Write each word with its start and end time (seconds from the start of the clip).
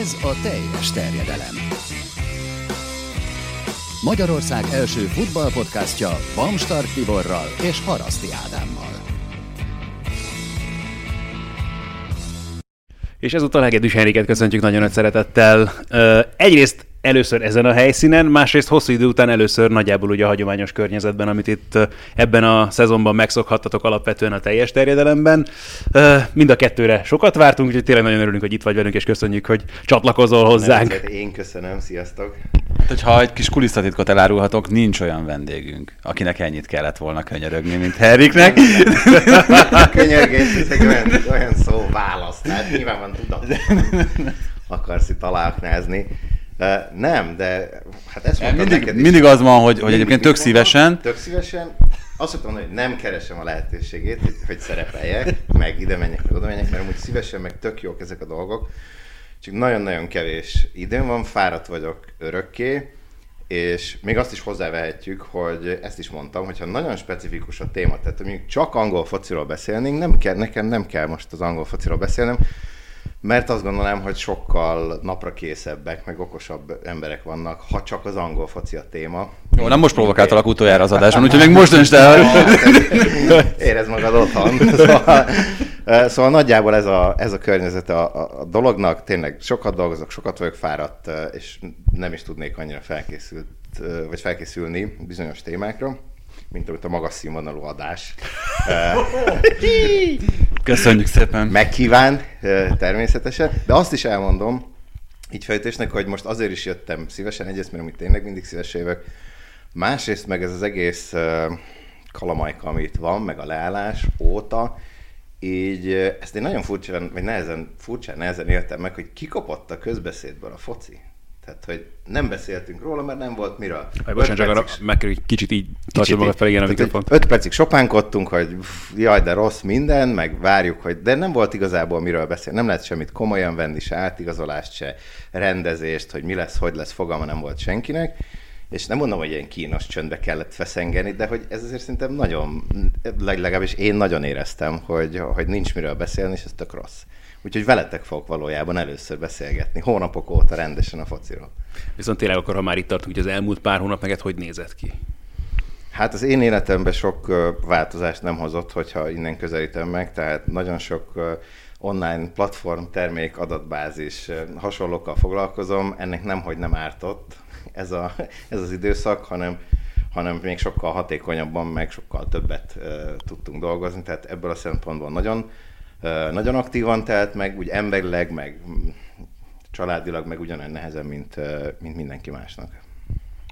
Ez 0.00 0.16
a 0.22 0.40
teljes 0.42 0.92
terjedelem. 0.92 1.54
Magyarország 4.04 4.64
első 4.72 5.00
futballpodcastja 5.00 6.08
Bamstark 6.34 6.92
Tiborral 6.94 7.46
és 7.62 7.84
Haraszti 7.84 8.26
Ádámmal. 8.44 8.92
És 13.18 13.34
ezúttal 13.34 13.62
Hegedűs 13.62 13.92
Henriket 13.92 14.26
köszöntjük 14.26 14.62
nagyon 14.62 14.80
nagy 14.80 14.90
szeretettel. 14.90 15.72
Egyrészt 16.36 16.86
először 17.00 17.42
ezen 17.42 17.64
a 17.64 17.72
helyszínen, 17.72 18.26
másrészt 18.26 18.68
hosszú 18.68 18.92
idő 18.92 19.06
után 19.06 19.28
először 19.28 19.70
nagyjából 19.70 20.10
ugye 20.10 20.24
a 20.24 20.28
hagyományos 20.28 20.72
környezetben, 20.72 21.28
amit 21.28 21.46
itt 21.46 21.78
ebben 22.14 22.44
a 22.44 22.70
szezonban 22.70 23.14
megszokhattatok 23.14 23.84
alapvetően 23.84 24.32
a 24.32 24.40
teljes 24.40 24.70
terjedelemben. 24.70 25.46
Mind 26.32 26.50
a 26.50 26.56
kettőre 26.56 27.02
sokat 27.04 27.34
vártunk, 27.34 27.68
úgyhogy 27.68 27.84
tényleg 27.84 28.04
nagyon 28.04 28.20
örülünk, 28.20 28.42
hogy 28.42 28.52
itt 28.52 28.62
vagy 28.62 28.74
velünk, 28.74 28.94
és 28.94 29.04
köszönjük, 29.04 29.46
hogy 29.46 29.64
csatlakozol 29.84 30.44
hozzánk. 30.44 31.02
Nem, 31.02 31.12
én 31.12 31.32
köszönöm, 31.32 31.80
sziasztok! 31.80 32.36
Hát, 32.78 32.88
hogyha 32.88 33.20
egy 33.20 33.32
kis 33.32 33.48
kulisszatitkot 33.48 34.08
elárulhatok, 34.08 34.70
nincs 34.70 35.00
olyan 35.00 35.24
vendégünk, 35.26 35.92
akinek 36.02 36.38
ennyit 36.38 36.66
kellett 36.66 36.96
volna 36.96 37.22
könyörögni, 37.22 37.76
mint 37.76 37.96
Heriknek. 37.96 38.58
Könyörgés, 39.92 40.54
ez 40.54 40.70
egy 40.70 40.86
olyan, 40.86 41.10
olyan 41.30 41.54
szó 41.54 41.86
választ, 41.90 42.42
tehát 42.42 42.70
nyilván 42.70 43.00
van 43.00 43.12
tudom, 43.12 43.40
akarsz 44.68 45.08
itt 45.08 45.22
aláaknázni. 45.22 46.06
Nem, 46.94 47.36
de 47.36 47.68
hát 48.06 48.24
ezt 48.24 48.40
mondtam 48.40 48.66
mindig, 48.66 48.78
neked 48.78 48.96
is. 48.96 49.02
mindig 49.02 49.24
az 49.24 49.40
van, 49.40 49.60
hogy, 49.60 49.80
hogy 49.80 49.92
egyébként 49.92 50.20
tök 50.20 50.36
szívesen. 50.36 51.00
Tök 51.00 51.16
szívesen. 51.16 51.76
Azt 52.16 52.32
szoktam 52.32 52.52
mondani, 52.52 52.74
hogy 52.74 52.84
nem 52.84 52.96
keresem 52.96 53.38
a 53.38 53.44
lehetőségét, 53.44 54.20
hogy, 54.20 54.34
hogy 54.46 54.58
szerepeljek, 54.58 55.34
meg 55.58 55.80
ide 55.80 55.96
menjek, 55.96 56.22
meg 56.22 56.36
oda 56.36 56.46
menjek, 56.46 56.70
mert 56.70 56.82
amúgy 56.82 56.96
szívesen, 56.96 57.40
meg 57.40 57.58
tök 57.58 57.82
jók 57.82 58.00
ezek 58.00 58.20
a 58.20 58.24
dolgok. 58.24 58.68
Csak 59.40 59.54
nagyon-nagyon 59.54 60.08
kevés 60.08 60.66
időm 60.72 61.06
van, 61.06 61.24
fáradt 61.24 61.66
vagyok 61.66 62.04
örökké, 62.18 62.92
és 63.48 63.96
még 64.02 64.18
azt 64.18 64.32
is 64.32 64.40
hozzávehetjük, 64.40 65.20
hogy 65.20 65.78
ezt 65.82 65.98
is 65.98 66.10
mondtam, 66.10 66.44
hogyha 66.44 66.64
nagyon 66.64 66.96
specifikus 66.96 67.60
a 67.60 67.70
téma, 67.70 67.98
tehát 68.02 68.20
mondjuk 68.20 68.46
csak 68.46 68.74
angol 68.74 69.04
fociról 69.04 69.44
beszélnénk, 69.44 69.98
nem 69.98 70.18
kell, 70.18 70.34
nekem 70.34 70.66
nem 70.66 70.86
kell 70.86 71.06
most 71.06 71.32
az 71.32 71.40
angol 71.40 71.64
fociról 71.64 71.98
beszélnem, 71.98 72.38
mert 73.20 73.50
azt 73.50 73.62
gondolom, 73.62 74.02
hogy 74.02 74.16
sokkal 74.16 74.98
napra 75.02 75.32
készebbek, 75.32 76.06
meg 76.06 76.20
okosabb 76.20 76.80
emberek 76.84 77.22
vannak, 77.22 77.60
ha 77.70 77.82
csak 77.82 78.04
az 78.04 78.16
angol 78.16 78.46
foci 78.46 78.76
a 78.76 78.84
téma. 78.90 79.30
Jó, 79.56 79.68
nem 79.68 79.78
most 79.78 79.94
provokáltalak 79.94 80.46
utoljára 80.46 80.82
az 80.82 80.92
adásban, 80.92 81.22
úgyhogy 81.22 81.40
még 81.40 81.50
most 81.50 81.70
döntsd 81.70 81.92
el. 82.04 82.20
Érez 83.58 83.88
magad 83.88 84.14
otthon. 84.14 84.58
Szóval, 85.84 86.08
szóval 86.08 86.30
nagyjából 86.30 86.74
ez 86.74 86.86
a, 86.86 87.14
ez 87.16 87.32
a 87.32 87.38
környezet 87.38 87.90
a, 87.90 88.14
a, 88.14 88.40
a 88.40 88.44
dolognak. 88.44 89.04
Tényleg 89.04 89.36
sokat 89.40 89.74
dolgozok, 89.74 90.10
sokat 90.10 90.38
vagyok 90.38 90.54
fáradt, 90.54 91.10
és 91.32 91.58
nem 91.92 92.12
is 92.12 92.22
tudnék 92.22 92.58
annyira 92.58 92.80
felkészült, 92.80 93.46
vagy 94.08 94.20
felkészülni 94.20 94.96
bizonyos 95.06 95.42
témákra 95.42 95.98
mint 96.52 96.68
amit 96.68 96.84
a 96.84 96.88
magas 96.88 97.12
színvonalú 97.12 97.62
adás. 97.62 98.14
Köszönjük 100.64 101.06
szépen. 101.06 101.46
Megkíván 101.46 102.22
természetesen, 102.78 103.50
de 103.66 103.74
azt 103.74 103.92
is 103.92 104.04
elmondom, 104.04 104.74
így 105.30 105.44
fejtésnek, 105.44 105.90
hogy 105.90 106.06
most 106.06 106.24
azért 106.24 106.50
is 106.50 106.64
jöttem 106.64 107.08
szívesen, 107.08 107.46
egyrészt, 107.46 107.70
mert 107.70 107.82
amit 107.82 107.96
tényleg 107.96 108.24
mindig 108.24 108.44
szíves 108.44 108.74
jövök, 108.74 109.04
másrészt 109.72 110.26
meg 110.26 110.42
ez 110.42 110.52
az 110.52 110.62
egész 110.62 111.12
kalamajka, 112.12 112.68
amit 112.68 112.96
van, 112.96 113.22
meg 113.22 113.38
a 113.38 113.46
leállás 113.46 114.06
óta, 114.18 114.78
így 115.38 115.92
ezt 116.20 116.36
én 116.36 116.42
nagyon 116.42 116.62
furcsán, 116.62 117.10
vagy 117.12 117.22
nehezen, 117.22 117.74
furcsán 117.78 118.18
nehezen 118.18 118.48
éltem 118.48 118.80
meg, 118.80 118.94
hogy 118.94 119.12
kikopott 119.12 119.70
a 119.70 119.78
közbeszédből 119.78 120.52
a 120.52 120.56
foci. 120.56 121.00
Tehát, 121.44 121.64
hogy 121.64 121.86
nem 122.04 122.28
beszéltünk 122.28 122.82
róla, 122.82 123.02
mert 123.02 123.18
nem 123.18 123.34
volt 123.34 123.58
miről. 123.58 123.88
Aj, 124.04 124.14
bocsánat, 124.14 124.36
csak 124.36 124.48
arra 124.48 124.64
meg 124.80 124.96
kell, 124.96 125.08
hogy 125.08 125.22
kicsit 125.26 125.50
így 125.50 125.66
tartsd 125.92 126.16
magad 126.16 126.36
fel, 126.36 126.48
igen, 126.48 126.62
a 126.62 126.66
mikrofont. 126.66 127.10
Öt 127.10 127.26
percig 127.26 127.52
sopánkodtunk, 127.52 128.28
hogy 128.28 128.56
jaj, 128.96 129.20
de 129.20 129.32
rossz 129.32 129.60
minden, 129.60 130.08
meg 130.08 130.40
várjuk, 130.40 130.80
hogy 130.80 131.02
de 131.02 131.14
nem 131.14 131.32
volt 131.32 131.54
igazából 131.54 132.00
miről 132.00 132.26
beszélni. 132.26 132.58
Nem 132.58 132.66
lehet 132.66 132.84
semmit 132.84 133.12
komolyan 133.12 133.56
venni, 133.56 133.80
se 133.80 133.96
átigazolást, 133.96 134.72
se 134.72 134.94
rendezést, 135.30 136.10
hogy 136.10 136.22
mi 136.22 136.34
lesz, 136.34 136.58
hogy 136.58 136.74
lesz, 136.74 136.92
fogalma 136.92 137.24
nem 137.24 137.40
volt 137.40 137.58
senkinek. 137.58 138.16
És 138.70 138.86
nem 138.86 138.98
mondom, 138.98 139.18
hogy 139.18 139.30
ilyen 139.30 139.48
kínos 139.48 139.86
csöndbe 139.86 140.20
kellett 140.20 140.54
feszengeni, 140.54 141.12
de 141.12 141.26
hogy 141.26 141.46
ez 141.48 141.62
azért 141.62 141.80
szerintem 141.80 142.12
nagyon, 142.12 142.64
legalábbis 143.18 143.74
én 143.74 143.94
nagyon 143.94 144.24
éreztem, 144.24 144.80
hogy, 144.84 145.22
hogy 145.34 145.46
nincs 145.46 145.74
miről 145.74 145.94
beszélni, 145.94 146.32
és 146.32 146.44
ez 146.44 146.52
tök 146.56 146.72
rossz. 146.72 147.02
Úgyhogy 147.42 147.64
veletek 147.64 148.04
fogok 148.04 148.26
valójában 148.26 148.76
először 148.76 149.18
beszélgetni, 149.18 149.80
hónapok 149.80 150.30
óta 150.30 150.54
rendesen 150.54 151.00
a 151.00 151.04
fociról. 151.04 151.50
Viszont 151.96 152.18
tényleg 152.18 152.36
akkor, 152.36 152.54
ha 152.54 152.62
már 152.62 152.78
itt 152.78 152.88
tartunk, 152.88 153.16
hogy 153.16 153.26
az 153.26 153.32
elmúlt 153.32 153.58
pár 153.58 153.80
hónap 153.80 154.00
meget 154.00 154.20
hogy 154.20 154.36
nézett 154.36 154.74
ki? 154.74 154.92
Hát 155.90 156.14
az 156.14 156.22
én 156.22 156.42
életemben 156.42 156.92
sok 156.92 157.26
változást 157.66 158.22
nem 158.22 158.36
hozott, 158.36 158.72
hogyha 158.72 159.10
innen 159.10 159.36
közelítem 159.36 159.88
meg, 159.88 160.12
tehát 160.12 160.46
nagyon 160.46 160.78
sok 160.78 161.12
online 161.78 162.28
platform, 162.28 162.82
termék, 162.90 163.38
adatbázis, 163.38 164.30
hasonlókkal 164.56 165.16
foglalkozom, 165.16 165.94
ennek 165.98 166.24
nem, 166.24 166.40
hogy 166.40 166.58
nem 166.58 166.74
ártott 166.74 167.36
ez, 167.72 167.92
a, 167.92 168.12
ez 168.48 168.60
az 168.60 168.72
időszak, 168.72 169.24
hanem 169.24 169.58
hanem 170.12 170.36
még 170.42 170.58
sokkal 170.58 170.92
hatékonyabban, 170.92 171.66
meg 171.66 171.90
sokkal 171.90 172.28
többet 172.28 172.74
uh, 172.76 173.16
tudtunk 173.16 173.60
dolgozni, 173.60 174.02
tehát 174.02 174.24
ebből 174.24 174.50
a 174.50 174.54
szempontból 174.54 175.10
nagyon 175.10 175.50
nagyon 176.30 176.54
aktívan 176.54 177.04
telt, 177.04 177.34
meg 177.34 177.58
úgy 177.58 177.68
emberileg, 177.68 178.30
meg 178.30 178.60
családilag, 179.70 180.26
meg 180.26 180.40
ugyanolyan 180.40 180.70
nehezen, 180.70 181.06
mint, 181.06 181.36
mint 181.80 181.96
mindenki 181.96 182.30
másnak. 182.30 182.79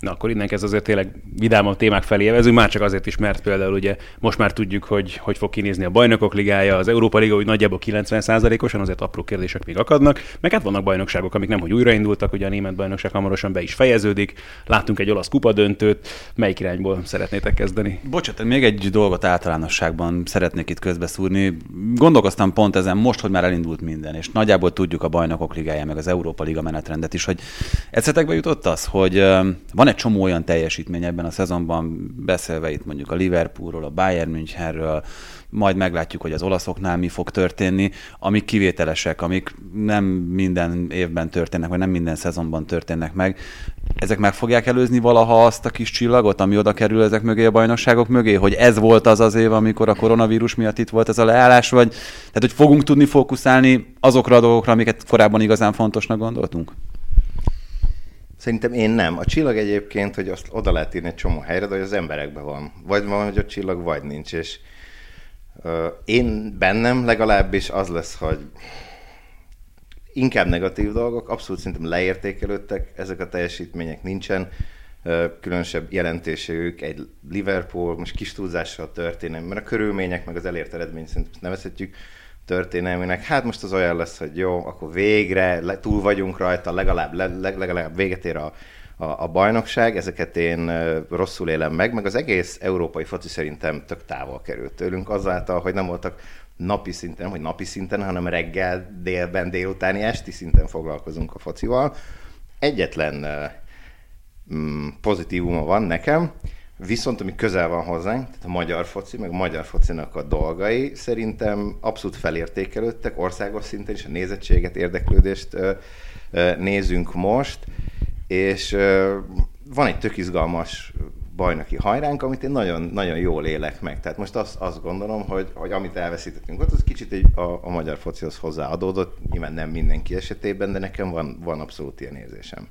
Na 0.00 0.10
akkor 0.10 0.30
innen 0.30 0.46
kezd 0.46 0.64
azért 0.64 0.84
tényleg 0.84 1.08
vidámabb 1.38 1.76
témák 1.76 2.02
felé 2.02 2.24
évezünk, 2.24 2.56
már 2.56 2.68
csak 2.68 2.82
azért 2.82 3.06
is, 3.06 3.16
mert 3.16 3.42
például 3.42 3.72
ugye 3.72 3.96
most 4.18 4.38
már 4.38 4.52
tudjuk, 4.52 4.84
hogy 4.84 5.16
hogy 5.16 5.38
fog 5.38 5.50
kinézni 5.50 5.84
a 5.84 5.90
bajnokok 5.90 6.34
ligája, 6.34 6.76
az 6.76 6.88
Európa 6.88 7.18
Liga 7.18 7.34
úgy 7.34 7.46
nagyjából 7.46 7.78
90%-osan, 7.86 8.80
azért 8.80 9.00
apró 9.00 9.24
kérdések 9.24 9.64
még 9.64 9.78
akadnak, 9.78 10.20
meg 10.40 10.52
hát 10.52 10.62
vannak 10.62 10.82
bajnokságok, 10.82 11.34
amik 11.34 11.48
nem 11.48 11.60
hogy 11.60 11.72
újraindultak, 11.72 12.32
ugye 12.32 12.46
a 12.46 12.48
német 12.48 12.74
bajnokság 12.74 13.12
hamarosan 13.12 13.52
be 13.52 13.62
is 13.62 13.74
fejeződik, 13.74 14.32
láttunk 14.66 14.98
egy 14.98 15.10
olasz 15.10 15.28
kupa 15.28 15.52
döntőt, 15.52 16.08
melyik 16.34 16.60
irányból 16.60 17.00
szeretnétek 17.04 17.54
kezdeni? 17.54 18.00
Bocsát, 18.10 18.44
még 18.44 18.64
egy 18.64 18.90
dolgot 18.90 19.24
általánosságban 19.24 20.22
szeretnék 20.24 20.70
itt 20.70 20.78
közbeszúrni. 20.78 21.56
Gondolkoztam 21.94 22.52
pont 22.52 22.76
ezen 22.76 22.96
most, 22.96 23.20
hogy 23.20 23.30
már 23.30 23.44
elindult 23.44 23.80
minden, 23.80 24.14
és 24.14 24.30
nagyjából 24.30 24.72
tudjuk 24.72 25.02
a 25.02 25.08
bajnokok 25.08 25.54
ligája, 25.54 25.84
meg 25.84 25.96
az 25.96 26.06
Európa 26.06 26.44
Liga 26.44 26.62
menetrendet 26.62 27.14
is, 27.14 27.24
hogy 27.24 27.40
egyszetekbe 27.90 28.34
jutott 28.34 28.66
az, 28.66 28.84
hogy 28.84 29.24
van 29.72 29.87
van 29.88 29.96
egy 29.96 30.02
csomó 30.02 30.22
olyan 30.22 30.44
teljesítmény 30.44 31.04
ebben 31.04 31.24
a 31.24 31.30
szezonban, 31.30 32.14
beszélve 32.16 32.70
itt 32.70 32.84
mondjuk 32.84 33.10
a 33.10 33.14
Liverpoolról, 33.14 33.84
a 33.84 33.90
Bayern 33.90 34.30
Münchenről, 34.30 35.04
majd 35.50 35.76
meglátjuk, 35.76 36.22
hogy 36.22 36.32
az 36.32 36.42
olaszoknál 36.42 36.96
mi 36.96 37.08
fog 37.08 37.30
történni, 37.30 37.90
amik 38.18 38.44
kivételesek, 38.44 39.22
amik 39.22 39.54
nem 39.72 40.04
minden 40.04 40.86
évben 40.90 41.30
történnek, 41.30 41.68
vagy 41.68 41.78
nem 41.78 41.90
minden 41.90 42.16
szezonban 42.16 42.66
történnek 42.66 43.14
meg. 43.14 43.38
Ezek 43.96 44.18
meg 44.18 44.34
fogják 44.34 44.66
előzni 44.66 44.98
valaha 44.98 45.46
azt 45.46 45.66
a 45.66 45.70
kis 45.70 45.90
csillagot, 45.90 46.40
ami 46.40 46.58
oda 46.58 46.72
kerül 46.72 47.02
ezek 47.02 47.22
mögé 47.22 47.44
a 47.44 47.50
bajnokságok 47.50 48.08
mögé, 48.08 48.34
hogy 48.34 48.52
ez 48.52 48.78
volt 48.78 49.06
az 49.06 49.20
az 49.20 49.34
év, 49.34 49.52
amikor 49.52 49.88
a 49.88 49.94
koronavírus 49.94 50.54
miatt 50.54 50.78
itt 50.78 50.90
volt 50.90 51.08
ez 51.08 51.18
a 51.18 51.24
leállás, 51.24 51.70
vagy 51.70 51.88
tehát, 51.88 52.40
hogy 52.40 52.52
fogunk 52.52 52.82
tudni 52.82 53.04
fókuszálni 53.04 53.94
azokra 54.00 54.36
a 54.36 54.40
dolgokra, 54.40 54.72
amiket 54.72 55.08
korábban 55.08 55.40
igazán 55.40 55.72
fontosnak 55.72 56.18
gondoltunk? 56.18 56.72
Szerintem 58.38 58.72
én 58.72 58.90
nem. 58.90 59.18
A 59.18 59.24
csillag 59.24 59.56
egyébként, 59.56 60.14
hogy 60.14 60.28
azt 60.28 60.46
oda 60.50 60.72
lehet 60.72 60.94
írni 60.94 61.08
egy 61.08 61.14
csomó 61.14 61.40
helyre, 61.40 61.66
de 61.66 61.74
hogy 61.74 61.84
az 61.84 61.92
emberekben 61.92 62.44
van. 62.44 62.72
Vagy 62.86 63.04
van, 63.04 63.24
hogy 63.24 63.38
a 63.38 63.46
csillag, 63.46 63.82
vagy 63.82 64.02
nincs. 64.02 64.32
És 64.32 64.58
uh, 65.64 65.86
én 66.04 66.56
bennem 66.58 67.04
legalábbis 67.04 67.70
az 67.70 67.88
lesz, 67.88 68.14
hogy 68.14 68.38
inkább 70.12 70.46
negatív 70.46 70.92
dolgok, 70.92 71.28
abszolút 71.28 71.60
szerintem 71.62 71.88
leértékelődtek, 71.88 72.92
ezek 72.96 73.20
a 73.20 73.28
teljesítmények 73.28 74.02
nincsen, 74.02 74.48
uh, 75.04 75.24
különösebb 75.40 75.92
jelentőségük 75.92 76.80
egy 76.80 77.08
Liverpool, 77.30 77.96
most 77.96 78.16
kis 78.16 78.32
túlzással 78.32 78.92
történik, 78.92 79.46
mert 79.46 79.60
a 79.60 79.64
körülmények, 79.64 80.26
meg 80.26 80.36
az 80.36 80.44
elért 80.44 80.74
eredmény 80.74 81.06
szerintem 81.06 81.40
nevezhetjük, 81.40 81.94
történelmének, 82.48 83.22
hát 83.24 83.44
most 83.44 83.62
az 83.62 83.72
olyan 83.72 83.96
lesz, 83.96 84.18
hogy 84.18 84.36
jó, 84.36 84.66
akkor 84.66 84.92
végre 84.92 85.60
le, 85.60 85.80
túl 85.80 86.00
vagyunk 86.00 86.38
rajta, 86.38 86.72
legalább, 86.72 87.12
le, 87.12 87.26
legalább 87.40 87.96
véget 87.96 88.24
ér 88.24 88.36
a, 88.36 88.52
a, 88.96 89.04
a 89.04 89.26
bajnokság, 89.26 89.96
ezeket 89.96 90.36
én 90.36 90.70
rosszul 91.10 91.48
élem 91.48 91.72
meg, 91.72 91.92
meg 91.92 92.06
az 92.06 92.14
egész 92.14 92.58
európai 92.60 93.04
foci 93.04 93.28
szerintem 93.28 93.84
tök 93.86 94.04
távol 94.04 94.40
került 94.40 94.72
tőlünk, 94.72 95.10
azáltal, 95.10 95.60
hogy 95.60 95.74
nem 95.74 95.86
voltak 95.86 96.20
napi 96.56 96.92
szinten, 96.92 97.28
hogy 97.28 97.40
napi 97.40 97.64
szinten, 97.64 98.04
hanem 98.04 98.26
reggel, 98.26 98.98
délben, 99.02 99.50
délutáni, 99.50 100.02
esti 100.02 100.30
szinten 100.30 100.66
foglalkozunk 100.66 101.34
a 101.34 101.38
focival. 101.38 101.94
Egyetlen 102.58 103.26
mm, 104.54 104.88
pozitívuma 105.00 105.64
van 105.64 105.82
nekem, 105.82 106.32
Viszont 106.86 107.20
ami 107.20 107.34
közel 107.34 107.68
van 107.68 107.84
hozzánk, 107.84 108.26
tehát 108.26 108.44
a 108.44 108.48
magyar 108.48 108.84
foci, 108.84 109.16
meg 109.16 109.30
a 109.30 109.36
magyar 109.36 109.64
focinak 109.64 110.16
a 110.16 110.22
dolgai 110.22 110.94
szerintem 110.94 111.76
abszolút 111.80 112.16
felértékelődtek 112.16 113.18
országos 113.18 113.64
szinten 113.64 113.94
is, 113.94 114.04
a 114.04 114.08
nézettséget, 114.08 114.76
érdeklődést 114.76 115.56
nézünk 116.58 117.14
most, 117.14 117.58
és 118.26 118.76
van 119.74 119.86
egy 119.86 119.98
tök 119.98 120.16
izgalmas 120.16 120.92
bajnoki 121.36 121.76
hajránk, 121.76 122.22
amit 122.22 122.42
én 122.42 122.50
nagyon, 122.50 122.82
nagyon 122.82 123.18
jól 123.18 123.46
élek 123.46 123.80
meg. 123.80 124.00
Tehát 124.00 124.18
most 124.18 124.36
azt, 124.36 124.56
azt 124.56 124.82
gondolom, 124.82 125.26
hogy, 125.28 125.50
hogy 125.54 125.72
amit 125.72 125.96
elveszítettünk 125.96 126.60
ott, 126.60 126.72
az 126.72 126.84
kicsit 126.84 127.12
egy, 127.12 127.26
a, 127.34 127.40
a 127.40 127.70
magyar 127.70 127.98
focihoz 127.98 128.36
hozzáadódott, 128.36 129.30
nyilván 129.30 129.52
nem 129.52 129.70
mindenki 129.70 130.14
esetében, 130.14 130.72
de 130.72 130.78
nekem 130.78 131.10
van, 131.10 131.38
van 131.44 131.60
abszolút 131.60 132.00
ilyen 132.00 132.16
érzésem. 132.16 132.68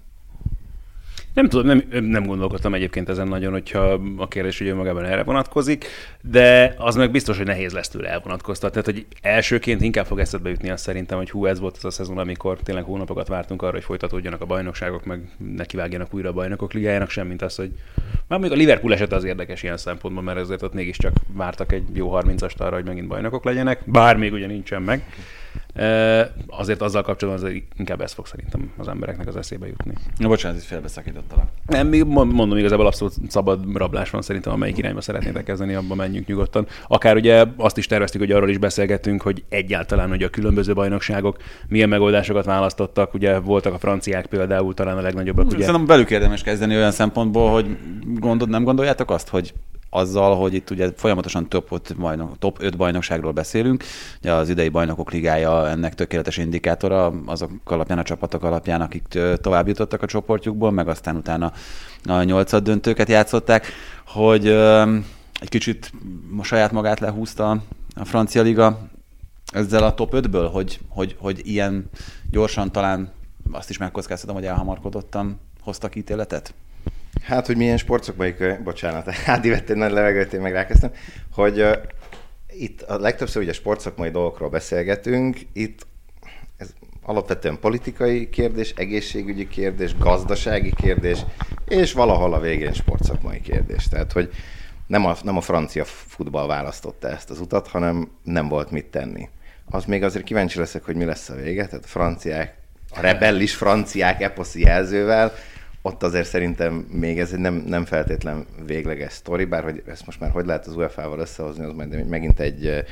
Nem 1.37 1.49
tudom, 1.49 1.65
nem, 1.65 2.03
nem 2.03 2.25
gondolkodtam 2.25 2.73
egyébként 2.73 3.09
ezen 3.09 3.27
nagyon, 3.27 3.51
hogyha 3.51 3.99
a 4.17 4.27
kérdés 4.27 4.61
ugye 4.61 4.73
magában 4.73 5.05
erre 5.05 5.23
vonatkozik, 5.23 5.85
de 6.21 6.73
az 6.77 6.95
meg 6.95 7.11
biztos, 7.11 7.37
hogy 7.37 7.45
nehéz 7.45 7.73
lesz 7.73 7.89
tőle 7.89 8.09
elvonatkoztatni. 8.09 8.81
Tehát, 8.81 8.99
hogy 8.99 9.05
elsőként 9.21 9.81
inkább 9.81 10.05
fog 10.05 10.19
eszedbe 10.19 10.49
jutni 10.49 10.69
azt 10.69 10.83
szerintem, 10.83 11.17
hogy 11.17 11.29
hú, 11.29 11.45
ez 11.45 11.59
volt 11.59 11.77
az 11.77 11.85
a 11.85 11.89
szezon, 11.89 12.17
amikor 12.17 12.59
tényleg 12.59 12.83
hónapokat 12.83 13.27
vártunk 13.27 13.61
arra, 13.61 13.71
hogy 13.71 13.83
folytatódjanak 13.83 14.41
a 14.41 14.45
bajnokságok, 14.45 15.05
meg 15.05 15.29
nekivágjanak 15.55 16.13
újra 16.13 16.29
a 16.29 16.33
bajnokok 16.33 16.73
ligájának, 16.73 17.09
semmint 17.09 17.41
az, 17.41 17.55
hogy 17.55 17.71
már 18.27 18.39
még 18.39 18.51
a 18.51 18.55
Liverpool 18.55 18.93
eset 18.93 19.13
az 19.13 19.23
érdekes 19.23 19.63
ilyen 19.63 19.77
szempontból, 19.77 20.23
mert 20.23 20.37
ezért 20.37 20.63
ott 20.63 20.73
mégiscsak 20.73 21.13
vártak 21.33 21.71
egy 21.71 21.83
jó 21.93 22.11
30-ast 22.13 22.57
arra, 22.57 22.75
hogy 22.75 22.85
megint 22.85 23.07
bajnokok 23.07 23.43
legyenek, 23.43 23.81
bár 23.85 24.17
még 24.17 24.33
ugye 24.33 24.47
nincsen 24.47 24.81
meg. 24.81 25.03
Azért 26.47 26.81
azzal 26.81 27.01
kapcsolatban 27.01 27.45
azért 27.45 27.63
inkább 27.77 28.01
ez 28.01 28.11
fog 28.11 28.27
szerintem 28.27 28.71
az 28.77 28.87
embereknek 28.87 29.27
az 29.27 29.35
eszébe 29.35 29.67
jutni. 29.67 29.93
Na 30.17 30.27
bocsánat, 30.27 30.57
itt 30.57 30.63
félbeszakítottalak. 30.63 31.47
Nem, 31.65 31.87
mondom, 32.07 32.57
igazából 32.57 32.85
abszolút 32.85 33.13
szabad 33.27 33.75
rablás 33.75 34.09
van 34.09 34.21
szerintem, 34.21 34.53
amelyik 34.53 34.77
irányba 34.77 35.01
szeretnétek 35.01 35.43
kezdeni, 35.43 35.73
abban 35.73 35.97
menjünk 35.97 36.27
nyugodtan. 36.27 36.67
Akár 36.87 37.15
ugye 37.15 37.45
azt 37.57 37.77
is 37.77 37.87
terveztük, 37.87 38.21
hogy 38.21 38.31
arról 38.31 38.49
is 38.49 38.57
beszélgettünk, 38.57 39.21
hogy 39.21 39.43
egyáltalán 39.49 40.09
hogy 40.09 40.23
a 40.23 40.29
különböző 40.29 40.73
bajnokságok 40.73 41.37
milyen 41.67 41.89
megoldásokat 41.89 42.45
választottak. 42.45 43.13
Ugye 43.13 43.39
voltak 43.39 43.73
a 43.73 43.77
franciák 43.77 44.25
például 44.25 44.73
talán 44.73 44.97
a 44.97 45.01
legnagyobbak. 45.01 45.45
Ugye... 45.45 45.63
Szerintem 45.63 45.85
velük 45.85 46.11
érdemes 46.11 46.43
kezdeni 46.43 46.75
olyan 46.75 46.91
szempontból, 46.91 47.51
hogy 47.51 47.77
gondod, 48.19 48.49
nem 48.49 48.63
gondoljátok 48.63 49.11
azt, 49.11 49.27
hogy 49.27 49.53
azzal, 49.89 50.35
hogy 50.35 50.53
itt 50.53 50.69
ugye 50.69 50.89
folyamatosan 50.95 51.49
top 51.49 51.71
5, 51.71 51.95
bajnok, 51.97 52.37
top 52.39 52.57
5 52.61 52.77
bajnokságról 52.77 53.31
beszélünk. 53.31 53.83
Ugye 54.19 54.33
az 54.33 54.49
idei 54.49 54.69
bajnokok 54.69 55.11
ligája 55.11 55.69
ennek 55.69 55.95
tökéletes 55.95 56.37
indikátora 56.37 57.13
azok 57.25 57.51
alapján, 57.63 57.97
a 57.97 58.03
csapatok 58.03 58.43
alapján, 58.43 58.81
akik 58.81 59.19
tovább 59.41 59.67
jutottak 59.67 60.01
a 60.01 60.07
csoportjukból, 60.07 60.71
meg 60.71 60.87
aztán 60.87 61.15
utána 61.15 61.51
a 62.05 62.23
nyolcad 62.23 62.63
döntőket 62.63 63.09
játszották, 63.09 63.67
hogy 64.05 64.47
egy 65.39 65.49
kicsit 65.49 65.91
saját 66.41 66.71
magát 66.71 66.99
lehúzta 66.99 67.63
a 67.95 68.05
francia 68.05 68.41
liga 68.41 68.79
ezzel 69.53 69.83
a 69.83 69.93
top 69.93 70.11
5-ből, 70.15 70.49
hogy, 70.51 70.79
hogy, 70.87 71.15
hogy 71.19 71.41
ilyen 71.43 71.89
gyorsan 72.31 72.71
talán 72.71 73.11
azt 73.51 73.69
is 73.69 73.77
megkockáztatom, 73.77 74.35
hogy 74.35 74.45
elhamarkodottan 74.45 75.39
hoztak 75.61 75.95
ítéletet? 75.95 76.53
Hát, 77.23 77.45
hogy 77.45 77.57
milyen 77.57 77.77
sportszakmai, 77.77 78.35
bocsánat, 78.63 79.09
Ádi 79.25 79.49
vett 79.49 79.69
egy 79.69 79.75
nagy 79.75 79.91
levegőt, 79.91 80.33
én 80.33 80.41
meg 80.41 80.51
rákezdtem, 80.51 80.91
hogy 81.31 81.61
uh, 81.61 81.75
itt 82.47 82.81
a 82.81 82.99
legtöbbször 82.99 83.41
ugye 83.41 83.53
sportszakmai 83.53 84.09
dolgokról 84.09 84.49
beszélgetünk, 84.49 85.37
itt 85.53 85.87
ez 86.57 86.73
alapvetően 87.01 87.59
politikai 87.59 88.29
kérdés, 88.29 88.73
egészségügyi 88.75 89.47
kérdés, 89.47 89.97
gazdasági 89.97 90.73
kérdés, 90.75 91.19
és 91.67 91.93
valahol 91.93 92.33
a 92.33 92.39
végén 92.39 92.73
sportszakmai 92.73 93.41
kérdés. 93.41 93.87
Tehát, 93.87 94.11
hogy 94.11 94.29
nem 94.87 95.05
a, 95.05 95.15
nem 95.23 95.37
a 95.37 95.41
francia 95.41 95.85
futball 95.85 96.47
választotta 96.47 97.09
ezt 97.09 97.29
az 97.29 97.39
utat, 97.39 97.67
hanem 97.67 98.11
nem 98.23 98.47
volt 98.47 98.71
mit 98.71 98.85
tenni. 98.85 99.29
Az 99.69 99.85
még 99.85 100.03
azért 100.03 100.25
kíváncsi 100.25 100.59
leszek, 100.59 100.83
hogy 100.83 100.95
mi 100.95 101.05
lesz 101.05 101.29
a 101.29 101.35
vége, 101.35 101.65
tehát 101.65 101.83
a 101.83 101.87
franciák, 101.87 102.57
a 102.95 102.99
rebellis 102.99 103.55
franciák 103.55 104.21
eposzi 104.21 104.61
jelzővel, 104.61 105.33
ott 105.81 106.03
azért 106.03 106.27
szerintem 106.27 106.73
még 106.73 107.19
ez 107.19 107.33
egy 107.33 107.39
nem, 107.39 107.53
nem 107.53 107.85
feltétlen 107.85 108.45
végleges 108.65 109.13
sztori, 109.13 109.45
bár 109.45 109.63
hogy 109.63 109.83
ezt 109.87 110.05
most 110.05 110.19
már 110.19 110.29
hogy 110.29 110.45
lehet 110.45 110.67
az 110.67 110.75
UEFA-val 110.75 111.19
összehozni, 111.19 111.63
az 111.63 111.73
majd 111.73 112.07
megint 112.07 112.39
egy 112.39 112.85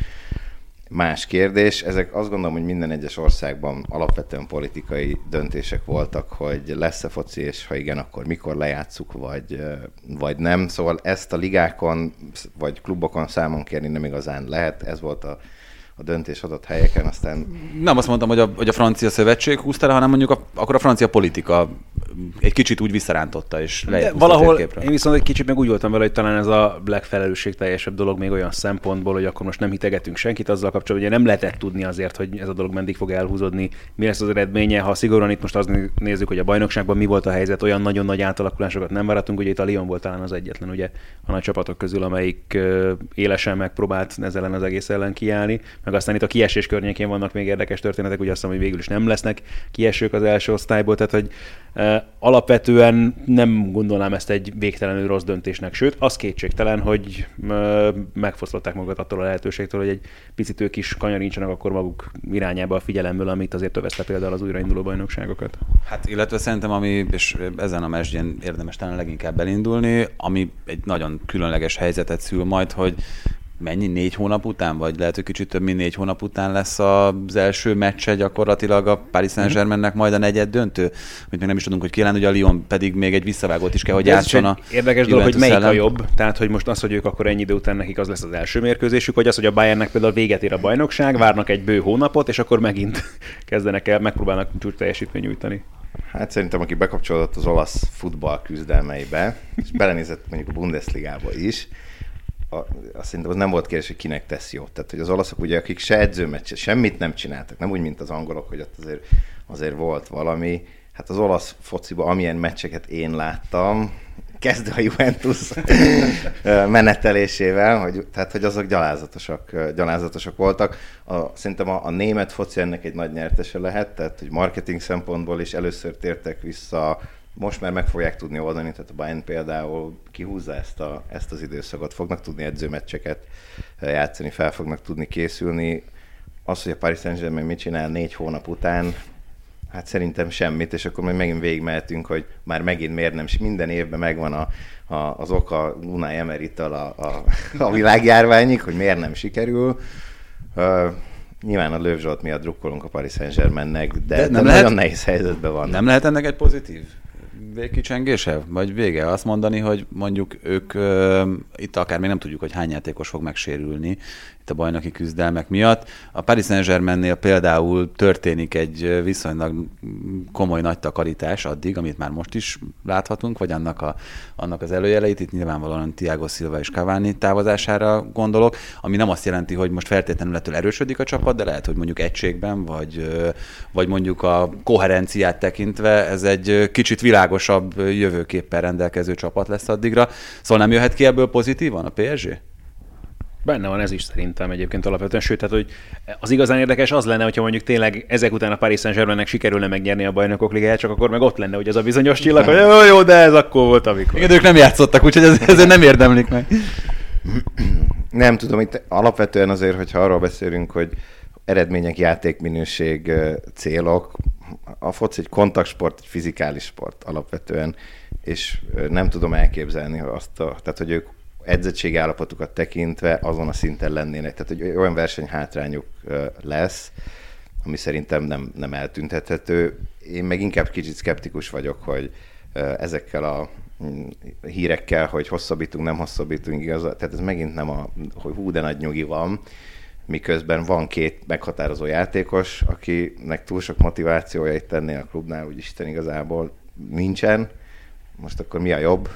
más 0.89 1.25
kérdés. 1.25 1.81
Ezek 1.81 2.15
azt 2.15 2.29
gondolom, 2.29 2.55
hogy 2.55 2.65
minden 2.65 2.91
egyes 2.91 3.17
országban 3.17 3.85
alapvetően 3.89 4.47
politikai 4.47 5.17
döntések 5.29 5.85
voltak, 5.85 6.29
hogy 6.29 6.61
lesz-e 6.67 7.09
foci, 7.09 7.41
és 7.41 7.67
ha 7.67 7.75
igen, 7.75 7.97
akkor 7.97 8.25
mikor 8.25 8.55
lejátszuk, 8.55 9.11
vagy, 9.11 9.63
vagy 10.07 10.38
nem. 10.38 10.67
Szóval 10.67 10.99
ezt 11.03 11.33
a 11.33 11.38
ligákon, 11.38 12.13
vagy 12.57 12.81
klubokon 12.81 13.27
számon 13.27 13.63
kérni 13.63 13.88
nem 13.88 14.05
igazán 14.05 14.45
lehet. 14.47 14.83
Ez 14.83 14.99
volt 15.01 15.23
a 15.23 15.38
a 15.97 16.03
döntés 16.03 16.44
adott 16.44 16.65
helyeken, 16.65 17.06
aztán... 17.06 17.45
Nem 17.81 17.97
azt 17.97 18.07
mondtam, 18.07 18.30
hogy 18.30 18.39
a, 18.39 18.50
hogy 18.56 18.68
a 18.68 18.71
francia 18.71 19.09
szövetség 19.09 19.59
húzta 19.59 19.88
le, 19.88 19.94
hanem 19.94 20.09
mondjuk 20.09 20.31
a, 20.31 20.45
akkor 20.53 20.75
a 20.75 20.80
francia 20.80 21.07
politika 21.07 21.69
egy 22.39 22.53
kicsit 22.53 22.81
úgy 22.81 22.92
visszarántotta, 22.92 23.62
és 23.62 23.86
De 23.89 24.12
valahol 24.12 24.59
én 24.59 24.89
viszont 24.89 25.15
egy 25.15 25.24
kicsit 25.24 25.45
meg 25.45 25.57
úgy 25.57 25.68
voltam 25.68 25.92
vele, 25.92 26.03
hogy 26.03 26.13
talán 26.13 26.38
ez 26.38 26.47
a 26.47 26.81
legfelelősségteljesebb 26.86 27.95
dolog 27.95 28.19
még 28.19 28.31
olyan 28.31 28.51
szempontból, 28.51 29.13
hogy 29.13 29.25
akkor 29.25 29.45
most 29.45 29.59
nem 29.59 29.71
hitegetünk 29.71 30.18
senkit 30.18 30.50
azzal 30.50 30.71
kapcsolatban, 30.71 31.09
hogy 31.09 31.19
nem 31.19 31.27
lehetett 31.27 31.59
tudni 31.59 31.83
azért, 31.83 32.18
hogy 32.18 32.38
ez 32.38 32.48
a 32.48 32.53
dolog 32.53 32.74
meddig 32.74 32.95
fog 32.95 33.12
elhúzódni, 33.12 33.69
mi 33.95 34.06
lesz 34.06 34.21
az 34.21 34.30
eredménye. 34.30 34.80
Ha 34.80 34.94
szigorúan 34.94 35.30
itt 35.30 35.41
most 35.41 35.56
azt 35.56 35.69
nézzük, 35.95 36.27
hogy 36.27 36.39
a 36.39 36.44
bajnokságban 36.44 36.98
mi 36.98 37.06
volt 37.06 37.25
a 37.25 37.31
helyzet, 37.31 37.63
olyan 37.63 37.81
nagyon 37.81 38.06
nagy 38.06 38.21
átalakulásokat 38.21 38.89
nem 38.89 39.06
várhatunk, 39.06 39.39
ugye 39.39 39.50
itt 39.50 39.59
a 39.59 39.65
Lyon 39.65 39.88
volt 39.88 40.01
talán 40.01 40.21
az 40.21 40.31
egyetlen 40.31 40.69
ugye 40.69 40.89
a 41.25 41.31
nagy 41.31 41.41
csapatok 41.41 41.77
közül, 41.77 42.03
amelyik 42.03 42.57
élesen 43.13 43.57
megpróbált 43.57 44.15
ezzel 44.21 44.44
ellen 44.44 44.53
az 44.53 44.63
egész 44.63 44.89
ellen 44.89 45.13
kiállni, 45.13 45.62
meg 45.85 45.93
aztán 45.93 46.15
itt 46.15 46.21
a 46.21 46.27
kiesés 46.27 46.67
környékén 46.67 47.07
vannak 47.07 47.33
még 47.33 47.47
érdekes 47.47 47.79
történetek, 47.79 48.19
ugye 48.19 48.31
azt 48.31 48.43
mondom, 48.43 48.59
hogy 48.61 48.69
végül 48.69 48.83
is 48.85 48.91
nem 48.91 49.07
lesznek 49.07 49.41
kiesők 49.71 50.13
az 50.13 50.23
első 50.23 50.53
osztályból, 50.53 50.95
tehát 50.95 51.11
hogy 51.11 51.29
Alapvetően 52.19 53.15
nem 53.25 53.71
gondolnám 53.71 54.13
ezt 54.13 54.29
egy 54.29 54.53
végtelenül 54.60 55.07
rossz 55.07 55.24
döntésnek, 55.24 55.74
sőt, 55.74 55.95
az 56.00 56.15
kétségtelen, 56.15 56.79
hogy 56.79 57.27
megfosztották 58.13 58.74
magukat 58.74 59.00
attól 59.00 59.19
a 59.19 59.24
lehetőségtől, 59.24 59.81
hogy 59.81 59.89
egy 59.89 60.00
picit 60.36 60.62
ők 60.62 60.75
is 60.75 60.95
kanyarincsanak 60.98 61.50
akkor 61.50 61.71
maguk 61.71 62.12
irányába 62.31 62.75
a 62.75 62.79
figyelemből, 62.79 63.29
amit 63.29 63.53
azért 63.53 63.77
övezte 63.77 64.03
például 64.03 64.33
az 64.33 64.41
újrainduló 64.41 64.81
bajnokságokat. 64.81 65.57
Hát 65.86 66.07
illetve 66.07 66.38
szerintem, 66.38 66.71
ami, 66.71 67.05
és 67.12 67.38
ezen 67.57 67.83
a 67.83 67.88
mesdjén 67.88 68.38
érdemes 68.43 68.75
talán 68.75 68.95
leginkább 68.95 69.39
elindulni, 69.39 70.07
ami 70.17 70.51
egy 70.65 70.79
nagyon 70.86 71.19
különleges 71.25 71.77
helyzetet 71.77 72.21
szül 72.21 72.43
majd, 72.43 72.71
hogy 72.71 72.95
mennyi, 73.59 73.88
négy 73.88 74.13
hónap 74.13 74.45
után, 74.45 74.77
vagy 74.77 75.00
lehet, 75.00 75.15
hogy 75.15 75.24
kicsit 75.24 75.50
több, 75.50 75.62
mint 75.62 75.77
négy 75.77 75.93
hónap 75.93 76.21
után 76.21 76.51
lesz 76.51 76.79
az 76.79 77.35
első 77.35 77.74
meccse 77.74 78.15
gyakorlatilag 78.15 78.88
a 78.88 78.97
Paris 79.12 79.29
mhm. 79.29 79.39
Saint-Germainnek 79.39 79.93
majd 79.93 80.13
a 80.13 80.17
negyed 80.17 80.50
döntő, 80.50 80.91
hogy 81.29 81.39
még 81.39 81.47
nem 81.47 81.57
is 81.57 81.63
tudunk, 81.63 81.81
hogy 81.81 81.91
ki 81.91 82.01
lenne, 82.01 82.17
ugye 82.17 82.27
a 82.27 82.31
Lyon 82.31 82.65
pedig 82.67 82.93
még 82.93 83.13
egy 83.13 83.24
visszavágót 83.24 83.74
is 83.74 83.83
kell, 83.83 83.95
hogy 83.95 84.05
játszon 84.05 84.45
a 84.45 84.57
Érdekes 84.71 85.07
dolog, 85.07 85.24
hogy 85.24 85.35
melyik 85.35 85.63
a 85.63 85.71
jobb, 85.71 86.05
tehát 86.15 86.38
hogy 86.38 86.50
most 86.50 86.67
az, 86.67 86.79
hogy 86.79 86.91
ők 86.91 87.05
akkor 87.05 87.27
ennyi 87.27 87.41
idő 87.41 87.53
után 87.53 87.75
nekik 87.75 87.97
az 87.97 88.07
lesz 88.07 88.24
az 88.24 88.31
első 88.31 88.59
mérkőzésük, 88.59 89.15
vagy 89.15 89.27
az, 89.27 89.35
hogy 89.35 89.45
a 89.45 89.51
Bayernnek 89.51 89.91
például 89.91 90.13
véget 90.13 90.43
ér 90.43 90.53
a 90.53 90.57
bajnokság, 90.57 91.17
várnak 91.17 91.50
egy 91.50 91.63
bő 91.63 91.79
hónapot, 91.79 92.29
és 92.29 92.39
akkor 92.39 92.59
megint 92.59 93.03
kezdenek 93.45 93.88
el, 93.88 94.00
megpróbálnak 94.00 94.50
csúcs 94.59 94.75
teljesítmény 94.75 95.21
nyújtani. 95.21 95.63
Hát 96.12 96.31
szerintem, 96.31 96.62
aki 96.62 96.74
bekapcsolódott 96.74 97.35
az 97.35 97.45
olasz 97.45 97.83
futball 97.91 98.41
küzdelmeibe, 98.41 99.38
és 99.55 99.71
belenézett 99.71 100.25
mondjuk 100.29 100.50
a 100.50 100.59
Bundesligába 100.59 101.33
is, 101.33 101.67
a, 102.55 102.67
azt 102.93 103.07
szerintem 103.07 103.31
az 103.31 103.38
nem 103.38 103.50
volt 103.50 103.67
kérdés, 103.67 103.88
hogy 103.88 103.95
kinek 103.95 104.25
tesz 104.25 104.53
jót. 104.53 104.71
Tehát, 104.71 104.91
hogy 104.91 105.00
az 105.00 105.09
olaszok 105.09 105.39
ugye, 105.39 105.57
akik 105.57 105.79
se 105.79 106.00
edzőmeccset, 106.00 106.57
semmit 106.57 107.00
nem 107.00 107.15
csináltak, 107.15 107.57
nem 107.57 107.71
úgy, 107.71 107.81
mint 107.81 108.01
az 108.01 108.09
angolok, 108.09 108.47
hogy 108.47 108.59
ott 108.59 108.75
azért, 108.79 109.05
azért 109.47 109.75
volt 109.75 110.07
valami. 110.07 110.67
Hát 110.91 111.09
az 111.09 111.17
olasz 111.17 111.55
fociba, 111.59 112.05
amilyen 112.05 112.35
meccseket 112.35 112.85
én 112.85 113.15
láttam, 113.15 113.93
kezdve 114.39 114.74
a 114.75 114.79
Juventus 114.79 115.51
menetelésével, 116.77 117.79
hogy, 117.79 118.07
tehát 118.13 118.31
hogy 118.31 118.43
azok 118.43 118.65
gyalázatosak, 118.65 119.71
gyalázatosak 119.75 120.38
voltak. 120.38 120.77
A, 121.05 121.38
szerintem 121.38 121.69
a, 121.69 121.85
a 121.85 121.89
német 121.89 122.31
foci 122.31 122.62
ennek 122.62 122.85
egy 122.85 122.93
nagy 122.93 123.12
nyertese 123.12 123.59
lehet, 123.59 123.88
tehát 123.88 124.19
hogy 124.19 124.31
marketing 124.31 124.81
szempontból 124.81 125.41
is 125.41 125.53
először 125.53 125.97
tértek 125.97 126.41
vissza 126.41 127.00
most 127.38 127.62
már 127.62 127.72
meg 127.72 127.88
fogják 127.88 128.15
tudni 128.15 128.39
oldani, 128.39 128.72
tehát 128.72 128.89
a 128.89 128.94
Bayern 128.94 129.24
például 129.24 129.98
kihúzza 130.12 130.56
ezt, 130.56 130.80
a, 130.80 131.04
ezt 131.10 131.32
az 131.32 131.42
időszakot, 131.42 131.94
fognak 131.94 132.22
tudni 132.22 132.44
edzőmeccseket 132.44 133.27
eh, 133.80 133.92
játszani, 133.92 134.30
fel 134.30 134.51
fognak 134.51 134.82
tudni 134.82 135.08
készülni. 135.08 135.84
az, 136.44 136.63
hogy 136.63 136.72
a 136.72 136.77
Paris 136.77 137.00
Saint-Germain 137.00 137.46
mit 137.46 137.60
csinál 137.60 137.89
négy 137.89 138.13
hónap 138.13 138.48
után, 138.48 138.94
hát 139.72 139.88
szerintem 139.88 140.30
semmit, 140.30 140.74
és 140.74 140.86
akkor 140.86 141.04
majd 141.04 141.15
megint 141.15 141.39
végigmehetünk, 141.39 142.06
hogy 142.06 142.25
már 142.44 142.62
megint 142.62 142.96
miért 142.96 143.13
nem, 143.13 143.25
minden 143.39 143.70
évben 143.70 144.00
megvan 144.00 144.34
a, 144.34 144.48
a, 144.94 145.18
az 145.18 145.32
oka 145.32 145.77
Unai 145.84 146.15
Emerittal 146.15 146.74
a, 146.74 146.94
a, 146.98 147.24
a 147.58 147.72
világjárványig, 147.72 148.62
hogy 148.62 148.75
miért 148.75 149.00
nem 149.00 149.13
sikerül. 149.13 149.80
Uh, 150.56 150.94
nyilván 151.42 151.74
a 151.74 151.80
Löv 151.80 152.00
Zsolt 152.00 152.22
miatt 152.22 152.42
drukkolunk 152.42 152.84
a 152.84 152.88
Paris 152.88 153.12
Saint-Germainnek, 153.12 153.94
de, 153.94 154.15
de, 154.15 154.22
nem 154.22 154.32
de 154.32 154.42
lehet, 154.42 154.62
nagyon 154.62 154.77
nehéz 154.77 155.04
helyzetben 155.04 155.51
van. 155.51 155.70
Nem 155.70 155.86
lehet 155.86 156.06
ennek 156.06 156.25
egy 156.25 156.36
pozitív 156.36 156.84
végkicsengése? 157.55 158.41
Vagy 158.47 158.74
vége? 158.74 159.07
Azt 159.07 159.25
mondani, 159.25 159.59
hogy 159.59 159.85
mondjuk 159.89 160.35
ők, 160.43 160.74
itt 161.55 161.75
akár 161.75 162.00
még 162.00 162.09
nem 162.09 162.19
tudjuk, 162.19 162.39
hogy 162.39 162.51
hány 162.51 162.69
játékos 162.69 163.07
fog 163.07 163.21
megsérülni, 163.21 163.97
itt 164.45 164.51
a 164.51 164.53
bajnoki 164.53 164.91
küzdelmek 164.91 165.49
miatt. 165.49 165.89
A 166.11 166.21
Paris 166.21 166.45
Saint-Germainnél 166.45 167.15
például 167.15 167.91
történik 167.95 168.53
egy 168.53 169.03
viszonylag 169.03 169.65
komoly 170.31 170.61
nagy 170.61 170.79
takarítás 170.79 171.45
addig, 171.45 171.77
amit 171.77 171.97
már 171.97 172.09
most 172.09 172.35
is 172.35 172.59
láthatunk, 172.85 173.37
vagy 173.37 173.51
annak, 173.51 173.81
a, 173.81 173.95
annak 174.35 174.61
az 174.61 174.71
előjeleit, 174.71 175.19
itt 175.19 175.31
nyilvánvalóan 175.31 175.93
Tiago 175.93 176.27
Silva 176.27 176.59
és 176.59 176.69
Cavani 176.69 177.17
távozására 177.17 178.05
gondolok, 178.13 178.55
ami 178.81 178.95
nem 178.95 179.09
azt 179.09 179.25
jelenti, 179.25 179.53
hogy 179.53 179.71
most 179.71 179.87
feltétlenül 179.87 180.35
ettől 180.35 180.55
erősödik 180.55 180.99
a 180.99 181.03
csapat, 181.03 181.35
de 181.35 181.43
lehet, 181.43 181.65
hogy 181.65 181.75
mondjuk 181.75 181.99
egységben, 181.99 182.65
vagy, 182.65 183.11
vagy 183.71 183.87
mondjuk 183.87 184.23
a 184.23 184.49
koherenciát 184.63 185.39
tekintve 185.39 186.07
ez 186.07 186.23
egy 186.23 186.69
kicsit 186.71 187.01
világosabb 187.01 187.77
jövőképpen 187.77 188.61
rendelkező 188.61 189.15
csapat 189.15 189.47
lesz 189.47 189.69
addigra. 189.69 190.09
Szóval 190.41 190.65
nem 190.65 190.75
jöhet 190.75 190.93
ki 190.93 191.05
ebből 191.05 191.29
pozitívan 191.29 191.85
a 191.85 191.89
PSG? 191.89 192.41
Benne 193.45 193.67
van 193.67 193.79
ez 193.79 193.91
is 193.91 194.03
szerintem 194.03 194.51
egyébként 194.51 194.85
alapvetően, 194.85 195.21
sőt, 195.21 195.39
tehát, 195.39 195.55
hogy 195.55 195.65
az 196.19 196.31
igazán 196.31 196.59
érdekes 196.59 196.91
az 196.91 197.05
lenne, 197.05 197.23
hogyha 197.23 197.41
mondjuk 197.41 197.63
tényleg 197.63 198.05
ezek 198.07 198.33
után 198.33 198.51
a 198.51 198.55
Paris 198.55 198.79
Saint-Germainnek 198.79 199.27
sikerülne 199.27 199.67
megnyerni 199.67 200.05
a 200.05 200.11
bajnokok 200.11 200.53
ligáját, 200.53 200.79
csak 200.79 200.91
akkor 200.91 201.09
meg 201.09 201.21
ott 201.21 201.37
lenne, 201.37 201.55
hogy 201.55 201.67
az 201.67 201.75
a 201.75 201.81
bizonyos 201.81 202.19
csillag, 202.19 202.45
hogy 202.45 202.55
jó, 202.55 202.83
jó, 202.83 203.03
de 203.03 203.13
ez 203.13 203.33
akkor 203.33 203.65
volt, 203.65 203.87
amikor. 203.87 204.17
Igen, 204.19 204.31
ők 204.31 204.41
nem 204.41 204.55
játszottak, 204.55 205.03
úgyhogy 205.03 205.23
ez, 205.23 205.41
ezért 205.47 205.67
nem 205.67 205.81
érdemlik 205.81 206.27
meg. 206.29 206.45
Nem 208.09 208.37
tudom, 208.37 208.59
itt 208.59 208.81
alapvetően 208.87 209.49
azért, 209.49 209.75
hogyha 209.75 209.99
arról 209.99 210.19
beszélünk, 210.19 210.71
hogy 210.71 210.89
eredmények, 211.45 211.97
játékminőség, 211.97 213.11
célok, 213.53 214.11
a 214.79 214.91
foci 214.91 215.21
egy 215.21 215.29
kontaktsport, 215.29 215.99
egy 215.99 216.07
fizikális 216.07 216.63
sport 216.63 217.03
alapvetően, 217.03 217.75
és 218.23 218.57
nem 218.89 219.09
tudom 219.09 219.33
elképzelni 219.33 219.99
azt, 219.99 220.39
a, 220.39 220.55
tehát 220.63 220.77
hogy 220.77 220.91
ők 220.91 221.07
edzettségi 221.45 221.97
állapotukat 221.97 222.49
tekintve 222.49 223.19
azon 223.21 223.47
a 223.47 223.53
szinten 223.53 223.91
lennének. 223.91 224.33
Tehát, 224.33 224.47
hogy 224.47 224.77
olyan 224.77 224.93
versenyhátrányuk 224.93 225.85
lesz, 226.41 226.91
ami 227.65 227.77
szerintem 227.77 228.23
nem, 228.23 228.51
nem 228.55 228.73
eltüntethető. 228.73 229.79
Én 230.11 230.23
meg 230.23 230.41
inkább 230.41 230.69
kicsit 230.69 230.95
szkeptikus 230.95 231.49
vagyok, 231.49 231.83
hogy 231.83 232.11
ezekkel 232.77 233.23
a 233.23 233.49
mm, 233.83 234.07
hírekkel, 234.41 235.07
hogy 235.07 235.27
hosszabbítunk, 235.27 235.85
nem 235.85 235.97
hosszabbítunk, 235.97 236.61
igaz, 236.61 236.81
tehát 236.81 237.13
ez 237.13 237.19
megint 237.19 237.53
nem 237.53 237.69
a, 237.69 237.89
hogy 238.13 238.33
hú, 238.35 238.51
de 238.51 238.61
nagy 238.61 238.77
nyugi 238.77 239.03
van, 239.03 239.39
miközben 240.05 240.63
van 240.63 240.87
két 240.87 241.27
meghatározó 241.27 241.85
játékos, 241.85 242.61
akinek 242.61 243.43
túl 243.43 243.61
sok 243.61 243.77
motivációja 243.77 244.53
itt 244.53 244.67
tenni 244.67 244.93
a 244.93 245.07
klubnál, 245.11 245.45
úgy 245.45 245.57
Isten 245.57 245.87
igazából 245.87 246.51
nincsen. 246.89 247.49
Most 248.15 248.39
akkor 248.39 248.59
mi 248.59 248.71
a 248.71 248.77
jobb? 248.77 249.09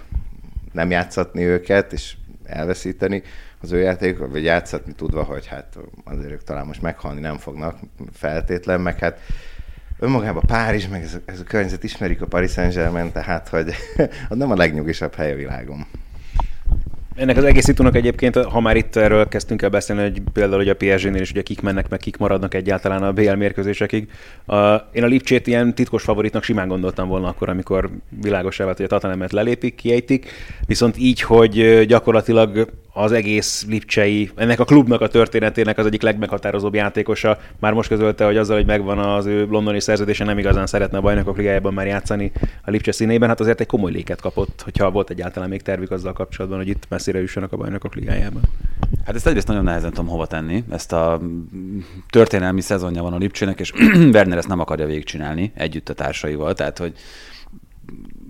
Nem 0.72 0.92
játszatni 0.92 1.44
őket, 1.44 1.94
és 1.94 2.16
elveszíteni 2.50 3.24
az 3.62 3.72
ő 3.72 3.80
játék, 3.80 4.18
vagy 4.18 4.44
játszatni 4.44 4.94
tudva, 4.94 5.24
hogy 5.24 5.48
hát 5.48 5.78
azért 6.04 6.32
ők 6.32 6.44
talán 6.44 6.66
most 6.66 6.82
meghalni 6.82 7.20
nem 7.20 7.38
fognak 7.38 7.80
feltétlen, 8.14 8.82
meg 8.82 9.00
hát 9.00 9.20
önmagában 10.00 10.44
Párizs, 10.48 10.88
meg 10.88 11.04
ez 11.04 11.14
a, 11.14 11.20
ez 11.26 11.40
a 11.40 11.44
környezet 11.44 11.84
ismerik 11.84 12.22
a 12.22 12.26
Paris 12.26 12.52
Saint-Germain, 12.52 13.12
tehát 13.12 13.48
hogy 13.48 13.74
az 14.30 14.38
nem 14.38 14.52
a 14.52 14.56
legnyugisabb 14.56 15.16
hely 15.16 15.32
a 15.32 15.36
világon. 15.36 15.88
Ennek 17.20 17.38
az 17.38 17.44
egész 17.44 17.64
szitónak 17.64 17.96
egyébként, 17.96 18.36
ha 18.36 18.60
már 18.60 18.76
itt 18.76 18.96
erről 18.96 19.28
kezdtünk 19.28 19.62
el 19.62 19.70
beszélni, 19.70 20.02
hogy 20.02 20.22
például 20.34 20.58
hogy 20.58 20.70
a 20.70 20.76
PSG-nél 20.76 21.22
is 21.22 21.32
ugye 21.32 21.42
kik 21.42 21.62
mennek, 21.62 21.90
meg 21.90 22.00
kik 22.00 22.18
maradnak 22.18 22.54
egyáltalán 22.54 23.04
a 23.04 23.12
BL 23.12 23.32
mérkőzésekig. 23.32 24.08
Uh, 24.48 24.58
én 24.92 25.04
a 25.04 25.08
Lipcsét 25.08 25.48
ilyen 25.48 25.76
titkos 25.76 26.04
favoritnak 26.04 26.44
simán 26.44 26.68
gondoltam 26.68 27.08
volna 27.08 27.28
akkor, 27.28 27.50
amikor 27.50 27.90
világos 28.22 28.58
vált, 28.58 28.76
hogy 28.76 28.86
a 28.86 28.90
Tatanemet 28.90 29.32
lelépik, 29.32 29.76
kiejtik. 29.76 30.30
Viszont 30.68 30.98
így, 30.98 31.22
hogy 31.22 31.86
gyakorlatilag 31.86 32.70
az 33.00 33.12
egész 33.12 33.66
Lipcsei, 33.68 34.32
ennek 34.36 34.60
a 34.60 34.66
klubnak 34.66 35.02
a 35.02 35.08
történetének 35.08 35.78
az 35.78 35.86
egyik 35.86 36.02
legmeghatározóbb 36.02 36.76
játékosa. 36.76 37.38
Már 37.60 37.74
most 37.74 37.90
közölte, 37.90 38.26
hogy 38.26 38.38
azzal, 38.38 38.56
hogy 38.56 38.66
megvan 38.66 38.98
az 39.00 39.26
ő 39.26 39.48
londoni 39.50 39.80
szerződése, 39.80 40.24
nem 40.24 40.38
igazán 40.38 40.68
szeretne 40.68 40.98
a 40.98 41.02
bajnokok 41.02 41.38
ligájában 41.38 41.74
már 41.74 41.88
játszani 41.88 42.32
a 42.66 42.70
Lipcse 42.70 42.92
színében. 42.92 43.30
Hát 43.30 43.40
azért 43.40 43.60
egy 43.60 43.68
komoly 43.68 43.92
léket 43.92 44.22
kapott, 44.22 44.62
hogyha 44.64 44.92
volt 44.92 45.10
egyáltalán 45.10 45.50
még 45.50 45.62
tervük 45.62 45.92
azzal 45.92 46.14
kapcsolatban, 46.14 46.60
hogy 46.60 46.68
itt 46.68 46.84
messzire 46.90 47.20
jussanak 47.20 47.54
a 47.54 47.58
bajnokok 47.58 47.96
ligájában. 47.96 48.42
Hát 49.06 49.16
ezt 49.16 49.28
egyrészt 49.28 49.48
nagyon 49.48 49.64
nehezen 49.64 49.90
tudom 49.90 50.08
hova 50.08 50.26
tenni. 50.26 50.64
Ezt 50.70 50.94
a 50.94 51.22
történelmi 52.10 52.62
szezonja 52.62 53.02
van 53.02 53.14
a 53.14 53.18
Lipcsének, 53.18 53.60
és 53.60 53.74
Werner 54.14 54.38
ezt 54.38 54.48
nem 54.48 54.60
akarja 54.60 54.86
végigcsinálni 54.86 55.52
együtt 55.56 55.90
a 55.90 55.94
társaival. 55.94 56.54
Tehát, 56.54 56.78
hogy 56.78 56.94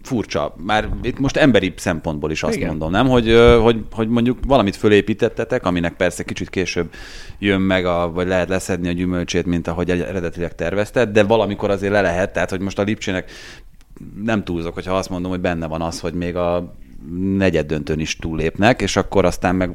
furcsa. 0.03 0.55
Már 0.63 0.89
itt 1.01 1.19
most 1.19 1.37
emberi 1.37 1.73
szempontból 1.77 2.31
is 2.31 2.43
azt 2.43 2.55
Igen. 2.55 2.67
mondom, 2.67 2.91
nem? 2.91 3.07
Hogy, 3.07 3.35
hogy, 3.61 3.77
hogy 3.91 4.07
mondjuk 4.07 4.37
valamit 4.47 4.75
fölépítettetek, 4.75 5.65
aminek 5.65 5.95
persze 5.95 6.23
kicsit 6.23 6.49
később 6.49 6.93
jön 7.39 7.61
meg, 7.61 7.85
a, 7.85 8.11
vagy 8.11 8.27
lehet 8.27 8.49
leszedni 8.49 8.87
a 8.87 8.91
gyümölcsét, 8.91 9.45
mint 9.45 9.67
ahogy 9.67 9.89
eredetileg 9.89 10.55
tervezted, 10.55 11.09
de 11.09 11.23
valamikor 11.23 11.69
azért 11.69 11.91
le 11.91 12.01
lehet, 12.01 12.33
tehát 12.33 12.49
hogy 12.49 12.59
most 12.59 12.79
a 12.79 12.83
Lipcsének 12.83 13.31
nem 14.23 14.43
túlzok, 14.43 14.73
hogyha 14.73 14.95
azt 14.95 15.09
mondom, 15.09 15.31
hogy 15.31 15.41
benne 15.41 15.67
van 15.67 15.81
az, 15.81 15.99
hogy 15.99 16.13
még 16.13 16.35
a 16.35 16.75
negyed 17.37 17.65
döntőn 17.65 17.99
is 17.99 18.15
túlépnek, 18.15 18.81
és 18.81 18.95
akkor 18.95 19.25
aztán 19.25 19.55
meg... 19.55 19.71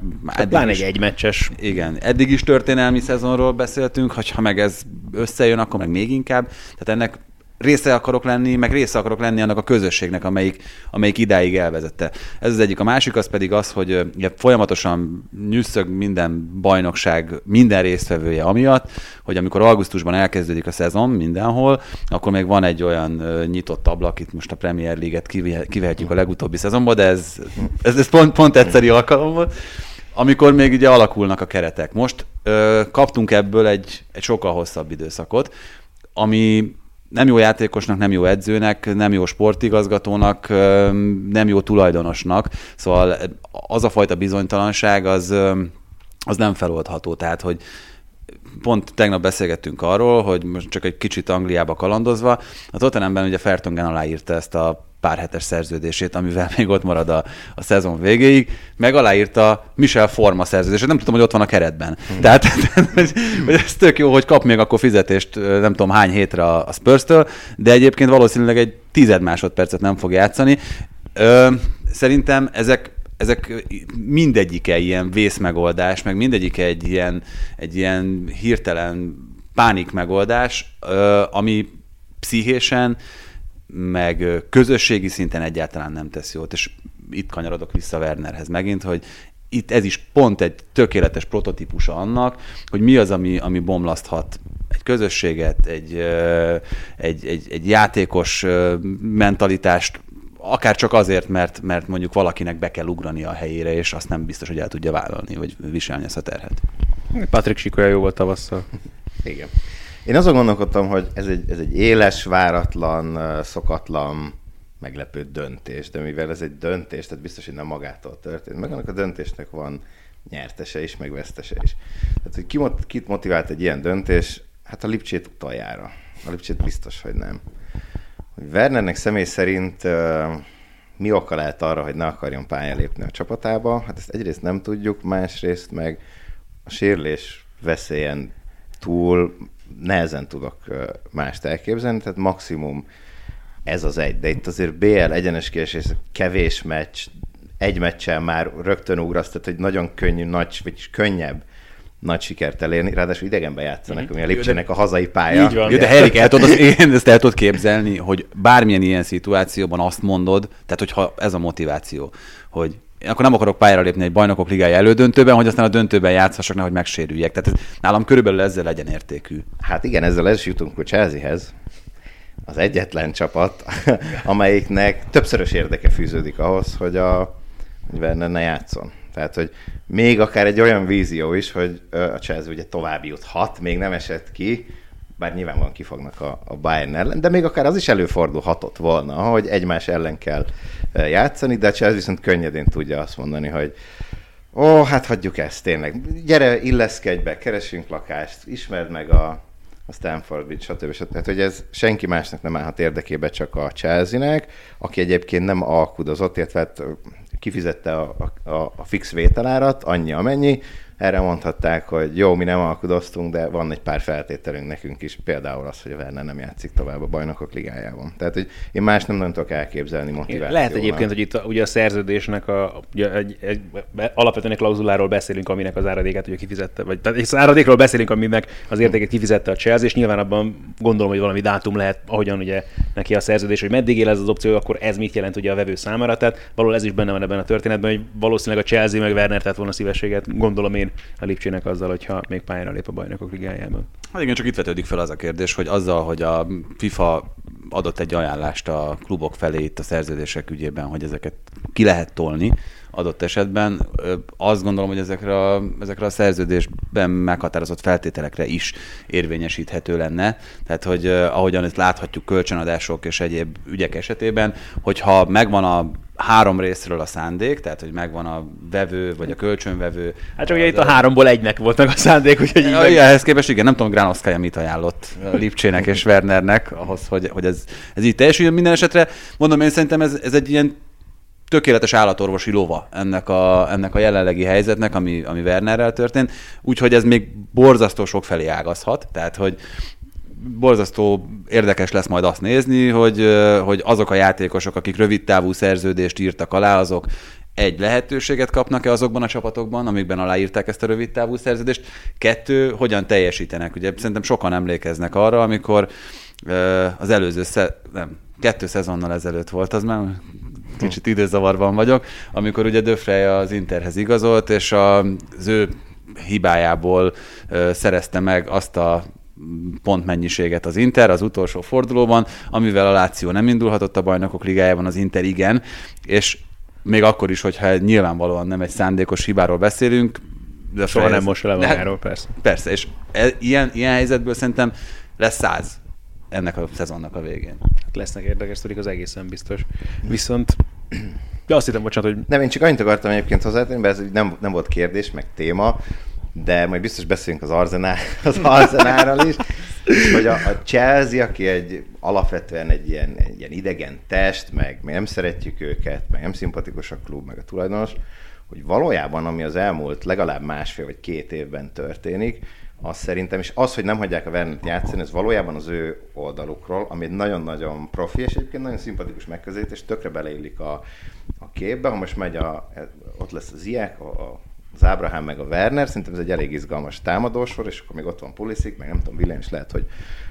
Pláne 0.48 0.70
egy 0.70 0.80
egymeccses. 0.80 1.50
Igen, 1.58 1.98
eddig 2.00 2.30
is 2.30 2.42
történelmi 2.42 3.00
szezonról 3.00 3.52
beszéltünk, 3.52 4.12
ha 4.12 4.40
meg 4.40 4.58
ez 4.58 4.82
összejön, 5.12 5.58
akkor 5.58 5.80
meg 5.80 5.88
még 5.88 6.10
inkább. 6.10 6.48
Tehát 6.48 6.88
ennek 6.88 7.18
része 7.58 7.94
akarok 7.94 8.24
lenni, 8.24 8.56
meg 8.56 8.72
része 8.72 8.98
akarok 8.98 9.20
lenni 9.20 9.40
annak 9.40 9.56
a 9.56 9.62
közösségnek, 9.62 10.24
amelyik, 10.24 10.62
amelyik 10.90 11.18
idáig 11.18 11.56
elvezette. 11.56 12.10
Ez 12.40 12.50
az 12.50 12.58
egyik. 12.58 12.80
A 12.80 12.84
másik 12.84 13.16
az 13.16 13.28
pedig 13.28 13.52
az, 13.52 13.72
hogy 13.72 14.06
ugye, 14.16 14.30
folyamatosan 14.36 15.24
nyűszög 15.48 15.88
minden 15.88 16.60
bajnokság, 16.60 17.40
minden 17.44 17.82
résztvevője 17.82 18.42
amiatt, 18.42 18.90
hogy 19.22 19.36
amikor 19.36 19.60
augusztusban 19.60 20.14
elkezdődik 20.14 20.66
a 20.66 20.72
szezon 20.72 21.10
mindenhol, 21.10 21.82
akkor 22.06 22.32
még 22.32 22.46
van 22.46 22.64
egy 22.64 22.82
olyan 22.82 23.22
nyitott 23.50 23.88
ablak, 23.88 24.20
itt 24.20 24.32
most 24.32 24.52
a 24.52 24.56
Premier 24.56 24.98
League-et 24.98 25.26
kivehetjük 25.68 26.10
a 26.10 26.14
legutóbbi 26.14 26.56
szezonba, 26.56 26.94
de 26.94 27.02
ez, 27.02 27.34
ez, 27.82 27.96
ez 27.96 28.08
pont, 28.08 28.32
pont 28.32 28.56
egyszeri 28.56 28.88
alkalom 28.88 29.32
volt, 29.32 29.54
amikor 30.14 30.52
még 30.52 30.72
ugye 30.72 30.88
alakulnak 30.88 31.40
a 31.40 31.46
keretek. 31.46 31.92
Most 31.92 32.26
ö, 32.42 32.82
kaptunk 32.90 33.30
ebből 33.30 33.66
egy, 33.66 34.04
egy 34.12 34.22
sokkal 34.22 34.52
hosszabb 34.52 34.90
időszakot, 34.90 35.54
ami 36.12 36.74
nem 37.14 37.26
jó 37.26 37.38
játékosnak, 37.38 37.98
nem 37.98 38.12
jó 38.12 38.24
edzőnek, 38.24 38.94
nem 38.94 39.12
jó 39.12 39.26
sportigazgatónak, 39.26 40.48
nem 41.28 41.48
jó 41.48 41.60
tulajdonosnak. 41.60 42.48
Szóval 42.76 43.16
az 43.50 43.84
a 43.84 43.90
fajta 43.90 44.14
bizonytalanság 44.14 45.06
az, 45.06 45.30
az 46.26 46.36
nem 46.36 46.54
feloldható. 46.54 47.14
Tehát, 47.14 47.40
hogy 47.40 47.62
pont 48.62 48.94
tegnap 48.94 49.22
beszélgettünk 49.22 49.82
arról, 49.82 50.22
hogy 50.22 50.44
most 50.44 50.68
csak 50.68 50.84
egy 50.84 50.96
kicsit 50.96 51.28
Angliába 51.28 51.74
kalandozva, 51.74 52.40
a 52.70 52.78
Tottenhamben 52.78 53.26
ugye 53.26 53.38
Fertongen 53.38 53.86
aláírta 53.86 54.34
ezt 54.34 54.54
a 54.54 54.86
pár 55.04 55.18
hetes 55.18 55.42
szerződését, 55.42 56.14
amivel 56.14 56.50
még 56.56 56.68
ott 56.68 56.82
marad 56.82 57.08
a, 57.08 57.24
a 57.54 57.62
szezon 57.62 58.00
végéig, 58.00 58.48
meg 58.76 58.94
aláírta 58.94 59.72
Michel 59.74 60.08
Forma 60.08 60.44
szerződését, 60.44 60.86
nem 60.86 60.98
tudom, 60.98 61.14
hogy 61.14 61.22
ott 61.22 61.32
van 61.32 61.40
a 61.40 61.46
keretben. 61.46 61.96
Hmm. 62.08 62.20
Tehát 62.20 62.44
hogy, 62.94 63.12
hogy 63.44 63.54
ez 63.54 63.74
tök 63.74 63.98
jó, 63.98 64.12
hogy 64.12 64.24
kap 64.24 64.44
még 64.44 64.58
akkor 64.58 64.78
fizetést 64.78 65.34
nem 65.34 65.70
tudom 65.70 65.90
hány 65.90 66.10
hétre 66.10 66.44
a, 66.44 66.66
a 66.66 66.72
Spurs-től, 66.72 67.28
de 67.56 67.72
egyébként 67.72 68.10
valószínűleg 68.10 68.58
egy 68.58 68.74
tized 68.92 69.22
másodpercet 69.22 69.80
nem 69.80 69.96
fog 69.96 70.12
játszani. 70.12 70.58
Ö, 71.12 71.50
szerintem 71.92 72.48
ezek 72.52 72.92
ezek 73.16 73.66
mindegyike 74.06 74.78
ilyen 74.78 75.10
vészmegoldás, 75.10 76.02
meg 76.02 76.16
mindegyike 76.16 76.64
egy 76.64 76.88
ilyen, 76.88 77.22
egy 77.56 77.76
ilyen 77.76 78.30
hirtelen 78.40 79.16
pánik 79.54 79.90
megoldás, 79.90 80.76
ami 81.30 81.68
pszichésen 82.20 82.96
meg 83.76 84.44
közösségi 84.50 85.08
szinten 85.08 85.42
egyáltalán 85.42 85.92
nem 85.92 86.10
tesz 86.10 86.34
jót, 86.34 86.52
és 86.52 86.70
itt 87.10 87.30
kanyarodok 87.30 87.72
vissza 87.72 87.98
Wernerhez 87.98 88.48
megint, 88.48 88.82
hogy 88.82 89.04
itt 89.48 89.70
ez 89.70 89.84
is 89.84 89.98
pont 90.12 90.40
egy 90.40 90.54
tökéletes 90.72 91.24
prototípusa 91.24 91.96
annak, 91.96 92.42
hogy 92.66 92.80
mi 92.80 92.96
az, 92.96 93.10
ami, 93.10 93.38
ami 93.38 93.58
bomlaszthat 93.58 94.40
egy 94.68 94.82
közösséget, 94.82 95.66
egy, 95.66 95.94
egy, 96.96 97.26
egy, 97.26 97.46
egy 97.50 97.68
játékos 97.68 98.46
mentalitást, 99.00 100.00
akár 100.38 100.76
csak 100.76 100.92
azért, 100.92 101.28
mert, 101.28 101.62
mert 101.62 101.88
mondjuk 101.88 102.12
valakinek 102.12 102.58
be 102.58 102.70
kell 102.70 102.86
ugrani 102.86 103.24
a 103.24 103.32
helyére, 103.32 103.74
és 103.74 103.92
azt 103.92 104.08
nem 104.08 104.24
biztos, 104.24 104.48
hogy 104.48 104.58
el 104.58 104.68
tudja 104.68 104.92
vállalni, 104.92 105.34
vagy 105.34 105.56
viselni 105.58 106.04
ezt 106.04 106.16
a 106.16 106.20
terhet. 106.20 106.62
Patrick 107.30 107.58
Sikoja 107.58 107.86
jó 107.86 108.00
volt 108.00 108.14
tavasszal. 108.14 108.64
Igen. 109.24 109.48
Én 110.06 110.16
azon 110.16 110.34
gondolkodtam, 110.34 110.88
hogy 110.88 111.08
ez 111.14 111.26
egy, 111.26 111.50
ez 111.50 111.58
egy 111.58 111.76
éles, 111.76 112.24
váratlan, 112.24 113.42
szokatlan, 113.42 114.34
meglepő 114.80 115.22
döntés, 115.32 115.90
de 115.90 116.00
mivel 116.00 116.30
ez 116.30 116.42
egy 116.42 116.58
döntés, 116.58 117.06
tehát 117.06 117.22
biztos, 117.22 117.44
hogy 117.44 117.54
nem 117.54 117.66
magától 117.66 118.20
történt, 118.20 118.60
meg 118.60 118.72
annak 118.72 118.88
a 118.88 118.92
döntésnek 118.92 119.50
van 119.50 119.80
nyertese 120.30 120.82
is, 120.82 120.96
meg 120.96 121.12
vesztese 121.12 121.56
is. 121.62 121.76
Tehát, 122.14 122.34
hogy 122.34 122.46
ki, 122.46 122.58
kit 122.86 123.08
motivált 123.08 123.50
egy 123.50 123.60
ilyen 123.60 123.80
döntés? 123.80 124.42
Hát 124.64 124.84
a 124.84 124.88
Lipcsét 124.88 125.26
utoljára. 125.26 125.90
A 126.26 126.30
Lipcsét 126.30 126.62
biztos, 126.62 127.02
hogy 127.02 127.14
nem. 127.14 127.40
Hogy 128.34 128.44
Wernernek 128.52 128.96
személy 128.96 129.24
szerint 129.24 129.82
mi 130.96 131.12
oka 131.12 131.34
lehet 131.34 131.62
arra, 131.62 131.82
hogy 131.82 131.94
ne 131.94 132.06
akarjon 132.06 132.46
pályán 132.46 132.76
lépni 132.76 133.02
a 133.04 133.10
csapatába? 133.10 133.80
Hát 133.80 133.98
ezt 133.98 134.10
egyrészt 134.10 134.42
nem 134.42 134.62
tudjuk, 134.62 135.02
másrészt 135.02 135.70
meg 135.70 135.98
a 136.64 136.70
sérülés 136.70 137.46
veszélyen 137.60 138.32
túl 138.78 139.36
nehezen 139.82 140.28
tudok 140.28 140.56
mást 141.10 141.44
elképzelni, 141.44 141.98
tehát 141.98 142.18
maximum 142.18 142.86
ez 143.64 143.84
az 143.84 143.98
egy, 143.98 144.18
de 144.20 144.28
itt 144.28 144.46
azért 144.46 144.74
BL 144.74 145.12
egyenes 145.12 145.50
kiesés, 145.50 145.84
kevés 146.12 146.62
meccs, 146.62 147.06
egy 147.58 147.78
meccsel 147.78 148.20
már 148.20 148.50
rögtön 148.62 148.98
ugrasz, 148.98 149.28
tehát 149.28 149.44
hogy 149.44 149.56
nagyon 149.56 149.94
könnyű, 149.94 150.24
nagy, 150.24 150.60
vagy 150.64 150.90
könnyebb 150.90 151.42
nagy 151.98 152.20
sikert 152.20 152.62
elérni, 152.62 152.94
ráadásul 152.94 153.26
idegenbe 153.26 153.62
játszanak, 153.62 154.02
mm-hmm. 154.02 154.12
ami 154.12 154.22
a 154.22 154.26
Lipcsének 154.26 154.68
a 154.68 154.74
hazai 154.74 155.06
pálya. 155.06 155.42
Így 155.42 155.54
van. 155.54 155.70
Jó, 155.70 155.78
de 155.78 155.86
Herik, 155.86 156.16
el 156.16 156.28
tudod, 156.28 156.50
én 156.58 156.92
ezt 156.92 157.08
el 157.08 157.18
tudod 157.18 157.34
képzelni, 157.34 157.96
hogy 157.96 158.26
bármilyen 158.34 158.82
ilyen 158.82 159.02
szituációban 159.02 159.80
azt 159.80 160.02
mondod, 160.02 160.48
tehát 160.48 160.78
hogyha 160.78 161.14
ez 161.16 161.34
a 161.34 161.38
motiváció, 161.38 162.12
hogy 162.50 162.76
akkor 163.06 163.24
nem 163.24 163.34
akarok 163.34 163.58
pályára 163.58 163.80
lépni 163.80 164.04
egy 164.04 164.12
bajnokok 164.12 164.48
ligája 164.48 164.76
elődöntőben, 164.76 165.34
hogy 165.34 165.46
aztán 165.46 165.64
a 165.64 165.68
döntőben 165.68 166.12
játszhassak, 166.12 166.56
nehogy 166.56 166.72
megsérüljek. 166.72 167.32
Tehát 167.32 167.60
nálam 167.80 168.04
körülbelül 168.04 168.40
ezzel 168.40 168.64
legyen 168.64 168.86
értékű. 168.86 169.40
Hát 169.60 169.84
igen, 169.84 170.02
ezzel 170.02 170.28
ez 170.28 170.44
jutunk 170.44 170.78
a 170.78 170.82
Chelseahez. 170.82 171.54
Az 172.44 172.56
egyetlen 172.56 173.12
csapat, 173.12 173.64
amelyiknek 174.24 175.10
többszörös 175.10 175.52
érdeke 175.52 175.88
fűződik 175.88 176.38
ahhoz, 176.38 176.76
hogy 176.76 176.96
a 176.96 177.42
hogy 177.90 178.00
Werner 178.00 178.30
ne 178.30 178.40
játszon. 178.40 178.92
Tehát, 179.14 179.34
hogy 179.34 179.50
még 179.86 180.20
akár 180.20 180.46
egy 180.46 180.60
olyan 180.60 180.86
vízió 180.86 181.32
is, 181.32 181.52
hogy 181.52 181.80
a 181.90 182.18
Chelsea 182.18 182.52
ugye 182.52 182.64
tovább 182.64 183.04
juthat, 183.04 183.60
még 183.60 183.78
nem 183.78 183.92
esett 183.92 184.32
ki, 184.32 184.66
bár 185.16 185.34
nyilvánvalóan 185.34 185.72
kifognak 185.72 186.20
a, 186.20 186.40
a 186.44 186.56
Bayern 186.56 186.94
ellen, 186.94 187.20
de 187.20 187.28
még 187.28 187.44
akár 187.44 187.66
az 187.66 187.76
is 187.76 187.88
előfordulhatott 187.88 188.76
volna, 188.76 189.14
hogy 189.14 189.46
egymás 189.46 189.88
ellen 189.88 190.18
kell 190.18 190.46
játszani, 190.92 191.56
de 191.56 191.70
Chelsea 191.70 191.96
viszont 191.96 192.20
könnyedén 192.20 192.64
tudja 192.64 193.00
azt 193.00 193.16
mondani, 193.16 193.48
hogy 193.48 193.74
ó, 194.54 194.82
hát 194.82 195.06
hagyjuk 195.06 195.38
ezt 195.38 195.62
tényleg. 195.64 196.22
Gyere, 196.24 196.60
illeszkedj 196.60 197.22
be, 197.22 197.38
keresünk 197.38 197.88
lakást, 197.88 198.46
ismerd 198.46 198.90
meg 198.90 199.10
a, 199.10 199.42
a 199.86 199.92
Stanford 199.92 200.46
Bridge, 200.46 200.64
stb. 200.64 200.92
stb. 200.92 201.10
Tehát, 201.10 201.26
hogy 201.26 201.40
ez 201.40 201.64
senki 201.70 202.06
másnak 202.06 202.42
nem 202.42 202.56
állhat 202.56 202.78
érdekébe, 202.78 203.28
csak 203.28 203.56
a 203.56 203.70
Chelsea-nek, 203.70 204.46
aki 204.78 205.00
egyébként 205.00 205.44
nem 205.44 205.62
alkudozott, 205.62 206.36
illetve 206.36 206.58
hát 206.58 206.82
kifizette 207.38 207.96
a, 207.96 208.32
a, 208.44 208.72
a 208.76 208.84
fix 208.84 209.12
vételárat, 209.12 209.84
annyi 209.84 210.12
amennyi, 210.12 210.60
erre 210.96 211.20
mondhatták, 211.20 211.88
hogy 211.88 212.16
jó, 212.16 212.34
mi 212.34 212.44
nem 212.44 212.58
alkudoztunk, 212.58 213.32
de 213.32 213.48
van 213.48 213.72
egy 213.72 213.80
pár 213.80 214.00
feltételünk 214.00 214.66
nekünk 214.66 215.02
is, 215.02 215.18
például 215.24 215.66
az, 215.66 215.82
hogy 215.82 215.92
a 215.92 215.96
Werner 215.96 216.24
nem 216.24 216.38
játszik 216.38 216.72
tovább 216.72 217.02
a 217.02 217.06
bajnokok 217.06 217.52
ligájában. 217.52 218.12
Tehát, 218.18 218.34
hogy 218.34 218.46
én 218.72 218.82
más 218.82 219.04
nem 219.04 219.16
nagyon 219.16 219.32
tudok 219.32 219.50
elképzelni 219.50 220.10
motivációval. 220.10 220.52
Lehet 220.52 220.74
egyébként, 220.74 221.08
hogy 221.08 221.18
itt 221.18 221.34
a, 221.34 221.42
ugye 221.46 221.62
a 221.62 221.66
szerződésnek 221.66 222.48
a, 222.48 222.80
ugye 222.94 223.12
egy, 223.12 223.36
egy, 223.40 223.60
alapvetően 224.14 224.52
egy 224.52 224.58
klauzuláról 224.58 225.08
beszélünk, 225.08 225.48
aminek 225.48 225.76
az 225.76 225.86
áradékát 225.86 226.26
ugye 226.26 226.36
kifizette, 226.36 226.82
vagy 226.82 227.00
tehát 227.00 227.18
az 227.18 227.34
áradékról 227.34 227.76
beszélünk, 227.76 228.10
aminek 228.10 228.64
az 228.68 228.78
értéket 228.78 229.08
kifizette 229.08 229.50
a 229.50 229.54
Chelsea, 229.54 229.86
és 229.86 229.94
nyilván 229.94 230.18
abban 230.18 230.74
gondolom, 230.78 231.10
hogy 231.10 231.20
valami 231.20 231.40
dátum 231.40 231.76
lehet, 231.76 231.98
ahogyan 232.06 232.38
ugye 232.38 232.64
neki 232.94 233.14
a 233.14 233.20
szerződés, 233.20 233.60
hogy 233.60 233.70
meddig 233.70 233.98
él 233.98 234.08
ez 234.08 234.20
az 234.20 234.28
opció, 234.28 234.56
akkor 234.56 234.78
ez 234.80 234.96
mit 234.96 235.14
jelent 235.14 235.36
ugye 235.36 235.52
a 235.52 235.54
vevő 235.54 235.74
számára. 235.74 236.16
Tehát 236.16 236.50
valahol 236.54 236.76
ez 236.76 236.84
is 236.84 236.92
benne 236.92 237.12
van 237.12 237.22
ebben 237.22 237.38
a 237.38 237.44
történetben, 237.44 237.90
hogy 237.90 238.00
valószínűleg 238.12 238.64
a 238.64 238.66
Chelsea 238.68 239.00
meg 239.00 239.12
Werner 239.14 239.42
tett 239.42 239.56
volna 239.56 239.72
szívességet, 239.72 240.38
gondolom 240.38 240.74
én 240.74 240.83
a 241.18 241.24
Lipcsének 241.24 241.66
azzal, 241.66 241.88
hogyha 241.88 242.20
még 242.28 242.42
pályára 242.42 242.70
lép 242.70 242.88
a 242.88 242.92
bajnokok 242.92 243.32
ligájában. 243.32 243.88
Hát 244.12 244.22
igen, 244.22 244.34
csak 244.34 244.46
itt 244.46 244.56
vetődik 244.56 244.84
fel 244.84 244.98
az 244.98 245.10
a 245.10 245.16
kérdés, 245.16 245.54
hogy 245.54 245.66
azzal, 245.66 246.04
hogy 246.04 246.22
a 246.22 246.46
FIFA 246.78 247.34
adott 247.70 247.98
egy 247.98 248.14
ajánlást 248.14 248.68
a 248.68 248.98
klubok 249.04 249.34
felé 249.34 249.62
itt 249.62 249.78
a 249.78 249.82
szerződések 249.82 250.50
ügyében, 250.50 250.86
hogy 250.86 251.02
ezeket 251.02 251.34
ki 251.72 251.84
lehet 251.84 252.12
tolni, 252.12 252.52
adott 252.96 253.22
esetben. 253.22 253.88
Azt 254.36 254.62
gondolom, 254.62 254.90
hogy 254.90 254.98
ezekre 254.98 255.36
a, 255.36 255.62
ezekre 255.80 256.06
a 256.06 256.10
szerződésben 256.10 257.10
meghatározott 257.10 257.80
feltételekre 257.80 258.46
is 258.46 258.72
érvényesíthető 259.06 259.96
lenne. 259.96 260.38
Tehát, 260.66 260.84
hogy 260.84 261.06
ahogyan 261.06 261.64
ezt 261.64 261.76
láthatjuk 261.76 262.24
kölcsönadások 262.24 263.04
és 263.04 263.20
egyéb 263.20 263.56
ügyek 263.66 263.94
esetében, 263.94 264.54
hogyha 264.82 265.24
megvan 265.24 265.64
a 265.64 265.90
három 266.16 266.60
részről 266.60 267.00
a 267.00 267.06
szándék, 267.06 267.60
tehát 267.60 267.80
hogy 267.80 267.92
megvan 267.92 268.26
a 268.26 268.46
vevő, 268.70 269.14
vagy 269.14 269.30
a 269.30 269.34
kölcsönvevő. 269.34 270.14
Hát 270.36 270.46
csak 270.46 270.56
ugye 270.56 270.66
itt 270.66 270.78
a 270.78 270.84
háromból 270.84 271.28
egynek 271.28 271.58
volt 271.58 271.76
meg 271.76 271.88
a 271.88 271.96
szándék, 271.96 272.40
úgyhogy 272.40 272.64
így 272.64 272.70
ja, 272.70 272.80
meg... 272.80 272.96
ehhez 272.96 273.22
képest 273.22 273.48
igen, 273.48 273.64
nem 273.64 273.74
tudom, 273.74 273.92
Granoszkája 273.92 274.38
mit 274.38 274.56
ajánlott 274.56 275.08
Lipcsének 275.32 275.86
és 275.86 276.04
Wernernek 276.04 276.72
ahhoz, 276.72 277.06
hogy, 277.08 277.28
hogy 277.28 277.44
ez, 277.44 277.64
ez 277.94 278.04
így 278.04 278.14
teljesüljön 278.14 278.54
minden 278.54 278.72
esetre. 278.72 279.08
Mondom, 279.38 279.60
én 279.60 279.70
szerintem 279.70 280.00
ez, 280.00 280.20
ez 280.22 280.34
egy 280.34 280.50
ilyen 280.50 280.76
tökéletes 281.48 281.92
állatorvosi 281.92 282.50
lova 282.50 282.88
ennek 282.92 283.28
a, 283.28 283.72
ennek 283.72 283.94
a 283.94 283.98
jelenlegi 283.98 284.44
helyzetnek, 284.44 284.94
ami, 284.94 285.22
ami 285.22 285.40
Wernerrel 285.40 285.92
történt, 285.92 286.32
úgyhogy 286.62 286.94
ez 286.94 287.04
még 287.04 287.28
borzasztó 287.52 288.04
sok 288.04 288.24
felé 288.24 288.46
ágazhat, 288.46 289.08
tehát 289.12 289.36
hogy 289.36 289.56
borzasztó 290.44 291.26
érdekes 291.48 291.92
lesz 291.92 292.06
majd 292.06 292.24
azt 292.24 292.40
nézni, 292.40 292.88
hogy, 292.88 293.28
hogy 293.64 293.82
azok 293.84 294.10
a 294.10 294.14
játékosok, 294.14 294.76
akik 294.76 294.96
rövid 294.96 295.24
távú 295.24 295.52
szerződést 295.52 296.18
írtak 296.18 296.52
alá, 296.52 296.78
azok 296.78 297.06
egy 297.54 297.80
lehetőséget 297.80 298.50
kapnak-e 298.50 298.90
azokban 298.90 299.22
a 299.22 299.26
csapatokban, 299.26 299.86
amikben 299.86 300.18
aláírták 300.18 300.68
ezt 300.68 300.82
a 300.82 300.86
rövid 300.86 301.10
távú 301.10 301.36
szerződést, 301.36 301.86
kettő, 302.18 302.70
hogyan 302.70 303.06
teljesítenek. 303.06 303.76
Ugye 303.76 303.92
szerintem 303.96 304.22
sokan 304.22 304.52
emlékeznek 304.52 305.14
arra, 305.14 305.42
amikor 305.42 305.88
az 306.98 307.10
előző, 307.10 307.42
sze- 307.42 307.76
nem, 307.92 308.16
kettő 308.40 308.66
szezonnal 308.66 309.12
ezelőtt 309.12 309.50
volt, 309.50 309.72
az 309.72 309.82
már 309.82 310.00
kicsit 310.78 311.06
időzavarban 311.06 311.74
vagyok, 311.74 312.04
amikor 312.32 312.66
ugye 312.66 312.80
Döfrej 312.80 313.26
az 313.26 313.52
Interhez 313.52 313.96
igazolt, 313.96 314.50
és 314.50 314.72
az 314.72 315.46
ő 315.46 315.68
hibájából 316.26 317.14
szerezte 317.72 318.20
meg 318.20 318.48
azt 318.48 318.76
a 318.76 319.04
pontmennyiséget 319.82 320.66
az 320.66 320.76
Inter 320.76 321.10
az 321.10 321.22
utolsó 321.22 321.60
fordulóban, 321.60 322.26
amivel 322.50 322.86
a 322.86 322.92
Láció 322.92 323.30
nem 323.30 323.48
indulhatott 323.48 323.96
a 323.96 324.02
bajnokok 324.02 324.44
ligájában, 324.44 324.86
az 324.86 324.96
Inter 324.96 325.24
igen, 325.24 325.62
és 326.04 326.38
még 326.82 327.02
akkor 327.02 327.30
is, 327.30 327.40
hogyha 327.40 327.76
nyilvánvalóan 327.76 328.46
nem 328.46 328.60
egy 328.60 328.70
szándékos 328.70 329.24
hibáról 329.24 329.58
beszélünk, 329.58 330.18
de 330.74 330.86
soha 330.86 331.08
nem 331.08 331.22
most 331.22 331.42
le 331.42 331.54
magáról, 331.54 331.98
persze. 331.98 332.28
Persze, 332.42 332.70
és 332.70 332.86
e, 333.12 333.28
ilyen, 333.38 333.70
ilyen 333.74 333.92
helyzetből 333.92 334.34
szerintem 334.34 334.72
lesz 335.16 335.36
száz 335.36 335.80
ennek 336.28 336.56
a 336.56 336.68
szezonnak 336.74 337.16
a 337.16 337.20
végén. 337.20 337.56
Hát 337.60 337.96
lesznek 337.96 338.24
érdekes 338.24 338.58
sztorik, 338.58 338.76
az 338.76 338.86
egészen 338.86 339.26
biztos. 339.26 339.60
Viszont 340.08 340.56
de 341.46 341.54
azt 341.54 341.66
hittem, 341.66 341.82
bocsánat, 341.82 342.12
hogy... 342.12 342.24
Nem, 342.28 342.40
én 342.40 342.48
csak 342.48 342.62
annyit 342.62 342.80
akartam 342.80 343.10
egyébként 343.10 343.42
hozzátenni, 343.42 343.80
mert 343.80 343.98
ez 343.98 344.04
nem, 344.12 344.36
nem 344.40 344.52
volt 344.52 344.68
kérdés, 344.68 345.10
meg 345.10 345.26
téma, 345.34 345.80
de 346.36 346.66
majd 346.66 346.80
biztos 346.80 347.04
beszélünk 347.04 347.42
az, 347.42 347.50
Arzenál, 347.50 347.96
az 348.24 348.38
Arzenáról 348.42 349.26
is, 349.26 349.36
hogy 350.12 350.26
a, 350.26 350.34
a 350.34 350.62
Chelsea, 350.64 351.24
aki 351.24 351.46
egy 351.46 351.84
alapvetően 352.00 352.70
egy 352.70 352.88
ilyen, 352.88 353.14
egy 353.16 353.38
ilyen 353.38 353.52
idegen 353.52 353.98
test, 354.08 354.52
meg 354.52 354.78
mi 354.82 354.92
nem 354.92 355.04
szeretjük 355.04 355.60
őket, 355.60 356.02
meg 356.10 356.22
nem 356.22 356.32
szimpatikus 356.32 356.90
a 356.90 356.98
klub, 357.04 357.26
meg 357.26 357.38
a 357.38 357.44
tulajdonos, 357.44 357.90
hogy 358.48 358.64
valójában, 358.64 359.26
ami 359.26 359.42
az 359.42 359.56
elmúlt 359.56 360.04
legalább 360.04 360.42
másfél 360.42 360.84
vagy 360.84 361.00
két 361.00 361.32
évben 361.32 361.72
történik, 361.72 362.46
az 362.80 362.96
szerintem, 362.96 363.38
és 363.38 363.52
az, 363.54 363.74
hogy 363.74 363.84
nem 363.84 363.96
hagyják 363.96 364.26
a 364.26 364.30
Vernet 364.30 364.66
játszani, 364.66 365.00
ez 365.00 365.10
valójában 365.10 365.54
az 365.54 365.68
ő 365.68 366.00
oldalukról, 366.12 366.86
ami 366.88 367.06
nagyon-nagyon 367.06 367.90
profi, 367.90 368.22
és 368.22 368.34
egyébként 368.34 368.62
nagyon 368.62 368.78
szimpatikus 368.78 369.26
megközelítés, 369.26 369.84
tökre 369.84 370.08
beleillik 370.08 370.60
a, 370.60 370.84
a 371.38 371.50
képbe, 371.50 371.88
ha 371.88 371.96
most 371.96 372.16
megy 372.16 372.36
a, 372.36 372.72
ott 373.18 373.30
lesz 373.30 373.52
az 373.52 373.64
Iek, 373.64 374.00
a, 374.00 374.04
a 374.04 374.40
az 374.74 374.84
Ábrahám 374.84 375.24
meg 375.24 375.38
a 375.38 375.44
Werner, 375.44 375.88
szerintem 375.88 376.12
ez 376.12 376.18
egy 376.18 376.30
elég 376.30 376.52
izgalmas 376.52 377.02
támadósor, 377.02 377.66
és 377.66 377.80
akkor 377.80 377.96
még 377.96 378.06
ott 378.06 378.18
van 378.18 378.34
Pulisic, 378.34 378.78
meg 378.78 378.88
nem 378.88 378.98
tudom, 378.98 379.16
William 379.16 379.38
is 379.38 379.50
lehet, 379.50 379.72
hogy, 379.72 379.86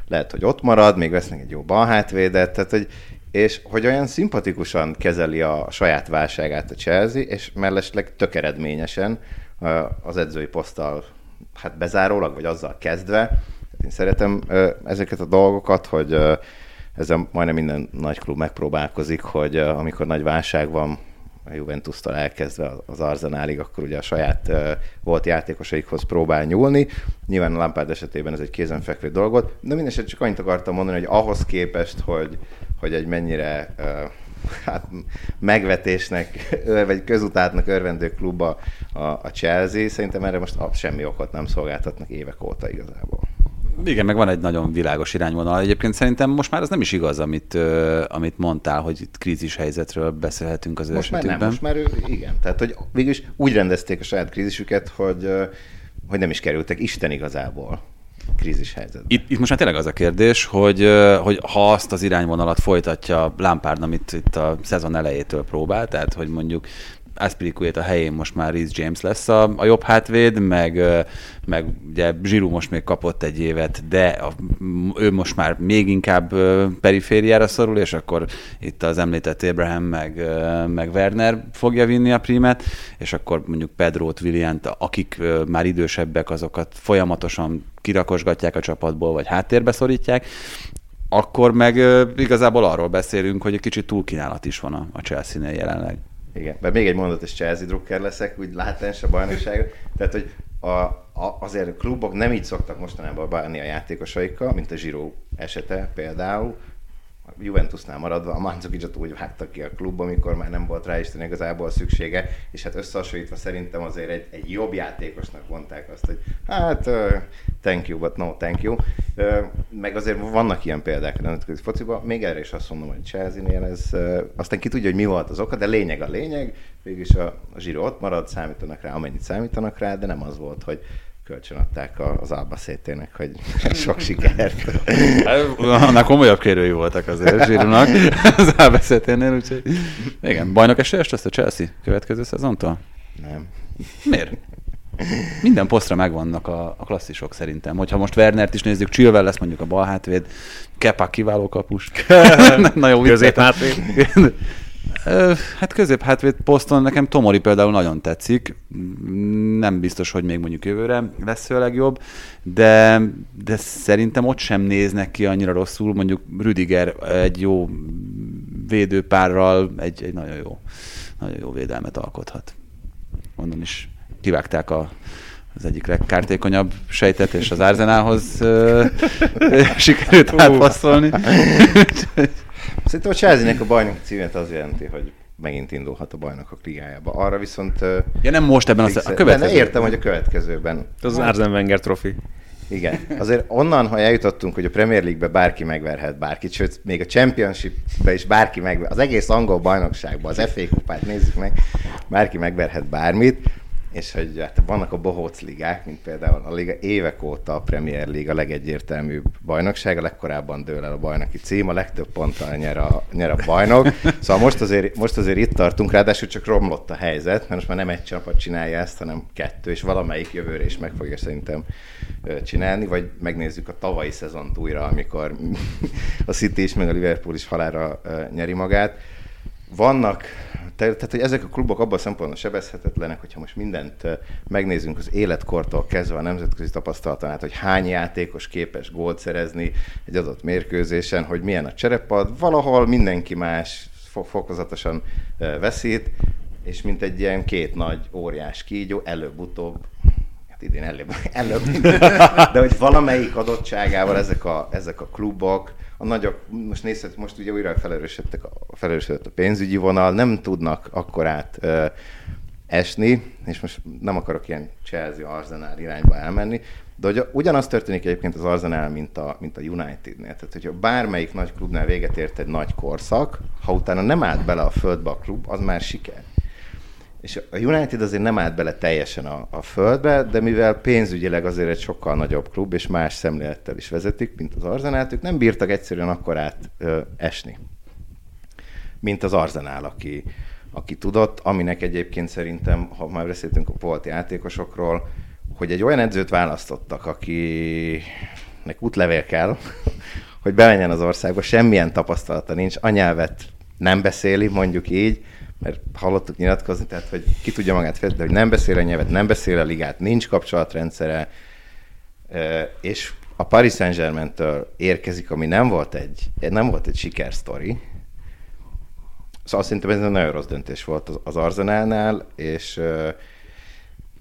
lehet, 0.08 0.32
hogy 0.32 0.45
ott 0.45 0.62
marad, 0.62 0.97
még 0.97 1.12
vesznek 1.12 1.39
egy 1.39 1.49
jó 1.49 1.62
balhátvédet, 1.62 2.53
tehát 2.53 2.69
hogy, 2.69 2.88
és 3.32 3.62
hogy 3.63 3.86
olyan 3.86 4.08
szimpatikusan 4.08 4.95
kezeli 4.99 5.41
a 5.41 5.67
saját 5.69 6.08
válságát 6.08 6.71
a 6.71 6.75
Chelsea, 6.75 7.21
és 7.21 7.51
mellesleg 7.53 8.15
tök 8.15 8.36
eredményesen 8.36 9.19
az 10.01 10.17
edzői 10.17 10.47
poszttal 10.47 11.03
hát 11.53 11.77
bezárólag, 11.77 12.34
vagy 12.34 12.45
azzal 12.45 12.77
kezdve. 12.79 13.43
Én 13.84 13.89
szeretem 13.89 14.41
ezeket 14.84 15.19
a 15.19 15.25
dolgokat, 15.25 15.86
hogy 15.86 16.17
ezzel 16.95 17.27
majdnem 17.32 17.56
minden 17.56 17.89
nagy 17.91 18.19
klub 18.19 18.38
megpróbálkozik, 18.38 19.21
hogy 19.21 19.58
amikor 19.58 20.06
nagy 20.06 20.23
válság 20.23 20.69
van, 20.69 20.97
a 21.45 21.53
Juventus-tól 21.53 22.15
elkezdve 22.15 22.71
az 22.86 22.99
Arzenálig, 22.99 23.60
akkor 23.60 23.84
ugye 23.84 23.97
a 23.97 24.01
saját 24.01 24.51
volt 25.03 25.25
játékosaikhoz 25.25 26.03
próbál 26.03 26.43
nyúlni. 26.43 26.88
Nyilván 27.27 27.56
a 27.56 27.58
Lampard 27.58 27.89
esetében 27.89 28.34
ez 28.34 28.39
egy 28.39 28.49
kézenfekvő 28.49 29.10
dolgot, 29.10 29.53
de 29.62 29.75
mindesetre 29.75 30.10
csak 30.10 30.21
annyit 30.21 30.39
akartam 30.39 30.75
mondani, 30.75 30.97
hogy 30.97 31.08
ahhoz 31.10 31.45
képest, 31.45 31.99
hogy, 31.99 32.38
hogy 32.79 32.93
egy 32.93 33.06
mennyire 33.06 33.75
hát 34.65 34.88
megvetésnek, 35.39 36.56
vagy 36.86 37.03
közutátnak 37.03 37.67
örvendő 37.67 38.10
klubba 38.10 38.60
a, 38.93 38.99
a 39.03 39.29
Chelsea, 39.34 39.89
szerintem 39.89 40.23
erre 40.23 40.39
most 40.39 40.58
semmi 40.73 41.06
okot 41.06 41.32
nem 41.32 41.45
szolgáltatnak 41.45 42.10
évek 42.10 42.43
óta 42.43 42.69
igazából. 42.69 43.33
Igen, 43.86 44.05
meg 44.05 44.15
van 44.15 44.29
egy 44.29 44.39
nagyon 44.39 44.71
világos 44.71 45.13
irányvonal. 45.13 45.59
Egyébként 45.59 45.93
szerintem 45.93 46.29
most 46.29 46.51
már 46.51 46.62
az 46.62 46.69
nem 46.69 46.81
is 46.81 46.91
igaz, 46.91 47.19
amit, 47.19 47.53
amit 48.07 48.38
mondtál, 48.38 48.81
hogy 48.81 49.01
itt 49.01 49.17
krízis 49.17 49.55
helyzetről 49.55 50.12
beszélhetünk 50.12 50.79
az 50.79 50.89
most 50.89 51.12
Már 51.12 51.23
nem, 51.23 51.39
most 51.39 51.62
már 51.62 51.75
ő, 51.75 51.88
igen. 52.05 52.33
Tehát, 52.41 52.59
hogy 52.59 52.75
végülis 52.93 53.23
úgy 53.36 53.53
rendezték 53.53 53.99
a 53.99 54.03
saját 54.03 54.29
krízisüket, 54.29 54.88
hogy, 54.88 55.29
hogy 56.07 56.19
nem 56.19 56.29
is 56.29 56.39
kerültek 56.39 56.79
Isten 56.79 57.12
igazából 57.12 57.81
krízis 58.38 58.73
helyzetben. 58.73 59.05
Itt, 59.07 59.29
itt 59.29 59.38
most 59.38 59.49
már 59.49 59.59
tényleg 59.59 59.77
az 59.77 59.86
a 59.86 59.91
kérdés, 59.91 60.45
hogy, 60.45 60.89
hogy 61.21 61.39
ha 61.51 61.71
azt 61.71 61.91
az 61.91 62.03
irányvonalat 62.03 62.59
folytatja 62.59 63.33
Lampard, 63.38 63.83
amit 63.83 64.13
itt 64.13 64.36
a 64.36 64.57
szezon 64.62 64.95
elejétől 64.95 65.43
próbál, 65.43 65.88
tehát 65.88 66.13
hogy 66.13 66.27
mondjuk 66.27 66.67
Aspilicueta 67.15 67.82
helyén 67.82 68.12
most 68.12 68.36
már 68.36 68.54
Reece 68.54 68.82
James 68.82 69.02
lesz 69.02 69.28
a, 69.28 69.54
a 69.56 69.65
jobb 69.65 69.84
hátvéd, 69.84 70.39
meg, 70.39 70.82
meg 71.45 71.65
ugye 71.89 72.13
Zsiru 72.23 72.49
most 72.49 72.71
még 72.71 72.84
kapott 72.84 73.23
egy 73.23 73.39
évet, 73.39 73.88
de 73.88 74.08
a, 74.08 74.32
ő 74.99 75.12
most 75.12 75.36
már 75.36 75.58
még 75.60 75.88
inkább 75.88 76.34
perifériára 76.82 77.47
szorul, 77.47 77.78
és 77.78 77.93
akkor 77.93 78.26
itt 78.60 78.84
az 78.84 78.97
említett 78.97 79.43
Abraham 79.43 79.84
meg, 79.84 80.21
meg 80.67 80.89
Werner 80.93 81.43
fogja 81.52 81.86
vinni 81.86 82.12
a 82.12 82.17
primet, 82.17 82.63
és 82.97 83.13
akkor 83.13 83.43
mondjuk 83.45 83.71
Pedrót, 83.76 84.21
Williant, 84.21 84.67
akik 84.78 85.21
már 85.47 85.65
idősebbek, 85.65 86.30
azokat 86.30 86.73
folyamatosan 86.73 87.65
kirakosgatják 87.82 88.56
a 88.56 88.60
csapatból, 88.60 89.13
vagy 89.13 89.28
háttérbe 89.28 89.71
szorítják, 89.71 90.26
akkor 91.10 91.52
meg 91.52 91.76
igazából 92.17 92.63
arról 92.63 92.88
beszélünk, 92.88 93.41
hogy 93.41 93.54
egy 93.54 93.60
kicsit 93.60 93.88
túlkínálat 93.88 94.45
is 94.45 94.60
van 94.60 94.73
a, 94.73 94.88
a 94.91 94.99
Chelsea-nél 94.99 95.54
jelenleg. 95.54 95.97
Igen, 96.34 96.58
mert 96.60 96.74
még 96.74 96.88
egy 96.88 96.96
mondat, 96.96 97.22
és 97.22 97.34
Chelsea 97.34 97.67
drukker 97.67 98.02
leszek, 98.02 98.39
úgy 98.39 98.54
látás 98.54 99.04
a 99.04 99.10
bajnokság. 99.10 99.88
Tehát, 99.98 100.13
hogy 100.13 100.32
a, 100.60 100.69
a, 100.69 101.38
azért 101.39 101.67
a 101.67 101.74
klubok 101.74 102.13
nem 102.13 102.32
így 102.32 102.43
szoktak 102.43 102.80
mostanában 102.80 103.30
bánni 103.30 103.60
a 103.60 103.63
játékosaikkal, 103.63 104.54
mint 104.54 104.72
a 104.72 104.76
Zsiró 104.76 105.15
esete 105.36 105.91
például, 105.93 106.58
Juventusnál 107.39 107.97
maradva 107.97 108.31
a 108.31 108.39
Manzukicot 108.39 108.95
úgy 108.95 109.17
vágtak 109.17 109.51
ki 109.51 109.62
a 109.62 109.69
klub, 109.69 109.99
amikor 109.99 110.36
már 110.36 110.49
nem 110.49 110.65
volt 110.65 110.86
rá 110.86 110.99
Isten 110.99 111.23
igazából 111.23 111.69
szüksége, 111.69 112.29
és 112.51 112.63
hát 112.63 112.75
összehasonlítva 112.75 113.36
szerintem 113.36 113.81
azért 113.81 114.09
egy, 114.09 114.27
egy 114.29 114.51
jobb 114.51 114.73
játékosnak 114.73 115.49
mondták 115.49 115.89
azt, 115.89 116.05
hogy 116.05 116.19
hát 116.47 116.89
thank 117.62 117.88
you, 117.88 117.99
but 117.99 118.17
no 118.17 118.33
thank 118.38 118.62
you. 118.62 118.75
Meg 119.69 119.95
azért 119.95 120.19
vannak 120.19 120.65
ilyen 120.65 120.81
példák 120.81 121.15
a 121.19 121.21
nemzetközi 121.21 121.62
fociban, 121.62 122.01
még 122.01 122.23
erre 122.23 122.39
is 122.39 122.51
azt 122.51 122.69
mondom, 122.69 122.88
hogy 122.88 123.05
Chelsea-nél 123.05 123.63
ez, 123.63 123.89
aztán 124.36 124.59
ki 124.59 124.69
tudja, 124.69 124.89
hogy 124.89 124.99
mi 124.99 125.05
volt 125.05 125.29
az 125.29 125.39
oka, 125.39 125.55
de 125.55 125.65
lényeg 125.65 126.01
a 126.01 126.07
lényeg, 126.07 126.55
végülis 126.83 127.15
a, 127.15 127.25
a 127.53 127.59
zsíró 127.59 127.83
ott 127.83 127.99
marad, 127.99 128.27
számítanak 128.27 128.81
rá, 128.81 128.93
amennyit 128.93 129.21
számítanak 129.21 129.77
rá, 129.77 129.95
de 129.95 130.05
nem 130.05 130.23
az 130.23 130.38
volt, 130.38 130.63
hogy 130.63 130.83
kölcsönadták 131.23 131.99
az 132.21 132.31
Albacétének, 132.31 133.15
hogy 133.15 133.31
sok 133.83 133.99
sikert. 133.99 134.62
Hát, 135.25 135.39
annál 135.57 136.03
komolyabb 136.03 136.39
kérői 136.39 136.71
voltak 136.71 137.07
azért 137.07 137.45
Zsírunak 137.45 137.88
az 138.38 138.53
Albacéténél, 138.57 139.33
úgyhogy 139.33 139.62
igen, 140.21 140.53
bajnok 140.53 140.79
esélyes 140.79 141.09
lesz 141.09 141.25
a 141.25 141.29
Chelsea 141.29 141.67
következő 141.83 142.23
szezontól? 142.23 142.79
Nem. 143.21 143.47
Miért? 144.03 144.31
Minden 145.41 145.67
posztra 145.67 145.95
megvannak 145.95 146.47
a, 146.47 146.75
a 146.77 146.86
klasszisok 146.86 147.33
szerintem. 147.33 147.77
Hogyha 147.77 147.97
most 147.97 148.15
Wernert 148.15 148.53
is 148.53 148.62
nézzük, 148.62 148.89
Chilwell 148.89 149.23
lesz 149.23 149.38
mondjuk 149.38 149.62
a 149.62 149.65
bal 149.65 149.86
hátvéd, 149.86 150.25
Kepa 150.77 151.09
kiváló 151.09 151.49
kapus. 151.49 151.91
Na 152.73 152.88
jó, 152.88 153.01
Közép 153.01 153.36
hátvéd. 153.36 153.75
Hát 155.60 155.73
közép 155.73 156.01
hátvéd 156.01 156.36
poszton 156.43 156.82
nekem 156.82 157.08
Tomori 157.08 157.39
például 157.39 157.71
nagyon 157.71 158.01
tetszik. 158.01 158.56
Nem 159.60 159.79
biztos, 159.79 160.12
hogy 160.12 160.23
még 160.23 160.39
mondjuk 160.39 160.65
jövőre 160.65 161.03
lesz 161.25 161.49
ő 161.49 161.56
a 161.56 161.60
legjobb, 161.60 161.99
de, 162.43 163.01
de 163.43 163.58
szerintem 163.58 164.25
ott 164.25 164.38
sem 164.38 164.62
néznek 164.62 165.12
ki 165.12 165.25
annyira 165.25 165.51
rosszul. 165.51 165.93
Mondjuk 165.93 166.21
Rüdiger 166.39 166.93
egy 167.12 167.41
jó 167.41 167.69
védőpárral 168.67 169.73
egy, 169.77 170.03
egy 170.03 170.13
nagyon 170.13 170.36
jó, 170.36 170.60
nagyon 171.19 171.38
jó 171.39 171.51
védelmet 171.51 171.97
alkothat. 171.97 172.53
Mondom 173.36 173.62
is, 173.62 173.89
kivágták 174.21 174.69
a, 174.69 174.89
az 175.56 175.65
egyik 175.65 175.88
legkártékonyabb 175.88 176.73
sejtet, 176.88 177.34
és 177.34 177.51
az 177.51 177.60
Arzenálhoz 177.60 178.23
sikerült 179.77 180.41
átpasszolni. 180.41 181.10
Szerintem 182.86 183.12
a 183.12 183.13
chelsea 183.13 183.55
a 183.59 183.65
bajnok 183.65 183.95
címet 184.03 184.36
az 184.36 184.51
jelenti, 184.51 184.86
hogy 184.86 185.12
megint 185.36 185.71
indulhat 185.71 186.13
a 186.13 186.17
bajnokok 186.17 186.59
ligájába. 186.63 187.12
Arra 187.12 187.38
viszont... 187.38 187.79
Ja 188.21 188.31
nem 188.31 188.43
most 188.43 188.69
ebben 188.69 188.86
az, 188.86 188.97
a 188.97 189.13
következőben. 189.13 189.65
Értem, 189.65 189.81
hogy 189.81 189.93
a 189.93 189.99
következőben. 189.99 190.77
Ez 190.77 190.86
az 191.03 191.17
Arzen 191.17 191.51
Wenger 191.51 191.79
trofi. 191.79 192.15
Igen. 192.67 192.99
Azért 193.19 193.45
onnan, 193.47 193.88
ha 193.88 193.99
eljutottunk, 193.99 194.53
hogy 194.53 194.65
a 194.65 194.69
Premier 194.69 195.03
League-be 195.03 195.27
bárki 195.27 195.63
megverhet 195.63 196.17
bárkit, 196.17 196.51
sőt, 196.51 196.79
még 196.83 197.01
a 197.01 197.05
Championship-be 197.05 198.13
is 198.13 198.25
bárki 198.25 198.59
megverhet, 198.59 198.91
az 198.91 198.97
egész 198.97 199.29
angol 199.29 199.57
bajnokságban, 199.57 200.31
az 200.31 200.49
FA 200.51 200.62
kupát 200.69 201.01
nézzük 201.01 201.36
meg, 201.36 201.51
bárki 202.07 202.38
megverhet 202.38 202.86
bármit, 202.86 203.49
és 203.93 204.12
hogy 204.12 204.39
hát 204.39 204.62
vannak 204.65 204.91
a 204.91 204.97
bohóc 204.97 205.41
ligák, 205.41 205.86
mint 205.86 205.99
például 205.99 206.41
a 206.45 206.53
liga 206.53 206.73
évek 206.79 207.23
óta 207.23 207.56
a 207.56 207.62
Premier 207.62 208.08
League 208.08 208.32
a 208.32 208.36
legegyértelműbb 208.36 209.25
bajnokság, 209.45 209.97
a 209.97 210.01
legkorábban 210.01 210.63
dől 210.63 210.86
el 210.86 210.91
a 210.91 210.97
bajnoki 210.97 211.38
cím, 211.38 211.67
a 211.67 211.73
legtöbb 211.73 212.08
ponttal 212.08 212.56
nyer 212.56 212.77
a, 212.77 213.03
nyer 213.12 213.32
a 213.32 213.36
bajnok. 213.45 213.88
Szóval 214.19 214.43
most 214.43 214.62
azért, 214.62 214.95
most 214.95 215.17
azért 215.17 215.38
itt 215.38 215.53
tartunk, 215.53 215.91
ráadásul 215.91 216.27
csak 216.27 216.45
romlott 216.45 216.89
a 216.89 216.95
helyzet, 216.95 217.39
mert 217.39 217.49
most 217.49 217.67
már 217.67 217.77
nem 217.77 217.89
egy 217.89 218.03
csapat 218.03 218.39
csinálja 218.39 218.79
ezt, 218.79 218.97
hanem 218.97 219.23
kettő, 219.34 219.71
és 219.71 219.82
valamelyik 219.82 220.34
jövőre 220.34 220.65
is 220.65 220.77
meg 220.77 220.91
fogja 220.97 221.17
szerintem 221.17 221.63
csinálni, 222.43 222.86
vagy 222.86 223.10
megnézzük 223.21 223.67
a 223.67 223.77
tavalyi 223.79 224.12
szezont 224.12 224.58
újra, 224.58 224.84
amikor 224.84 225.36
a 226.25 226.32
City 226.32 226.63
is, 226.63 226.73
meg 226.73 226.89
a 226.89 226.91
Liverpool 226.91 227.36
is 227.36 227.47
halára 227.47 228.01
nyeri 228.34 228.53
magát. 228.53 228.97
Vannak 229.75 230.23
tehát, 230.75 231.12
hogy 231.12 231.19
ezek 231.19 231.43
a 231.43 231.47
klubok 231.47 231.79
abban 231.79 231.93
a 231.93 231.97
szempontból 231.97 232.38
sebezhetetlenek, 232.38 233.19
hogyha 233.19 233.39
most 233.39 233.55
mindent 233.55 234.07
megnézzünk 234.47 234.97
az 234.97 235.13
életkortól 235.13 235.86
kezdve 235.86 236.17
a 236.17 236.21
nemzetközi 236.21 236.69
tapasztalaton 236.69 237.29
át, 237.29 237.39
hogy 237.39 237.53
hány 237.53 237.88
játékos 237.88 238.47
képes 238.47 238.91
gólt 238.91 239.19
szerezni 239.19 239.71
egy 240.05 240.15
adott 240.15 240.43
mérkőzésen, 240.43 241.23
hogy 241.23 241.41
milyen 241.41 241.65
a 241.65 241.73
cserepad, 241.73 242.39
valahol 242.39 242.88
mindenki 242.88 243.36
más 243.36 243.89
fokozatosan 244.12 245.01
veszít, 245.38 246.09
és 246.63 246.81
mint 246.81 247.01
egy 247.01 247.19
ilyen 247.19 247.45
két 247.45 247.75
nagy 247.75 247.99
óriás 248.12 248.63
kígyó, 248.63 249.01
előbb-utóbb 249.03 249.86
idén 250.63 250.84
előbb, 250.84 251.13
előbb 251.32 251.63
de 252.54 252.60
hogy 252.60 252.78
valamelyik 252.78 253.36
adottságával 253.36 254.17
ezek 254.17 254.45
a, 254.45 254.67
ezek 254.71 255.02
a 255.02 255.06
klubok 255.06 255.73
a 255.97 256.06
nagyok, 256.06 256.39
most 256.49 256.84
nézhet, 256.84 257.17
most 257.17 257.38
ugye 257.38 257.52
újra 257.52 257.76
felerősödtek, 257.76 258.41
felerősödött 258.73 259.26
a 259.26 259.32
pénzügyi 259.32 259.78
vonal, 259.78 260.12
nem 260.12 260.41
tudnak 260.41 260.88
akkorát 260.91 261.58
ö, 261.62 261.86
esni, 262.67 263.36
és 263.45 263.60
most 263.60 263.82
nem 264.02 264.17
akarok 264.17 264.47
ilyen 264.47 264.69
Chelsea 264.84 265.30
Arsenal 265.30 265.80
irányba 265.80 266.15
elmenni, 266.15 266.62
de 266.95 267.08
hogy 267.08 267.28
ugyanaz 267.32 267.67
történik 267.67 268.06
egyébként 268.06 268.36
az 268.36 268.43
Arsenal, 268.43 268.89
mint 268.89 269.17
a, 269.17 269.38
mint 269.39 269.58
a 269.58 269.62
Unitednél. 269.62 270.36
Tehát, 270.36 270.49
hogyha 270.52 270.71
bármelyik 270.71 271.34
nagy 271.34 271.54
klubnál 271.54 271.86
véget 271.86 272.17
ért 272.17 272.39
egy 272.39 272.47
nagy 272.47 272.76
korszak, 272.76 273.39
ha 273.62 273.73
utána 273.73 274.02
nem 274.02 274.23
állt 274.23 274.45
bele 274.45 274.62
a 274.62 274.69
földbe 274.69 275.10
a 275.10 275.17
klub, 275.17 275.45
az 275.49 275.60
már 275.60 275.82
siker. 275.82 276.23
És 277.23 277.41
a 277.51 277.57
United 277.57 278.01
azért 278.01 278.21
nem 278.21 278.39
állt 278.39 278.55
bele 278.55 278.73
teljesen 278.73 279.25
a, 279.25 279.47
a 279.49 279.62
földbe, 279.62 280.23
de 280.23 280.39
mivel 280.41 280.73
pénzügyileg 280.73 281.45
azért 281.45 281.69
egy 281.69 281.79
sokkal 281.79 282.15
nagyobb 282.15 282.49
klub, 282.49 282.73
és 282.73 282.88
más 282.88 283.13
szemlélettel 283.13 283.77
is 283.77 283.89
vezetik, 283.89 284.33
mint 284.38 284.53
az 284.55 284.63
Arzenál, 284.63 285.07
ők 285.12 285.21
nem 285.21 285.38
bírtak 285.38 285.69
egyszerűen 285.69 286.09
akkor 286.09 286.38
át 286.38 286.57
ö, 286.77 287.01
esni, 287.17 287.57
mint 288.99 289.23
az 289.23 289.33
Arzenál, 289.33 289.83
aki, 289.83 290.23
aki 290.71 290.95
tudott, 290.95 291.39
aminek 291.39 291.81
egyébként 291.81 292.29
szerintem, 292.29 292.89
ha 292.97 293.07
már 293.07 293.27
beszéltünk 293.27 293.69
a 293.69 293.73
volt 293.79 294.05
játékosokról, 294.05 295.09
hogy 295.55 295.71
egy 295.71 295.83
olyan 295.83 295.99
edzőt 295.99 296.29
választottak, 296.29 297.05
akinek 297.05 298.01
útlevél 298.79 299.25
kell, 299.25 299.57
hogy 300.43 300.53
bemenjen 300.53 300.91
az 300.91 301.01
országba, 301.01 301.41
semmilyen 301.41 301.93
tapasztalata 301.93 302.53
nincs, 302.53 302.75
anyelvet 302.81 303.43
nem 303.77 304.01
beszéli, 304.01 304.47
mondjuk 304.47 304.89
így, 304.89 305.23
mert 305.63 305.80
hallottuk 305.93 306.38
nyilatkozni, 306.38 306.86
tehát 306.86 307.10
hogy 307.10 307.23
ki 307.41 307.52
tudja 307.52 307.73
magát 307.73 307.97
fejteni, 307.97 308.21
hogy 308.21 308.32
nem 308.32 308.49
beszél 308.49 308.78
a 308.78 308.82
nyelvet, 308.82 309.10
nem 309.10 309.28
beszél 309.28 309.60
a 309.60 309.63
ligát, 309.63 309.99
nincs 309.99 310.28
kapcsolatrendszere, 310.28 311.30
és 312.82 313.13
a 313.36 313.43
Paris 313.43 313.73
Saint-Germain-től 313.73 314.73
érkezik, 314.78 315.32
ami 315.32 315.45
nem 315.45 315.67
volt 315.67 315.95
egy, 315.95 316.30
nem 316.49 316.69
volt 316.69 316.88
egy 316.88 316.95
sikersztori, 316.95 317.78
Szóval 319.43 319.65
szerintem 319.65 319.89
ez 319.89 320.02
egy 320.02 320.10
nagyon 320.10 320.32
rossz 320.32 320.45
döntés 320.45 320.84
volt 320.84 321.10
az, 321.23 321.36
Arzenálnál, 321.36 322.26
és 322.36 322.82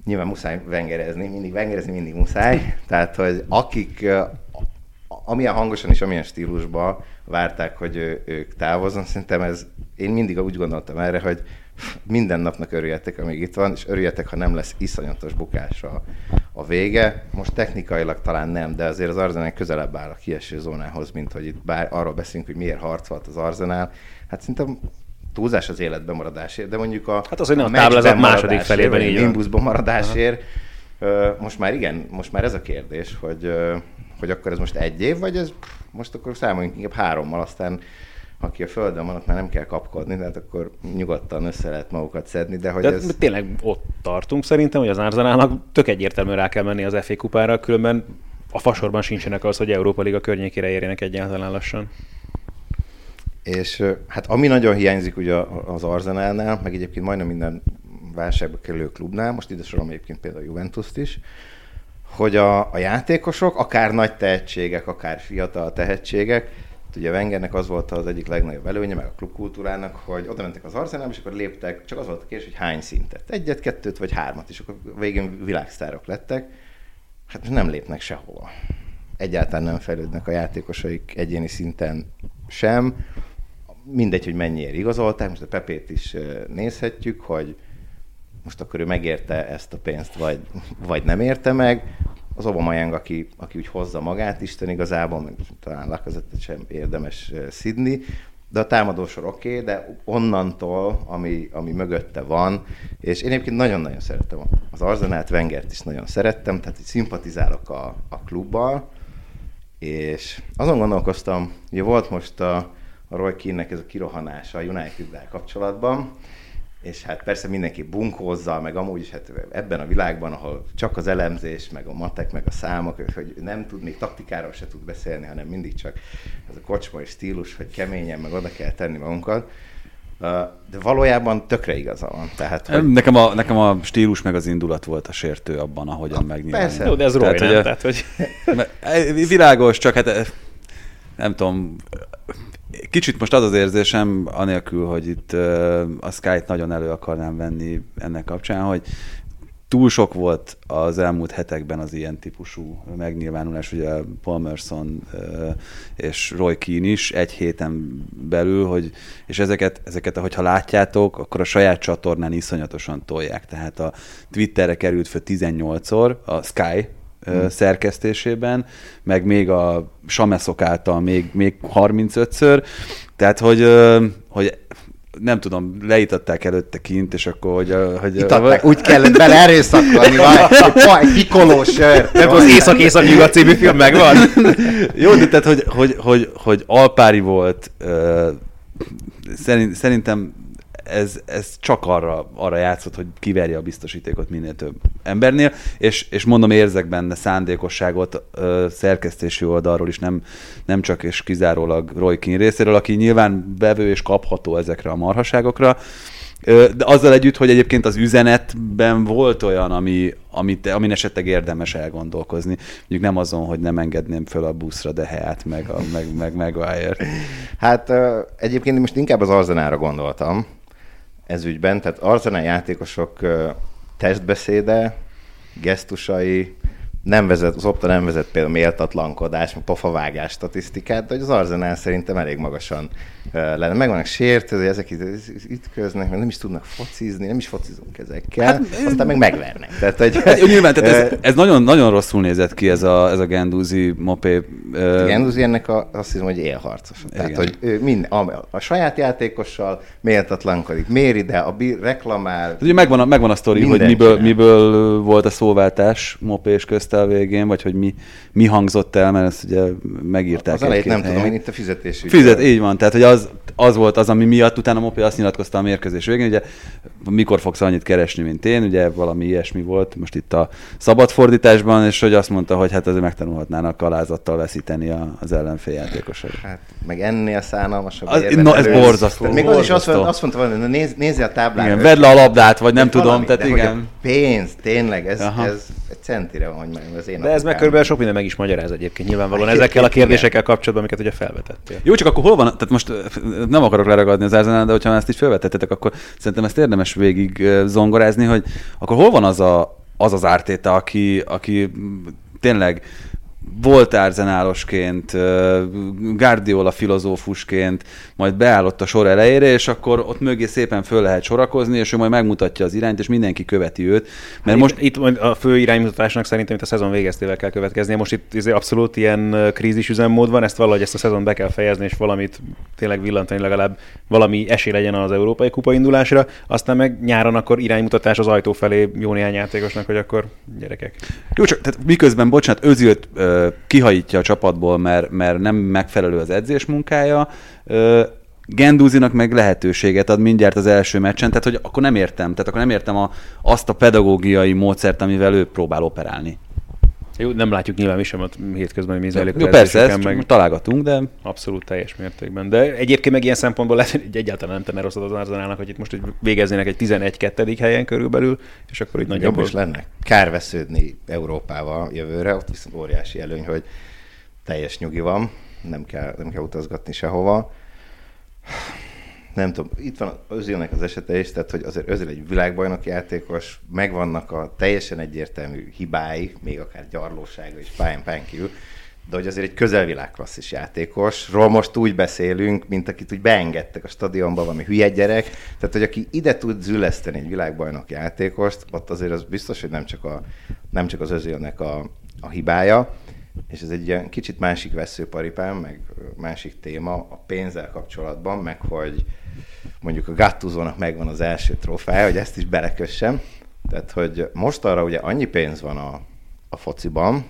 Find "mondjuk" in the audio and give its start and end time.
26.76-27.08, 212.78-213.00, 399.80-400.08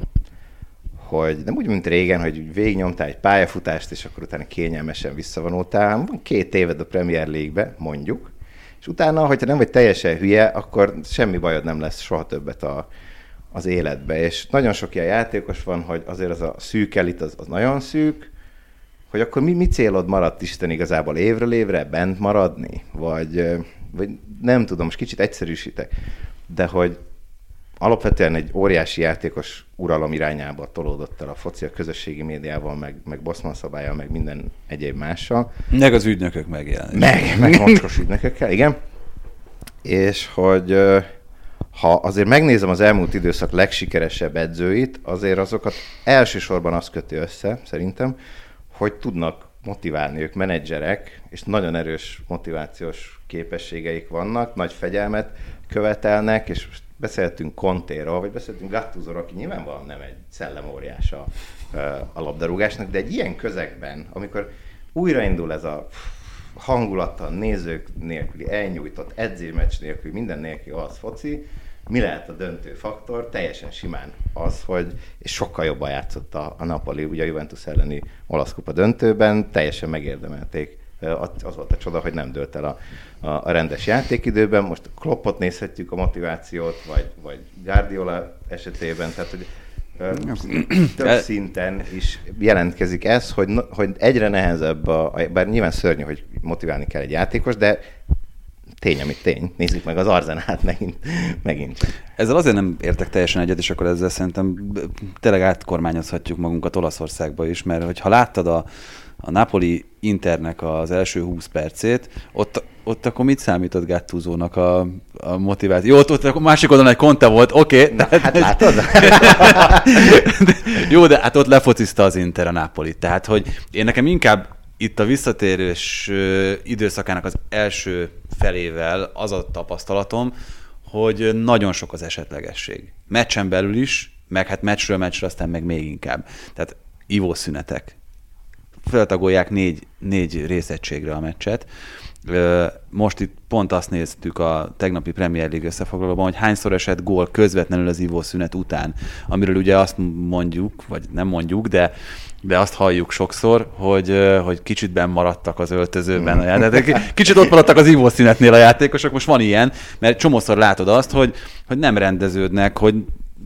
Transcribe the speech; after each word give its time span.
hogy 0.97 1.37
nem 1.45 1.57
úgy, 1.57 1.67
mint 1.67 1.87
régen, 1.87 2.21
hogy 2.21 2.55
végignyomtál 2.55 3.07
egy 3.07 3.17
pályafutást, 3.17 3.91
és 3.91 4.05
akkor 4.05 4.23
utána 4.23 4.47
kényelmesen 4.47 5.15
visszavonultál. 5.15 5.97
Van 5.97 6.23
két 6.23 6.55
éved 6.55 6.81
a 6.81 6.87
Premier 6.87 7.27
League-be, 7.27 7.75
mondjuk, 7.79 8.31
és 8.81 8.88
utána, 8.88 9.27
hogyha 9.27 9.47
nem 9.47 9.57
vagy 9.57 9.71
teljesen 9.71 10.17
hülye, 10.17 10.45
akkor 10.45 10.95
semmi 11.05 11.38
bajod 11.38 11.65
nem 11.65 11.81
lesz 11.81 12.01
soha 12.01 12.27
többet 12.27 12.62
a, 12.62 12.88
az 13.53 13.67
életbe. 13.67 14.21
És 14.21 14.47
nagyon 14.47 14.73
sok 14.73 14.95
ilyen 14.95 15.07
játékos 15.07 15.62
van, 15.62 15.83
hogy 15.83 16.03
azért 16.07 16.31
az 16.31 16.41
a 16.41 16.55
szűk 16.59 16.95
elit 16.95 17.21
az, 17.21 17.35
az 17.37 17.47
nagyon 17.47 17.81
szűk, 17.81 18.32
hogy 19.12 19.20
akkor 19.20 19.42
mi, 19.42 19.53
mi 19.53 19.66
célod 19.66 20.09
maradt 20.09 20.42
Isten 20.42 20.70
igazából 20.70 21.16
évről 21.16 21.53
évre 21.53 21.85
bent 21.85 22.18
maradni? 22.18 22.83
Vagy, 22.92 23.57
vagy 23.90 24.11
nem 24.42 24.66
tudom, 24.66 24.85
most 24.85 24.96
kicsit 24.96 25.20
egyszerűsítek, 25.20 25.92
de 26.46 26.66
hogy 26.66 26.98
alapvetően 27.79 28.35
egy 28.35 28.51
óriási 28.53 29.01
játékos 29.01 29.64
uralom 29.77 30.12
irányába 30.12 30.72
tolódott 30.72 31.20
el 31.20 31.29
a 31.29 31.35
foci 31.35 31.64
a 31.64 31.70
közösségi 31.70 32.22
médiával, 32.22 32.75
meg, 32.75 32.96
meg 33.05 33.20
Boszman 33.20 33.55
szabálya, 33.55 33.94
meg 33.94 34.11
minden 34.11 34.53
egyéb 34.66 34.96
mással. 34.96 35.53
meg 35.70 35.94
az 35.94 36.05
ügynökök 36.05 36.46
megjelennek. 36.46 36.98
Meg, 36.98 37.38
meg 37.38 37.61
mocskos 37.61 37.98
ügynökökkel, 37.98 38.51
igen. 38.51 38.77
És 39.83 40.27
hogy 40.27 40.77
ha 41.81 41.94
azért 41.94 42.29
megnézem 42.29 42.68
az 42.68 42.81
elmúlt 42.81 43.14
időszak 43.14 43.51
legsikeresebb 43.51 44.37
edzőit, 44.37 45.01
azért 45.03 45.38
azokat 45.38 45.75
elsősorban 46.05 46.72
azt 46.72 46.90
köti 46.90 47.14
össze, 47.14 47.61
szerintem, 47.64 48.16
hogy 48.83 48.95
tudnak 48.95 49.47
motiválni 49.64 50.23
ők 50.23 50.35
menedzserek, 50.35 51.21
és 51.29 51.42
nagyon 51.42 51.75
erős 51.75 52.23
motivációs 52.27 53.21
képességeik 53.27 54.09
vannak, 54.09 54.55
nagy 54.55 54.73
fegyelmet 54.73 55.37
követelnek, 55.68 56.49
és 56.49 56.66
most 56.66 56.83
beszéltünk 56.97 57.55
Contéról, 57.55 58.21
vagy 58.21 58.31
beszéltünk 58.31 58.71
Gattuzóról, 58.71 59.23
aki 59.23 59.35
nyilvánvalóan 59.35 59.87
nem 59.87 60.01
egy 60.01 60.14
szellemóriás 60.29 61.12
a, 61.12 61.27
labdarúgásnak, 62.14 62.90
de 62.90 62.99
egy 62.99 63.12
ilyen 63.12 63.37
közegben, 63.37 64.07
amikor 64.12 64.51
újraindul 64.92 65.53
ez 65.53 65.64
a 65.64 65.88
hangulattal, 66.55 67.31
nézők 67.31 67.88
nélküli, 67.99 68.51
elnyújtott 68.51 69.12
edzésmeccs 69.14 69.81
nélkül, 69.81 70.12
minden 70.12 70.38
nélkül 70.38 70.75
az 70.75 70.99
foci, 70.99 71.47
mi 71.88 72.01
lehet 72.01 72.29
a 72.29 72.33
döntő 72.33 72.73
faktor? 72.73 73.29
Teljesen 73.29 73.71
simán 73.71 74.12
az, 74.33 74.62
hogy 74.64 74.92
és 75.18 75.33
sokkal 75.33 75.64
jobban 75.64 75.90
játszott 75.90 76.35
a, 76.35 76.55
a 76.59 76.64
Napoli, 76.64 77.05
ugye 77.05 77.23
a 77.23 77.27
Juventus 77.27 77.66
elleni 77.66 78.03
olasz 78.27 78.55
kupa 78.55 78.73
döntőben, 78.73 79.51
teljesen 79.51 79.88
megérdemelték. 79.88 80.81
Az 81.42 81.57
volt 81.57 81.73
a 81.73 81.77
csoda, 81.77 82.01
hogy 82.01 82.14
nem 82.14 82.33
dőlt 82.33 82.57
el 82.57 82.64
a, 82.64 82.79
a, 83.21 83.47
a 83.47 83.51
rendes 83.51 83.87
játékidőben. 83.87 84.64
Most 84.64 84.90
Kloppot 85.01 85.38
nézhetjük 85.38 85.92
a 85.92 85.97
motivációt, 85.97 86.85
vagy, 86.85 87.11
vagy 87.23 87.38
Guardiola 87.64 88.37
esetében, 88.49 89.11
tehát 89.14 89.31
hogy 89.31 89.47
több 90.97 91.18
szinten 91.18 91.83
is 91.95 92.18
jelentkezik 92.38 93.05
ez, 93.05 93.31
hogy, 93.31 93.49
hogy 93.71 93.95
egyre 93.99 94.29
nehezebb, 94.29 94.87
a, 94.87 95.14
bár 95.33 95.49
nyilván 95.49 95.71
szörnyű, 95.71 96.03
hogy 96.03 96.25
motiválni 96.40 96.87
kell 96.87 97.03
egy 97.03 97.11
játékos, 97.11 97.57
de 97.57 97.79
tény, 98.83 99.01
amit 99.01 99.23
tény. 99.23 99.53
Nézzük 99.57 99.85
meg 99.85 99.99
az 99.99 100.07
arzenát 100.07 100.62
megint. 100.62 100.97
megint. 101.42 101.79
Ezzel 102.16 102.37
azért 102.37 102.55
nem 102.55 102.77
értek 102.81 103.11
teljesen 103.11 103.42
egyet, 103.42 103.59
és 103.59 103.71
akkor 103.71 103.87
ezzel 103.87 104.09
szerintem 104.09 104.73
tényleg 105.21 105.40
átkormányozhatjuk 105.42 106.38
magunkat 106.38 106.77
Olaszországba 106.77 107.47
is, 107.47 107.62
mert 107.62 107.85
hogyha 107.85 108.09
láttad 108.09 108.47
a, 108.47 108.64
a 109.16 109.31
Napoli 109.31 109.85
Internek 110.01 110.62
az 110.62 110.90
első 110.90 111.23
20 111.23 111.47
percét, 111.47 112.09
ott, 112.33 112.64
ott 112.85 113.07
akkor 113.07 113.25
mit 113.25 113.38
számított 113.38 113.87
Gattuzónak 113.87 114.57
a, 114.57 114.87
a 115.18 115.37
motiváció? 115.37 115.95
Jó, 115.95 115.99
ott, 116.01 116.11
ott 116.11 116.25
akkor 116.25 116.42
másik 116.42 116.71
oldalon 116.71 116.92
egy 116.92 116.99
Conte 116.99 117.27
volt, 117.27 117.53
oké. 117.53 117.83
Okay, 117.83 117.97
Na, 117.97 118.07
hát 118.11 118.38
látod? 118.38 118.75
jó, 120.95 121.07
de 121.07 121.18
hát 121.21 121.37
ott 121.37 121.47
lefociszta 121.47 122.03
az 122.03 122.16
Inter 122.16 122.47
a 122.47 122.53
Napoli. 122.53 122.95
Tehát, 122.95 123.27
hogy 123.27 123.59
én 123.71 123.85
nekem 123.85 124.07
inkább 124.07 124.61
itt 124.83 124.99
a 124.99 125.05
visszatérős 125.05 126.11
időszakának 126.62 127.25
az 127.25 127.35
első 127.49 128.11
felével 128.38 129.11
az 129.14 129.33
a 129.33 129.51
tapasztalatom, 129.51 130.35
hogy 130.85 131.42
nagyon 131.42 131.73
sok 131.73 131.92
az 131.92 132.03
esetlegesség. 132.03 132.92
Meccsen 133.09 133.49
belül 133.49 133.75
is, 133.75 134.18
meg 134.29 134.47
hát 134.47 134.62
meccsről 134.62 134.97
meccsre 134.97 135.27
aztán 135.27 135.49
meg 135.49 135.64
még 135.64 135.85
inkább. 135.85 136.27
Tehát 136.55 136.77
ivószünetek. 137.07 137.97
Feltagolják 138.85 139.51
négy, 139.51 139.87
négy 139.99 140.47
részegységre 140.47 141.14
a 141.14 141.21
meccset. 141.21 141.66
Most 142.90 143.20
itt 143.20 143.35
pont 143.48 143.72
azt 143.72 143.90
néztük 143.90 144.38
a 144.38 144.74
tegnapi 144.76 145.11
Premier 145.11 145.50
League 145.50 145.68
összefoglalóban, 145.68 146.24
hogy 146.24 146.37
hányszor 146.37 146.72
esett 146.72 147.02
gól 147.02 147.28
közvetlenül 147.30 147.88
az 147.88 147.98
ivószünet 147.98 148.54
után, 148.54 148.94
amiről 149.29 149.56
ugye 149.56 149.79
azt 149.79 149.96
mondjuk, 150.14 150.87
vagy 150.88 151.04
nem 151.12 151.27
mondjuk, 151.27 151.66
de 151.66 151.92
de 152.44 152.58
azt 152.58 152.75
halljuk 152.75 153.12
sokszor, 153.12 153.70
hogy, 153.77 154.38
hogy 154.44 154.62
kicsit 154.62 154.90
benn 154.90 155.10
maradtak 155.10 155.58
az 155.58 155.70
öltözőben 155.70 156.38
a 156.38 156.44
játékosok. 156.44 157.14
Kicsit 157.14 157.37
ott 157.37 157.50
maradtak 157.50 157.77
az 157.77 157.87
ivószünetnél 157.87 158.52
a 158.52 158.56
játékosok, 158.56 159.12
most 159.12 159.27
van 159.27 159.40
ilyen, 159.40 159.73
mert 159.98 160.18
csomószor 160.18 160.56
látod 160.56 160.88
azt, 160.88 161.10
hogy, 161.10 161.35
hogy 161.66 161.79
nem 161.79 161.98
rendeződnek, 161.98 162.79
hogy 162.79 162.94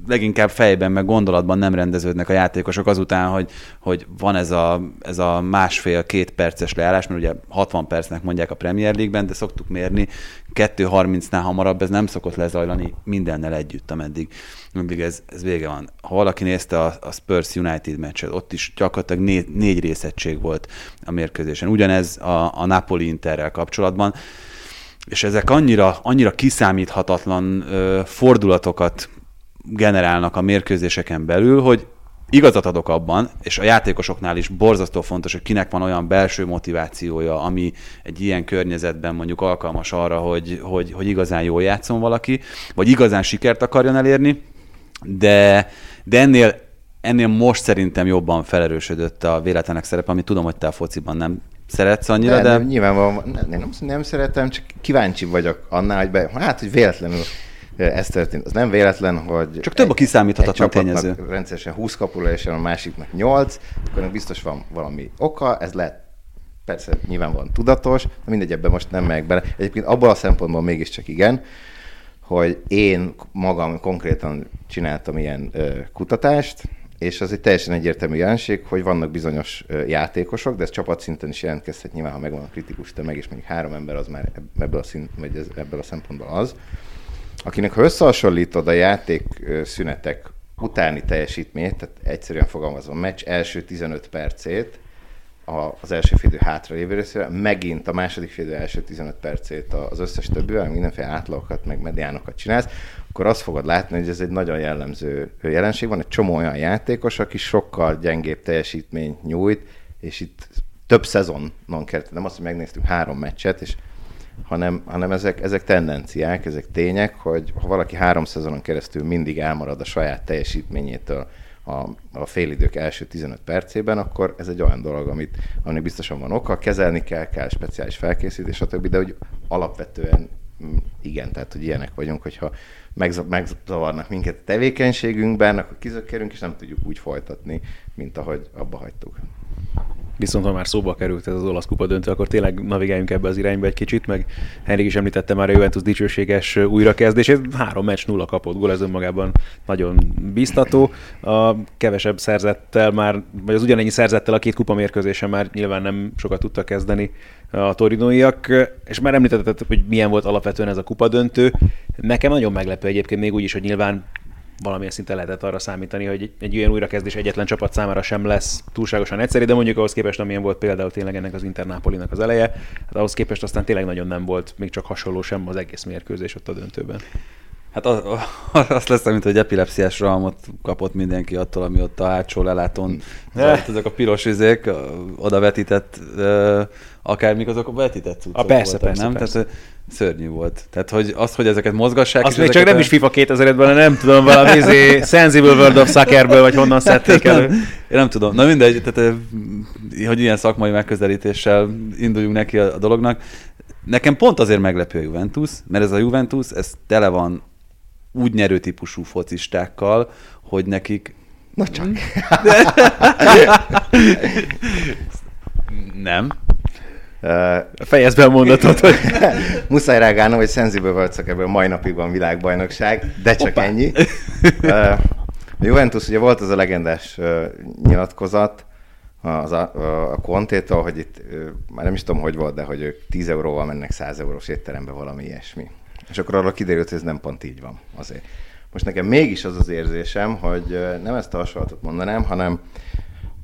leginkább 0.06 0.50
fejben, 0.50 0.92
meg 0.92 1.04
gondolatban 1.04 1.58
nem 1.58 1.74
rendeződnek 1.74 2.28
a 2.28 2.32
játékosok 2.32 2.86
azután, 2.86 3.28
hogy, 3.28 3.50
hogy 3.80 4.06
van 4.18 4.36
ez 4.36 4.50
a, 4.50 4.80
ez 5.00 5.18
a 5.18 5.40
másfél-két 5.40 6.30
perces 6.30 6.74
leállás, 6.74 7.06
mert 7.06 7.20
ugye 7.20 7.32
60 7.48 7.86
percnek 7.86 8.22
mondják 8.22 8.50
a 8.50 8.54
Premier 8.54 8.94
League-ben, 8.94 9.26
de 9.26 9.34
szoktuk 9.34 9.68
mérni, 9.68 10.08
2.30-nál 10.54 11.40
hamarabb 11.42 11.82
ez 11.82 11.88
nem 11.88 12.06
szokott 12.06 12.34
lezajlani 12.34 12.94
mindennel 13.04 13.54
együtt, 13.54 13.90
ameddig 13.90 14.28
mindig 14.72 15.00
ez, 15.00 15.22
ez 15.26 15.42
vége 15.42 15.68
van. 15.68 15.90
Ha 16.02 16.14
valaki 16.14 16.44
nézte 16.44 16.80
a, 16.80 16.94
a 17.00 17.12
Spurs 17.12 17.56
United 17.56 17.98
meccset, 17.98 18.30
ott 18.30 18.52
is 18.52 18.72
gyakorlatilag 18.76 19.22
négy, 19.22 19.48
négy 19.48 19.80
részegység 19.80 20.40
volt 20.40 20.68
a 21.04 21.10
mérkőzésen. 21.10 21.68
Ugyanez 21.68 22.16
a, 22.16 22.60
a 22.60 22.66
Napoli 22.66 23.06
Interrel 23.06 23.50
kapcsolatban 23.50 24.14
és 25.06 25.24
ezek 25.24 25.50
annyira, 25.50 25.98
annyira 26.02 26.30
kiszámíthatatlan 26.30 27.64
ö, 27.68 28.00
fordulatokat 28.04 29.08
generálnak 29.66 30.36
a 30.36 30.40
mérkőzéseken 30.40 31.26
belül, 31.26 31.60
hogy 31.60 31.86
igazat 32.30 32.66
adok 32.66 32.88
abban, 32.88 33.30
és 33.42 33.58
a 33.58 33.62
játékosoknál 33.62 34.36
is 34.36 34.48
borzasztó 34.48 35.00
fontos, 35.00 35.32
hogy 35.32 35.42
kinek 35.42 35.70
van 35.70 35.82
olyan 35.82 36.08
belső 36.08 36.46
motivációja, 36.46 37.40
ami 37.42 37.72
egy 38.02 38.20
ilyen 38.20 38.44
környezetben 38.44 39.14
mondjuk 39.14 39.40
alkalmas 39.40 39.92
arra, 39.92 40.18
hogy, 40.18 40.60
hogy, 40.62 40.92
hogy 40.92 41.06
igazán 41.06 41.42
jól 41.42 41.62
játszon 41.62 42.00
valaki, 42.00 42.40
vagy 42.74 42.88
igazán 42.88 43.22
sikert 43.22 43.62
akarjon 43.62 43.96
elérni, 43.96 44.42
de, 45.02 45.70
de 46.04 46.20
ennél, 46.20 46.54
ennél 47.00 47.26
most 47.26 47.62
szerintem 47.62 48.06
jobban 48.06 48.44
felerősödött 48.44 49.24
a 49.24 49.40
véletlenek 49.40 49.84
szerep, 49.84 50.08
amit 50.08 50.24
tudom, 50.24 50.44
hogy 50.44 50.56
te 50.56 50.66
a 50.66 50.72
fociban 50.72 51.16
nem 51.16 51.42
szeretsz 51.66 52.08
annyira, 52.08 52.36
de... 52.36 52.42
de... 52.42 52.48
Nem, 52.48 52.66
nyilvánvalóan 52.66 53.22
nem, 53.32 53.46
nem, 53.48 53.70
nem 53.80 54.02
szeretem, 54.02 54.48
csak 54.48 54.64
kíváncsi 54.80 55.24
vagyok 55.24 55.66
annál, 55.68 55.98
hogy 55.98 56.10
be, 56.10 56.30
hát, 56.34 56.60
hogy 56.60 56.70
véletlenül 56.70 57.22
ez 57.76 58.08
történt. 58.08 58.44
Az 58.44 58.52
nem 58.52 58.70
véletlen, 58.70 59.18
hogy... 59.18 59.60
Csak 59.60 59.74
több 59.74 59.90
a 59.90 59.94
kiszámíthatatlan 59.94 60.70
tényező. 60.70 61.14
rendszeresen 61.28 61.72
20 61.72 61.96
kapula, 61.96 62.32
és 62.32 62.46
a 62.46 62.58
másiknak 62.58 63.12
8, 63.12 63.58
akkor 63.90 64.10
biztos 64.10 64.42
van 64.42 64.64
valami 64.72 65.10
oka, 65.18 65.58
ez 65.58 65.72
lehet 65.72 66.04
persze 66.64 66.92
nyilván 67.06 67.50
tudatos, 67.52 68.02
de 68.02 68.10
mindegy, 68.24 68.52
ebben 68.52 68.70
most 68.70 68.90
nem 68.90 69.04
megyek 69.04 69.26
bele. 69.26 69.42
Egyébként 69.56 69.86
abban 69.86 70.10
a 70.10 70.14
szempontból 70.14 70.62
mégiscsak 70.62 71.08
igen, 71.08 71.42
hogy 72.20 72.62
én 72.68 73.14
magam 73.32 73.80
konkrétan 73.80 74.46
csináltam 74.66 75.18
ilyen 75.18 75.50
ö, 75.52 75.78
kutatást, 75.92 76.62
és 76.98 77.20
az 77.20 77.32
egy 77.32 77.40
teljesen 77.40 77.74
egyértelmű 77.74 78.16
jelenség, 78.16 78.64
hogy 78.64 78.82
vannak 78.82 79.10
bizonyos 79.10 79.64
játékosok, 79.86 80.56
de 80.56 80.62
ez 80.62 80.70
csapatszinten 80.70 81.28
is 81.28 81.42
jelentkezhet 81.42 81.92
nyilván, 81.92 82.12
ha 82.12 82.18
megvan 82.18 82.40
a 82.40 82.48
kritikus 82.52 82.92
tömeg, 82.92 83.16
és 83.16 83.28
mondjuk 83.28 83.50
három 83.50 83.72
ember 83.72 83.96
az 83.96 84.06
már 84.06 84.32
ebből 84.58 84.80
a, 84.80 84.82
szint, 84.82 85.10
vagy 85.18 85.36
ez, 85.36 85.46
ebből 85.56 85.80
a 85.80 85.82
szempontból 85.82 86.28
az, 86.28 86.54
akinek 87.46 87.72
ha 87.72 87.82
összehasonlítod 87.82 88.68
a 88.68 88.72
játék 88.72 89.22
szünetek 89.64 90.30
utáni 90.56 91.02
teljesítményt, 91.04 91.76
tehát 91.76 91.96
egyszerűen 92.02 92.46
fogalmazva, 92.46 92.92
a 92.92 92.96
meccs 92.96 93.22
első 93.24 93.62
15 93.62 94.08
percét, 94.08 94.78
az 95.80 95.92
első 95.92 96.16
félidő 96.16 96.38
hátra 96.40 96.74
lévő 96.74 96.94
részével, 96.94 97.30
megint 97.30 97.88
a 97.88 97.92
második 97.92 98.30
félidő 98.30 98.54
első 98.54 98.80
15 98.80 99.14
percét 99.14 99.74
az 99.90 99.98
összes 99.98 100.26
többivel, 100.26 100.70
mindenféle 100.70 101.06
átlagokat, 101.06 101.64
meg 101.64 101.80
mediánokat 101.80 102.36
csinálsz, 102.36 102.68
akkor 103.08 103.26
azt 103.26 103.40
fogod 103.40 103.66
látni, 103.66 103.98
hogy 103.98 104.08
ez 104.08 104.20
egy 104.20 104.28
nagyon 104.28 104.58
jellemző 104.58 105.30
jelenség. 105.42 105.88
Van 105.88 105.98
egy 105.98 106.08
csomó 106.08 106.34
olyan 106.34 106.56
játékos, 106.56 107.18
aki 107.18 107.38
sokkal 107.38 107.98
gyengébb 107.98 108.42
teljesítményt 108.42 109.22
nyújt, 109.22 109.68
és 110.00 110.20
itt 110.20 110.48
több 110.86 111.06
szezonon 111.06 111.84
került, 111.84 112.10
nem 112.10 112.24
azt, 112.24 112.36
hogy 112.36 112.44
megnéztünk 112.44 112.86
három 112.86 113.18
meccset, 113.18 113.60
és 113.60 113.76
hanem, 114.42 114.82
hanem 114.84 115.12
ezek, 115.12 115.42
ezek 115.42 115.64
tendenciák, 115.64 116.46
ezek 116.46 116.70
tények, 116.70 117.14
hogy 117.14 117.52
ha 117.60 117.68
valaki 117.68 117.96
három 117.96 118.24
szezonon 118.24 118.62
keresztül 118.62 119.04
mindig 119.04 119.38
elmarad 119.38 119.80
a 119.80 119.84
saját 119.84 120.24
teljesítményétől 120.24 121.26
a, 121.64 121.88
a 122.12 122.26
félidők 122.26 122.74
első 122.74 123.04
15 123.04 123.40
percében, 123.44 123.98
akkor 123.98 124.34
ez 124.38 124.48
egy 124.48 124.62
olyan 124.62 124.82
dolog, 124.82 125.08
amit, 125.08 125.36
aminek 125.62 125.82
biztosan 125.82 126.20
van 126.20 126.32
oka, 126.32 126.58
kezelni 126.58 127.02
kell, 127.02 127.28
kell 127.28 127.48
speciális 127.48 127.96
felkészítés, 127.96 128.56
stb., 128.56 128.86
de 128.86 128.96
hogy 128.96 129.16
alapvetően 129.48 130.28
mm, 130.64 130.76
igen, 131.02 131.32
tehát 131.32 131.52
hogy 131.52 131.62
ilyenek 131.62 131.94
vagyunk, 131.94 132.22
hogyha 132.22 132.50
megzavarnak 133.28 134.08
minket 134.08 134.36
a 134.40 134.44
tevékenységünkben, 134.44 135.58
akkor 135.58 135.78
kizökkerünk, 135.78 136.32
és 136.32 136.38
nem 136.38 136.56
tudjuk 136.56 136.78
úgy 136.84 136.98
folytatni, 136.98 137.60
mint 137.94 138.18
ahogy 138.18 138.48
abba 138.54 138.76
hagytuk. 138.76 139.18
Viszont 140.18 140.44
ha 140.44 140.52
már 140.52 140.66
szóba 140.66 140.94
került 140.94 141.26
ez 141.26 141.34
az 141.34 141.44
olasz 141.44 141.66
kupa 141.66 141.86
döntő, 141.86 142.10
akkor 142.10 142.26
tényleg 142.26 142.66
navigáljunk 142.66 143.10
ebbe 143.10 143.28
az 143.28 143.36
irányba 143.36 143.66
egy 143.66 143.74
kicsit, 143.74 144.06
meg 144.06 144.26
Henrik 144.64 144.86
is 144.86 144.96
említette 144.96 145.34
már 145.34 145.48
a 145.48 145.52
Juventus 145.52 145.82
dicsőséges 145.82 146.56
újrakezdését. 146.56 147.54
Három 147.54 147.84
meccs, 147.84 148.06
nulla 148.06 148.24
kapott 148.24 148.56
gól, 148.56 148.70
ez 148.70 148.80
önmagában 148.80 149.32
nagyon 149.66 150.14
biztató. 150.34 150.90
A 151.22 151.54
kevesebb 151.76 152.18
szerzettel 152.18 152.90
már, 152.90 153.22
vagy 153.42 153.54
az 153.54 153.62
ugyanennyi 153.62 153.90
szerzettel 153.90 154.34
a 154.34 154.38
két 154.38 154.54
kupa 154.54 154.74
mérkőzésen 154.74 155.30
már 155.30 155.48
nyilván 155.52 155.82
nem 155.82 156.12
sokat 156.16 156.40
tudtak 156.40 156.64
kezdeni 156.64 157.10
a 157.50 157.74
torinóiak, 157.74 158.68
és 158.84 159.00
már 159.00 159.14
említetted, 159.14 159.58
hogy 159.68 159.84
milyen 159.88 160.10
volt 160.10 160.24
alapvetően 160.24 160.68
ez 160.68 160.76
a 160.76 160.82
kupa 160.82 161.08
döntő. 161.08 161.52
Nekem 161.96 162.30
nagyon 162.30 162.52
meglepő 162.52 162.88
egyébként 162.88 163.20
még 163.20 163.34
úgy 163.34 163.42
is, 163.42 163.52
hogy 163.52 163.62
nyilván 163.62 164.04
valamilyen 164.62 164.92
szinten 164.92 165.16
lehetett 165.16 165.42
arra 165.42 165.58
számítani, 165.58 166.04
hogy 166.04 166.30
egy 166.40 166.56
olyan 166.56 166.70
újrakezdés 166.70 167.14
egyetlen 167.14 167.46
csapat 167.46 167.72
számára 167.72 168.02
sem 168.02 168.24
lesz 168.24 168.64
túlságosan 168.72 169.20
egyszerű, 169.20 169.44
de 169.44 169.54
mondjuk 169.54 169.76
ahhoz 169.76 169.92
képest, 169.92 170.20
amilyen 170.20 170.42
volt 170.42 170.58
például 170.58 170.90
tényleg 170.90 171.16
ennek 171.16 171.34
az 171.34 171.42
Internápolinak 171.42 172.12
az 172.12 172.20
eleje, 172.20 172.52
hát 172.86 172.96
ahhoz 172.96 173.14
képest 173.14 173.42
aztán 173.42 173.64
tényleg 173.64 173.84
nagyon 173.84 174.06
nem 174.06 174.24
volt 174.24 174.54
még 174.56 174.70
csak 174.70 174.86
hasonló 174.86 175.22
sem 175.22 175.48
az 175.48 175.56
egész 175.56 175.84
mérkőzés 175.84 176.34
ott 176.34 176.48
a 176.48 176.52
döntőben. 176.52 177.00
Hát 177.76 177.86
az, 177.86 178.02
az 178.68 178.86
lesz, 178.86 179.04
mint 179.04 179.22
hogy 179.22 179.38
epilepsziás 179.38 180.00
rohamot 180.00 180.36
kapott 180.62 180.94
mindenki 180.94 181.36
attól, 181.36 181.62
ami 181.62 181.80
ott 181.80 182.00
a 182.00 182.06
hátsó 182.06 182.42
lelátón, 182.42 183.00
ezek 183.34 183.84
a 183.84 183.90
piros 183.90 184.24
izék, 184.24 184.70
oda 185.16 185.40
vetített, 185.40 186.00
akármik 187.06 187.48
azok 187.48 187.68
a 187.68 187.72
vetített 187.72 188.20
cuccok 188.20 188.38
a 188.38 188.44
persze, 188.44 188.70
voltak, 188.70 188.88
persze, 188.88 189.02
nem? 189.02 189.12
persze. 189.12 189.42
Tehát 189.42 189.56
szörnyű 189.88 190.28
volt. 190.28 190.64
Tehát, 190.70 190.90
hogy 190.90 191.14
az, 191.16 191.34
hogy 191.34 191.46
ezeket 191.46 191.72
mozgassák... 191.72 192.24
Azt 192.24 192.38
még 192.38 192.48
csak 192.48 192.64
nem 192.64 192.78
is 192.78 192.88
FIFA 192.88 193.10
2000-ben, 193.12 193.74
nem 193.74 193.96
tudom, 193.96 194.24
valami 194.24 194.56
izé, 194.60 195.00
Sensible 195.00 195.52
World 195.52 195.76
of 195.76 195.90
Soccerből, 195.90 196.40
vagy 196.40 196.54
honnan 196.54 196.80
szedték 196.80 197.24
elő. 197.24 197.44
Én 197.44 197.58
nem 197.88 198.08
tudom. 198.08 198.34
Na 198.34 198.46
mindegy, 198.46 198.82
tehát, 198.82 199.14
hogy 200.06 200.20
ilyen 200.20 200.36
szakmai 200.36 200.70
megközelítéssel 200.70 201.70
induljunk 201.98 202.34
neki 202.34 202.58
a 202.58 202.78
dolognak. 202.78 203.22
Nekem 203.84 204.16
pont 204.16 204.40
azért 204.40 204.60
meglepő 204.60 204.98
a 204.98 205.02
Juventus, 205.02 205.50
mert 205.66 205.84
ez 205.84 205.92
a 205.92 205.98
Juventus, 205.98 206.50
ez 206.50 206.72
tele 206.86 207.08
van 207.08 207.42
úgy 208.12 208.34
nyerő 208.34 208.58
típusú 208.58 209.02
focistákkal, 209.02 210.10
hogy 210.42 210.66
nekik... 210.66 211.14
Na 211.54 211.68
csak. 211.68 211.86
Nem. 216.02 216.28
Fejezd 217.74 218.16
be 218.16 218.24
a 218.24 218.30
mondatot, 218.30 218.80
hogy... 218.80 218.94
Muszáj 219.68 219.98
rágálnom, 219.98 220.38
hogy 220.38 220.50
Sensible 220.50 220.90
World 220.90 221.22
ebből 221.26 221.46
mai 221.46 221.68
napig 221.68 221.94
van 221.94 222.12
világbajnokság, 222.12 223.12
de 223.22 223.34
csak 223.34 223.48
Opa. 223.48 223.62
ennyi. 223.62 223.92
A 225.58 225.64
Juventus, 225.64 226.08
ugye 226.08 226.18
volt 226.18 226.40
az 226.40 226.48
a 226.48 226.56
legendás 226.56 227.18
nyilatkozat, 227.82 228.64
az 229.22 229.52
a, 229.52 229.72
a, 230.12 230.16
Contétól, 230.16 230.82
hogy 230.82 230.98
itt, 230.98 231.22
már 231.74 231.84
nem 231.84 231.94
is 231.94 232.02
tudom, 232.02 232.20
hogy 232.20 232.34
volt, 232.34 232.54
de 232.54 232.62
hogy 232.62 232.82
ők 232.82 233.06
10 233.10 233.28
euróval 233.28 233.64
mennek 233.64 233.90
100 233.90 234.20
eurós 234.20 234.48
étterembe, 234.48 234.90
valami 234.92 235.24
ilyesmi. 235.24 235.70
És 236.10 236.18
akkor 236.18 236.34
arra 236.34 236.52
kiderült, 236.52 236.88
hogy 236.88 236.98
ez 236.98 237.04
nem 237.04 237.20
pont 237.20 237.44
így 237.44 237.60
van 237.60 237.80
azért. 237.94 238.24
Most 238.72 238.84
nekem 238.84 239.06
mégis 239.06 239.44
az 239.44 239.56
az 239.56 239.68
érzésem, 239.68 240.36
hogy 240.36 240.98
nem 241.02 241.14
ezt 241.14 241.34
a 241.34 241.36
hasonlatot 241.36 241.82
mondanám, 241.82 242.24
hanem 242.24 242.60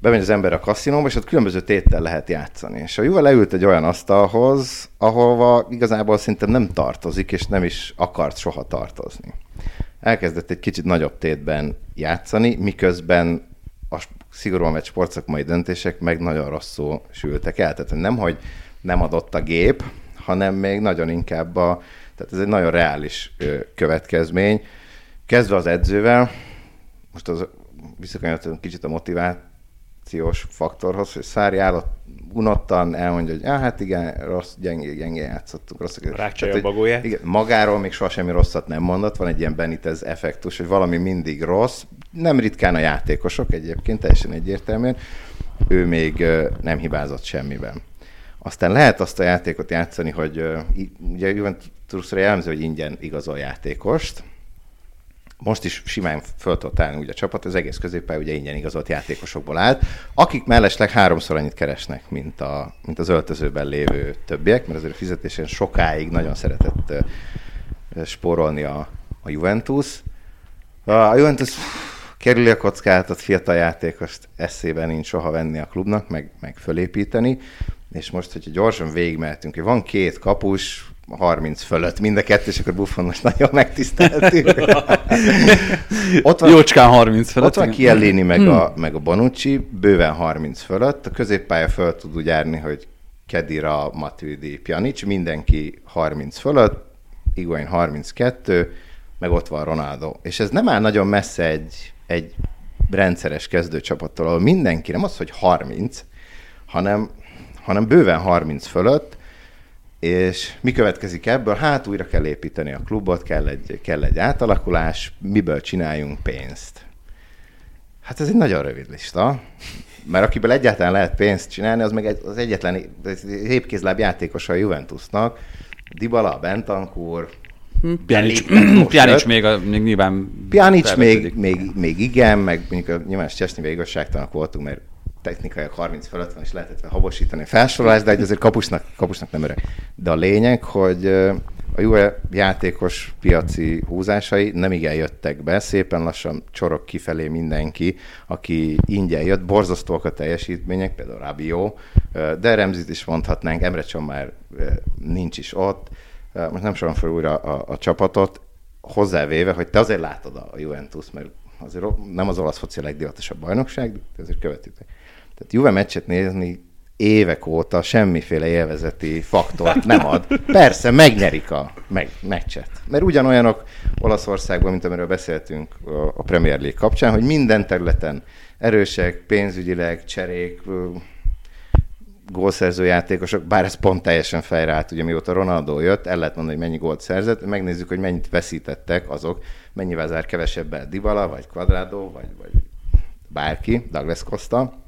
bemegy 0.03 0.21
az 0.21 0.31
ember 0.31 0.53
a 0.53 0.61
kaszinóba, 0.61 1.07
és 1.07 1.15
ott 1.15 1.25
különböző 1.25 1.61
téttel 1.61 2.01
lehet 2.01 2.29
játszani. 2.29 2.81
És 2.81 2.99
a 2.99 3.03
Juve 3.03 3.21
leült 3.21 3.53
egy 3.53 3.65
olyan 3.65 3.85
asztalhoz, 3.85 4.89
ahova 4.99 5.67
igazából 5.71 6.19
szerintem 6.19 6.51
nem 6.51 6.69
tartozik, 6.69 7.33
és 7.33 7.47
nem 7.47 7.65
is 7.65 7.95
akart 7.97 8.39
soha 8.39 8.63
tartozni. 8.63 9.35
Elkezdett 10.01 10.51
egy 10.51 10.59
kicsit 10.59 10.85
nagyobb 10.85 11.19
tétben 11.19 11.77
játszani, 11.95 12.57
miközben 12.57 13.49
a 13.91 14.05
szigorúan 14.31 14.73
vett 14.73 14.85
sportszakmai 14.85 15.43
döntések 15.43 16.01
meg 16.01 16.21
nagyon 16.21 16.49
rosszul 16.49 17.01
sültek 17.11 17.59
el. 17.59 17.75
Tehát 17.75 17.95
nem, 17.95 18.17
hogy 18.17 18.39
nem 18.81 19.03
adott 19.03 19.35
a 19.35 19.43
gép, 19.43 19.85
hanem 20.15 20.55
még 20.55 20.81
nagyon 20.81 21.09
inkább 21.09 21.57
a, 21.57 21.83
tehát 22.17 22.33
ez 22.33 22.39
egy 22.39 22.47
nagyon 22.47 22.71
reális 22.71 23.37
következmény. 23.75 24.63
Kezdve 25.27 25.57
az 25.57 25.67
edzővel, 25.67 26.31
most 27.13 27.29
az 27.29 27.47
visszakanyarodtunk 27.99 28.61
kicsit 28.61 28.85
a 28.85 28.89
motivációs 30.13 30.47
faktorhoz, 30.49 31.13
hogy 31.13 31.23
Szári 31.23 31.59
állott 31.59 31.87
unottan 32.33 32.95
elmondja, 32.95 33.35
hogy 33.35 33.45
ah, 33.45 33.61
hát 33.61 33.81
igen, 33.81 34.15
rossz, 34.15 34.55
gyengé, 34.59 34.95
gyengé 34.95 35.21
játszottunk. 35.21 35.81
Rossz, 35.81 35.99
Rákcsolja 35.99 36.55
a 36.55 36.61
bagóját. 36.61 37.05
Igen, 37.05 37.21
magáról 37.23 37.79
még 37.79 37.93
soha 37.93 38.11
semmi 38.11 38.31
rosszat 38.31 38.67
nem 38.67 38.83
mondott, 38.83 39.17
van 39.17 39.29
egy 39.29 39.39
ilyen 39.39 39.55
Benitez 39.55 40.05
effektus, 40.05 40.57
hogy 40.57 40.67
valami 40.67 40.97
mindig 40.97 41.43
rossz, 41.43 41.83
nem 42.11 42.41
ritkán 42.41 42.75
a 42.75 42.79
játékosok 42.79 43.53
egyébként, 43.53 44.01
teljesen 44.01 44.33
egyértelműen, 44.33 44.97
ő 45.69 45.87
még 45.87 46.25
nem 46.61 46.79
hibázott 46.79 47.25
semmiben. 47.25 47.83
Aztán 48.39 48.73
lehet 48.73 49.01
azt 49.01 49.19
a 49.19 49.23
játékot 49.23 49.71
játszani, 49.71 50.11
hogy 50.11 50.43
ugye 51.13 51.29
Juventusra 51.29 52.19
jellemző, 52.19 52.51
hogy 52.51 52.63
ingyen 52.63 52.97
igazol 53.01 53.39
játékost, 53.39 54.23
most 55.45 55.65
is 55.65 55.83
simán 55.85 56.23
föl 56.39 56.59
tudott 56.59 56.81
állni 56.81 56.97
úgy 56.97 57.09
a 57.09 57.15
csapat, 57.15 57.45
az 57.45 57.55
egész 57.55 57.77
középpálya 57.77 58.21
ugye 58.21 58.33
ingyen 58.33 58.57
igazolt 58.57 58.89
játékosokból 58.89 59.59
állt, 59.59 59.83
akik 60.15 60.45
mellesleg 60.45 60.91
háromszor 60.91 61.37
annyit 61.37 61.55
keresnek, 61.55 62.11
mint, 62.11 62.41
a, 62.41 62.75
mint 62.87 62.99
az 62.99 63.09
öltözőben 63.09 63.67
lévő 63.67 64.15
többiek, 64.25 64.67
mert 64.67 64.79
azért 64.79 64.95
a 64.95 64.97
fizetésen 64.97 65.47
sokáig 65.47 66.09
nagyon 66.09 66.35
szeretett 66.35 67.05
spórolni 68.05 68.63
a, 68.63 68.89
a 69.21 69.31
Juventus. 69.31 70.03
A 70.85 71.15
Juventus 71.15 71.51
kerüli 72.19 72.51
a 72.51 72.57
kockát, 72.57 73.11
a 73.11 73.15
fiatal 73.15 73.55
játékost 73.55 74.29
eszében 74.37 74.89
nincs 74.89 75.07
soha 75.07 75.31
venni 75.31 75.59
a 75.59 75.67
klubnak, 75.67 76.09
meg, 76.09 76.31
meg 76.41 76.57
fölépíteni, 76.57 77.39
és 77.93 78.11
most, 78.11 78.33
hogyha 78.33 78.51
gyorsan 78.51 78.93
végigmehetünk, 78.93 79.55
hogy 79.55 79.63
van 79.63 79.83
két 79.83 80.19
kapus, 80.19 80.93
30 81.09 81.63
fölött 81.63 82.01
mind 82.01 82.17
a 82.17 82.23
kettő, 82.23 82.51
és 82.51 82.59
akkor 82.59 82.75
Buffon 82.75 83.05
most 83.05 83.23
nagyon 83.23 83.49
megtiszteltük. 83.53 84.47
ott 86.23 86.41
van, 86.41 86.51
Jócskán 86.51 86.89
30 86.89 87.31
fölött. 87.31 87.49
Ott 87.49 87.55
van 87.55 87.71
Kiellini 87.71 88.23
meg, 88.23 88.49
a, 88.49 88.67
hmm. 88.67 88.81
meg 88.81 88.95
a 88.95 88.99
Bonucci, 88.99 89.69
bőven 89.81 90.13
30 90.13 90.61
fölött. 90.61 91.07
A 91.07 91.11
középpálya 91.11 91.69
föl 91.69 91.97
tud 91.97 92.17
úgy 92.17 92.27
járni, 92.27 92.57
hogy 92.57 92.87
Kedira, 93.27 93.91
Matuidi, 93.93 94.59
Pjanic, 94.59 95.03
mindenki 95.03 95.79
30 95.85 96.39
fölött, 96.39 96.85
Iguain 97.35 97.67
32, 97.67 98.73
meg 99.19 99.31
ott 99.31 99.49
van 99.49 99.65
Ronaldo. 99.65 100.15
És 100.23 100.41
ez 100.41 100.51
nem 100.51 100.69
áll 100.69 100.81
nagyon 100.81 101.07
messze 101.07 101.47
egy, 101.49 101.93
egy 102.07 102.35
rendszeres 102.91 103.49
kezdőcsapattól, 103.49 104.27
ahol 104.27 104.41
mindenki 104.41 104.93
nem 104.93 105.05
az, 105.05 105.17
hogy 105.17 105.31
30, 105.31 106.05
hanem, 106.67 107.11
hanem 107.63 107.87
bőven 107.87 108.19
30 108.19 108.67
fölött, 108.67 109.17
és 110.01 110.53
mi 110.61 110.73
következik 110.73 111.27
ebből? 111.27 111.55
Hát 111.55 111.87
újra 111.87 112.07
kell 112.07 112.27
építeni 112.27 112.73
a 112.73 112.81
klubot, 112.85 113.23
kell 113.23 113.47
egy, 113.49 113.81
kell 113.83 114.05
egy 114.05 114.19
átalakulás, 114.19 115.13
miből 115.19 115.61
csináljunk 115.61 116.23
pénzt. 116.23 116.81
Hát 118.03 118.21
ez 118.21 118.29
egy 118.29 118.37
nagyon 118.37 118.63
rövid 118.63 118.91
lista, 118.91 119.41
mert 120.05 120.25
akiből 120.25 120.53
egyáltalán 120.53 120.93
lehet 120.93 121.15
pénzt 121.15 121.51
csinálni, 121.51 121.83
az 121.83 121.93
meg 121.93 122.07
egy, 122.07 122.19
az 122.25 122.37
egyetlen 122.37 122.95
épkézláb 123.29 123.99
játékos 123.99 124.49
a 124.49 124.55
Juventusnak, 124.55 125.39
Dybala, 125.99 126.39
Bentancur, 126.39 127.29
Pjanic, 128.07 128.45
Pjanic 128.89 129.25
még, 129.25 129.45
a, 129.45 129.59
még 129.59 129.83
nyilván 129.83 130.47
Pjanic 130.49 130.97
még, 130.97 131.35
még, 131.35 131.71
még, 131.75 132.01
igen, 132.01 132.39
meg 132.39 132.67
mondjuk 132.71 133.01
a 133.01 133.03
nyilván 133.07 133.29
Csesnyvel 133.29 133.71
igazságtalanak 133.71 134.33
voltunk, 134.33 134.65
mert 134.65 134.81
technikai 135.23 135.67
30 135.71 136.07
fölött 136.07 136.33
van, 136.33 136.43
és 136.43 136.53
lehetett 136.53 136.91
habosítani 136.91 137.43
a 137.43 137.47
felsorolást, 137.47 138.05
de 138.05 138.13
azért 138.13 138.39
kapusnak, 138.39 138.85
kapusnak 138.97 139.31
nem 139.31 139.43
öreg. 139.43 139.63
De 139.95 140.11
a 140.11 140.15
lényeg, 140.15 140.65
hogy 140.65 141.07
a 141.77 141.81
jó 141.81 141.95
játékos 142.31 143.15
piaci 143.21 143.83
húzásai 143.87 144.51
nem 144.55 144.73
igen 144.73 144.95
jöttek 144.95 145.43
be, 145.43 145.59
szépen 145.59 146.03
lassan 146.03 146.43
csorog 146.51 146.85
kifelé 146.85 147.29
mindenki, 147.29 147.97
aki 148.27 148.77
ingyen 148.85 149.23
jött, 149.23 149.45
borzasztóak 149.45 150.05
a 150.05 150.13
teljesítmények, 150.13 150.95
például 150.95 151.19
Rabió, 151.19 151.79
de 152.41 152.55
Remzit 152.55 152.89
is 152.89 153.05
mondhatnánk, 153.05 153.63
Emre 153.63 153.83
Csom 153.83 154.05
már 154.05 154.33
nincs 155.03 155.39
is 155.39 155.57
ott, 155.57 155.89
most 156.33 156.63
nem 156.63 156.75
soron 156.75 156.95
fel 156.95 157.11
újra 157.11 157.37
a, 157.37 157.65
a 157.67 157.79
csapatot, 157.79 158.41
hozzávéve, 158.81 159.53
hogy 159.53 159.69
te 159.69 159.79
azért 159.79 160.01
látod 160.01 160.37
a 160.37 160.59
Juventus, 160.59 161.11
mert 161.11 161.29
azért 161.59 161.85
nem 162.13 162.29
az 162.29 162.39
olasz 162.39 162.59
foci 162.59 162.81
a 162.81 162.83
legdivatosabb 162.83 163.39
bajnokság, 163.39 163.93
de 163.93 164.23
azért 164.23 164.39
követitek. 164.39 164.87
Tehát 165.43 165.57
Juve 165.57 165.71
meccset 165.71 166.07
nézni 166.07 166.65
évek 166.97 167.47
óta 167.47 167.83
semmiféle 167.83 168.47
élvezeti 168.47 169.21
faktort 169.21 169.85
nem 169.85 170.07
ad. 170.07 170.27
Persze, 170.47 170.91
megnyerik 170.91 171.51
a 171.51 171.73
meg, 171.89 172.09
meccset. 172.21 172.71
Mert 172.89 173.03
ugyanolyanok 173.03 173.65
Olaszországban, 174.01 174.71
mint 174.71 174.85
amiről 174.85 175.07
beszéltünk 175.07 175.75
a 176.17 176.23
Premier 176.23 176.61
League 176.61 176.79
kapcsán, 176.79 177.13
hogy 177.13 177.23
minden 177.23 177.67
területen 177.67 178.23
erősek, 178.59 179.17
pénzügyileg, 179.27 180.05
cserék, 180.05 180.61
gólszerző 182.33 182.85
játékosok, 182.85 183.43
bár 183.43 183.65
ez 183.65 183.75
pont 183.75 184.03
teljesen 184.03 184.43
fejreállt, 184.43 184.91
ugye 184.91 185.05
mióta 185.05 185.33
Ronaldo 185.33 185.81
jött, 185.81 186.07
el 186.07 186.17
lehet 186.17 186.37
mondani, 186.37 186.59
hogy 186.59 186.67
mennyi 186.67 186.79
gólt 186.81 187.01
szerzett, 187.01 187.47
megnézzük, 187.47 187.89
hogy 187.89 187.99
mennyit 187.99 188.29
veszítettek 188.29 189.11
azok, 189.11 189.45
mennyivel 189.73 190.07
zár 190.07 190.27
kevesebbel 190.27 190.87
Dybala, 190.89 191.29
vagy 191.29 191.47
Quadrado, 191.47 192.11
vagy, 192.11 192.29
vagy 192.39 192.51
bárki, 193.29 193.87
Douglas 193.91 194.23
Costa, 194.23 194.82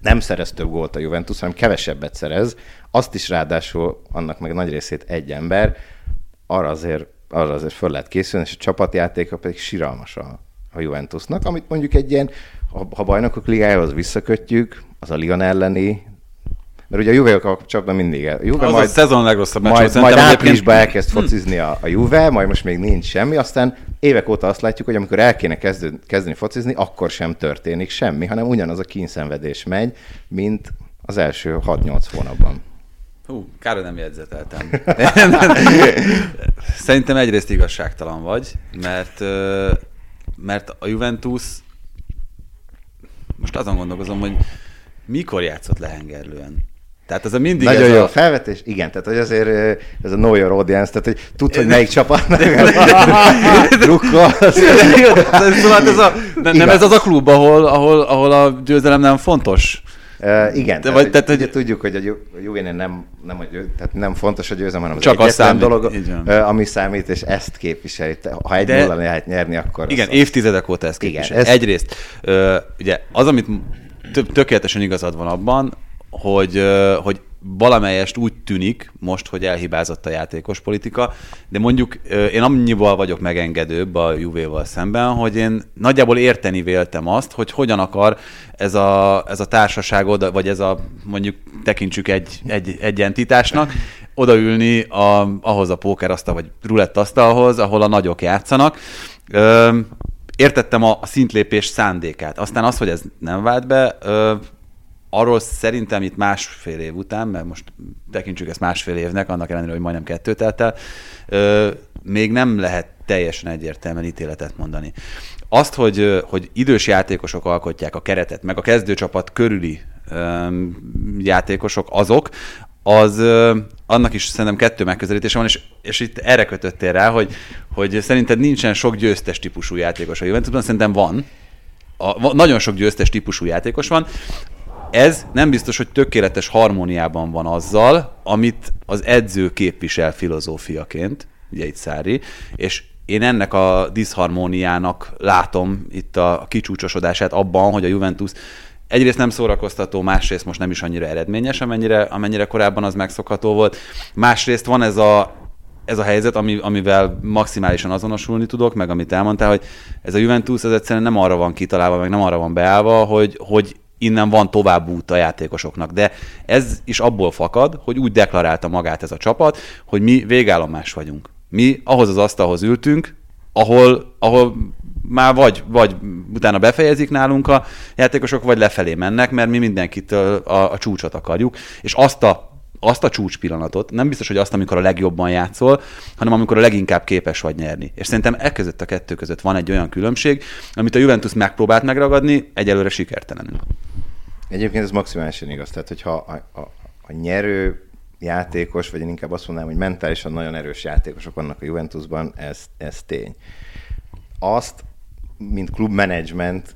nem 0.00 0.20
szerez 0.20 0.52
több 0.52 0.70
gólt 0.70 0.96
a 0.96 0.98
Juventus, 0.98 1.40
hanem 1.40 1.54
kevesebbet 1.54 2.14
szerez, 2.14 2.56
azt 2.90 3.14
is 3.14 3.28
ráadásul 3.28 4.02
annak 4.12 4.38
meg 4.38 4.54
nagy 4.54 4.68
részét 4.70 5.02
egy 5.02 5.32
ember, 5.32 5.76
arra 6.46 6.68
azért, 6.68 7.06
arra 7.28 7.52
azért 7.54 7.72
föl 7.72 7.90
lehet 7.90 8.08
készülni, 8.08 8.46
és 8.48 8.54
a 8.54 8.58
csapatjátéka 8.58 9.36
pedig 9.36 9.58
siralmas 9.58 10.16
a, 10.16 10.40
a 10.72 10.80
Juventusnak, 10.80 11.44
amit 11.44 11.68
mondjuk 11.68 11.94
egy 11.94 12.10
ilyen, 12.10 12.30
ha, 12.72 12.88
ha 12.96 13.04
bajnokok 13.04 13.46
ligájához 13.46 13.94
visszakötjük, 13.94 14.82
az 14.98 15.10
a 15.10 15.16
Lyon 15.16 15.40
elleni 15.40 16.06
mert 16.90 17.02
ugye 17.02 17.12
a 17.12 17.14
Juve 17.14 17.38
kapcsolatban 17.38 17.94
mindig 17.94 18.24
el. 18.24 18.40
Juve 18.42 18.66
az 18.66 18.72
majd, 18.72 18.84
a 18.84 18.88
szezon 18.88 19.24
legrosszabb 19.24 19.62
meccs. 19.62 19.72
Majd, 19.72 19.94
majd 19.94 20.16
áprilisban 20.16 20.74
elkezd 20.74 21.10
focizni 21.10 21.58
a, 21.58 21.78
a 21.80 21.86
Juve, 21.86 22.30
majd 22.30 22.48
most 22.48 22.64
még 22.64 22.78
nincs 22.78 23.04
semmi, 23.04 23.36
aztán 23.36 23.76
évek 24.00 24.28
óta 24.28 24.46
azt 24.46 24.60
látjuk, 24.60 24.86
hogy 24.86 24.96
amikor 24.96 25.18
el 25.18 25.36
kéne 25.36 25.58
kezdő, 25.58 25.98
kezdeni 26.06 26.34
focizni, 26.34 26.72
akkor 26.76 27.10
sem 27.10 27.36
történik 27.36 27.90
semmi, 27.90 28.26
hanem 28.26 28.46
ugyanaz 28.46 28.78
a 28.78 28.82
kínszenvedés 28.82 29.64
megy, 29.64 29.96
mint 30.28 30.72
az 31.02 31.16
első 31.16 31.58
6-8 31.66 32.04
hónapban. 32.12 32.62
Hú, 33.26 33.48
kár, 33.58 33.82
nem 33.82 33.96
jegyzeteltem. 33.96 34.70
Szerintem 36.86 37.16
egyrészt 37.16 37.50
igazságtalan 37.50 38.22
vagy, 38.22 38.52
mert, 38.80 39.20
mert 40.36 40.76
a 40.78 40.86
Juventus 40.86 41.42
most 43.36 43.56
azon 43.56 43.76
gondolkozom, 43.76 44.20
hogy 44.20 44.36
mikor 45.04 45.42
játszott 45.42 45.78
lehengerlően. 45.78 46.68
Tehát 47.10 47.24
ez 47.24 47.32
a 47.32 47.38
mindig 47.38 47.66
Nagyon 47.66 47.82
ez 47.82 47.96
jó 47.96 48.02
a... 48.02 48.08
felvetés, 48.08 48.60
igen, 48.64 48.90
tehát 48.90 49.06
hogy 49.06 49.16
azért 49.16 49.48
ez 50.02 50.12
a 50.12 50.14
know 50.14 50.34
your 50.34 50.50
audience, 50.52 50.92
tehát 50.92 51.06
hogy 51.06 51.18
tud, 51.36 51.56
hogy 51.56 51.66
melyik 51.66 51.88
csapat 51.88 52.26
drukkol. 53.84 54.30
Szóval 55.62 55.88
ez 55.88 55.98
a, 55.98 56.12
nem, 56.42 56.56
nem 56.56 56.68
ez 56.68 56.82
az 56.82 56.92
a 56.92 56.98
klub, 56.98 57.28
ahol, 57.28 57.66
ahol, 57.66 58.00
ahol 58.00 58.32
a 58.32 58.60
győzelem 58.64 59.00
nem 59.00 59.16
fontos. 59.16 59.82
Uh, 60.18 60.56
igen, 60.56 60.80
De, 60.80 60.90
vagy, 60.90 61.10
tehát, 61.10 61.26
hogy, 61.26 61.36
ugye 61.36 61.48
tudjuk, 61.48 61.80
hogy 61.80 61.96
a 61.96 62.00
Juvénél 62.42 62.72
nem, 62.72 63.04
nem, 63.24 63.38
a 63.38 63.44
tehát 63.76 63.92
nem 63.92 64.14
fontos 64.14 64.50
a 64.50 64.54
győzelem, 64.54 64.82
hanem 64.82 64.98
csak 64.98 65.20
az 65.20 65.34
számít, 65.34 65.60
dolog, 65.60 65.92
uh, 66.26 66.48
ami 66.48 66.64
számít, 66.64 67.08
és 67.08 67.20
ezt 67.20 67.56
képviseli. 67.56 68.18
Ha 68.42 68.56
egy 68.56 68.68
nulla 68.68 68.94
lehet 68.94 69.26
nyerni, 69.26 69.56
akkor... 69.56 69.92
Igen, 69.92 70.08
az 70.08 70.14
évtizedek 70.14 70.68
óta 70.68 70.86
ezt 70.86 70.98
képviseli. 70.98 71.40
Igen, 71.40 71.42
ez... 71.46 71.54
Egyrészt, 71.54 71.94
uh, 72.22 72.56
ugye 72.78 73.00
az, 73.12 73.26
amit 73.26 73.46
tökéletesen 74.32 74.82
igazad 74.82 75.16
van 75.16 75.26
abban, 75.26 75.72
hogy, 76.10 76.62
hogy 77.02 77.20
valamelyest 77.42 78.16
úgy 78.16 78.32
tűnik 78.32 78.92
most, 78.98 79.28
hogy 79.28 79.44
elhibázott 79.44 80.06
a 80.06 80.10
játékos 80.10 80.60
politika, 80.60 81.12
de 81.48 81.58
mondjuk 81.58 81.94
én 82.32 82.42
annyival 82.42 82.96
vagyok 82.96 83.20
megengedőbb 83.20 83.94
a 83.94 84.12
Juvéval 84.12 84.64
szemben, 84.64 85.14
hogy 85.14 85.36
én 85.36 85.62
nagyjából 85.74 86.18
érteni 86.18 86.62
véltem 86.62 87.06
azt, 87.06 87.32
hogy 87.32 87.50
hogyan 87.50 87.78
akar 87.78 88.16
ez 88.56 88.74
a, 88.74 89.24
ez 89.28 89.40
a 89.40 89.44
társaság 89.44 90.06
oda, 90.06 90.32
vagy 90.32 90.48
ez 90.48 90.60
a 90.60 90.78
mondjuk 91.04 91.36
tekintsük 91.64 92.08
egy, 92.08 92.40
egy, 92.46 92.76
egy 92.80 93.02
entitásnak, 93.02 93.72
odaülni 94.14 94.80
a, 94.80 95.38
ahhoz 95.40 95.70
a 95.70 95.76
pókerasztal, 95.76 96.34
vagy 96.34 96.50
rulettasztalhoz, 96.62 97.58
ahol 97.58 97.82
a 97.82 97.88
nagyok 97.88 98.22
játszanak. 98.22 98.78
Értettem 100.36 100.82
a, 100.82 100.98
szintlépés 101.02 101.66
szándékát. 101.66 102.38
Aztán 102.38 102.64
az, 102.64 102.78
hogy 102.78 102.88
ez 102.88 103.02
nem 103.18 103.42
vált 103.42 103.66
be, 103.66 103.98
arról 105.10 105.40
szerintem 105.40 106.02
itt 106.02 106.16
másfél 106.16 106.78
év 106.78 106.96
után, 106.96 107.28
mert 107.28 107.44
most 107.44 107.64
tekintsük 108.10 108.48
ezt 108.48 108.60
másfél 108.60 108.96
évnek, 108.96 109.28
annak 109.28 109.50
ellenére, 109.50 109.72
hogy 109.72 109.80
majdnem 109.80 110.04
kettő 110.04 110.34
telt 110.34 110.60
el, 110.60 110.74
ö, 111.28 111.70
még 112.02 112.32
nem 112.32 112.58
lehet 112.58 112.86
teljesen 113.06 113.50
egyértelműen 113.50 114.04
ítéletet 114.04 114.56
mondani. 114.56 114.92
Azt, 115.48 115.74
hogy, 115.74 116.22
hogy 116.24 116.50
idős 116.52 116.86
játékosok 116.86 117.44
alkotják 117.44 117.94
a 117.94 118.02
keretet, 118.02 118.42
meg 118.42 118.58
a 118.58 118.62
kezdőcsapat 118.62 119.32
körüli 119.32 119.80
ö, 120.10 120.46
játékosok 121.18 121.88
azok, 121.90 122.28
az 122.82 123.18
ö, 123.18 123.56
annak 123.86 124.12
is 124.12 124.24
szerintem 124.24 124.56
kettő 124.56 124.84
megközelítése 124.84 125.38
van, 125.38 125.46
és, 125.46 125.60
és 125.82 126.00
itt 126.00 126.18
erre 126.18 126.44
kötöttél 126.44 126.92
rá, 126.92 127.10
hogy, 127.10 127.34
hogy 127.74 128.00
szerinted 128.00 128.38
nincsen 128.38 128.74
sok 128.74 128.96
győztes 128.96 129.38
típusú 129.38 129.76
játékos 129.76 130.20
a 130.20 130.24
Juventusban, 130.24 130.62
szerintem 130.62 130.92
van, 130.92 131.24
a, 131.96 132.34
nagyon 132.34 132.58
sok 132.58 132.74
győztes 132.74 133.08
típusú 133.08 133.44
játékos 133.44 133.88
van, 133.88 134.06
ez 134.90 135.26
nem 135.32 135.50
biztos, 135.50 135.76
hogy 135.76 135.88
tökéletes 135.88 136.48
harmóniában 136.48 137.30
van 137.30 137.46
azzal, 137.46 138.16
amit 138.22 138.72
az 138.86 139.04
edző 139.04 139.52
képvisel 139.52 140.12
filozófiaként, 140.12 141.26
ugye 141.50 141.66
itt 141.66 141.76
Szári, 141.76 142.20
és 142.56 142.82
én 143.04 143.22
ennek 143.22 143.54
a 143.54 143.88
diszharmóniának 143.92 145.12
látom 145.18 145.86
itt 145.90 146.16
a 146.16 146.46
kicsúcsosodását 146.48 147.32
abban, 147.32 147.72
hogy 147.72 147.84
a 147.84 147.88
Juventus 147.88 148.32
egyrészt 148.88 149.18
nem 149.18 149.30
szórakoztató, 149.30 150.00
másrészt 150.02 150.44
most 150.44 150.58
nem 150.58 150.70
is 150.70 150.82
annyira 150.82 151.06
eredményes, 151.06 151.60
amennyire, 151.60 152.02
amennyire 152.02 152.44
korábban 152.44 152.84
az 152.84 152.94
megszokható 152.94 153.54
volt. 153.54 153.76
Másrészt 154.14 154.64
van 154.64 154.82
ez 154.82 154.96
a 154.96 155.38
ez 155.84 155.98
a 155.98 156.02
helyzet, 156.02 156.36
ami, 156.36 156.58
amivel 156.62 157.18
maximálisan 157.22 157.90
azonosulni 157.90 158.46
tudok, 158.46 158.74
meg 158.74 158.90
amit 158.90 159.12
elmondtál, 159.12 159.48
hogy 159.48 159.60
ez 160.02 160.14
a 160.14 160.18
Juventus 160.18 160.64
ez 160.64 160.72
egyszerűen 160.72 161.02
nem 161.02 161.16
arra 161.16 161.36
van 161.36 161.52
kitalálva, 161.52 161.96
meg 161.96 162.08
nem 162.08 162.22
arra 162.22 162.38
van 162.38 162.54
beállva, 162.54 163.04
hogy, 163.04 163.38
hogy 163.44 163.76
innen 164.00 164.30
van 164.30 164.50
tovább 164.50 164.88
út 164.88 165.10
a 165.10 165.16
játékosoknak. 165.16 165.90
De 165.90 166.12
ez 166.46 166.80
is 166.84 167.00
abból 167.00 167.30
fakad, 167.30 167.80
hogy 167.84 167.98
úgy 167.98 168.12
deklarálta 168.12 168.68
magát 168.68 169.02
ez 169.02 169.12
a 169.12 169.16
csapat, 169.16 169.58
hogy 169.84 170.02
mi 170.02 170.24
végállomás 170.26 170.92
vagyunk. 170.92 171.30
Mi 171.48 171.80
ahhoz 171.84 172.08
az 172.08 172.16
asztalhoz 172.16 172.62
ültünk, 172.62 173.14
ahol, 173.52 174.14
ahol 174.18 174.56
már 175.08 175.34
vagy, 175.34 175.64
vagy 175.66 175.96
utána 176.34 176.58
befejezik 176.58 177.10
nálunk 177.10 177.48
a 177.48 177.64
játékosok, 177.96 178.42
vagy 178.42 178.58
lefelé 178.58 178.94
mennek, 178.94 179.30
mert 179.30 179.50
mi 179.50 179.58
mindenkit 179.58 180.12
a, 180.12 180.72
a 180.72 180.78
csúcsot 180.78 181.14
akarjuk, 181.14 181.56
és 181.80 181.94
azt 181.94 182.22
a 182.22 182.49
azt 182.80 183.04
a 183.04 183.08
csúcs 183.08 183.38
pillanatot, 183.38 183.90
nem 183.90 184.08
biztos, 184.08 184.28
hogy 184.28 184.36
azt, 184.36 184.54
amikor 184.54 184.76
a 184.76 184.80
legjobban 184.80 185.30
játszol, 185.30 185.80
hanem 186.16 186.32
amikor 186.32 186.58
a 186.58 186.60
leginkább 186.60 187.04
képes 187.04 187.40
vagy 187.40 187.56
nyerni. 187.56 187.92
És 187.94 188.06
szerintem 188.06 188.36
e 188.38 188.52
között 188.52 188.80
a 188.80 188.84
kettő 188.84 189.14
között 189.14 189.40
van 189.40 189.56
egy 189.56 189.70
olyan 189.70 189.88
különbség, 189.88 190.42
amit 190.72 190.94
a 190.94 190.98
Juventus 190.98 191.32
megpróbált 191.32 191.82
megragadni, 191.82 192.50
egyelőre 192.54 192.88
sikertelenül. 192.88 193.58
Egyébként 194.48 194.84
ez 194.84 194.90
maximálisan 194.90 195.50
igaz. 195.50 195.70
Tehát, 195.70 195.88
hogyha 195.88 196.12
a, 196.12 196.60
a, 196.60 196.72
a 197.02 197.12
nyerő 197.12 197.84
játékos, 198.18 198.90
vagy 198.90 199.00
én 199.00 199.08
inkább 199.08 199.32
azt 199.32 199.46
mondanám, 199.46 199.70
hogy 199.70 199.80
mentálisan 199.80 200.32
nagyon 200.32 200.54
erős 200.54 200.84
játékosok 200.84 201.34
vannak 201.34 201.62
a 201.62 201.64
Juventusban, 201.64 202.32
ez, 202.36 202.64
ez 202.76 203.02
tény. 203.02 203.34
Azt, 204.38 204.84
mint 205.36 205.70
klubmenedzsment, 205.70 206.74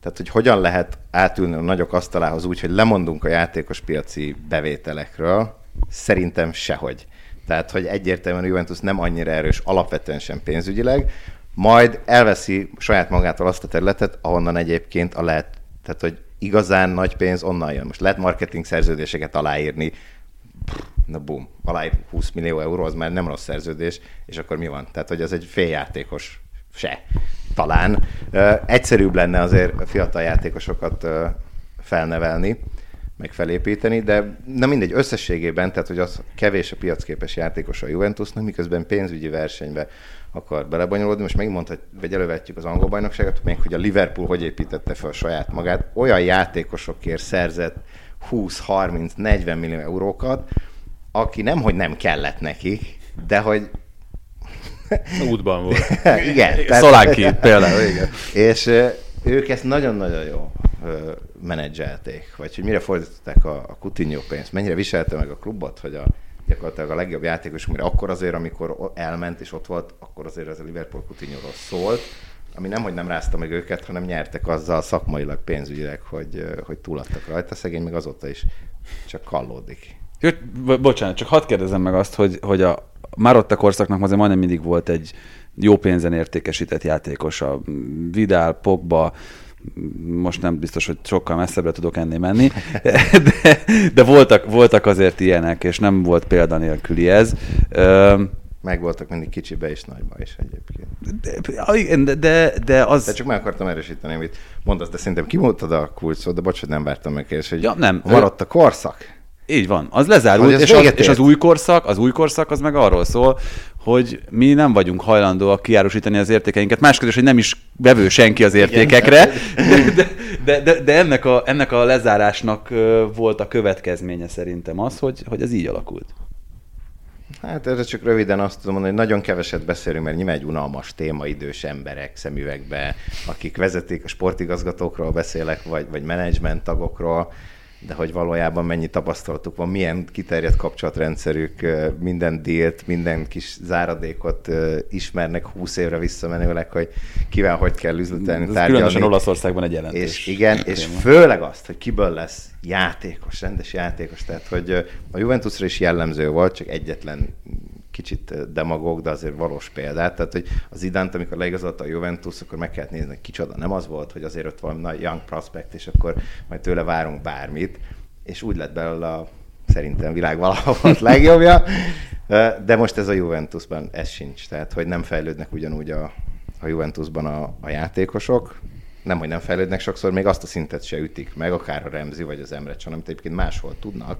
tehát, 0.00 0.16
hogy 0.16 0.28
hogyan 0.28 0.60
lehet 0.60 0.98
átülni 1.10 1.54
a 1.54 1.60
nagyok 1.60 1.92
asztalához 1.92 2.44
úgy, 2.44 2.60
hogy 2.60 2.70
lemondunk 2.70 3.24
a 3.24 3.28
játékos 3.28 3.80
piaci 3.80 4.36
bevételekről, 4.48 5.58
szerintem 5.88 6.52
sehogy. 6.52 7.06
Tehát, 7.46 7.70
hogy 7.70 7.86
egyértelműen 7.86 8.44
Juventus 8.44 8.78
nem 8.78 9.00
annyira 9.00 9.30
erős 9.30 9.58
alapvetően 9.64 10.18
sem 10.18 10.42
pénzügyileg, 10.42 11.12
majd 11.54 12.00
elveszi 12.04 12.70
saját 12.78 13.10
magától 13.10 13.46
azt 13.46 13.64
a 13.64 13.68
területet, 13.68 14.18
ahonnan 14.22 14.56
egyébként 14.56 15.14
a 15.14 15.22
lehet, 15.22 15.46
tehát, 15.82 16.00
hogy 16.00 16.18
igazán 16.38 16.90
nagy 16.90 17.16
pénz 17.16 17.42
onnan 17.42 17.72
jön. 17.72 17.86
Most 17.86 18.00
lehet 18.00 18.18
marketing 18.18 18.64
szerződéseket 18.64 19.34
aláírni, 19.34 19.92
na 21.06 21.18
bum, 21.18 21.48
aláír 21.64 21.92
20 22.10 22.30
millió 22.30 22.60
euró, 22.60 22.84
az 22.84 22.94
már 22.94 23.12
nem 23.12 23.28
rossz 23.28 23.42
szerződés, 23.42 24.00
és 24.26 24.38
akkor 24.38 24.56
mi 24.56 24.66
van? 24.66 24.88
Tehát, 24.92 25.08
hogy 25.08 25.22
ez 25.22 25.32
egy 25.32 25.44
féljátékos 25.44 26.39
se, 26.74 27.02
talán. 27.54 28.04
Egyszerűbb 28.66 29.14
lenne 29.14 29.40
azért 29.40 29.88
fiatal 29.88 30.22
játékosokat 30.22 31.06
felnevelni, 31.80 32.60
meg 33.16 33.32
felépíteni, 33.32 34.00
de 34.00 34.36
nem 34.46 34.68
mindegy, 34.68 34.92
összességében, 34.92 35.72
tehát 35.72 35.88
hogy 35.88 35.98
az 35.98 36.22
kevés 36.34 36.72
a 36.72 36.76
piacképes 36.76 37.36
játékos 37.36 37.82
a 37.82 37.86
Juventusnak, 37.86 38.44
miközben 38.44 38.86
pénzügyi 38.86 39.28
versenybe 39.28 39.88
akar 40.32 40.68
belebonyolódni. 40.68 41.22
Most 41.22 41.36
megmondhat, 41.36 41.78
vagy 42.00 42.14
elővetjük 42.14 42.56
az 42.56 42.64
angol 42.64 42.88
bajnokságot, 42.88 43.44
még 43.44 43.58
hogy 43.62 43.74
a 43.74 43.78
Liverpool 43.78 44.26
hogy 44.26 44.42
építette 44.42 44.94
fel 44.94 45.12
saját 45.12 45.52
magát. 45.52 45.84
Olyan 45.94 46.20
játékosokért 46.20 47.22
szerzett 47.22 47.76
20-30-40 48.30 49.58
millió 49.60 49.78
eurókat, 49.78 50.48
aki 51.12 51.42
nem, 51.42 51.60
hogy 51.62 51.74
nem 51.74 51.96
kellett 51.96 52.40
neki, 52.40 52.80
de 53.26 53.38
hogy 53.38 53.70
Útban 55.30 55.62
volt. 55.62 55.78
igen. 56.32 56.58
Szolánki 56.68 57.26
például, 57.40 57.82
igen. 57.82 58.10
És 58.32 58.70
ők 59.24 59.48
ezt 59.48 59.64
nagyon-nagyon 59.64 60.24
jó 60.24 60.52
menedzselték, 61.42 62.34
vagy 62.36 62.54
hogy 62.54 62.64
mire 62.64 62.80
fordították 62.80 63.44
a, 63.44 63.56
a 63.56 63.76
Coutinho 63.80 64.20
pénzt, 64.28 64.52
mennyire 64.52 64.74
viselte 64.74 65.16
meg 65.16 65.30
a 65.30 65.36
klubot, 65.36 65.78
hogy 65.78 65.94
a, 65.94 66.06
gyakorlatilag 66.46 66.90
a 66.90 66.94
legjobb 66.94 67.22
játékos, 67.22 67.66
mire 67.66 67.82
akkor 67.82 68.10
azért, 68.10 68.34
amikor 68.34 68.92
elment 68.94 69.40
és 69.40 69.52
ott 69.52 69.66
volt, 69.66 69.94
akkor 69.98 70.26
azért 70.26 70.48
ez 70.48 70.60
a 70.60 70.64
Liverpool 70.64 71.04
Coutinho-ról 71.06 71.52
szólt, 71.52 72.00
ami 72.54 72.68
nem, 72.68 72.82
hogy 72.82 72.94
nem 72.94 73.08
rázta 73.08 73.36
meg 73.36 73.50
őket, 73.50 73.84
hanem 73.84 74.02
nyertek 74.04 74.48
azzal 74.48 74.82
szakmailag, 74.82 75.44
pénzügyileg, 75.44 76.00
hogy, 76.00 76.44
hogy 76.62 76.78
túladtak 76.78 77.26
rajta, 77.28 77.54
szegény 77.54 77.82
meg 77.82 77.94
azóta 77.94 78.28
is 78.28 78.46
csak 79.06 79.24
kallódik. 79.24 79.96
Jó, 80.20 80.30
bocsánat, 80.80 81.16
csak 81.16 81.28
hadd 81.28 81.46
kérdezem 81.46 81.80
meg 81.80 81.94
azt, 81.94 82.14
hogy, 82.14 82.38
hogy 82.40 82.62
a 82.62 82.89
Marotta 83.16 83.56
korszaknak 83.56 84.02
azért 84.02 84.18
majdnem 84.18 84.38
mindig 84.38 84.62
volt 84.62 84.88
egy 84.88 85.12
jó 85.54 85.76
pénzen 85.76 86.12
értékesített 86.12 86.82
játékos, 86.82 87.40
a 87.40 87.60
Vidal, 88.10 88.52
Pogba, 88.52 89.12
most 90.06 90.42
nem 90.42 90.58
biztos, 90.58 90.86
hogy 90.86 90.98
sokkal 91.02 91.36
messzebbre 91.36 91.72
tudok 91.72 91.96
ennél 91.96 92.18
menni, 92.18 92.50
de, 93.42 93.58
de 93.94 94.02
voltak, 94.02 94.50
voltak 94.50 94.86
azért 94.86 95.20
ilyenek, 95.20 95.64
és 95.64 95.78
nem 95.78 96.02
volt 96.02 96.24
példanélküli 96.24 97.08
ez. 97.08 97.32
Meg 98.62 98.80
voltak 98.80 99.08
mindig 99.08 99.28
kicsibe 99.28 99.70
és 99.70 99.84
nagyba 99.84 100.16
is 100.18 100.36
egyébként. 100.38 102.04
De, 102.04 102.14
de, 102.14 102.52
de 102.64 102.84
az... 102.84 103.04
De 103.04 103.12
csak 103.12 103.26
meg 103.26 103.40
akartam 103.40 103.66
erősíteni, 103.66 104.14
amit 104.14 104.36
mondasz, 104.64 104.88
de 104.88 104.96
szerintem 104.96 105.26
kimondtad 105.26 105.72
a 105.72 105.90
kulcsot, 105.94 106.34
de 106.34 106.40
bocsánat, 106.40 106.76
nem 106.76 106.84
vártam 106.84 107.12
meg 107.12 107.26
kérdés, 107.26 107.50
hogy 107.50 107.62
ja, 107.62 107.74
nem. 107.74 108.00
maradt 108.04 108.40
a 108.40 108.46
korszak. 108.46 109.19
Így 109.50 109.66
van, 109.66 109.86
az 109.90 110.06
lezárult, 110.06 110.60
és 110.60 110.70
az, 110.70 110.92
és 110.96 111.08
az 111.08 111.18
új 111.18 111.34
korszak, 111.34 111.86
az 111.86 111.98
új 111.98 112.10
korszak 112.10 112.50
az 112.50 112.60
meg 112.60 112.74
arról 112.74 113.04
szól, 113.04 113.38
hogy 113.78 114.20
mi 114.30 114.52
nem 114.52 114.72
vagyunk 114.72 115.00
hajlandóak 115.00 115.62
kiárusítani 115.62 116.18
az 116.18 116.28
értékeinket. 116.28 116.80
Más 116.80 116.98
hogy 116.98 117.22
nem 117.22 117.38
is 117.38 117.56
vevő 117.76 118.08
senki 118.08 118.44
az 118.44 118.54
értékekre, 118.54 119.30
de, 119.96 120.06
de, 120.44 120.60
de, 120.60 120.80
de 120.80 120.98
ennek, 120.98 121.24
a, 121.24 121.42
ennek 121.46 121.72
a 121.72 121.84
lezárásnak 121.84 122.68
volt 123.14 123.40
a 123.40 123.48
következménye 123.48 124.28
szerintem 124.28 124.78
az, 124.78 124.98
hogy, 124.98 125.22
hogy 125.26 125.42
ez 125.42 125.52
így 125.52 125.66
alakult. 125.66 126.06
Hát 127.42 127.66
erre 127.66 127.82
csak 127.82 128.02
röviden 128.02 128.40
azt 128.40 128.58
tudom 128.58 128.72
mondani, 128.72 128.96
hogy 128.96 129.06
nagyon 129.06 129.22
keveset 129.22 129.64
beszélünk, 129.64 130.04
mert 130.04 130.16
nyilván 130.16 130.34
egy 130.34 130.44
unalmas 130.44 130.94
téma 130.94 131.26
idős 131.26 131.64
emberek 131.64 132.16
szemüvegbe, 132.16 132.96
akik 133.26 133.56
vezetik, 133.56 134.04
a 134.04 134.08
sportigazgatókról 134.08 135.10
beszélek, 135.10 135.62
vagy, 135.62 135.86
vagy 135.90 136.02
menedzsment 136.02 136.62
tagokról, 136.62 137.32
de 137.86 137.94
hogy 137.94 138.12
valójában 138.12 138.64
mennyi 138.64 138.86
tapasztalatuk 138.86 139.56
van, 139.56 139.68
milyen 139.68 140.06
kiterjedt 140.12 140.56
kapcsolatrendszerük, 140.56 141.60
minden 141.98 142.42
dílt, 142.42 142.86
minden 142.86 143.28
kis 143.28 143.56
záradékot 143.62 144.48
ismernek 144.90 145.46
20 145.46 145.76
évre 145.76 145.98
visszamenőleg, 145.98 146.70
hogy 146.70 146.88
kivel 147.28 147.56
hogy 147.56 147.74
kell 147.74 147.98
üzletelni, 147.98 148.44
Ez 148.44 148.52
tárgyalni. 148.52 148.72
Különösen 148.72 149.02
Olaszországban 149.02 149.62
egy 149.62 149.72
jelentős. 149.72 150.02
És 150.02 150.26
igen, 150.26 150.56
téma. 150.56 150.76
és 150.76 150.84
főleg 151.00 151.42
azt, 151.42 151.66
hogy 151.66 151.78
kiből 151.78 152.10
lesz 152.10 152.48
játékos, 152.62 153.40
rendes 153.40 153.72
játékos, 153.72 154.24
tehát 154.24 154.46
hogy 154.46 154.70
a 155.10 155.18
Juventusra 155.18 155.64
is 155.64 155.80
jellemző 155.80 156.28
volt, 156.28 156.54
csak 156.54 156.68
egyetlen 156.68 157.28
kicsit 157.90 158.52
demagóg, 158.52 159.00
de 159.00 159.10
azért 159.10 159.36
valós 159.36 159.68
példát. 159.68 160.16
Tehát, 160.16 160.32
hogy 160.32 160.48
az 160.70 160.82
idánt, 160.82 161.14
amikor 161.14 161.36
leigazolta 161.36 161.84
a 161.84 161.86
Juventus, 161.86 162.40
akkor 162.40 162.58
meg 162.58 162.70
kellett 162.70 162.90
nézni, 162.90 163.08
hogy 163.08 163.20
kicsoda. 163.20 163.56
Nem 163.56 163.72
az 163.72 163.86
volt, 163.86 164.12
hogy 164.12 164.22
azért 164.22 164.46
ott 164.46 164.60
valami 164.60 164.80
nagy 164.80 165.00
young 165.00 165.24
prospect, 165.24 165.74
és 165.74 165.86
akkor 165.86 166.14
majd 166.48 166.60
tőle 166.60 166.82
várunk 166.82 167.22
bármit. 167.22 167.78
És 168.24 168.42
úgy 168.42 168.56
lett 168.56 168.72
belőle 168.72 169.12
a 169.12 169.28
szerintem 169.68 170.12
világ 170.12 170.38
valahol 170.38 170.96
legjobbja. 171.10 171.62
De 172.64 172.76
most 172.76 172.96
ez 172.96 173.08
a 173.08 173.12
Juventusban, 173.12 173.88
ez 173.92 174.08
sincs. 174.08 174.48
Tehát, 174.48 174.72
hogy 174.72 174.86
nem 174.86 175.02
fejlődnek 175.02 175.52
ugyanúgy 175.52 175.90
a, 175.90 176.12
a 176.60 176.66
Juventusban 176.66 177.26
a, 177.26 177.54
a 177.60 177.68
játékosok, 177.68 178.60
nem, 179.02 179.18
hogy 179.18 179.28
nem 179.28 179.40
fejlődnek, 179.40 179.80
sokszor 179.80 180.12
még 180.12 180.26
azt 180.26 180.42
a 180.42 180.46
szintet 180.46 180.82
se 180.82 180.98
ütik 180.98 181.36
meg, 181.36 181.52
akár 181.52 181.86
a 181.86 181.88
Remzi 181.88 182.22
vagy 182.22 182.40
az 182.40 182.52
Emre 182.52 182.74
Can, 182.76 182.92
amit 182.92 183.08
egyébként 183.08 183.34
máshol 183.34 183.74
tudnak, 183.80 184.18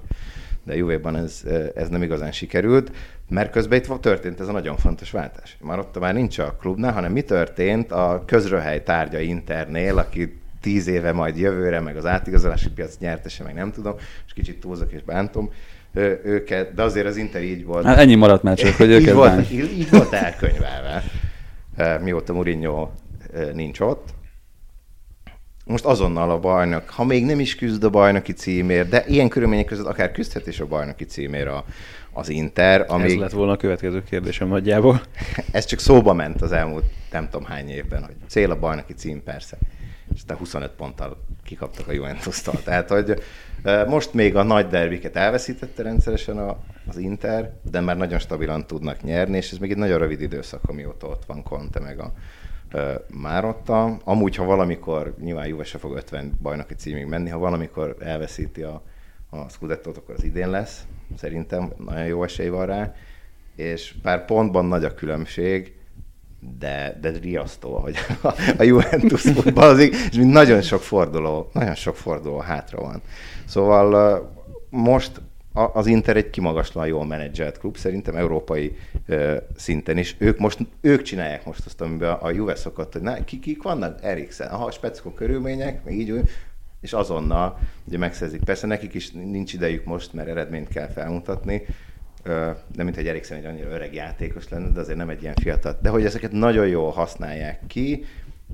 de 0.63 0.75
Juve-ban 0.75 1.15
ez, 1.15 1.43
ez 1.75 1.89
nem 1.89 2.03
igazán 2.03 2.31
sikerült, 2.31 2.91
mert 3.31 3.51
közben 3.51 3.79
itt 3.79 4.01
történt 4.01 4.39
ez 4.39 4.47
a 4.47 4.51
nagyon 4.51 4.77
fontos 4.77 5.11
váltás. 5.11 5.57
Már 5.61 5.79
ott 5.79 5.99
már 5.99 6.13
nincs 6.13 6.37
a 6.37 6.55
klubnál, 6.59 6.93
hanem 6.93 7.11
mi 7.11 7.21
történt 7.21 7.91
a 7.91 8.23
közröhely 8.25 8.83
tárgya 8.83 9.19
Internél, 9.19 9.97
aki 9.97 10.39
tíz 10.61 10.87
éve 10.87 11.11
majd 11.11 11.37
jövőre, 11.37 11.79
meg 11.79 11.97
az 11.97 12.05
átigazolási 12.05 12.69
piac 12.69 12.97
nyertese, 12.99 13.43
meg 13.43 13.53
nem 13.53 13.71
tudom, 13.71 13.95
és 14.25 14.33
kicsit 14.33 14.59
túlzok 14.59 14.91
és 14.91 15.03
bántom 15.03 15.49
őket, 16.23 16.73
de 16.73 16.83
azért 16.83 17.05
az 17.05 17.17
Inter 17.17 17.43
így 17.43 17.65
volt. 17.65 17.85
Hát 17.85 17.97
ennyi 17.97 18.15
maradt 18.15 18.43
már 18.43 18.57
csak, 18.57 18.75
hogy 18.75 18.89
őket 18.89 19.07
így 19.07 19.13
volt, 19.13 19.51
így, 19.51 19.77
így 19.77 19.89
volt 19.89 20.13
elkönyvelve, 20.13 21.03
mióta 22.01 22.33
Mourinho 22.33 22.89
nincs 23.53 23.79
ott 23.79 24.09
most 25.65 25.85
azonnal 25.85 26.29
a 26.29 26.39
bajnok, 26.39 26.89
ha 26.89 27.03
még 27.03 27.25
nem 27.25 27.39
is 27.39 27.55
küzd 27.55 27.83
a 27.83 27.89
bajnoki 27.89 28.33
címért, 28.33 28.89
de 28.89 29.03
ilyen 29.07 29.29
körülmények 29.29 29.65
között 29.65 29.85
akár 29.85 30.11
küzdhet 30.11 30.47
is 30.47 30.59
a 30.59 30.67
bajnoki 30.67 31.05
címér 31.05 31.47
a, 31.47 31.65
az 32.13 32.29
Inter. 32.29 32.85
Amíg... 32.87 33.11
Ez 33.11 33.17
lett 33.17 33.31
volna 33.31 33.51
a 33.51 33.57
következő 33.57 34.03
kérdésem 34.03 34.47
nagyjából. 34.47 35.01
Ez 35.51 35.65
csak 35.65 35.79
szóba 35.79 36.13
ment 36.13 36.41
az 36.41 36.51
elmúlt 36.51 36.85
nem 37.11 37.29
tudom 37.29 37.45
hány 37.45 37.69
évben, 37.69 38.03
hogy 38.03 38.15
cél 38.27 38.51
a 38.51 38.59
bajnoki 38.59 38.93
cím 38.93 39.23
persze. 39.23 39.57
És 40.13 40.25
te 40.25 40.35
25 40.35 40.71
ponttal 40.71 41.23
kikaptak 41.43 41.87
a 41.87 41.91
Juventus-tól. 41.91 42.63
Tehát, 42.63 42.89
hogy 42.89 43.23
most 43.87 44.13
még 44.13 44.35
a 44.35 44.43
nagy 44.43 44.67
derbiket 44.67 45.15
elveszítette 45.15 45.83
rendszeresen 45.83 46.37
a, 46.37 46.57
az 46.87 46.97
Inter, 46.97 47.53
de 47.71 47.79
már 47.79 47.97
nagyon 47.97 48.19
stabilan 48.19 48.67
tudnak 48.67 49.03
nyerni, 49.03 49.37
és 49.37 49.51
ez 49.51 49.57
még 49.57 49.71
egy 49.71 49.77
nagyon 49.77 49.99
rövid 49.99 50.21
időszak, 50.21 50.69
amióta 50.69 51.07
ott 51.07 51.25
van 51.25 51.43
Conte 51.43 51.79
meg 51.79 51.99
a, 51.99 52.13
Márotta. 53.07 53.97
Amúgy, 54.03 54.35
ha 54.35 54.43
valamikor, 54.43 55.15
nyilván 55.19 55.47
Juve 55.47 55.63
se 55.63 55.77
fog 55.77 55.95
50 55.95 56.37
bajnoki 56.41 56.73
címig 56.73 57.05
menni, 57.05 57.29
ha 57.29 57.37
valamikor 57.37 57.95
elveszíti 57.99 58.61
a, 58.61 58.83
a 59.33 59.49
Scudettot, 59.49 59.97
akkor 59.97 60.15
az 60.15 60.23
idén 60.23 60.49
lesz. 60.49 60.85
Szerintem 61.17 61.73
nagyon 61.77 62.05
jó 62.05 62.23
esély 62.23 62.47
van 62.47 62.65
rá. 62.65 62.93
és 63.55 63.95
pár 64.01 64.25
pontban 64.25 64.65
nagy 64.65 64.83
a 64.83 64.93
különbség, 64.93 65.75
de, 66.59 66.97
de 67.01 67.09
riasztó, 67.09 67.77
hogy 67.77 67.95
a, 68.21 68.27
a 68.57 68.63
Juventus 68.63 69.21
futballozik, 69.21 69.95
és 70.09 70.17
mind 70.17 70.31
nagyon 70.31 70.61
sok 70.61 70.81
forduló, 70.81 71.49
nagyon 71.53 71.75
sok 71.75 71.95
forduló 71.95 72.37
hátra 72.37 72.81
van. 72.81 73.01
Szóval 73.45 74.39
most 74.69 75.21
az 75.53 75.87
Inter 75.87 76.17
egy 76.17 76.29
kimagaslóan 76.29 76.87
jól 76.87 77.05
menedzselt 77.05 77.57
klub, 77.57 77.77
szerintem 77.77 78.15
európai 78.15 78.77
szinten 79.55 79.97
is. 79.97 80.15
Ők 80.19 80.37
most, 80.37 80.59
ők 80.81 81.01
csinálják 81.01 81.45
most 81.45 81.65
azt, 81.65 81.81
amiben 81.81 82.11
a 82.13 82.31
Juve 82.31 82.55
szokott, 82.55 82.93
hogy 82.93 83.01
na, 83.01 83.23
kik, 83.23 83.39
kik 83.39 83.63
vannak? 83.63 84.03
Eriksen, 84.03 84.47
aha, 84.47 84.71
speckó 84.71 85.09
körülmények, 85.09 85.83
meg 85.83 85.93
így 85.93 86.11
úgy, 86.11 86.29
és 86.81 86.93
azonnal 86.93 87.59
ugye 87.87 87.97
megszerzik. 87.97 88.43
Persze 88.43 88.67
nekik 88.67 88.93
is 88.93 89.11
nincs 89.11 89.53
idejük 89.53 89.85
most, 89.85 90.13
mert 90.13 90.27
eredményt 90.27 90.67
kell 90.67 90.87
felmutatni, 90.87 91.65
nem 92.75 92.85
mint 92.85 92.97
egy 92.97 93.07
Eriksen 93.07 93.37
egy 93.37 93.45
annyira 93.45 93.69
öreg 93.69 93.93
játékos 93.93 94.49
lenne, 94.49 94.71
de 94.71 94.79
azért 94.79 94.97
nem 94.97 95.09
egy 95.09 95.21
ilyen 95.21 95.35
fiatal. 95.41 95.77
De 95.81 95.89
hogy 95.89 96.05
ezeket 96.05 96.31
nagyon 96.31 96.67
jól 96.67 96.91
használják 96.91 97.59
ki, 97.67 98.05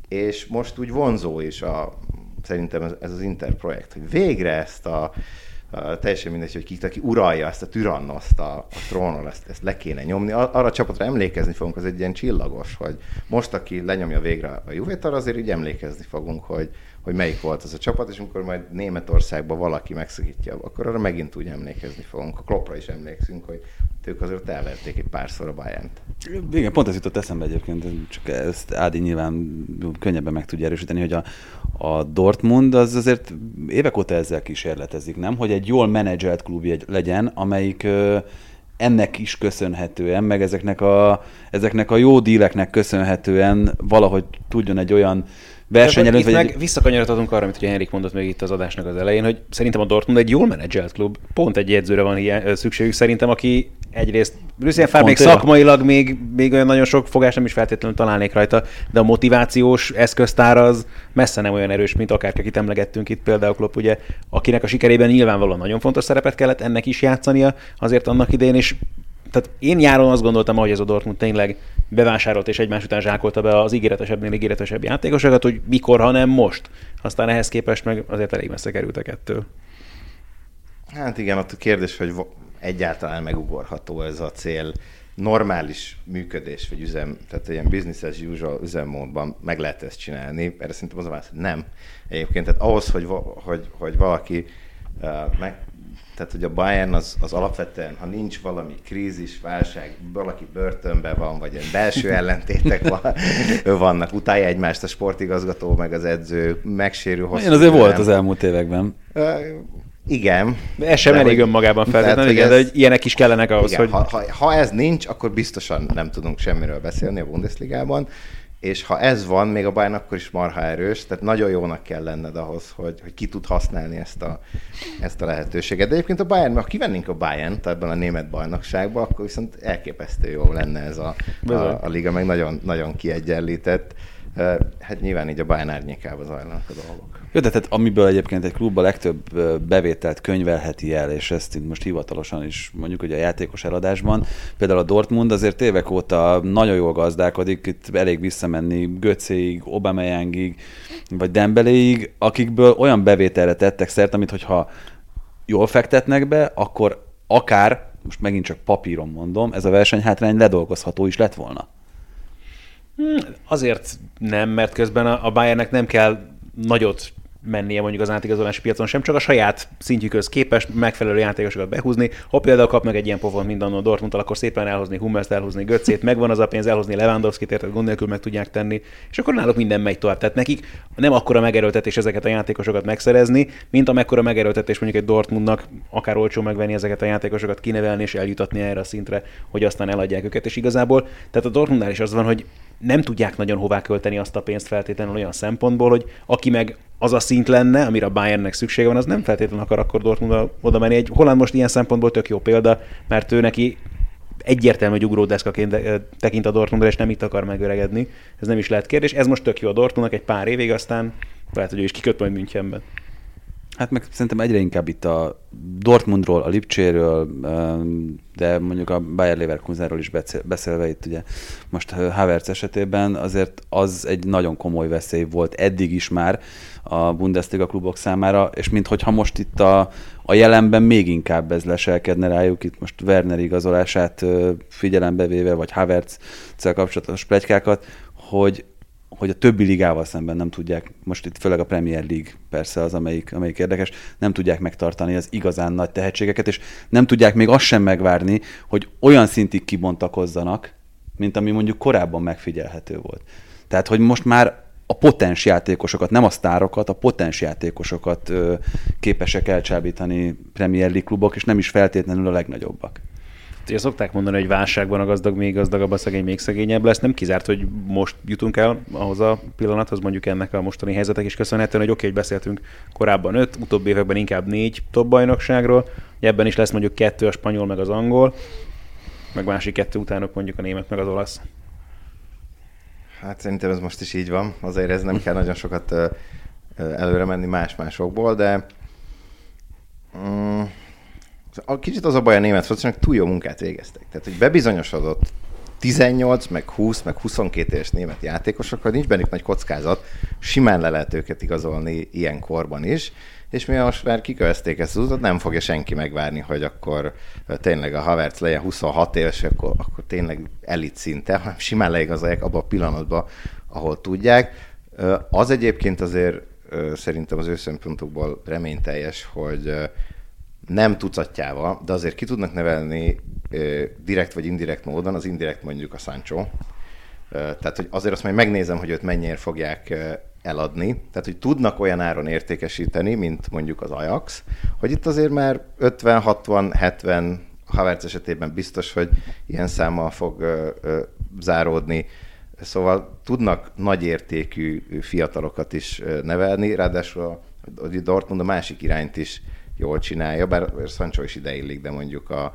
és 0.07 0.45
most 0.45 0.77
úgy 0.77 0.91
vonzó 0.91 1.39
is 1.39 1.61
a, 1.61 1.93
szerintem 2.43 2.81
ez, 2.81 3.11
az 3.11 3.21
Inter 3.21 3.53
projekt, 3.53 3.93
hogy 3.93 4.09
végre 4.09 4.51
ezt 4.51 4.85
a, 4.85 5.13
a 5.69 5.99
teljesen 5.99 6.31
mindegy, 6.31 6.53
hogy 6.53 6.63
ki, 6.63 6.77
aki 6.81 6.99
uralja 7.03 7.47
ezt 7.47 7.61
a 7.61 7.69
tyrannoszt 7.69 8.39
a, 8.39 8.57
a 8.57 8.67
trónon, 8.89 9.27
ezt, 9.27 9.49
ezt 9.49 9.63
le 9.63 9.77
kéne 9.77 10.03
nyomni. 10.03 10.31
Arra 10.31 10.63
a 10.63 10.71
csapatra 10.71 11.05
emlékezni 11.05 11.53
fogunk, 11.53 11.77
az 11.77 11.85
egy 11.85 11.99
ilyen 11.99 12.13
csillagos, 12.13 12.75
hogy 12.75 12.97
most, 13.27 13.53
aki 13.53 13.81
lenyomja 13.81 14.19
végre 14.19 14.61
a 14.65 14.71
Juvétal, 14.71 15.13
azért 15.13 15.37
így 15.37 15.49
emlékezni 15.49 16.05
fogunk, 16.09 16.43
hogy, 16.43 16.69
hogy 17.07 17.15
melyik 17.15 17.41
volt 17.41 17.63
az 17.63 17.73
a 17.73 17.77
csapat, 17.77 18.09
és 18.09 18.19
amikor 18.19 18.43
majd 18.43 18.61
Németországban 18.71 19.57
valaki 19.57 19.93
megszakítja, 19.93 20.53
akkor 20.61 20.87
arra 20.87 20.99
megint 20.99 21.35
úgy 21.35 21.47
emlékezni 21.47 22.03
fogunk. 22.03 22.39
A 22.39 22.41
Kloppra 22.41 22.75
is 22.75 22.87
emlékszünk, 22.87 23.45
hogy 23.45 23.61
ők 24.05 24.21
azért 24.21 24.49
elverték 24.49 24.97
egy 24.97 25.07
párszor 25.09 25.47
a 25.47 25.53
bayern 25.53 25.89
Igen, 26.51 26.71
pont 26.71 26.87
ez 26.87 26.93
jutott 26.93 27.17
eszembe 27.17 27.45
egyébként, 27.45 27.85
csak 28.09 28.27
ezt 28.27 28.73
Ádi 28.73 28.99
nyilván 28.99 29.65
könnyebben 29.99 30.33
meg 30.33 30.45
tudja 30.45 30.65
erősíteni, 30.65 30.99
hogy 30.99 31.13
a, 31.13 31.23
a 31.77 32.03
Dortmund 32.03 32.73
az 32.73 32.95
azért 32.95 33.33
évek 33.67 33.97
óta 33.97 34.13
ezzel 34.13 34.41
kísérletezik, 34.41 35.17
nem? 35.17 35.37
Hogy 35.37 35.51
egy 35.51 35.67
jól 35.67 35.87
menedzselt 35.87 36.41
klub 36.41 36.83
legyen, 36.87 37.25
amelyik 37.25 37.87
ennek 38.77 39.17
is 39.17 39.37
köszönhetően, 39.37 40.23
meg 40.23 40.41
ezeknek 40.41 40.81
a, 40.81 41.23
ezeknek 41.51 41.91
a 41.91 41.97
jó 41.97 42.19
díleknek 42.19 42.69
köszönhetően 42.69 43.73
valahogy 43.77 44.23
tudjon 44.49 44.77
egy 44.77 44.93
olyan 44.93 45.25
versenyelőnyt. 45.67 46.23
Vagy 46.23 46.33
meg 46.33 46.49
egy... 46.49 46.57
visszakanyarodhatunk 46.57 47.31
arra, 47.31 47.43
amit 47.43 47.57
ugye 47.57 47.69
Henrik 47.69 47.89
mondott 47.89 48.13
még 48.13 48.29
itt 48.29 48.41
az 48.41 48.51
adásnak 48.51 48.85
az 48.85 48.95
elején, 48.95 49.23
hogy 49.23 49.37
szerintem 49.49 49.81
a 49.81 49.85
Dortmund 49.85 50.19
egy 50.19 50.29
jól 50.29 50.47
menedzselt 50.47 50.91
klub. 50.91 51.17
Pont 51.33 51.57
egy 51.57 51.73
edzőre 51.73 52.01
van 52.01 52.17
ilyen 52.17 52.55
szükségük 52.55 52.93
szerintem, 52.93 53.29
aki 53.29 53.69
egyrészt 53.91 54.33
Lucien 54.59 54.87
Favre 54.87 55.05
még 55.05 55.17
szakmailag 55.17 55.83
még, 55.83 56.17
még 56.35 56.53
olyan 56.53 56.65
nagyon 56.65 56.85
sok 56.85 57.07
fogás 57.07 57.35
nem 57.35 57.45
is 57.45 57.53
feltétlenül 57.53 57.97
találnék 57.97 58.33
rajta, 58.33 58.63
de 58.91 58.99
a 58.99 59.03
motivációs 59.03 59.91
eszköztár 59.91 60.57
az 60.57 60.87
messze 61.13 61.41
nem 61.41 61.53
olyan 61.53 61.69
erős, 61.69 61.95
mint 61.95 62.11
akár 62.11 62.33
akit 62.37 62.57
emlegettünk 62.57 63.09
itt 63.09 63.23
például 63.23 63.53
Klopp, 63.53 63.75
ugye, 63.75 63.97
akinek 64.29 64.63
a 64.63 64.67
sikerében 64.67 65.09
nyilvánvalóan 65.09 65.57
nagyon 65.57 65.79
fontos 65.79 66.03
szerepet 66.03 66.35
kellett 66.35 66.61
ennek 66.61 66.85
is 66.85 67.01
játszania, 67.01 67.55
azért 67.79 68.07
annak 68.07 68.33
idején 68.33 68.55
is 68.55 68.75
tehát 69.31 69.49
én 69.59 69.75
nyáron 69.75 70.11
azt 70.11 70.21
gondoltam, 70.21 70.55
hogy 70.55 70.71
ez 70.71 70.79
a 70.79 70.83
Dortmund 70.83 71.17
tényleg 71.17 71.57
bevásárolt 71.89 72.47
és 72.47 72.59
egymás 72.59 72.83
után 72.83 73.01
zsákolta 73.01 73.41
be 73.41 73.59
az 73.59 73.73
ígéretesebbnél 73.73 74.33
ígéretesebb 74.33 74.83
játékosokat, 74.83 75.43
hogy 75.43 75.61
mikor, 75.65 75.99
ha 75.99 76.11
nem 76.11 76.29
most. 76.29 76.69
Aztán 77.01 77.29
ehhez 77.29 77.47
képest 77.47 77.85
meg 77.85 78.03
azért 78.07 78.33
elég 78.33 78.49
messze 78.49 78.71
kerültek 78.71 79.07
ettől. 79.07 79.45
Hát 80.93 81.17
igen, 81.17 81.37
ott 81.37 81.51
a 81.51 81.57
kérdés, 81.57 81.97
hogy 81.97 82.13
egyáltalán 82.59 83.23
megugorható 83.23 84.01
ez 84.01 84.19
a 84.19 84.31
cél. 84.31 84.71
Normális 85.15 85.97
működés, 86.03 86.69
vagy 86.69 86.81
üzem, 86.81 87.17
tehát 87.29 87.49
ilyen 87.49 87.69
business 87.69 88.03
as 88.03 88.19
usual 88.21 88.59
üzemmódban 88.63 89.35
meg 89.41 89.59
lehet 89.59 89.83
ezt 89.83 89.99
csinálni. 89.99 90.55
Erre 90.59 90.73
szerintem 90.73 90.97
az 90.97 91.05
a 91.05 91.09
válasz, 91.09 91.29
hogy 91.29 91.39
nem. 91.39 91.65
Egyébként, 92.07 92.45
tehát 92.45 92.61
ahhoz, 92.61 92.89
hogy, 92.89 93.07
hogy, 93.35 93.67
hogy 93.71 93.97
valaki 93.97 94.45
uh, 95.01 95.39
meg, 95.39 95.57
tehát, 96.17 96.31
hogy 96.31 96.43
a 96.43 96.49
Bayern 96.49 96.93
az, 96.93 97.15
az 97.19 97.33
alapvetően, 97.33 97.95
ha 97.99 98.05
nincs 98.05 98.41
valami 98.41 98.75
krízis, 98.85 99.39
válság, 99.41 99.95
valaki 100.13 100.47
börtönben 100.53 101.15
van, 101.17 101.39
vagy 101.39 101.55
egy 101.55 101.69
belső 101.71 102.11
ellentétek 102.11 102.87
van, 102.87 103.01
vannak, 103.77 104.13
utálja 104.13 104.45
egymást 104.45 104.83
a 104.83 104.87
sportigazgató, 104.87 105.75
meg 105.75 105.93
az 105.93 106.05
edző, 106.05 106.61
megsérül 106.63 107.27
hosszú. 107.27 107.45
Én 107.45 107.51
azért 107.51 107.71
nem. 107.71 107.79
volt 107.79 107.97
az 107.97 108.07
elmúlt 108.07 108.43
években. 108.43 108.95
Igen. 110.07 110.57
De 110.75 110.87
ez 110.87 110.99
sem 110.99 111.13
de 111.13 111.19
elég 111.19 111.35
hogy, 111.35 111.47
önmagában 111.47 111.85
feltétlenül, 111.85 112.31
igen, 112.31 112.43
ez, 112.43 112.49
de 112.49 112.55
hogy 112.55 112.69
ilyenek 112.73 113.05
is 113.05 113.13
kellenek 113.13 113.51
ahhoz, 113.51 113.71
igen, 113.71 113.89
hogy... 113.89 113.91
Ha, 113.91 114.17
ha, 114.17 114.33
ha 114.33 114.53
ez 114.53 114.69
nincs, 114.69 115.07
akkor 115.07 115.31
biztosan 115.31 115.89
nem 115.93 116.11
tudunk 116.11 116.39
semmiről 116.39 116.79
beszélni 116.79 117.19
a 117.19 117.25
Bundesligában 117.25 118.07
és 118.59 118.83
ha 118.83 118.99
ez 118.99 119.25
van, 119.25 119.47
még 119.47 119.65
a 119.65 119.71
Bayern 119.71 119.93
akkor 119.93 120.17
is 120.17 120.29
marha 120.29 120.61
erős, 120.61 121.05
tehát 121.05 121.23
nagyon 121.23 121.49
jónak 121.49 121.83
kell 121.83 122.03
lenned 122.03 122.35
ahhoz, 122.35 122.71
hogy, 122.75 123.01
hogy 123.01 123.13
ki 123.13 123.27
tud 123.27 123.45
használni 123.45 123.97
ezt 123.97 124.21
a, 124.21 124.39
ezt 125.01 125.21
a 125.21 125.25
lehetőséget. 125.25 125.87
De 125.87 125.93
egyébként 125.93 126.19
a 126.19 126.25
Bayern, 126.25 126.55
ha 126.55 126.63
kivennénk 126.63 127.07
a 127.07 127.13
Bayern 127.13 127.59
ebben 127.63 127.89
a 127.89 127.93
német 127.93 128.29
bajnokságban, 128.29 129.03
akkor 129.03 129.25
viszont 129.25 129.55
elképesztő 129.55 130.29
jó 130.29 130.53
lenne 130.53 130.79
ez 130.79 130.97
a, 130.97 131.15
a, 131.47 131.83
a 131.83 131.87
liga, 131.87 132.11
meg 132.11 132.25
nagyon, 132.25 132.59
nagyon 132.63 132.95
kiegyenlített. 132.95 133.93
Hát 134.79 135.01
nyilván 135.01 135.29
így 135.29 135.39
a 135.39 135.45
Bayern 135.45 135.69
árnyékába 135.69 136.23
zajlanak 136.23 136.63
a 136.69 136.73
dolgok. 136.85 137.19
Jó, 137.37 137.43
de 137.43 137.49
tehát 137.49 137.67
amiből 137.69 138.07
egyébként 138.07 138.45
egy 138.45 138.53
klub 138.53 138.77
a 138.77 138.81
legtöbb 138.81 139.39
bevételt 139.61 140.21
könyvelheti 140.21 140.93
el, 140.93 141.11
és 141.11 141.31
ezt 141.31 141.55
itt 141.55 141.67
most 141.67 141.83
hivatalosan 141.83 142.45
is 142.45 142.71
mondjuk, 142.73 142.99
hogy 142.99 143.13
a 143.13 143.17
játékos 143.17 143.63
eladásban, 143.63 144.25
például 144.57 144.79
a 144.79 144.83
Dortmund 144.83 145.31
azért 145.31 145.61
évek 145.61 145.89
óta 145.89 146.39
nagyon 146.43 146.75
jól 146.75 146.91
gazdálkodik, 146.91 147.67
itt 147.67 147.95
elég 147.95 148.19
visszamenni 148.19 148.85
Göcéig, 148.99 149.61
Obameyangig, 149.65 150.55
vagy 151.09 151.31
Dembeléig, 151.31 152.11
akikből 152.17 152.71
olyan 152.77 153.03
bevételre 153.03 153.53
tettek 153.53 153.89
szert, 153.89 154.13
amit 154.13 154.29
hogyha 154.29 154.69
jól 155.45 155.67
fektetnek 155.67 156.27
be, 156.27 156.51
akkor 156.55 157.05
akár, 157.27 157.89
most 158.01 158.21
megint 158.21 158.45
csak 158.45 158.57
papíron 158.57 159.09
mondom, 159.09 159.53
ez 159.53 159.65
a 159.65 159.69
versenyhátrány 159.69 160.37
ledolgozható 160.37 161.05
is 161.05 161.17
lett 161.17 161.33
volna. 161.33 161.67
Hmm, 162.95 163.33
azért 163.47 163.99
nem, 164.19 164.49
mert 164.49 164.73
közben 164.73 165.07
a 165.07 165.31
Bayernnek 165.31 165.71
nem 165.71 165.85
kell 165.85 166.19
nagyot 166.55 167.13
mennie 167.49 167.81
mondjuk 167.81 168.01
az 168.01 168.09
átigazolási 168.09 168.61
piacon 168.61 168.85
sem, 168.85 169.01
csak 169.01 169.15
a 169.15 169.19
saját 169.19 169.67
szintjükhöz 169.79 170.29
képes 170.29 170.67
megfelelő 170.73 171.17
játékosokat 171.17 171.69
behúzni. 171.69 172.09
Ha 172.29 172.39
például 172.39 172.67
kap 172.67 172.83
meg 172.83 172.95
egy 172.95 173.05
ilyen 173.05 173.19
pofon, 173.19 173.45
mint 173.45 173.61
a 173.61 173.81
dortmund 173.81 174.13
akkor 174.13 174.37
szépen 174.37 174.67
elhozni 174.67 174.97
Hummels, 174.97 175.27
elhozni 175.29 175.63
Götzét, 175.63 176.03
megvan 176.03 176.29
az 176.29 176.39
a 176.39 176.47
pénz, 176.47 176.65
elhozni 176.65 176.95
Lewandowski-t, 176.95 177.51
érted, 177.51 177.71
gond 177.71 177.85
nélkül 177.87 178.07
meg 178.07 178.19
tudják 178.19 178.49
tenni, 178.49 178.81
és 179.11 179.17
akkor 179.17 179.33
náluk 179.33 179.55
minden 179.55 179.81
megy 179.81 179.97
tovább. 179.97 180.17
Tehát 180.17 180.35
nekik 180.35 180.65
nem 180.95 181.13
akkora 181.13 181.41
megerőltetés 181.41 181.97
ezeket 181.97 182.25
a 182.25 182.29
játékosokat 182.29 182.85
megszerezni, 182.85 183.47
mint 183.69 183.89
amekkora 183.89 184.21
megerőltetés 184.21 184.79
mondjuk 184.79 185.03
egy 185.03 185.09
Dortmundnak 185.09 185.63
akár 185.89 186.17
olcsó 186.17 186.41
megvenni 186.41 186.73
ezeket 186.73 187.01
a 187.01 187.05
játékosokat, 187.05 187.59
kinevelni 187.59 188.01
és 188.01 188.15
eljutatni 188.15 188.61
erre 188.61 188.79
a 188.79 188.83
szintre, 188.83 189.23
hogy 189.49 189.63
aztán 189.63 189.89
eladják 189.89 190.23
őket. 190.23 190.45
És 190.45 190.55
igazából, 190.55 191.07
tehát 191.31 191.47
a 191.47 191.51
Dortmundnál 191.51 191.91
is 191.91 191.99
az 191.99 192.13
van, 192.13 192.25
hogy 192.25 192.45
nem 192.77 193.01
tudják 193.01 193.37
nagyon 193.37 193.57
hová 193.57 193.81
költeni 193.81 194.17
azt 194.17 194.35
a 194.35 194.41
pénzt 194.41 194.67
feltétlenül 194.67 195.15
olyan 195.15 195.31
szempontból, 195.31 195.89
hogy 195.89 196.05
aki 196.25 196.49
meg 196.49 196.77
az 196.97 197.13
a 197.13 197.19
szint 197.19 197.47
lenne, 197.47 197.85
amire 197.85 198.05
a 198.05 198.09
Bayernnek 198.09 198.53
szüksége 198.53 198.87
van, 198.87 198.97
az 198.97 199.05
nem 199.05 199.23
feltétlenül 199.23 199.63
akar 199.63 199.79
akkor 199.79 200.01
Dortmund 200.01 200.49
oda 200.61 200.79
menni. 200.79 200.95
Egy 200.95 201.09
Holland 201.13 201.39
most 201.39 201.53
ilyen 201.53 201.67
szempontból 201.67 202.11
tök 202.11 202.27
jó 202.27 202.39
példa, 202.39 202.81
mert 203.07 203.31
ő 203.31 203.39
neki 203.39 203.77
egyértelmű, 204.37 204.95
hogy 204.95 205.05
ugródeszkaként 205.05 205.75
tekint 206.19 206.45
a 206.45 206.51
Dortmundra, 206.51 206.87
és 206.87 206.95
nem 206.95 207.09
itt 207.09 207.21
akar 207.21 207.43
megöregedni. 207.43 208.07
Ez 208.39 208.47
nem 208.47 208.57
is 208.57 208.69
lehet 208.69 208.85
kérdés. 208.85 209.13
Ez 209.13 209.27
most 209.27 209.43
tök 209.43 209.59
jó 209.59 209.69
a 209.69 209.73
Dortmundnak 209.73 210.13
egy 210.19 210.25
pár 210.25 210.47
évig, 210.47 210.71
aztán 210.71 211.13
lehet, 211.53 211.69
hogy 211.69 211.79
ő 211.79 211.83
is 211.83 211.91
kiköt 211.91 212.19
majd 212.19 212.31
Münchenben. 212.31 212.81
Hát 213.77 213.91
meg 213.91 214.03
szerintem 214.11 214.39
egyre 214.39 214.57
inkább 214.57 214.87
itt 214.87 215.05
a 215.05 215.41
Dortmundról, 215.79 216.41
a 216.41 216.47
Lipcséről, 216.47 217.27
de 218.35 218.59
mondjuk 218.59 218.89
a 218.89 218.99
Bayer 218.99 219.37
Leverkusenről 219.37 219.99
is 219.99 220.11
beszélve 220.43 220.87
itt 220.87 221.05
ugye 221.05 221.23
most 221.69 221.91
Havertz 221.91 222.49
esetében 222.49 223.15
azért 223.15 223.61
az 223.69 224.07
egy 224.07 224.25
nagyon 224.25 224.57
komoly 224.57 224.87
veszély 224.87 225.23
volt 225.23 225.53
eddig 225.53 225.93
is 225.93 226.09
már 226.09 226.39
a 226.83 227.13
Bundesliga 227.13 227.65
klubok 227.65 227.97
számára, 227.97 228.49
és 228.53 228.69
minthogyha 228.69 229.11
most 229.11 229.37
itt 229.37 229.59
a, 229.59 229.89
a 230.23 230.33
jelenben 230.33 230.83
még 230.83 231.07
inkább 231.07 231.51
ez 231.51 231.63
leselkedne 231.63 232.27
rájuk, 232.27 232.63
itt 232.63 232.79
most 232.79 233.01
Werner 233.01 233.39
igazolását 233.39 234.25
figyelembe 234.69 235.27
véve, 235.27 235.53
vagy 235.53 235.71
Havertz-szel 235.71 236.73
kapcsolatos 236.73 237.25
plegykákat, 237.25 237.85
hogy 238.13 238.65
hogy 239.09 239.29
a 239.29 239.33
többi 239.33 239.63
ligával 239.63 240.05
szemben 240.05 240.35
nem 240.35 240.49
tudják, 240.49 240.91
most 241.03 241.25
itt 241.25 241.37
főleg 241.37 241.59
a 241.59 241.65
Premier 241.65 242.05
League 242.09 242.31
persze 242.49 242.81
az, 242.81 242.93
amelyik, 242.93 243.33
amelyik 243.33 243.59
érdekes, 243.59 243.91
nem 244.17 244.33
tudják 244.33 244.59
megtartani 244.59 245.15
az 245.15 245.27
igazán 245.29 245.73
nagy 245.73 245.91
tehetségeket, 245.91 246.47
és 246.47 246.59
nem 246.89 247.05
tudják 247.05 247.35
még 247.35 247.47
azt 247.47 247.65
sem 247.65 247.81
megvárni, 247.81 248.41
hogy 248.67 248.89
olyan 248.99 249.27
szintig 249.27 249.65
kibontakozzanak, 249.65 250.73
mint 251.15 251.37
ami 251.37 251.51
mondjuk 251.51 251.77
korábban 251.77 252.21
megfigyelhető 252.21 252.99
volt. 253.01 253.21
Tehát, 253.67 253.87
hogy 253.87 253.99
most 253.99 254.25
már 254.25 254.65
a 254.85 254.93
potens 254.93 255.45
játékosokat, 255.45 256.09
nem 256.09 256.23
a 256.23 256.29
sztárokat, 256.29 256.89
a 256.89 256.93
potens 256.93 257.41
játékosokat 257.41 258.29
ö, 258.29 258.53
képesek 258.99 259.47
elcsábítani 259.47 260.39
Premier 260.53 260.89
League 260.89 261.05
klubok, 261.05 261.35
és 261.35 261.43
nem 261.43 261.57
is 261.57 261.69
feltétlenül 261.69 262.27
a 262.27 262.31
legnagyobbak. 262.31 263.01
Ugye 263.69 263.77
szokták 263.77 264.11
mondani, 264.11 264.37
hogy 264.37 264.47
válságban 264.47 264.99
a 264.99 265.05
gazdag 265.05 265.35
még 265.35 265.53
gazdagabb, 265.53 265.91
a 265.91 265.97
szegény 265.97 266.23
még 266.23 266.39
szegényebb 266.39 266.83
lesz. 266.83 266.99
Nem 266.99 267.13
kizárt, 267.13 267.45
hogy 267.45 267.67
most 267.85 268.15
jutunk 268.25 268.57
el 268.57 268.79
ahhoz 268.91 269.19
a 269.19 269.39
pillanathoz, 269.55 269.99
mondjuk 269.99 270.25
ennek 270.25 270.53
a 270.53 270.61
mostani 270.61 270.93
helyzetek 270.93 271.25
is 271.25 271.35
köszönhetően, 271.35 271.83
hogy 271.83 271.91
oké, 271.91 272.07
okay, 272.07 272.09
hogy 272.09 272.19
beszéltünk 272.19 272.61
korábban 272.93 273.35
öt, 273.35 273.55
utóbbi 273.59 273.89
években 273.89 274.15
inkább 274.15 274.47
négy 274.47 274.83
top 274.91 275.07
bajnokságról, 275.07 275.85
ebben 276.19 276.45
is 276.45 276.55
lesz 276.55 276.71
mondjuk 276.71 276.95
kettő 276.95 277.27
a 277.27 277.31
spanyol 277.31 277.65
meg 277.65 277.79
az 277.79 277.89
angol, 277.89 278.33
meg 279.33 279.45
másik 279.45 279.73
kettő 279.73 279.99
utánok 279.99 280.33
mondjuk 280.33 280.59
a 280.59 280.61
német 280.61 280.89
meg 280.89 280.99
az 280.99 281.07
olasz. 281.07 281.41
Hát 283.21 283.39
szerintem 283.39 283.71
ez 283.71 283.79
most 283.79 284.01
is 284.01 284.13
így 284.13 284.29
van, 284.29 284.53
azért 284.59 284.89
ez 284.89 285.03
nem 285.03 285.21
kell 285.21 285.33
nagyon 285.33 285.53
sokat 285.53 285.95
előre 286.77 287.25
menni 287.25 287.45
más-másokból, 287.45 288.35
de 288.35 288.65
mm, 290.17 290.61
a 291.65 291.79
kicsit 291.79 292.05
az 292.05 292.15
a 292.15 292.21
baj 292.21 292.35
a 292.35 292.39
német 292.39 292.65
focinak, 292.65 292.99
túl 292.99 293.15
jó 293.15 293.25
munkát 293.25 293.59
végeztek. 293.59 294.05
Tehát, 294.11 294.27
hogy 294.27 294.37
bebizonyosodott 294.37 295.21
18, 295.79 296.47
meg 296.47 296.69
20, 296.69 297.01
meg 297.01 297.17
22 297.17 297.73
éves 297.73 297.89
német 297.89 298.21
játékosokkal, 298.21 298.91
nincs 298.91 299.07
bennük 299.07 299.29
nagy 299.29 299.41
kockázat, 299.41 300.03
simán 300.39 300.79
le 300.79 300.89
lehet 300.89 301.13
őket 301.13 301.41
igazolni 301.41 302.07
ilyen 302.11 302.39
korban 302.39 302.83
is, 302.83 303.11
és 303.49 303.65
mi 303.65 303.75
most 303.75 304.03
már 304.03 304.21
kikövezték 304.21 304.79
ezt 304.79 304.97
az 304.97 305.03
utat, 305.03 305.19
nem 305.19 305.39
fogja 305.39 305.59
senki 305.59 305.93
megvárni, 305.93 306.39
hogy 306.39 306.63
akkor 306.63 307.13
tényleg 307.47 307.93
a 307.93 308.01
Havertz 308.01 308.39
legyen 308.39 308.61
26 308.61 309.15
éves, 309.15 309.43
akkor, 309.43 309.71
akkor 309.77 310.03
tényleg 310.07 310.49
elit 310.61 310.95
szinte, 310.95 311.37
hanem 311.37 311.57
simán 311.57 311.91
leigazolják 311.91 312.43
abban 312.43 312.61
a 312.61 312.67
pillanatban, 312.67 313.25
ahol 313.67 314.01
tudják. 314.01 314.75
Az 315.29 315.49
egyébként 315.49 316.01
azért 316.01 316.41
szerintem 316.95 317.37
az 317.37 317.47
ő 317.47 317.55
szempontokból 317.55 318.41
reményteljes, 318.45 319.29
hogy 319.33 319.73
nem 320.67 320.97
tucatjával, 320.97 321.81
de 321.85 321.93
azért 321.93 322.15
ki 322.15 322.25
tudnak 322.25 322.53
nevelni 322.53 323.19
direkt 324.03 324.33
vagy 324.33 324.45
indirekt 324.45 324.85
módon, 324.85 325.15
az 325.15 325.25
indirekt 325.25 325.63
mondjuk 325.63 325.93
a 325.93 325.97
Sancho. 325.97 326.45
Tehát, 327.29 327.75
hogy 327.75 327.87
azért 327.89 328.13
azt 328.13 328.23
majd 328.23 328.35
megnézem, 328.35 328.77
hogy 328.77 328.89
őt 328.89 329.01
mennyire 329.01 329.35
fogják 329.35 329.93
eladni. 330.41 330.93
Tehát, 330.93 331.25
hogy 331.25 331.37
tudnak 331.37 331.79
olyan 331.79 331.99
áron 331.99 332.27
értékesíteni, 332.27 333.15
mint 333.15 333.51
mondjuk 333.51 333.81
az 333.81 333.91
Ajax, 333.91 334.43
hogy 334.79 334.91
itt 334.91 335.05
azért 335.05 335.31
már 335.31 335.61
50, 335.77 336.21
60, 336.21 336.71
70 336.71 337.45
Havertz 337.65 338.05
esetében 338.05 338.53
biztos, 338.53 338.93
hogy 338.93 339.09
ilyen 339.45 339.67
számmal 339.67 340.09
fog 340.09 340.43
záródni. 341.39 342.05
Szóval 342.61 343.19
tudnak 343.23 343.71
nagyértékű 343.75 344.83
fiatalokat 345.01 345.73
is 345.73 346.01
nevelni, 346.23 346.75
ráadásul 346.75 347.21
a, 347.21 347.41
a 347.81 347.87
Dortmund 347.87 348.41
a 348.41 348.43
másik 348.43 348.81
irányt 348.81 349.17
is 349.17 349.41
jól 349.77 349.99
csinálja, 349.99 350.47
bár 350.47 350.71
Sancho 350.87 351.23
is 351.23 351.35
ide 351.35 351.55
illik, 351.55 351.81
de 351.81 351.91
mondjuk 351.91 352.29
a, 352.29 352.53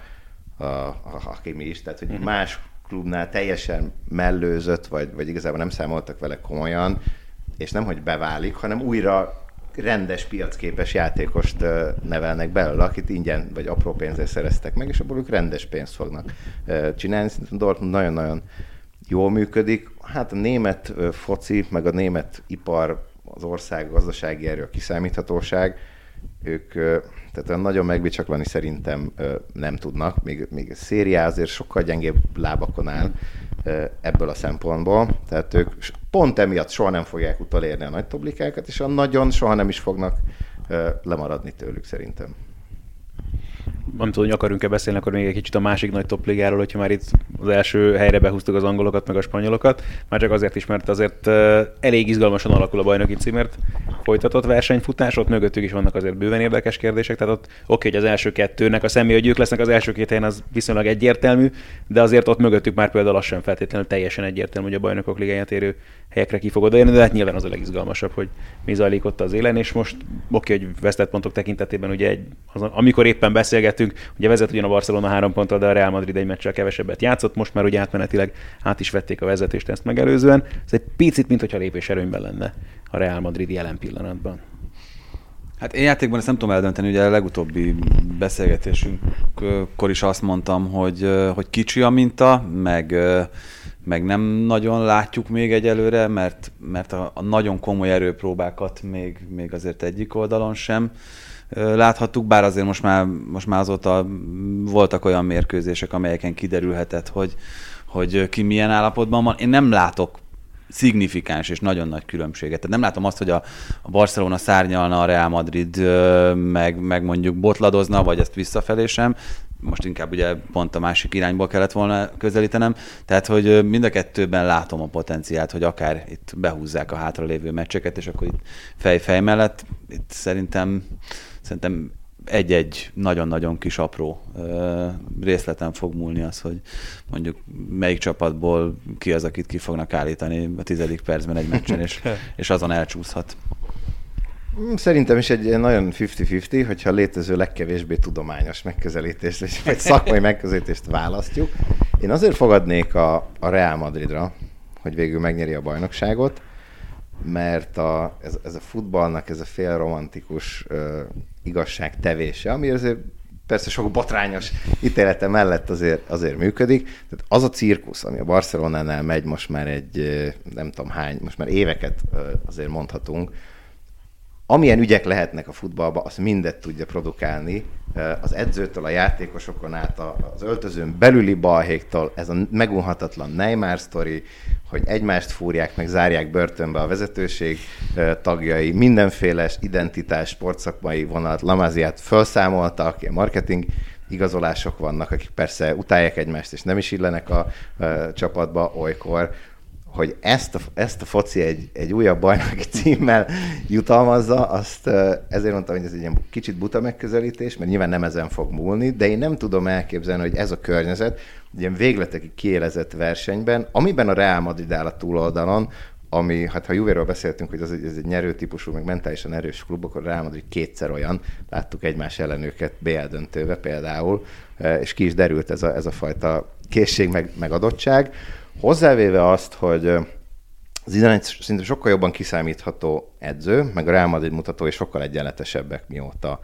a, 0.56 0.64
a 0.64 1.20
Hakimi 1.22 1.64
is, 1.64 1.82
tehát 1.82 1.98
hogy 1.98 2.10
uh-huh. 2.10 2.24
más 2.24 2.60
klubnál 2.88 3.30
teljesen 3.30 3.92
mellőzött, 4.08 4.86
vagy, 4.86 5.14
vagy 5.14 5.28
igazából 5.28 5.58
nem 5.58 5.70
számoltak 5.70 6.18
vele 6.18 6.40
komolyan, 6.40 7.00
és 7.58 7.70
nem, 7.70 7.84
hogy 7.84 8.02
beválik, 8.02 8.54
hanem 8.54 8.80
újra 8.80 9.40
rendes 9.76 10.24
piacképes 10.24 10.94
játékost 10.94 11.64
nevelnek 12.02 12.50
belőle, 12.50 12.84
akit 12.84 13.08
ingyen 13.08 13.50
vagy 13.54 13.66
apró 13.66 13.94
pénzzel 13.94 14.26
szereztek 14.26 14.74
meg, 14.74 14.88
és 14.88 15.00
abból 15.00 15.18
ők 15.18 15.28
rendes 15.28 15.66
pénzt 15.66 15.94
fognak 15.94 16.32
csinálni. 16.96 17.28
Szerintem 17.28 17.58
Dortmund 17.58 17.90
nagyon-nagyon 17.90 18.42
jól 19.08 19.30
működik. 19.30 19.88
Hát 20.02 20.32
a 20.32 20.36
német 20.36 20.92
foci, 21.10 21.66
meg 21.70 21.86
a 21.86 21.90
német 21.90 22.42
ipar, 22.46 23.06
az 23.24 23.44
ország 23.44 23.90
gazdasági 23.90 24.46
erő, 24.46 24.62
a 24.62 24.70
kiszámíthatóság, 24.70 25.76
ők 26.42 26.72
tehát 27.32 27.48
olyan 27.48 27.60
nagyon 27.60 27.86
megbicsaklani 27.86 28.44
szerintem 28.44 29.12
nem 29.52 29.76
tudnak, 29.76 30.22
még, 30.22 30.46
még 30.50 30.70
a 30.70 30.74
szériá 30.74 31.26
azért 31.26 31.48
sokkal 31.48 31.82
gyengébb 31.82 32.16
lábakon 32.36 32.88
áll 32.88 33.10
ebből 34.00 34.28
a 34.28 34.34
szempontból, 34.34 35.08
tehát 35.28 35.54
ők 35.54 35.68
pont 36.10 36.38
emiatt 36.38 36.68
soha 36.68 36.90
nem 36.90 37.04
fogják 37.04 37.40
utolérni 37.40 37.84
a 37.84 37.90
nagy 37.90 38.06
toblikákat, 38.06 38.68
és 38.68 38.80
a 38.80 38.86
nagyon 38.86 39.30
soha 39.30 39.54
nem 39.54 39.68
is 39.68 39.78
fognak 39.78 40.16
lemaradni 41.02 41.52
tőlük 41.52 41.84
szerintem 41.84 42.34
nem 43.98 44.10
tudom, 44.10 44.24
hogy 44.24 44.34
akarunk-e 44.34 44.68
beszélni, 44.68 44.98
akkor 44.98 45.12
még 45.12 45.26
egy 45.26 45.34
kicsit 45.34 45.54
a 45.54 45.60
másik 45.60 45.92
nagy 45.92 46.06
topligáról, 46.06 46.58
hogyha 46.58 46.78
már 46.78 46.90
itt 46.90 47.10
az 47.40 47.48
első 47.48 47.94
helyre 47.94 48.18
behúztuk 48.18 48.54
az 48.54 48.64
angolokat, 48.64 49.06
meg 49.06 49.16
a 49.16 49.20
spanyolokat. 49.20 49.82
Már 50.08 50.20
csak 50.20 50.30
azért 50.30 50.56
is, 50.56 50.66
mert 50.66 50.88
azért 50.88 51.26
elég 51.80 52.08
izgalmasan 52.08 52.52
alakul 52.52 52.80
a 52.80 52.82
bajnoki 52.82 53.14
címért 53.14 53.58
folytatott 54.02 54.44
versenyfutás, 54.44 55.16
ott 55.16 55.28
mögöttük 55.28 55.62
is 55.62 55.72
vannak 55.72 55.94
azért 55.94 56.16
bőven 56.16 56.40
érdekes 56.40 56.76
kérdések, 56.76 57.16
tehát 57.16 57.34
ott 57.34 57.46
oké, 57.66 57.88
hogy 57.88 57.98
az 57.98 58.04
első 58.04 58.32
kettőnek 58.32 58.82
a 58.82 58.88
személy, 58.88 59.14
hogy 59.14 59.26
ők 59.26 59.36
lesznek 59.36 59.60
az 59.60 59.68
első 59.68 59.92
két 59.92 60.08
helyen, 60.08 60.24
az 60.24 60.42
viszonylag 60.52 60.86
egyértelmű, 60.86 61.50
de 61.86 62.02
azért 62.02 62.28
ott 62.28 62.38
mögöttük 62.38 62.74
már 62.74 62.90
például 62.90 63.14
lassan 63.14 63.42
feltétlenül 63.42 63.86
teljesen 63.86 64.24
egyértelmű, 64.24 64.68
hogy 64.68 64.76
a 64.76 64.80
bajnokok 64.80 65.18
ligáját 65.18 65.52
érő 65.52 65.76
helyekre 66.08 66.38
ki 66.38 66.48
fog 66.48 66.62
odaérni, 66.62 66.90
de 66.90 67.00
hát 67.00 67.12
nyilván 67.12 67.34
az 67.34 67.44
a 67.44 67.48
legizgalmasabb, 67.48 68.10
hogy 68.12 68.28
mi 68.64 68.74
zajlik 68.74 69.04
ott 69.04 69.20
az 69.20 69.32
élen, 69.32 69.56
és 69.56 69.72
most 69.72 69.96
oké, 70.30 70.58
hogy 70.58 70.68
vesztett 70.80 71.10
pontok 71.10 71.32
tekintetében 71.32 71.90
ugye 71.90 72.08
egy, 72.08 72.20
az, 72.52 72.62
amikor 72.62 73.06
éppen 73.06 73.32
beszélgetünk, 73.32 73.81
ugye 74.18 74.28
vezet 74.28 74.50
ugyan 74.50 74.64
a 74.64 74.68
Barcelona 74.68 75.08
három 75.08 75.32
ponttal, 75.32 75.58
de 75.58 75.66
a 75.66 75.72
Real 75.72 75.90
Madrid 75.90 76.16
egy 76.16 76.26
meccsel 76.26 76.52
kevesebbet 76.52 77.02
játszott, 77.02 77.34
most 77.34 77.54
már 77.54 77.64
ugye 77.64 77.80
átmenetileg 77.80 78.32
át 78.62 78.80
is 78.80 78.90
vették 78.90 79.22
a 79.22 79.26
vezetést 79.26 79.68
ezt 79.68 79.84
megelőzően. 79.84 80.44
Ez 80.64 80.72
egy 80.72 80.82
picit, 80.96 81.28
mint 81.28 81.40
hogyha 81.40 81.58
lépés 81.58 81.88
erőnyben 81.88 82.20
lenne 82.20 82.54
a 82.90 82.96
Real 82.96 83.20
Madrid 83.20 83.50
jelen 83.50 83.78
pillanatban. 83.78 84.40
Hát 85.58 85.74
én 85.74 85.82
játékban 85.82 86.18
ezt 86.18 86.26
nem 86.26 86.36
tudom 86.36 86.54
eldönteni, 86.54 86.88
ugye 86.88 87.04
a 87.04 87.10
legutóbbi 87.10 87.74
beszélgetésünkkor 88.18 89.90
is 89.90 90.02
azt 90.02 90.22
mondtam, 90.22 90.70
hogy, 90.70 91.08
hogy 91.34 91.50
kicsi 91.50 91.82
a 91.82 91.90
minta, 91.90 92.44
meg 92.54 92.94
meg 93.84 94.04
nem 94.04 94.20
nagyon 94.20 94.84
látjuk 94.84 95.28
még 95.28 95.52
egyelőre, 95.52 96.08
mert, 96.08 96.52
mert 96.58 96.92
a, 96.92 97.10
a 97.14 97.22
nagyon 97.22 97.60
komoly 97.60 97.92
erőpróbákat 97.92 98.82
még, 98.82 99.18
még 99.28 99.52
azért 99.52 99.82
egyik 99.82 100.14
oldalon 100.14 100.54
sem 100.54 100.90
láthattuk, 101.54 102.26
bár 102.26 102.44
azért 102.44 102.66
most 102.66 102.82
már, 102.82 103.04
most 103.04 103.46
már 103.46 103.60
azóta 103.60 104.06
voltak 104.64 105.04
olyan 105.04 105.24
mérkőzések, 105.24 105.92
amelyeken 105.92 106.34
kiderülhetett, 106.34 107.08
hogy, 107.08 107.34
hogy 107.86 108.28
ki 108.28 108.42
milyen 108.42 108.70
állapotban 108.70 109.24
van. 109.24 109.34
Én 109.38 109.48
nem 109.48 109.70
látok 109.70 110.18
szignifikáns 110.68 111.48
és 111.48 111.60
nagyon 111.60 111.88
nagy 111.88 112.04
különbséget. 112.04 112.60
Tehát 112.60 112.76
nem 112.76 112.80
látom 112.80 113.04
azt, 113.04 113.18
hogy 113.18 113.30
a, 113.30 113.42
a 113.82 113.90
Barcelona 113.90 114.36
szárnyalna, 114.36 115.00
a 115.00 115.04
Real 115.04 115.28
Madrid 115.28 115.76
meg, 116.34 116.80
meg 116.80 117.02
mondjuk 117.02 117.36
botladozna, 117.36 118.02
vagy 118.02 118.18
ezt 118.18 118.34
visszafelé 118.34 118.86
sem 118.86 119.16
most 119.62 119.84
inkább 119.84 120.12
ugye 120.12 120.34
pont 120.52 120.74
a 120.74 120.80
másik 120.80 121.14
irányból 121.14 121.46
kellett 121.46 121.72
volna 121.72 122.10
közelítenem, 122.18 122.74
tehát 123.04 123.26
hogy 123.26 123.68
mind 123.68 123.84
a 123.84 123.90
kettőben 123.90 124.46
látom 124.46 124.80
a 124.80 124.86
potenciált, 124.86 125.50
hogy 125.50 125.62
akár 125.62 126.04
itt 126.08 126.32
behúzzák 126.36 126.92
a 126.92 126.96
hátralévő 126.96 127.50
meccseket, 127.50 127.96
és 127.96 128.06
akkor 128.06 128.26
itt 128.26 128.40
fej-fej 128.76 129.20
mellett 129.20 129.64
itt 129.88 130.10
szerintem, 130.10 130.84
szerintem 131.42 131.92
egy-egy 132.24 132.90
nagyon-nagyon 132.94 133.58
kis 133.58 133.78
apró 133.78 134.22
részleten 135.20 135.72
fog 135.72 135.94
múlni 135.94 136.22
az, 136.22 136.40
hogy 136.40 136.60
mondjuk 137.10 137.36
melyik 137.68 137.98
csapatból 137.98 138.76
ki 138.98 139.12
az, 139.12 139.24
akit 139.24 139.46
ki 139.46 139.58
fognak 139.58 139.92
állítani 139.92 140.54
a 140.58 140.62
tizedik 140.62 141.00
percben 141.00 141.36
egy 141.36 141.48
meccsen, 141.48 141.80
és, 141.80 142.02
és 142.36 142.50
azon 142.50 142.70
elcsúszhat. 142.70 143.36
Szerintem 144.74 145.18
is 145.18 145.30
egy 145.30 145.58
nagyon 145.58 145.92
50-50, 145.92 146.64
hogyha 146.66 146.90
a 146.90 146.92
létező 146.92 147.36
legkevésbé 147.36 147.96
tudományos 147.96 148.62
megközelítést, 148.62 149.64
vagy 149.64 149.78
szakmai 149.78 150.18
megközelítést 150.18 150.86
választjuk. 150.86 151.50
Én 152.00 152.10
azért 152.10 152.36
fogadnék 152.36 152.94
a, 152.94 153.14
a 153.40 153.48
Real 153.48 153.76
Madridra, 153.76 154.32
hogy 154.80 154.94
végül 154.94 155.20
megnyeri 155.20 155.54
a 155.54 155.60
bajnokságot, 155.60 156.42
mert 157.24 157.76
a, 157.76 158.18
ez, 158.22 158.38
ez 158.44 158.54
a 158.54 158.60
futballnak 158.60 159.28
ez 159.28 159.40
a 159.40 159.44
félromantikus 159.44 160.64
uh, 160.70 161.00
igazság 161.42 162.00
tevése, 162.00 162.52
ami 162.52 162.70
azért 162.70 162.98
persze 163.46 163.70
sok 163.70 163.90
botrányos 163.90 164.50
ítélete 164.80 165.28
mellett 165.28 165.70
azért, 165.70 166.10
azért 166.10 166.36
működik. 166.36 166.82
Tehát 166.84 167.24
az 167.28 167.42
a 167.42 167.50
cirkusz, 167.50 168.04
ami 168.04 168.18
a 168.18 168.24
Barcelonánál 168.24 169.02
megy 169.02 169.24
most 169.24 169.48
már 169.48 169.66
egy, 169.66 170.24
nem 170.54 170.70
tudom 170.70 170.90
hány, 170.90 171.18
most 171.20 171.38
már 171.38 171.48
éveket 171.48 172.00
azért 172.46 172.68
mondhatunk, 172.68 173.30
amilyen 174.52 174.78
ügyek 174.78 175.04
lehetnek 175.04 175.48
a 175.48 175.52
futballban, 175.52 176.06
azt 176.06 176.18
mindet 176.18 176.56
tudja 176.56 176.86
produkálni. 176.86 177.64
Az 178.20 178.34
edzőtől, 178.34 178.84
a 178.84 178.88
játékosokon 178.88 179.74
át, 179.74 180.00
az 180.34 180.42
öltözőn 180.42 180.96
belüli 180.98 181.34
balhéktól, 181.34 182.12
ez 182.14 182.28
a 182.28 182.34
megunhatatlan 182.50 183.30
Neymar 183.30 183.78
sztori, 183.78 184.22
hogy 184.70 184.82
egymást 184.84 185.30
fúrják, 185.30 185.76
meg 185.76 185.86
zárják 185.86 186.30
börtönbe 186.30 186.80
a 186.80 186.86
vezetőség 186.86 187.58
tagjai, 188.22 188.72
mindenféle 188.72 189.50
identitás, 189.60 190.28
sportszakmai 190.28 191.04
vonalat, 191.04 191.42
Lamaziát 191.42 192.00
felszámoltak, 192.00 193.02
ilyen 193.02 193.14
marketing 193.14 193.64
igazolások 194.08 194.78
vannak, 194.78 195.10
akik 195.10 195.30
persze 195.34 195.74
utálják 195.74 196.16
egymást, 196.16 196.52
és 196.52 196.62
nem 196.62 196.78
is 196.78 196.90
illenek 196.90 197.30
a, 197.30 197.46
a 197.84 198.12
csapatba 198.12 198.72
olykor 198.76 199.30
hogy 199.92 200.16
ezt 200.20 200.54
a, 200.54 200.60
ezt 200.74 201.02
a 201.02 201.04
foci 201.04 201.40
egy, 201.40 201.70
egy 201.72 201.92
újabb 201.92 202.20
bajnoki 202.20 202.64
címmel 202.70 203.26
jutalmazza, 203.68 204.46
azt 204.46 204.86
ezért 205.28 205.52
mondtam, 205.52 205.76
hogy 205.76 205.84
ez 205.84 205.92
egy 205.92 206.00
ilyen 206.00 206.18
kicsit 206.30 206.56
buta 206.56 206.80
megközelítés, 206.80 207.56
mert 207.56 207.70
nyilván 207.70 207.88
nem 207.88 208.04
ezen 208.04 208.28
fog 208.28 208.52
múlni, 208.52 208.90
de 208.90 209.08
én 209.08 209.18
nem 209.18 209.36
tudom 209.36 209.66
elképzelni, 209.66 210.22
hogy 210.22 210.36
ez 210.36 210.50
a 210.50 210.60
környezet, 210.60 211.20
egy 211.54 211.60
ilyen 211.60 211.74
végletekig 211.74 212.34
kiélezett 212.34 212.92
versenyben, 212.92 213.68
amiben 213.72 214.08
a 214.08 214.12
Real 214.12 214.40
Madrid 214.40 214.72
áll 214.72 214.86
a 214.86 214.96
túloldalon, 214.96 215.68
ami, 216.08 216.48
hát 216.48 216.66
ha 216.66 216.72
Juvéről 216.72 217.04
beszéltünk, 217.04 217.50
hogy 217.50 217.62
az 217.62 217.72
egy, 217.72 217.84
ez 217.84 217.96
egy 217.96 218.06
nyerő 218.06 218.34
típusú, 218.34 218.72
meg 218.72 218.84
mentálisan 218.84 219.32
erős 219.32 219.64
klub, 219.64 219.84
akkor 219.84 220.02
Real 220.02 220.22
Madrid 220.22 220.44
kétszer 220.48 220.90
olyan, 220.90 221.20
láttuk 221.50 221.84
egymás 221.84 222.18
ellen 222.18 222.42
őket 222.42 222.72
BL 222.78 223.06
döntőbe 223.10 223.56
például, 223.56 224.24
és 224.80 224.94
ki 224.94 225.04
is 225.04 225.14
derült 225.14 225.50
ez 225.50 225.62
a, 225.62 225.74
ez 225.74 225.86
a 225.86 225.90
fajta 225.90 226.54
készség, 226.68 227.08
meg, 227.08 227.30
meg 227.38 227.52
adottság. 227.52 228.14
Hozzávéve 228.60 229.28
azt, 229.28 229.54
hogy 229.54 229.98
Zidane 230.86 231.20
szinte 231.22 231.64
sokkal 231.64 231.90
jobban 231.90 232.10
kiszámítható 232.10 233.14
edző, 233.18 233.70
meg 233.74 233.88
a 233.88 233.90
Real 233.90 234.06
Madrid 234.06 234.32
mutatói 234.32 234.70
sokkal 234.70 235.02
egyenletesebbek, 235.02 235.88
mióta 235.88 236.40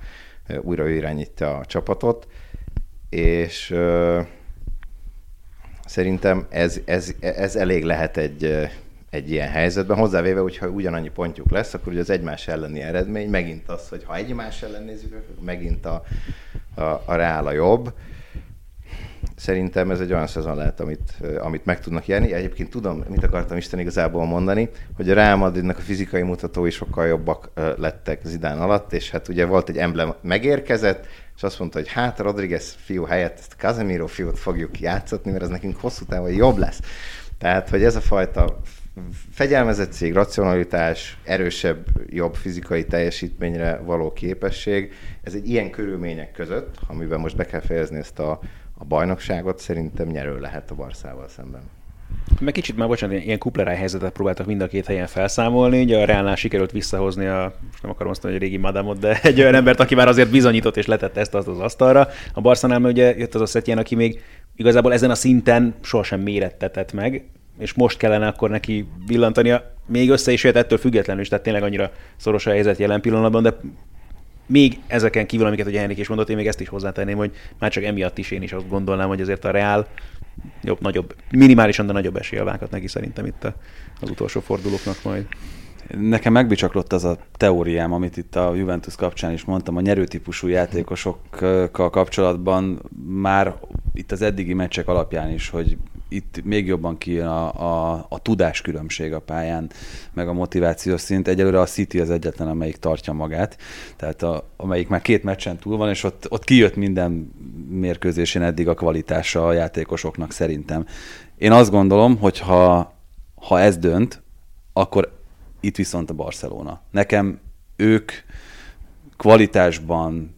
újra 0.60 0.88
irányítja 0.88 1.56
a 1.56 1.64
csapatot, 1.64 2.26
és 3.08 3.74
szerintem 5.86 6.46
ez, 6.50 6.80
ez, 6.84 7.14
ez 7.20 7.56
elég 7.56 7.84
lehet 7.84 8.16
egy, 8.16 8.68
egy 9.10 9.30
ilyen 9.30 9.48
helyzetben. 9.48 9.96
Hozzávéve, 9.96 10.40
hogyha 10.40 10.68
ugyanannyi 10.68 11.10
pontjuk 11.10 11.50
lesz, 11.50 11.74
akkor 11.74 11.92
ugye 11.92 12.00
az 12.00 12.10
egymás 12.10 12.48
elleni 12.48 12.80
eredmény 12.80 13.30
megint 13.30 13.68
az, 13.68 13.88
hogy 13.88 14.04
ha 14.04 14.16
egymás 14.16 14.62
ellen 14.62 14.82
nézzük, 14.82 15.12
akkor 15.12 15.44
megint 15.44 15.86
a, 15.86 16.04
a, 16.74 16.82
a 16.82 17.14
Real 17.14 17.46
a 17.46 17.52
jobb 17.52 17.92
szerintem 19.38 19.90
ez 19.90 20.00
egy 20.00 20.12
olyan 20.12 20.26
szezon 20.26 20.56
lehet, 20.56 20.80
amit, 20.80 21.14
amit 21.38 21.64
meg 21.64 21.80
tudnak 21.80 22.06
jelni. 22.06 22.32
Egyébként 22.32 22.70
tudom, 22.70 23.04
mit 23.08 23.24
akartam 23.24 23.56
Isten 23.56 23.78
igazából 23.78 24.26
mondani, 24.26 24.68
hogy 24.96 25.10
a 25.10 25.14
Real 25.14 25.36
Madridnak 25.36 25.78
a 25.78 25.80
fizikai 25.80 26.22
mutatói 26.22 26.70
sokkal 26.70 27.06
jobbak 27.06 27.50
lettek 27.76 28.20
Zidán 28.24 28.60
alatt, 28.60 28.92
és 28.92 29.10
hát 29.10 29.28
ugye 29.28 29.44
volt 29.44 29.68
egy 29.68 29.76
emblem 29.76 30.14
megérkezett, 30.20 31.06
és 31.36 31.42
azt 31.42 31.58
mondta, 31.58 31.78
hogy 31.78 31.88
hát 31.88 32.18
Rodriguez 32.18 32.76
fiú 32.78 33.04
helyett 33.04 33.38
ezt 33.38 33.54
Casemiro 33.58 34.06
fiút 34.06 34.38
fogjuk 34.38 34.80
játszatni, 34.80 35.30
mert 35.30 35.42
ez 35.42 35.48
nekünk 35.48 35.80
hosszú 35.80 36.04
távon 36.04 36.32
jobb 36.32 36.56
lesz. 36.56 36.80
Tehát, 37.38 37.68
hogy 37.68 37.84
ez 37.84 37.96
a 37.96 38.00
fajta 38.00 38.60
fegyelmezettség, 39.32 40.12
racionalitás, 40.12 41.18
erősebb, 41.24 41.86
jobb 42.06 42.34
fizikai 42.34 42.84
teljesítményre 42.84 43.80
való 43.84 44.12
képesség, 44.12 44.92
ez 45.22 45.34
egy 45.34 45.48
ilyen 45.48 45.70
körülmények 45.70 46.32
között, 46.32 46.74
amiben 46.86 47.20
most 47.20 47.36
be 47.36 47.44
kell 47.44 47.60
fejezni 47.60 47.98
ezt 47.98 48.18
a, 48.18 48.40
a 48.78 48.84
bajnokságot 48.84 49.58
szerintem 49.58 50.06
nyerő 50.06 50.40
lehet 50.40 50.70
a 50.70 50.74
Barszával 50.74 51.28
szemben. 51.28 51.60
Meg 52.40 52.52
kicsit 52.52 52.76
már, 52.76 52.88
bocsánat, 52.88 53.24
ilyen 53.24 53.38
kupleráj 53.38 53.76
helyzetet 53.76 54.12
próbáltak 54.12 54.46
mind 54.46 54.60
a 54.60 54.66
két 54.66 54.86
helyen 54.86 55.06
felszámolni. 55.06 55.82
Ugye 55.82 55.98
a 55.98 56.04
Reálnál 56.04 56.34
sikerült 56.34 56.70
visszahozni 56.70 57.26
a, 57.26 57.54
most 57.70 57.82
nem 57.82 57.90
akarom 57.90 58.10
azt 58.10 58.22
mondani, 58.22 58.44
hogy 58.44 58.52
régi 58.52 58.62
madamot, 58.62 58.98
de 58.98 59.20
egy 59.22 59.40
olyan 59.40 59.54
embert, 59.54 59.80
aki 59.80 59.94
már 59.94 60.08
azért 60.08 60.30
bizonyított 60.30 60.76
és 60.76 60.86
letette 60.86 61.20
ezt 61.20 61.34
azt 61.34 61.48
az 61.48 61.58
asztalra. 61.58 62.08
A 62.34 62.40
Barszánál 62.40 62.82
ugye 62.82 63.16
jött 63.16 63.34
az 63.34 63.40
a 63.40 63.46
Szetjen, 63.46 63.78
aki 63.78 63.94
még 63.94 64.22
igazából 64.56 64.92
ezen 64.92 65.10
a 65.10 65.14
szinten 65.14 65.74
sohasem 65.80 66.20
mérettetett 66.20 66.92
meg, 66.92 67.24
és 67.58 67.74
most 67.74 67.98
kellene 67.98 68.26
akkor 68.26 68.50
neki 68.50 68.88
villantania. 69.06 69.74
Még 69.86 70.10
össze 70.10 70.32
is 70.32 70.44
jött 70.44 70.56
ettől 70.56 70.78
függetlenül 70.78 71.22
is, 71.22 71.28
tehát 71.28 71.44
tényleg 71.44 71.62
annyira 71.62 71.90
szoros 72.16 72.46
a 72.46 72.50
helyzet 72.50 72.78
jelen 72.78 73.00
pillanatban, 73.00 73.42
de 73.42 73.56
még 74.48 74.78
ezeken 74.86 75.26
kívül, 75.26 75.46
amiket 75.46 75.66
ugye 75.66 75.78
Henrik 75.78 75.98
is 75.98 76.08
mondott, 76.08 76.28
én 76.28 76.36
még 76.36 76.46
ezt 76.46 76.60
is 76.60 76.68
hozzátenném, 76.68 77.16
hogy 77.16 77.32
már 77.58 77.70
csak 77.70 77.84
emiatt 77.84 78.18
is 78.18 78.30
én 78.30 78.42
is 78.42 78.52
azt 78.52 78.68
gondolnám, 78.68 79.08
hogy 79.08 79.20
azért 79.20 79.44
a 79.44 79.50
Real 79.50 79.86
jobb, 80.62 80.80
nagyobb, 80.80 81.14
minimálisan, 81.30 81.86
de 81.86 81.92
nagyobb 81.92 82.16
esélye 82.16 82.42
vághat 82.42 82.70
neki 82.70 82.86
szerintem 82.86 83.26
itt 83.26 83.44
az 84.00 84.10
utolsó 84.10 84.40
fordulóknak 84.40 84.96
majd. 85.04 85.26
Nekem 85.98 86.32
megbicsaklott 86.32 86.92
az 86.92 87.04
a 87.04 87.18
teóriám, 87.36 87.92
amit 87.92 88.16
itt 88.16 88.36
a 88.36 88.54
Juventus 88.54 88.96
kapcsán 88.96 89.32
is 89.32 89.44
mondtam, 89.44 89.76
a 89.76 89.80
nyerőtípusú 89.80 90.46
játékosokkal 90.46 91.90
kapcsolatban 91.90 92.82
már 93.06 93.54
itt 93.94 94.12
az 94.12 94.22
eddigi 94.22 94.54
meccsek 94.54 94.88
alapján 94.88 95.30
is, 95.30 95.48
hogy 95.48 95.76
itt 96.08 96.40
még 96.44 96.66
jobban 96.66 96.98
kijön 96.98 97.26
a, 97.26 97.52
a, 97.92 98.06
a 98.08 98.18
tudáskülönbség 98.18 99.12
a 99.12 99.20
pályán, 99.20 99.70
meg 100.12 100.28
a 100.28 100.32
motivációs 100.32 101.00
szint. 101.00 101.28
Egyelőre 101.28 101.60
a 101.60 101.66
City 101.66 102.00
az 102.00 102.10
egyetlen, 102.10 102.48
amelyik 102.48 102.76
tartja 102.76 103.12
magát, 103.12 103.58
tehát 103.96 104.22
a, 104.22 104.48
amelyik 104.56 104.88
már 104.88 105.02
két 105.02 105.22
meccsen 105.22 105.56
túl 105.56 105.76
van, 105.76 105.88
és 105.88 106.04
ott, 106.04 106.26
ott 106.28 106.44
kijött 106.44 106.76
minden 106.76 107.32
mérkőzésén 107.68 108.42
eddig 108.42 108.68
a 108.68 108.74
kvalitása 108.74 109.46
a 109.46 109.52
játékosoknak 109.52 110.32
szerintem. 110.32 110.86
Én 111.36 111.52
azt 111.52 111.70
gondolom, 111.70 112.18
hogy 112.18 112.38
ha, 112.38 112.92
ha 113.34 113.60
ez 113.60 113.76
dönt, 113.76 114.22
akkor 114.72 115.18
itt 115.60 115.76
viszont 115.76 116.10
a 116.10 116.14
Barcelona. 116.14 116.80
Nekem 116.90 117.40
ők 117.76 118.12
kvalitásban, 119.16 120.36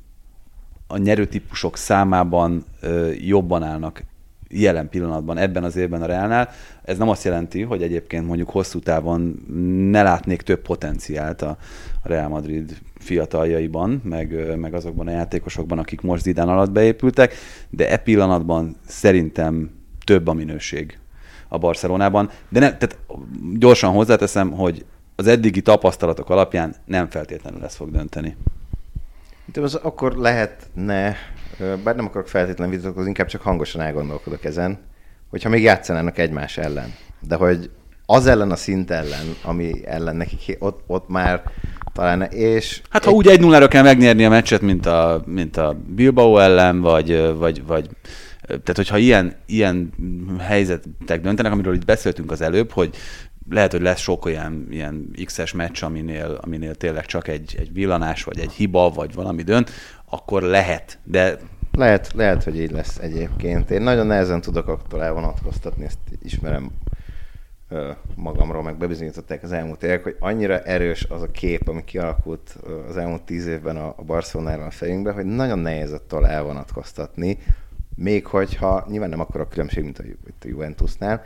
a 0.87 0.97
nyerőtípusok 0.97 1.77
számában 1.77 2.65
ö, 2.81 3.11
jobban 3.13 3.63
állnak 3.63 4.03
jelen 4.51 4.89
pillanatban 4.89 5.39
ebben 5.39 5.65
az 5.65 5.77
évben 5.77 6.03
a 6.03 6.07
Realnál. 6.07 6.51
Ez 6.83 6.99
nem 6.99 7.09
azt 7.09 7.25
jelenti, 7.25 7.63
hogy 7.63 7.83
egyébként 7.83 8.27
mondjuk 8.27 8.51
hosszú 8.51 8.79
távon 8.79 9.45
ne 9.91 10.03
látnék 10.03 10.43
több 10.43 10.61
potenciált 10.61 11.43
a 11.43 11.57
Real 12.03 12.29
Madrid 12.29 12.79
fiataljaiban, 12.99 14.01
meg, 14.05 14.57
meg 14.57 14.75
azokban 14.75 15.07
a 15.07 15.11
játékosokban, 15.11 15.79
akik 15.79 16.01
most 16.01 16.23
Zidán 16.23 16.49
alatt 16.49 16.71
beépültek, 16.71 17.35
de 17.71 17.91
e 17.91 17.97
pillanatban 17.97 18.77
szerintem 18.87 19.71
több 20.05 20.27
a 20.27 20.33
minőség 20.33 20.99
a 21.49 21.59
Barcelonában. 21.59 22.31
De 22.49 22.61
nem, 22.61 22.79
tehát 22.79 22.99
gyorsan 23.59 23.93
hozzáteszem, 23.93 24.51
hogy 24.51 24.85
az 25.17 25.27
eddigi 25.27 25.63
tapasztalatok 25.63 26.31
alapján 26.31 26.75
nem 26.85 27.09
feltétlenül 27.11 27.65
ez 27.65 27.75
fog 27.75 27.91
dönteni. 27.91 28.37
De 29.53 29.61
az 29.61 29.75
akkor 29.75 30.17
lehetne 30.17 31.17
bár 31.85 31.97
nem 31.97 32.07
akarok 32.07 32.29
feltétlenül 32.29 32.75
vitatkozni, 32.75 33.09
inkább 33.09 33.27
csak 33.27 33.41
hangosan 33.41 33.81
elgondolkodok 33.81 34.45
ezen, 34.45 34.79
hogyha 35.31 35.49
még 35.49 35.63
játszanának 35.63 36.19
egymás 36.19 36.59
ellen. 36.59 36.95
De 37.21 37.35
hogy 37.35 37.71
az 38.07 38.27
ellen 38.27 38.51
a 38.51 38.57
szint 38.57 38.91
ellen, 38.91 39.35
ami 39.43 39.73
ellen 39.85 40.17
nekik 40.17 40.57
ott, 40.59 40.81
ott 40.87 41.09
már 41.09 41.43
talán, 41.93 42.23
és... 42.23 42.83
Hát 42.91 43.05
ha 43.05 43.11
egy... 43.11 43.17
úgy 43.17 43.27
egy 43.27 43.41
0 43.41 43.69
kell 43.69 43.83
megnyerni 43.83 44.25
a 44.25 44.29
meccset, 44.29 44.61
mint 44.61 44.87
a, 44.87 45.23
mint 45.27 45.57
a 45.57 45.77
Bilbao 45.87 46.39
ellen, 46.39 46.81
vagy, 46.81 47.37
vagy, 47.39 47.67
vagy 47.67 47.89
tehát, 48.47 48.77
hogyha 48.77 48.97
ilyen, 48.97 49.35
ilyen 49.47 49.93
helyzetek 50.41 51.21
döntenek, 51.21 51.53
amiről 51.53 51.75
itt 51.75 51.85
beszéltünk 51.85 52.31
az 52.31 52.41
előbb, 52.41 52.71
hogy 52.71 52.97
lehet, 53.51 53.73
hogy 53.73 53.81
lesz 53.81 54.01
sok 54.01 54.25
olyan 54.25 54.67
ilyen 54.71 55.11
X-es 55.25 55.53
meccs, 55.53 55.83
aminél, 55.83 56.39
aminél 56.41 56.75
tényleg 56.75 57.07
csak 57.07 57.29
egy, 57.29 57.57
egy 57.59 57.73
villanás, 57.73 58.25
vagy 58.25 58.39
egy 58.39 58.53
hiba, 58.53 58.91
vagy 58.91 59.15
valami 59.15 59.43
dönt, 59.43 59.71
akkor 60.05 60.43
lehet, 60.43 60.99
de... 61.05 61.39
Lehet, 61.73 62.13
lehet, 62.15 62.45
hogy 62.45 62.61
így 62.61 62.71
lesz 62.71 62.99
egyébként. 62.99 63.71
Én 63.71 63.83
nagyon 63.83 64.07
nehezen 64.07 64.41
tudok 64.41 64.69
attól 64.69 65.03
elvonatkoztatni, 65.03 65.85
ezt 65.85 65.99
ismerem 66.23 66.71
magamról, 68.15 68.63
meg 68.63 68.77
bebizonyították 68.77 69.43
az 69.43 69.53
elmúlt 69.53 69.83
évek, 69.83 70.03
hogy 70.03 70.17
annyira 70.19 70.59
erős 70.59 71.05
az 71.09 71.23
a 71.23 71.31
kép, 71.31 71.69
ami 71.69 71.85
kialakult 71.85 72.57
az 72.89 72.97
elmúlt 72.97 73.23
tíz 73.23 73.47
évben 73.47 73.77
a, 73.77 73.95
a 73.97 74.03
Barcelonáról 74.03 74.67
a 74.67 74.71
fejünkben, 74.71 75.15
hogy 75.15 75.25
nagyon 75.25 75.59
nehéz 75.59 75.93
attól 75.93 76.27
elvonatkoztatni, 76.27 77.39
még 77.97 78.27
hogyha 78.27 78.87
nyilván 78.89 79.09
nem 79.09 79.21
akkor 79.21 79.41
a 79.41 79.49
különbség, 79.49 79.85
mint 79.85 79.99
a, 79.99 80.03
a 80.27 80.47
Juventusnál, 80.49 81.23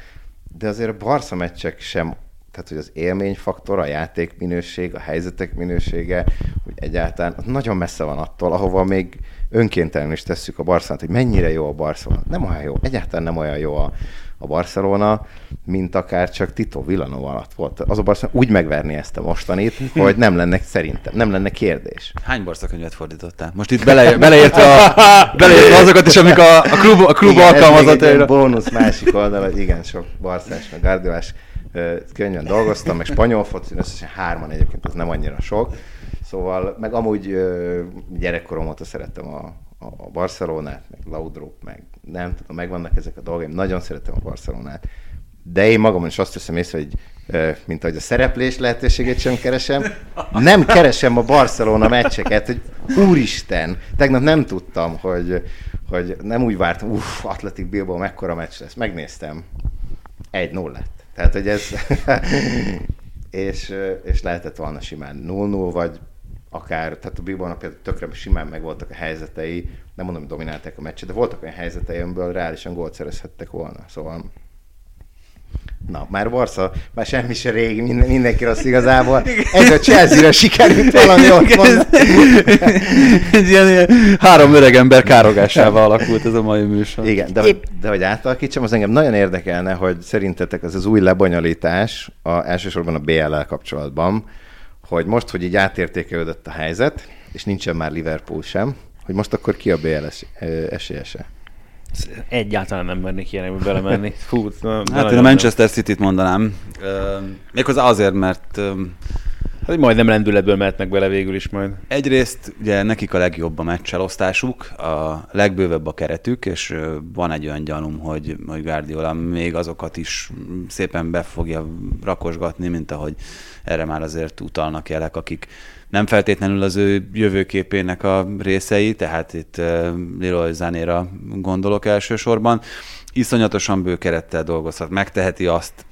de 0.58 0.68
azért 0.68 0.90
a 0.90 0.96
Barca 0.96 1.34
meccsek 1.34 1.80
sem 1.80 2.16
tehát 2.54 2.68
hogy 2.68 2.78
az 2.78 2.90
élményfaktor, 2.92 3.78
a 3.78 3.86
játék 3.86 4.38
minőség, 4.38 4.94
a 4.94 4.98
helyzetek 4.98 5.54
minősége, 5.54 6.24
hogy 6.64 6.72
egyáltalán 6.76 7.34
nagyon 7.46 7.76
messze 7.76 8.04
van 8.04 8.18
attól, 8.18 8.52
ahova 8.52 8.84
még 8.84 9.18
önkéntelenül 9.50 10.12
is 10.12 10.22
tesszük 10.22 10.58
a 10.58 10.62
Barcelonát, 10.62 11.06
hogy 11.06 11.14
mennyire 11.14 11.50
jó 11.50 11.68
a 11.68 11.72
Barcelona. 11.72 12.22
Nem 12.28 12.44
olyan 12.44 12.62
jó, 12.62 12.74
egyáltalán 12.82 13.22
nem 13.22 13.36
olyan 13.36 13.58
jó 13.58 13.76
a, 13.76 13.92
a 14.44 14.46
Barcelona, 14.46 15.26
mint 15.64 15.94
akár 15.94 16.30
csak 16.30 16.52
Tito 16.52 16.84
Villanova 16.84 17.28
alatt 17.30 17.52
volt. 17.54 17.80
Az 17.80 17.98
a 17.98 18.02
Barcelona 18.02 18.38
úgy 18.38 18.48
megverni 18.48 18.94
ezt 18.94 19.16
a 19.16 19.22
mostanit, 19.22 19.74
hogy 19.96 20.16
nem 20.16 20.36
lenne 20.36 20.58
szerintem, 20.58 21.12
nem 21.16 21.30
lenne 21.30 21.50
kérdés. 21.50 22.12
Hány 22.22 22.44
Barca 22.44 22.66
könyvet 22.66 22.94
fordítottál? 22.94 23.52
Most 23.54 23.70
itt 23.70 23.84
bele, 23.84 24.16
beleértve, 24.18 24.62
a, 24.62 24.94
beleértve 25.36 25.76
azokat 25.76 26.06
is, 26.06 26.16
amik 26.16 26.38
a, 26.38 26.58
a 26.58 26.76
klub, 26.80 27.00
a 27.00 27.12
klub 27.12 27.38
alkalmazott. 27.38 28.02
Ez 28.02 28.20
egy 28.20 28.26
bónusz 28.26 28.70
másik 28.70 29.14
oldal, 29.14 29.42
hogy 29.42 29.58
igen, 29.58 29.82
sok 29.82 30.06
barszás, 30.20 30.70
meg 30.70 30.80
gárdiolás 30.80 31.34
könnyen 32.12 32.44
dolgoztam, 32.44 32.96
meg 32.96 33.06
spanyol 33.06 33.44
foci, 33.44 33.74
összesen 33.76 34.08
hárman 34.08 34.50
egyébként, 34.50 34.86
az 34.86 34.92
nem 34.92 35.08
annyira 35.08 35.36
sok. 35.40 35.74
Szóval, 36.24 36.76
meg 36.80 36.92
amúgy 36.92 37.36
gyerekkorom 38.18 38.66
óta 38.66 38.84
szerettem 38.84 39.26
a, 39.26 39.52
a 39.96 40.10
Barcelonát, 40.12 40.84
meg 40.90 41.00
Laudrup, 41.06 41.62
meg 41.64 41.82
nem 42.00 42.34
tudom, 42.34 42.56
megvannak 42.56 42.96
ezek 42.96 43.16
a 43.16 43.20
dolgaim, 43.20 43.50
nagyon 43.50 43.80
szeretem 43.80 44.14
a 44.16 44.22
Barcelonát. 44.22 44.88
De 45.42 45.66
én 45.66 45.80
magam 45.80 46.06
is 46.06 46.18
azt 46.18 46.32
teszem 46.32 46.56
észre, 46.56 46.78
hogy 46.78 46.92
mint 47.66 47.84
ahogy 47.84 47.96
a 47.96 48.00
szereplés 48.00 48.58
lehetőségét 48.58 49.18
sem 49.18 49.36
keresem, 49.36 49.84
nem 50.32 50.64
keresem 50.64 51.16
a 51.16 51.22
Barcelona 51.22 51.88
meccseket, 51.88 52.46
hogy 52.46 52.60
úristen, 52.96 53.78
tegnap 53.96 54.22
nem 54.22 54.44
tudtam, 54.46 54.98
hogy, 54.98 55.42
hogy 55.88 56.16
nem 56.22 56.42
úgy 56.42 56.56
vártam, 56.56 56.90
uff, 56.90 57.24
Atletik 57.24 57.66
Bilbao 57.66 57.96
mekkora 57.96 58.34
meccs 58.34 58.60
lesz. 58.60 58.74
Megnéztem, 58.74 59.44
1-0 60.32 60.72
lett. 60.72 61.04
Tehát, 61.14 61.32
hogy 61.32 61.48
ez... 61.48 61.62
és, 63.30 63.74
és 64.04 64.22
lehetett 64.22 64.56
volna 64.56 64.80
simán 64.80 65.24
0-0, 65.28 65.70
vagy 65.72 66.00
akár, 66.54 66.96
tehát 66.96 67.18
a 67.18 67.22
Bilbao 67.22 67.56
például 67.56 67.82
tökre 67.82 68.08
simán 68.12 68.46
meg 68.46 68.62
voltak 68.62 68.90
a 68.90 68.94
helyzetei, 68.94 69.68
nem 69.94 70.04
mondom, 70.04 70.22
hogy 70.22 70.30
dominálták 70.30 70.78
a 70.78 70.80
meccset, 70.80 71.08
de 71.08 71.14
voltak 71.14 71.42
olyan 71.42 71.54
helyzetei, 71.54 72.00
amiből 72.00 72.32
reálisan 72.32 72.74
gólt 72.74 72.94
szerezhettek 72.94 73.50
volna. 73.50 73.84
Szóval 73.88 74.24
Na, 75.88 76.06
már 76.10 76.30
Barca, 76.30 76.72
már 76.94 77.06
semmi 77.06 77.34
se 77.34 77.50
régi, 77.50 77.80
minden, 77.80 78.08
mindenki 78.08 78.44
rossz 78.44 78.64
igazából. 78.64 79.22
Ez 79.52 79.70
a 79.70 79.78
Chelsea-re 79.78 80.32
sikerült 80.32 80.92
valami 80.92 81.30
ott 81.30 81.94
Egy 83.32 83.48
ilyen, 83.48 83.68
ilyen 83.68 84.16
három 84.20 84.54
öreg 84.54 84.74
ember 84.74 85.02
károgásával 85.02 85.84
alakult 85.84 86.24
ez 86.24 86.34
a 86.34 86.42
mai 86.42 86.62
műsor. 86.62 87.06
Igen, 87.06 87.32
de, 87.32 87.40
hogy, 87.40 87.60
de 87.80 87.88
hogy 87.88 88.02
átalakítsam, 88.02 88.62
az 88.62 88.72
engem 88.72 88.90
nagyon 88.90 89.14
érdekelne, 89.14 89.72
hogy 89.72 90.00
szerintetek 90.00 90.62
az 90.62 90.74
az 90.74 90.86
új 90.86 91.00
lebonyolítás, 91.00 92.10
a, 92.22 92.46
elsősorban 92.46 92.94
a 92.94 92.98
BL-el 92.98 93.46
kapcsolatban, 93.46 94.24
hogy 94.88 95.06
most, 95.06 95.30
hogy 95.30 95.42
így 95.42 95.56
átértékelődött 95.56 96.46
a 96.46 96.50
helyzet, 96.50 97.08
és 97.32 97.44
nincsen 97.44 97.76
már 97.76 97.92
Liverpool 97.92 98.42
sem, 98.42 98.76
hogy 99.04 99.14
most 99.14 99.32
akkor 99.32 99.56
ki 99.56 99.70
a 99.70 99.76
BL 99.76 100.06
esélyese? 100.70 101.26
Egyáltalán 102.28 102.84
nem 102.84 102.98
mernék 102.98 103.32
ilyenekbe 103.32 103.64
belemenni. 103.64 104.12
Fú, 104.28 104.48
hát 104.92 105.12
én 105.12 105.18
a 105.18 105.22
Manchester 105.22 105.70
City-t 105.70 105.98
mondanám. 105.98 106.56
Méghozzá 107.52 107.84
azért, 107.84 108.14
mert 108.14 108.60
Hát, 109.66 109.76
majdnem 109.76 110.06
lendületből 110.06 110.56
mehetnek 110.56 110.88
bele 110.88 111.08
végül 111.08 111.34
is 111.34 111.48
majd. 111.48 111.70
Egyrészt 111.88 112.54
ugye 112.60 112.82
nekik 112.82 113.14
a 113.14 113.18
legjobb 113.18 113.58
a 113.58 113.62
meccselosztásuk, 113.62 114.72
a 114.78 115.28
legbővebb 115.30 115.86
a 115.86 115.92
keretük, 115.92 116.46
és 116.46 116.74
van 117.14 117.30
egy 117.30 117.44
olyan 117.46 117.64
gyanúm, 117.64 117.98
hogy, 117.98 118.36
hogy 118.46 118.62
Guardiola 118.62 119.12
még 119.12 119.54
azokat 119.54 119.96
is 119.96 120.30
szépen 120.68 121.10
be 121.10 121.22
fogja 121.22 121.66
rakosgatni, 122.02 122.68
mint 122.68 122.90
ahogy 122.90 123.14
erre 123.64 123.84
már 123.84 124.02
azért 124.02 124.40
utalnak 124.40 124.88
jelek, 124.88 125.16
akik 125.16 125.46
nem 125.88 126.06
feltétlenül 126.06 126.62
az 126.62 126.76
ő 126.76 127.08
jövőképének 127.12 128.02
a 128.02 128.26
részei, 128.38 128.94
tehát 128.94 129.32
itt 129.32 129.56
Leroy 130.20 130.52
Zanéra 130.52 131.08
gondolok 131.34 131.84
elsősorban. 131.84 132.60
Iszonyatosan 133.16 133.82
bő 133.82 133.96
kerettel 133.96 134.42
dolgozhat, 134.42 134.90
megteheti 134.90 135.46
azt, 135.46 135.86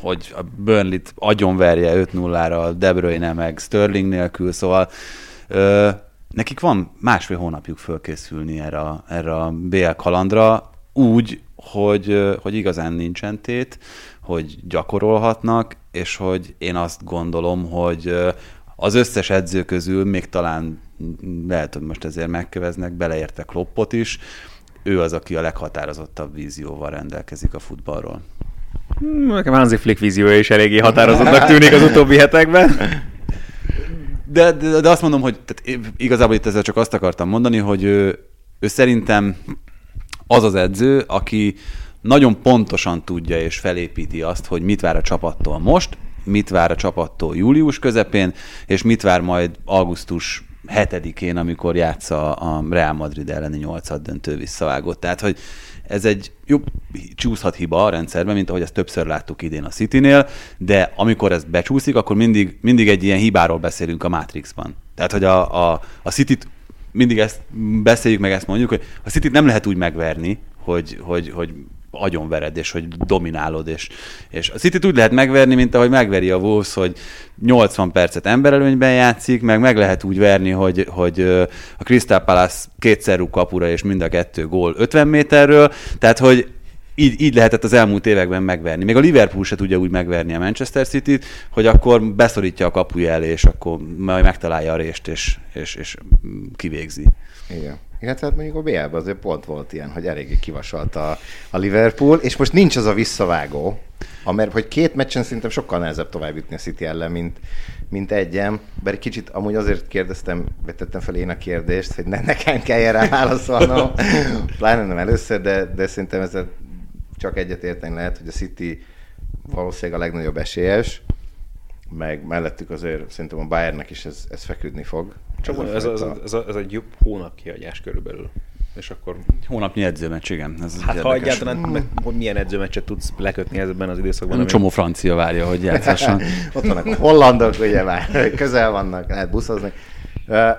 hogy 0.00 0.34
a 0.36 0.42
Burnley-t 0.56 1.12
agyonverje 1.16 2.04
5-0-ra, 2.12 2.74
De 2.78 2.92
Bruyne 2.92 3.32
meg 3.32 3.58
Sterling 3.58 4.08
nélkül, 4.08 4.52
szóval 4.52 4.88
ö, 5.48 5.90
nekik 6.30 6.60
van 6.60 6.90
másfél 7.00 7.36
hónapjuk 7.36 7.78
fölkészülni 7.78 8.60
erre, 8.60 8.80
erre 9.08 9.34
a 9.34 9.50
BL 9.50 9.90
kalandra, 9.96 10.70
úgy, 10.92 11.40
hogy, 11.56 12.34
hogy 12.42 12.54
igazán 12.54 12.92
nincsen 12.92 13.40
tét, 13.40 13.78
hogy 14.20 14.56
gyakorolhatnak, 14.68 15.76
és 15.90 16.16
hogy 16.16 16.54
én 16.58 16.76
azt 16.76 17.04
gondolom, 17.04 17.70
hogy 17.70 18.14
az 18.76 18.94
összes 18.94 19.30
edző 19.30 19.62
közül 19.62 20.04
még 20.04 20.28
talán 20.28 20.80
lehet, 21.48 21.74
hogy 21.74 21.82
most 21.82 22.04
ezért 22.04 22.28
megköveznek, 22.28 22.92
beleértve 22.92 23.42
Kloppot 23.42 23.92
is, 23.92 24.18
ő 24.86 25.00
az, 25.00 25.12
aki 25.12 25.36
a 25.36 25.40
leghatározottabb 25.40 26.34
vízióval 26.34 26.90
rendelkezik 26.90 27.54
a 27.54 27.58
futballról. 27.58 28.20
Nekem 29.26 29.52
Hansi 29.52 29.76
Flick 29.76 30.00
víziója 30.00 30.38
is 30.38 30.50
eléggé 30.50 30.78
határozottnak 30.78 31.44
tűnik 31.44 31.72
az 31.72 31.82
utóbbi 31.82 32.16
hetekben. 32.16 32.76
De, 34.24 34.52
de, 34.52 34.80
de 34.80 34.88
azt 34.88 35.02
mondom, 35.02 35.20
hogy 35.20 35.38
tehát 35.40 35.80
igazából 35.96 36.34
itt 36.34 36.46
ezzel 36.46 36.62
csak 36.62 36.76
azt 36.76 36.94
akartam 36.94 37.28
mondani, 37.28 37.56
hogy 37.56 37.82
ő, 37.82 38.18
ő 38.58 38.66
szerintem 38.66 39.36
az 40.26 40.42
az 40.42 40.54
edző, 40.54 41.04
aki 41.06 41.54
nagyon 42.00 42.42
pontosan 42.42 43.04
tudja 43.04 43.40
és 43.40 43.58
felépíti 43.58 44.22
azt, 44.22 44.46
hogy 44.46 44.62
mit 44.62 44.80
vár 44.80 44.96
a 44.96 45.02
csapattól 45.02 45.58
most, 45.58 45.96
mit 46.24 46.48
vár 46.48 46.70
a 46.70 46.76
csapattól 46.76 47.36
július 47.36 47.78
közepén, 47.78 48.34
és 48.66 48.82
mit 48.82 49.02
vár 49.02 49.20
majd 49.20 49.50
augusztus 49.64 50.45
7-én, 50.66 51.36
amikor 51.36 51.76
játsza 51.76 52.32
a 52.32 52.64
Real 52.70 52.92
Madrid 52.92 53.30
elleni 53.30 53.58
8 53.58 54.00
döntő 54.00 54.36
visszavágott. 54.36 55.00
Tehát, 55.00 55.20
hogy 55.20 55.38
ez 55.88 56.04
egy 56.04 56.32
jó, 56.44 56.58
csúszhat 57.14 57.54
hiba 57.54 57.84
a 57.84 57.90
rendszerben, 57.90 58.34
mint 58.34 58.48
ahogy 58.48 58.62
ezt 58.62 58.72
többször 58.72 59.06
láttuk 59.06 59.42
idén 59.42 59.64
a 59.64 59.68
City-nél, 59.68 60.28
de 60.58 60.92
amikor 60.96 61.32
ez 61.32 61.44
becsúszik, 61.44 61.96
akkor 61.96 62.16
mindig, 62.16 62.58
mindig 62.60 62.88
egy 62.88 63.02
ilyen 63.02 63.18
hibáról 63.18 63.58
beszélünk 63.58 64.04
a 64.04 64.08
Matrixban. 64.08 64.74
Tehát, 64.94 65.12
hogy 65.12 65.24
a, 65.24 65.70
a, 65.72 65.80
a 66.02 66.10
City-t 66.10 66.48
mindig 66.92 67.18
ezt 67.18 67.40
beszéljük 67.82 68.20
meg, 68.20 68.32
ezt 68.32 68.46
mondjuk, 68.46 68.68
hogy 68.68 68.82
a 69.04 69.10
City-t 69.10 69.32
nem 69.32 69.46
lehet 69.46 69.66
úgy 69.66 69.76
megverni, 69.76 70.38
hogy, 70.56 70.98
hogy, 71.00 71.30
hogy 71.30 71.54
agyonvered, 72.00 72.56
és 72.56 72.70
hogy 72.70 72.88
dominálod, 72.88 73.68
és, 73.68 73.88
és 74.30 74.50
a 74.50 74.58
City 74.58 74.86
úgy 74.86 74.96
lehet 74.96 75.10
megverni, 75.10 75.54
mint 75.54 75.74
ahogy 75.74 75.90
megveri 75.90 76.30
a 76.30 76.36
Wolves, 76.36 76.74
hogy 76.74 76.96
80 77.42 77.90
percet 77.90 78.26
emberelőnyben 78.26 78.92
játszik, 78.92 79.42
meg 79.42 79.60
meg 79.60 79.76
lehet 79.76 80.04
úgy 80.04 80.18
verni, 80.18 80.50
hogy, 80.50 80.86
hogy 80.88 81.20
a 81.78 81.82
Crystal 81.82 82.20
Palace 82.20 82.64
kétszer 82.78 83.18
rúg 83.18 83.30
kapura, 83.30 83.68
és 83.68 83.82
mind 83.82 84.02
a 84.02 84.08
kettő 84.08 84.46
gól 84.46 84.74
50 84.76 85.08
méterről, 85.08 85.72
tehát 85.98 86.18
hogy 86.18 86.48
így, 86.98 87.20
így 87.20 87.34
lehetett 87.34 87.64
az 87.64 87.72
elmúlt 87.72 88.06
években 88.06 88.42
megverni. 88.42 88.84
Még 88.84 88.96
a 88.96 89.00
Liverpool 89.00 89.44
se 89.44 89.56
tudja 89.56 89.76
úgy 89.76 89.90
megverni 89.90 90.34
a 90.34 90.38
Manchester 90.38 90.86
City-t, 90.86 91.24
hogy 91.50 91.66
akkor 91.66 92.02
beszorítja 92.02 92.66
a 92.66 92.70
kapuja 92.70 93.10
elé, 93.10 93.28
és 93.28 93.44
akkor 93.44 93.78
majd 93.96 94.24
megtalálja 94.24 94.72
a 94.72 94.76
rést, 94.76 95.08
és, 95.08 95.38
és, 95.54 95.74
és 95.74 95.96
kivégzi. 96.56 97.04
Igen. 97.48 97.78
Illetve 98.00 98.26
hát 98.26 98.36
mondjuk 98.36 98.56
a 98.56 98.62
BL-ben 98.62 98.94
azért 98.94 99.16
pont 99.16 99.44
volt 99.44 99.72
ilyen, 99.72 99.90
hogy 99.90 100.06
eléggé 100.06 100.38
kivasalt 100.40 100.96
a, 100.96 101.18
a 101.50 101.58
Liverpool, 101.58 102.18
és 102.18 102.36
most 102.36 102.52
nincs 102.52 102.76
az 102.76 102.84
a 102.84 102.94
visszavágó, 102.94 103.80
mert 104.24 104.52
hogy 104.52 104.68
két 104.68 104.94
meccsen 104.94 105.22
szerintem 105.22 105.50
sokkal 105.50 105.78
nehezebb 105.78 106.08
tovább 106.08 106.36
jutni 106.36 106.54
a 106.54 106.58
City 106.58 106.84
ellen, 106.84 107.10
mint, 107.10 107.36
mint 107.90 108.12
egyem. 108.12 108.60
Bár 108.82 108.94
egy 108.94 109.00
kicsit 109.00 109.30
amúgy 109.30 109.54
azért 109.54 109.88
kérdeztem, 109.88 110.44
vetettem 110.66 111.00
fel 111.00 111.14
én 111.14 111.28
a 111.28 111.38
kérdést, 111.38 111.94
hogy 111.94 112.04
ne 112.04 112.20
nekem 112.20 112.62
kelljen 112.62 112.92
rá 112.92 113.08
válaszolnom, 113.08 113.92
pláne 114.58 114.86
nem 114.86 114.98
először, 114.98 115.40
de, 115.40 115.64
de 115.64 115.86
szerintem 115.86 116.20
ezzel 116.20 116.48
csak 117.16 117.38
egyet 117.38 117.62
érteni 117.62 117.94
lehet, 117.94 118.18
hogy 118.18 118.28
a 118.28 118.30
City 118.30 118.84
valószínűleg 119.42 120.00
a 120.00 120.04
legnagyobb 120.04 120.36
esélyes, 120.36 121.02
meg 121.90 122.26
mellettük 122.26 122.70
azért 122.70 123.10
szerintem 123.10 123.38
a 123.38 123.44
Bayernnek 123.44 123.90
is 123.90 124.04
ez, 124.04 124.24
ez 124.30 124.44
feküdni 124.44 124.82
fog. 124.82 125.14
Csak 125.40 125.62
ez, 125.62 125.84
ez, 125.84 125.84
ez, 125.84 126.02
ez, 126.24 126.32
ez 126.48 126.54
egy 126.54 126.72
jobb 126.72 126.94
hónap 127.02 127.34
kiadás 127.34 127.80
körülbelül. 127.80 128.30
És 128.76 128.90
akkor... 128.90 129.16
Hónapnyi 129.46 129.84
edzőmeccs, 129.84 130.30
igen. 130.30 130.58
Ez 130.62 130.80
hát 130.80 131.00
ha 131.00 131.14
egyáltalán, 131.14 131.56
meg, 131.56 131.82
hogy 132.02 132.14
milyen 132.14 132.36
edzőmeccset 132.36 132.84
tudsz 132.84 133.12
lekötni 133.16 133.58
ebben 133.58 133.88
az 133.88 133.98
időszakban. 133.98 134.36
Nem 134.36 134.46
csomó 134.46 134.68
francia 134.68 135.14
várja, 135.14 135.46
hogy 135.46 135.62
játszhasson. 135.72 136.22
Ott 136.52 136.66
vannak 136.66 136.86
a 136.86 136.94
hollandok, 136.94 137.54
ugye 137.60 137.82
már 137.82 138.30
közel 138.34 138.70
vannak, 138.70 139.08
lehet 139.08 139.30
buszozni. 139.30 139.72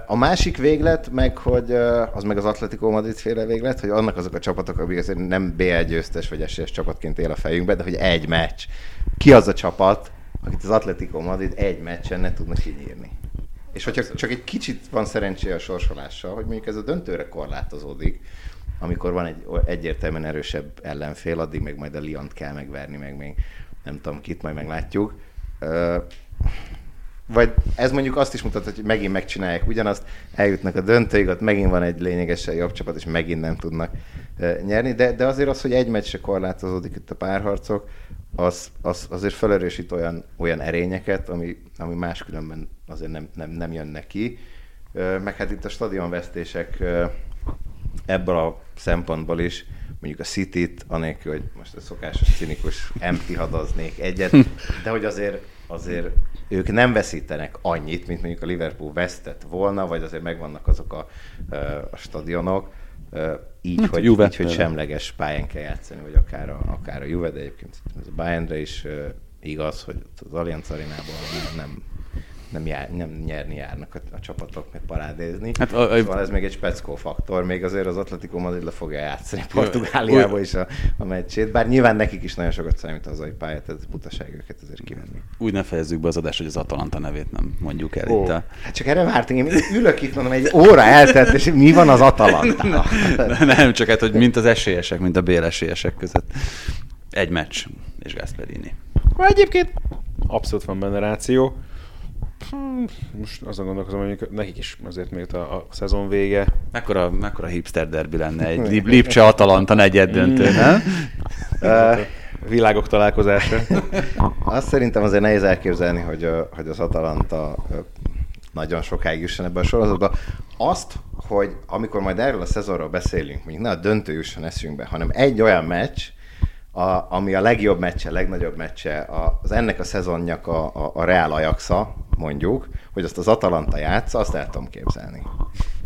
A 0.05 0.15
másik 0.15 0.57
véglet, 0.57 1.09
meg 1.11 1.37
hogy 1.37 1.71
az 2.13 2.23
meg 2.23 2.37
az 2.37 2.45
Atletico 2.45 2.89
Madrid 2.89 3.15
féle 3.15 3.45
véglet, 3.45 3.79
hogy 3.79 3.89
annak 3.89 4.17
azok 4.17 4.33
a 4.33 4.39
csapatok, 4.39 4.77
akik 4.77 4.97
azért 4.97 5.27
nem 5.27 5.55
BL 5.55 5.81
győztes 5.87 6.29
vagy 6.29 6.41
esélyes 6.41 6.71
csapatként 6.71 7.19
él 7.19 7.31
a 7.31 7.35
fejünkbe, 7.35 7.75
de 7.75 7.83
hogy 7.83 7.95
egy 7.95 8.27
meccs. 8.27 8.63
Ki 9.17 9.33
az 9.33 9.47
a 9.47 9.53
csapat, 9.53 10.11
akit 10.45 10.63
az 10.63 10.69
Atletico 10.69 11.19
Madrid 11.19 11.53
egy 11.55 11.81
meccsen 11.81 12.19
ne 12.19 12.33
tudna 12.33 12.53
kinyírni? 12.53 13.11
És 13.73 13.83
hogyha 13.83 14.15
csak 14.15 14.31
egy 14.31 14.43
kicsit 14.43 14.89
van 14.89 15.05
szerencséje 15.05 15.55
a 15.55 15.59
sorsolással, 15.59 16.33
hogy 16.33 16.45
mondjuk 16.45 16.67
ez 16.67 16.75
a 16.75 16.81
döntőre 16.81 17.29
korlátozódik, 17.29 18.19
amikor 18.79 19.11
van 19.11 19.25
egy 19.25 19.43
egyértelműen 19.65 20.25
erősebb 20.25 20.71
ellenfél, 20.81 21.39
addig 21.39 21.61
meg 21.61 21.77
majd 21.77 21.95
a 21.95 21.99
Liont 21.99 22.33
kell 22.33 22.53
megverni, 22.53 22.97
meg 22.97 23.17
még 23.17 23.35
nem 23.83 24.01
tudom 24.01 24.21
kit, 24.21 24.41
majd 24.41 24.55
meglátjuk. 24.55 25.13
Vagy 27.27 27.53
ez 27.75 27.91
mondjuk 27.91 28.17
azt 28.17 28.33
is 28.33 28.41
mutat, 28.41 28.63
hogy 28.63 28.83
megint 28.83 29.11
megcsinálják 29.11 29.67
ugyanazt, 29.67 30.03
eljutnak 30.35 30.75
a 30.75 30.81
döntőig, 30.81 31.27
ott 31.27 31.39
megint 31.39 31.69
van 31.69 31.83
egy 31.83 32.01
lényegesen 32.01 32.55
jobb 32.55 32.71
csapat, 32.71 32.95
és 32.95 33.05
megint 33.05 33.41
nem 33.41 33.55
tudnak 33.55 33.91
nyerni, 34.65 34.93
de, 34.93 35.11
de 35.11 35.25
azért 35.25 35.49
az, 35.49 35.61
hogy 35.61 35.73
egy 35.73 35.87
meccsre 35.87 36.19
korlátozódik 36.19 36.95
itt 36.95 37.11
a 37.11 37.15
párharcok, 37.15 37.89
az, 38.35 38.71
az 38.81 39.07
azért 39.09 39.33
felerősít 39.33 39.91
olyan, 39.91 40.23
olyan 40.37 40.61
erényeket, 40.61 41.29
ami, 41.29 41.57
ami 41.77 41.95
máskülönben 41.95 42.69
azért 42.87 43.11
nem, 43.11 43.29
nem, 43.35 43.49
nem 43.49 43.71
jönnek 43.71 44.07
ki. 44.07 44.37
Meg 45.23 45.35
hát 45.35 45.51
itt 45.51 45.65
a 45.65 45.69
stadionvesztések 45.69 46.83
ebből 48.05 48.37
a 48.37 48.61
szempontból 48.75 49.39
is, 49.39 49.65
mondjuk 49.99 50.19
a 50.19 50.23
City-t, 50.23 50.85
anélkül, 50.87 51.31
hogy 51.31 51.43
most 51.57 51.75
a 51.75 51.81
szokásos 51.81 52.35
cinikus 52.35 52.91
empty 52.99 53.33
hadaznék 53.33 53.99
egyet, 53.99 54.31
de 54.83 54.89
hogy 54.89 55.05
azért, 55.05 55.45
azért 55.67 56.09
ők 56.47 56.71
nem 56.71 56.93
veszítenek 56.93 57.57
annyit, 57.61 58.07
mint 58.07 58.21
mondjuk 58.21 58.43
a 58.43 58.45
Liverpool 58.45 58.93
vesztett 58.93 59.41
volna, 59.49 59.87
vagy 59.87 60.03
azért 60.03 60.23
megvannak 60.23 60.67
azok 60.67 60.93
a, 60.93 61.07
a 61.91 61.95
stadionok, 61.95 62.69
így, 63.61 63.81
hát, 63.81 63.89
hogy, 63.89 64.03
Juve 64.03 64.25
így 64.25 64.35
hogy 64.35 64.51
semleges 64.51 65.11
pályán 65.11 65.47
kell 65.47 65.61
játszani, 65.61 66.01
vagy 66.01 66.13
akár 66.13 66.49
a, 66.49 66.59
akár 66.65 67.01
a 67.01 67.05
Juve, 67.05 67.29
de 67.29 67.39
egyébként 67.39 67.75
ez 67.99 68.07
a 68.07 68.11
Bayernre 68.15 68.59
is 68.59 68.85
igaz, 69.39 69.83
hogy 69.83 69.95
az 70.25 70.33
Allianz 70.33 70.71
Arénában 70.71 71.15
nem, 71.55 71.83
nem, 72.49 72.65
jár, 72.65 72.89
nem 72.91 73.09
nyerni 73.25 73.55
járnak 73.55 73.95
a, 73.95 74.15
a 74.15 74.19
csapatok, 74.19 74.67
meg 74.73 74.81
parádézni. 74.87 75.51
Hát 75.59 75.73
a- 75.73 75.91
a- 75.91 75.97
szóval 75.97 76.19
ez 76.19 76.29
még 76.29 76.43
egy 76.43 76.51
speckó 76.51 76.95
faktor, 76.95 77.43
még 77.43 77.63
azért 77.63 77.85
az 77.85 77.97
Atletico 77.97 78.39
Madrid 78.39 78.63
le 78.63 78.71
fogja 78.71 78.99
játszani 78.99 79.43
Portugáliába 79.53 80.39
is 80.39 80.53
a, 80.53 80.67
a 80.97 81.05
meccsét, 81.05 81.51
bár 81.51 81.67
nyilván 81.67 81.95
nekik 81.95 82.23
is 82.23 82.35
nagyon 82.35 82.51
sokat 82.51 82.77
számít 82.77 83.05
az 83.05 83.11
hazai 83.11 83.31
pálya, 83.31 83.61
tehát 83.61 83.89
butaság 83.89 84.33
őket 84.33 84.57
azért 84.63 84.83
kivenni. 84.83 85.21
Úgy 85.37 85.53
ne 85.53 85.63
fejezzük 85.63 85.99
be 85.99 86.07
az 86.07 86.17
adást, 86.17 86.37
hogy 86.37 86.47
az 86.47 86.57
Atalanta 86.57 86.99
nevét 86.99 87.31
nem 87.31 87.55
mondjuk 87.59 87.95
el 87.95 88.09
Ó, 88.09 88.23
itt. 88.23 88.29
A... 88.29 88.43
hát 88.63 88.75
csak 88.75 88.87
erre 88.87 89.03
vártunk, 89.03 89.39
én 89.39 89.61
ülök 89.73 90.01
itt, 90.01 90.15
mondom, 90.15 90.33
egy 90.33 90.49
óra 90.53 90.81
eltelt, 90.81 91.33
és 91.33 91.51
mi 91.53 91.71
van 91.71 91.89
az 91.89 92.01
Atalantával? 92.01 92.85
nem, 93.55 93.73
csak 93.73 93.87
hát, 93.87 93.99
hogy 93.99 94.13
mint 94.13 94.35
az 94.35 94.45
esélyesek, 94.45 94.99
mint 94.99 95.17
a 95.17 95.21
bél 95.21 95.43
esélyesek 95.43 95.95
között. 95.95 96.31
Egy 97.09 97.29
meccs, 97.29 97.65
és 97.99 98.15
Gasperini. 98.15 98.75
Akkor 99.11 99.25
egyébként 99.25 99.71
abszolút 100.27 100.65
van 100.65 100.79
benne 100.79 100.99
ráció. 100.99 101.57
Hmm, 102.49 102.85
Most 103.19 103.41
azon 103.41 103.65
gondolkozom, 103.65 103.99
hogy 104.07 104.27
nekik 104.31 104.57
is 104.57 104.77
azért 104.85 105.11
még 105.11 105.33
a, 105.33 105.55
a 105.55 105.65
szezon 105.71 106.07
vége. 106.09 106.45
Mekkora, 106.71 107.09
mekkora 107.11 107.47
hipster 107.47 107.89
derbi 107.89 108.17
lenne 108.17 108.45
egy 108.47 108.67
Lip- 108.67 108.87
Lipcse 108.87 109.25
Atalanta 109.25 109.73
negyed 109.73 110.11
döntő, 110.11 110.51
nem? 110.51 110.81
Ö, 111.61 111.93
Világok 112.49 112.87
találkozása. 112.87 113.57
Azt 114.43 114.67
szerintem 114.67 115.03
azért 115.03 115.21
nehéz 115.21 115.43
elképzelni, 115.43 116.01
hogy, 116.01 116.29
hogy 116.55 116.67
az 116.67 116.79
Atalanta 116.79 117.55
nagyon 118.51 118.81
sokáig 118.81 119.21
jusson 119.21 119.45
ebbe 119.45 119.59
a 119.59 119.63
sorozatba. 119.63 120.11
Azt, 120.57 120.93
hogy 121.27 121.55
amikor 121.67 122.01
majd 122.01 122.19
erről 122.19 122.41
a 122.41 122.45
szezonról 122.45 122.89
beszélünk, 122.89 123.43
mondjuk 123.43 123.63
ne 123.63 123.69
a 123.69 123.75
döntő 123.75 124.13
jusson 124.13 124.43
eszünkbe, 124.45 124.85
hanem 124.85 125.09
egy 125.11 125.41
olyan 125.41 125.63
meccs, 125.65 126.01
a, 126.77 127.07
ami 127.09 127.33
a 127.33 127.41
legjobb 127.41 127.79
meccse, 127.79 128.11
legnagyobb 128.11 128.57
meccse, 128.57 129.07
az 129.43 129.51
ennek 129.51 129.79
a 129.79 129.83
szezonnak 129.83 130.47
a, 130.47 130.65
a, 130.65 130.91
a 130.93 131.03
Real 131.03 131.31
Ajaxa, 131.31 131.95
mondjuk, 132.17 132.67
hogy 132.93 133.03
azt 133.03 133.17
az 133.17 133.27
Atalanta 133.27 133.77
játsza, 133.77 134.19
azt 134.19 134.35
el 134.35 134.49
tudom 134.49 134.69
képzelni. 134.69 135.21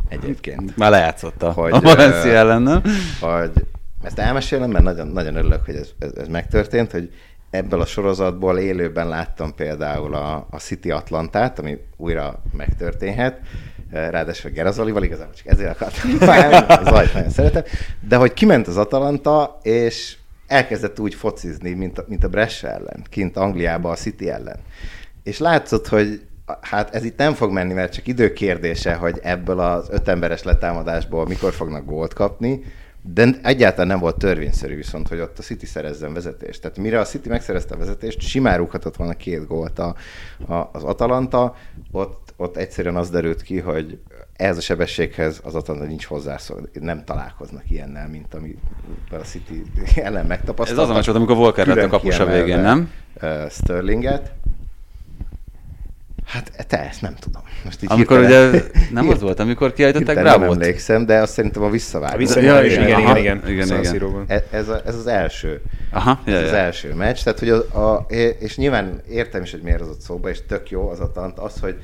Egyébként. 0.10 0.78
Már 0.78 0.92
lejátszotta 0.92 1.52
Hogy, 1.52 1.72
a 1.72 1.80
Valencia 1.80 2.32
ellen, 2.32 2.62
nem? 2.62 2.82
hogy 3.20 3.52
ezt 4.04 4.20
elmesélem, 4.20 4.70
mert 4.70 4.84
nagyon, 4.84 5.08
nagyon 5.08 5.36
örülök, 5.36 5.66
hogy 5.66 5.76
ez, 5.76 5.90
ez, 6.00 6.12
ez 6.16 6.28
megtörtént, 6.28 6.92
hogy 6.92 7.14
ebből 7.50 7.82
a 7.82 7.86
sorozatból 7.86 8.58
élőben 8.58 9.08
láttam 9.08 9.56
például 9.56 10.14
a, 10.14 10.48
a 10.50 10.58
City 10.58 10.92
Atlantát, 10.92 11.60
ami 11.60 11.78
újra 11.98 12.42
megtörténhet, 12.58 13.40
ráadásul 13.92 14.52
Gerazolival, 14.52 15.04
igazából 15.04 15.34
csak 15.34 15.48
ezért 15.48 15.70
akartam 15.70 16.10
fájni, 16.30 16.66
az 16.68 17.12
nagyon 17.14 17.30
szeretem, 17.30 17.64
de 18.08 18.16
hogy 18.16 18.34
kiment 18.34 18.68
az 18.68 18.78
Atalanta, 18.78 19.60
és 19.62 20.20
elkezdett 20.52 20.99
úgy 20.99 21.15
focizni, 21.15 21.73
mint 21.73 21.98
a, 21.98 22.06
mint 22.07 22.23
a 22.23 22.30
Brescia 22.30 22.69
ellen, 22.69 23.03
kint 23.10 23.38
Angliába 23.38 23.90
a 23.90 23.95
City 23.95 24.30
ellen. 24.30 24.60
És 25.23 25.40
látszott, 25.40 25.88
hogy 25.88 26.22
hát 26.61 26.95
ez 26.95 27.03
itt 27.03 27.18
nem 27.18 27.34
fog 27.34 27.52
menni, 27.52 27.73
mert 27.73 27.94
csak 27.94 28.07
idő 28.07 28.34
kérdése, 28.34 28.94
hogy 28.94 29.19
ebből 29.23 29.60
az 29.60 29.90
öt 29.90 30.07
emberes 30.07 30.44
letámadásból 30.44 31.28
mikor 31.28 31.53
fognak 31.53 31.86
gólt 31.86 32.14
kapni, 32.14 32.64
de 33.14 33.40
egyáltalán 33.44 33.88
nem 33.88 33.99
volt 33.99 34.18
törvényszerű 34.18 34.76
viszont, 34.76 35.07
hogy 35.07 35.19
ott 35.19 35.40
a 35.40 35.41
City 35.41 35.65
szerezzen 35.65 36.14
vezetést. 36.14 36.61
Tehát 36.61 36.78
mire 36.78 36.99
a 36.99 37.06
City 37.06 37.30
megszerezte 37.30 37.76
a 37.76 37.78
vezetést, 37.78 38.22
simán 38.22 38.57
rúghatott 38.57 38.95
volna 38.95 39.14
két 39.14 39.48
gólt 39.48 39.80
a, 39.80 39.95
a, 40.48 40.69
az 40.72 40.84
Atalanta, 40.84 41.56
ott, 41.91 42.34
ott 42.38 42.57
egyszerűen 42.57 42.95
az 42.95 43.10
derült 43.10 43.41
ki, 43.41 43.60
hogy 43.60 43.99
ehhez 44.42 44.58
a 44.58 44.62
sebességhez 44.62 45.40
az 45.44 45.56
Atalanta 45.56 45.86
nincs 45.86 46.06
hozzászól, 46.06 46.70
nem 46.74 47.04
találkoznak 47.06 47.64
ilyennel, 47.70 48.08
mint 48.08 48.34
ami 48.34 48.56
a 49.12 49.16
City 49.16 49.64
ellen 49.96 50.22
Ez 50.22 50.28
megtapasztaltak. 50.28 50.84
az 50.84 50.90
a 50.90 50.94
meccs 50.94 51.06
volt, 51.06 51.18
amikor 51.18 51.36
Volker 51.36 51.66
lett 51.68 51.76
a 51.76 51.80
Külön 51.80 51.90
kapus 51.90 52.20
a 52.20 52.24
kiemelve, 52.26 52.44
végén, 52.44 52.62
nem? 52.62 52.90
Sterlinget. 53.50 54.32
Hát 56.26 56.66
te 56.68 56.80
ezt 56.88 57.02
nem 57.02 57.16
tudom. 57.20 57.42
Most 57.64 57.84
így 57.84 57.90
Amikor 57.92 58.20
hirtelen- 58.20 58.54
ugye 58.54 58.64
nem 58.92 59.10
az 59.10 59.22
volt, 59.22 59.40
amikor 59.40 59.74
kiállították 59.74 60.16
hirtelen 60.16 60.32
nem 60.40 60.40
Bravo-t? 60.48 60.62
emlékszem, 60.64 61.06
de 61.06 61.18
azt 61.20 61.34
szerintem 61.34 61.64
a 61.64 61.70
visszavágó. 61.70 62.14
A 62.14 62.18
visszavágó, 62.18 62.66
igen, 62.66 62.84
igen, 62.88 63.00
igen, 63.00 63.18
igen, 63.18 63.42
Igen, 63.48 63.68
igen. 63.68 63.84
Siro-ban. 63.84 64.24
E- 64.28 64.44
Ez, 64.52 64.68
a, 64.70 64.82
ez 64.86 64.96
az 64.96 65.08
első. 65.08 65.62
Aha, 65.92 66.20
ja, 66.26 66.36
Ez 66.36 66.44
az 66.44 66.50
ja. 66.50 66.56
első 66.58 66.94
meccs, 66.94 67.24
tehát 67.24 67.40
hogy 67.40 67.50
a, 67.50 67.58
a, 67.94 68.06
és 68.40 68.58
nyilván 68.58 69.02
értem 69.10 69.42
is, 69.44 69.52
hogy 69.52 69.62
miért 69.62 69.82
az 69.82 69.88
ott 69.90 70.00
szóba, 70.02 70.30
és 70.30 70.46
tök 70.48 70.70
jó 70.70 70.90
az 70.90 71.00
a 71.00 71.12
tant, 71.12 71.40
az, 71.40 71.60
hogy 71.60 71.82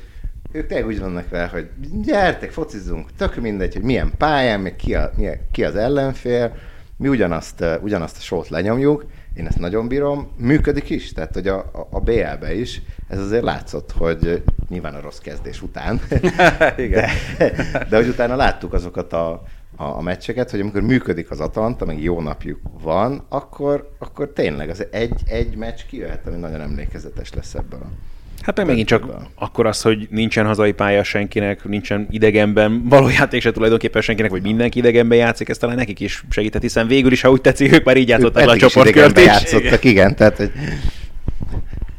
ők 0.52 0.66
tényleg 0.66 0.86
úgy 0.86 1.00
vannak 1.00 1.28
vele, 1.28 1.46
hogy 1.46 1.68
gyertek, 2.02 2.50
focizzunk, 2.50 3.08
tök 3.16 3.36
mindegy, 3.36 3.74
hogy 3.74 3.82
milyen 3.82 4.12
pályán, 4.18 4.60
meg 4.60 4.76
ki, 4.76 4.94
a, 4.94 5.10
milyen, 5.16 5.38
ki 5.52 5.64
az 5.64 5.76
ellenfél, 5.76 6.56
mi 6.96 7.08
ugyanazt, 7.08 7.64
ugyanazt 7.80 8.16
a 8.16 8.20
sót 8.20 8.48
lenyomjuk, 8.48 9.04
én 9.34 9.46
ezt 9.46 9.58
nagyon 9.58 9.88
bírom, 9.88 10.30
működik 10.36 10.90
is, 10.90 11.12
tehát 11.12 11.34
hogy 11.34 11.48
a, 11.48 11.58
a, 11.58 11.88
a 11.90 12.00
BL-be 12.00 12.54
is, 12.54 12.82
ez 13.08 13.18
azért 13.18 13.42
látszott, 13.42 13.92
hogy 13.92 14.42
nyilván 14.68 14.94
a 14.94 15.00
rossz 15.00 15.18
kezdés 15.18 15.62
után, 15.62 16.00
de, 16.76 17.10
de 17.88 17.96
hogy 17.96 18.08
utána 18.08 18.36
láttuk 18.36 18.72
azokat 18.72 19.12
a, 19.12 19.30
a, 19.76 19.84
a 19.84 20.00
meccseket, 20.00 20.50
hogy 20.50 20.60
amikor 20.60 20.80
működik 20.82 21.30
az 21.30 21.40
Atalanta, 21.40 21.84
meg 21.84 22.02
jó 22.02 22.20
napjuk 22.20 22.60
van, 22.82 23.24
akkor, 23.28 23.94
akkor 23.98 24.32
tényleg 24.32 24.68
az 24.68 24.86
egy, 24.90 25.22
egy 25.26 25.56
meccs 25.56 25.80
kijöhet, 25.88 26.26
ami 26.26 26.36
nagyon 26.36 26.60
emlékezetes 26.60 27.34
lesz 27.34 27.54
ebből. 27.54 27.86
Hát 28.42 28.56
meg 28.56 28.66
megint 28.66 28.88
csak 28.88 29.06
akkor 29.34 29.66
az, 29.66 29.82
hogy 29.82 30.08
nincsen 30.10 30.46
hazai 30.46 30.72
pálya 30.72 31.02
senkinek, 31.02 31.64
nincsen 31.64 32.06
idegenben, 32.10 32.82
való 32.88 33.08
játék 33.08 33.42
se 33.42 33.50
tulajdonképpen 33.50 34.02
senkinek, 34.02 34.30
vagy 34.30 34.42
mindenki 34.42 34.78
idegenben 34.78 35.18
játszik, 35.18 35.48
ez 35.48 35.58
talán 35.58 35.76
nekik 35.76 36.00
is 36.00 36.24
segített, 36.30 36.62
hiszen 36.62 36.86
végül 36.86 37.12
is, 37.12 37.20
ha 37.20 37.30
úgy 37.30 37.40
tetszik, 37.40 37.72
ők 37.72 37.84
már 37.84 37.96
így 37.96 38.08
játszották 38.08 38.44
le 38.44 38.52
a 38.52 38.56
csoportkört 38.56 39.18
is. 39.18 39.24
játszottak, 39.24 39.84
igen, 39.84 40.16
tehát 40.16 40.36
hogy 40.36 40.52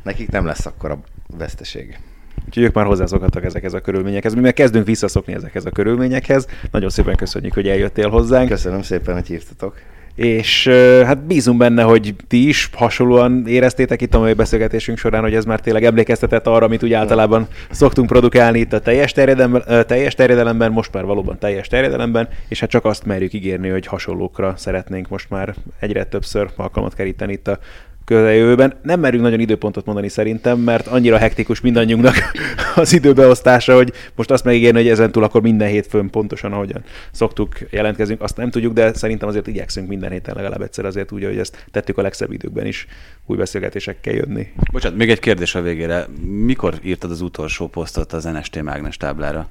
nekik 0.03 0.29
nem 0.29 0.45
lesz 0.45 0.65
akkor 0.65 0.91
a 0.91 0.99
veszteség. 1.37 1.99
Úgyhogy 2.45 2.63
ők 2.63 2.73
már 2.73 2.85
hozzászokhattak 2.85 3.45
ezekhez 3.45 3.73
a 3.73 3.79
körülményekhez. 3.79 4.33
Mi 4.33 4.39
meg 4.39 4.53
kezdünk 4.53 4.85
visszaszokni 4.85 5.33
ezekhez 5.33 5.65
a 5.65 5.69
körülményekhez. 5.69 6.47
Nagyon 6.71 6.89
szépen 6.89 7.15
köszönjük, 7.15 7.53
hogy 7.53 7.67
eljöttél 7.67 8.09
hozzánk. 8.09 8.49
Köszönöm 8.49 8.81
szépen, 8.81 9.13
hogy 9.13 9.27
hívtatok. 9.27 9.75
És 10.19 10.67
hát 11.05 11.25
bízunk 11.25 11.57
benne, 11.57 11.83
hogy 11.83 12.15
ti 12.27 12.47
is 12.47 12.69
hasonlóan 12.73 13.43
éreztétek 13.47 14.01
itt 14.01 14.13
a 14.13 14.19
mai 14.19 14.33
beszélgetésünk 14.33 14.97
során, 14.97 15.21
hogy 15.21 15.35
ez 15.35 15.45
már 15.45 15.59
tényleg 15.59 15.83
emlékeztetett 15.83 16.47
arra, 16.47 16.65
amit 16.65 16.83
úgy 16.83 16.93
általában 16.93 17.47
szoktunk 17.69 18.07
produkálni 18.07 18.59
itt 18.59 18.73
a 18.73 18.79
teljes 18.79 19.11
terjedelemben, 19.11 19.85
teljes 19.87 20.15
terjedelemben, 20.15 20.71
most 20.71 20.93
már 20.93 21.05
valóban 21.05 21.37
teljes 21.39 21.67
terjedelemben, 21.67 22.27
és 22.47 22.59
hát 22.59 22.69
csak 22.69 22.85
azt 22.85 23.05
merjük 23.05 23.33
ígérni, 23.33 23.69
hogy 23.69 23.85
hasonlókra 23.85 24.53
szeretnénk 24.57 25.09
most 25.09 25.29
már 25.29 25.55
egyre 25.79 26.03
többször 26.03 26.49
alkalmat 26.55 26.93
keríteni 26.93 27.33
itt 27.33 27.47
a 27.47 27.59
közeljövőben. 28.09 28.73
Nem 28.81 28.99
merünk 28.99 29.23
nagyon 29.23 29.39
időpontot 29.39 29.85
mondani 29.85 30.07
szerintem, 30.07 30.59
mert 30.59 30.87
annyira 30.87 31.17
hektikus 31.17 31.61
mindannyiunknak 31.61 32.15
az 32.75 32.93
időbeosztása, 32.93 33.75
hogy 33.75 33.93
most 34.15 34.31
azt 34.31 34.43
megígérni, 34.43 34.79
hogy 34.81 34.89
ezentúl 34.89 35.23
akkor 35.23 35.41
minden 35.41 35.67
hétfőn 35.67 36.09
pontosan 36.09 36.53
ahogyan 36.53 36.83
szoktuk 37.11 37.57
jelentkezünk, 37.69 38.21
azt 38.21 38.37
nem 38.37 38.49
tudjuk, 38.49 38.73
de 38.73 38.93
szerintem 38.93 39.27
azért 39.27 39.47
igyekszünk 39.47 39.87
minden 39.87 40.11
héten 40.11 40.35
legalább 40.35 40.61
egyszer 40.61 40.85
azért 40.85 41.11
úgy, 41.11 41.23
hogy 41.23 41.37
ezt 41.37 41.65
tettük 41.71 41.97
a 41.97 42.01
legszebb 42.01 42.31
időkben 42.31 42.65
is 42.65 42.87
új 43.25 43.37
beszélgetésekkel 43.37 44.13
jönni. 44.13 44.47
Bocsánat, 44.71 44.97
még 44.97 45.09
egy 45.09 45.19
kérdés 45.19 45.55
a 45.55 45.61
végére. 45.61 46.05
Mikor 46.45 46.73
írtad 46.83 47.11
az 47.11 47.21
utolsó 47.21 47.67
posztot 47.67 48.13
az 48.13 48.23
NST 48.23 48.61
mágnes 48.61 48.97
táblára? 48.97 49.49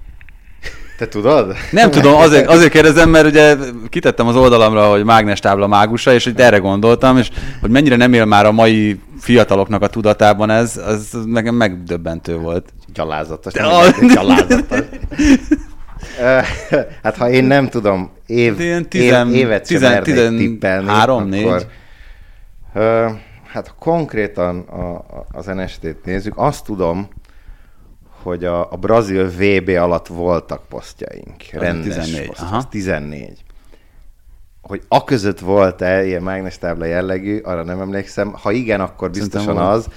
Te 0.99 1.09
tudod? 1.09 1.55
Nem 1.70 1.91
tudom, 1.91 2.15
azért, 2.15 2.49
azért 2.49 2.70
kérdezem, 2.70 3.11
mert 3.11 3.27
ugye 3.27 3.57
kitettem 3.89 4.27
az 4.27 4.37
oldalamra, 4.37 4.91
hogy 4.91 5.05
mágnes 5.05 5.41
tábla 5.41 5.66
mágusa, 5.66 6.12
és 6.12 6.25
hogy 6.25 6.41
erre 6.41 6.59
gondoltam, 6.59 7.16
és 7.19 7.31
hogy 7.61 7.70
mennyire 7.70 7.97
nem 7.97 8.12
él 8.12 8.25
már 8.25 8.47
a 8.47 8.53
mai 8.53 9.01
fiataloknak 9.20 9.83
a 9.83 9.87
tudatában 9.87 10.51
ez, 10.51 10.77
az 10.77 11.19
nekem 11.27 11.55
megdöbbentő 11.55 12.37
volt. 12.37 12.73
Gyalázatos. 12.95 13.53
De 13.53 13.62
egy 14.01 14.11
gyalázatos. 14.15 14.79
Hát 17.03 17.16
ha 17.16 17.29
én 17.31 17.45
nem 17.45 17.69
tudom 17.69 18.11
év, 18.27 18.61
Ilyen 18.61 18.89
tizen- 18.89 19.29
év, 19.29 19.35
évet 19.35 19.66
sem 19.66 20.03
tizen- 20.03 20.37
tippelni, 20.37 20.89
három, 20.89 21.29
négy? 21.29 21.45
akkor, 21.45 21.66
ö, 22.75 23.07
hát 23.53 23.75
konkrétan 23.79 24.59
a, 24.61 24.95
a, 24.95 25.27
az 25.33 25.47
NST-t 25.47 26.05
nézzük, 26.05 26.33
azt 26.37 26.65
tudom, 26.65 27.09
hogy 28.23 28.45
a, 28.45 28.73
a 28.73 28.77
brazil 28.77 29.28
VB 29.28 29.69
alatt 29.69 30.07
voltak 30.07 30.62
posztjaink. 30.69 31.43
Rendes 31.53 31.95
14, 31.95 32.27
poszt, 32.27 32.40
aha. 32.40 32.57
az 32.57 32.66
14. 32.70 33.43
Hogy 34.62 34.82
a 34.89 35.05
között 35.05 35.39
volt-e 35.39 36.05
ilyen 36.05 36.23
mágnestábla 36.23 36.85
jellegű, 36.85 37.39
arra 37.39 37.65
nem 37.65 37.81
emlékszem. 37.81 38.32
Ha 38.32 38.51
igen, 38.51 38.81
akkor 38.81 39.11
biztosan 39.11 39.57
az. 39.57 39.89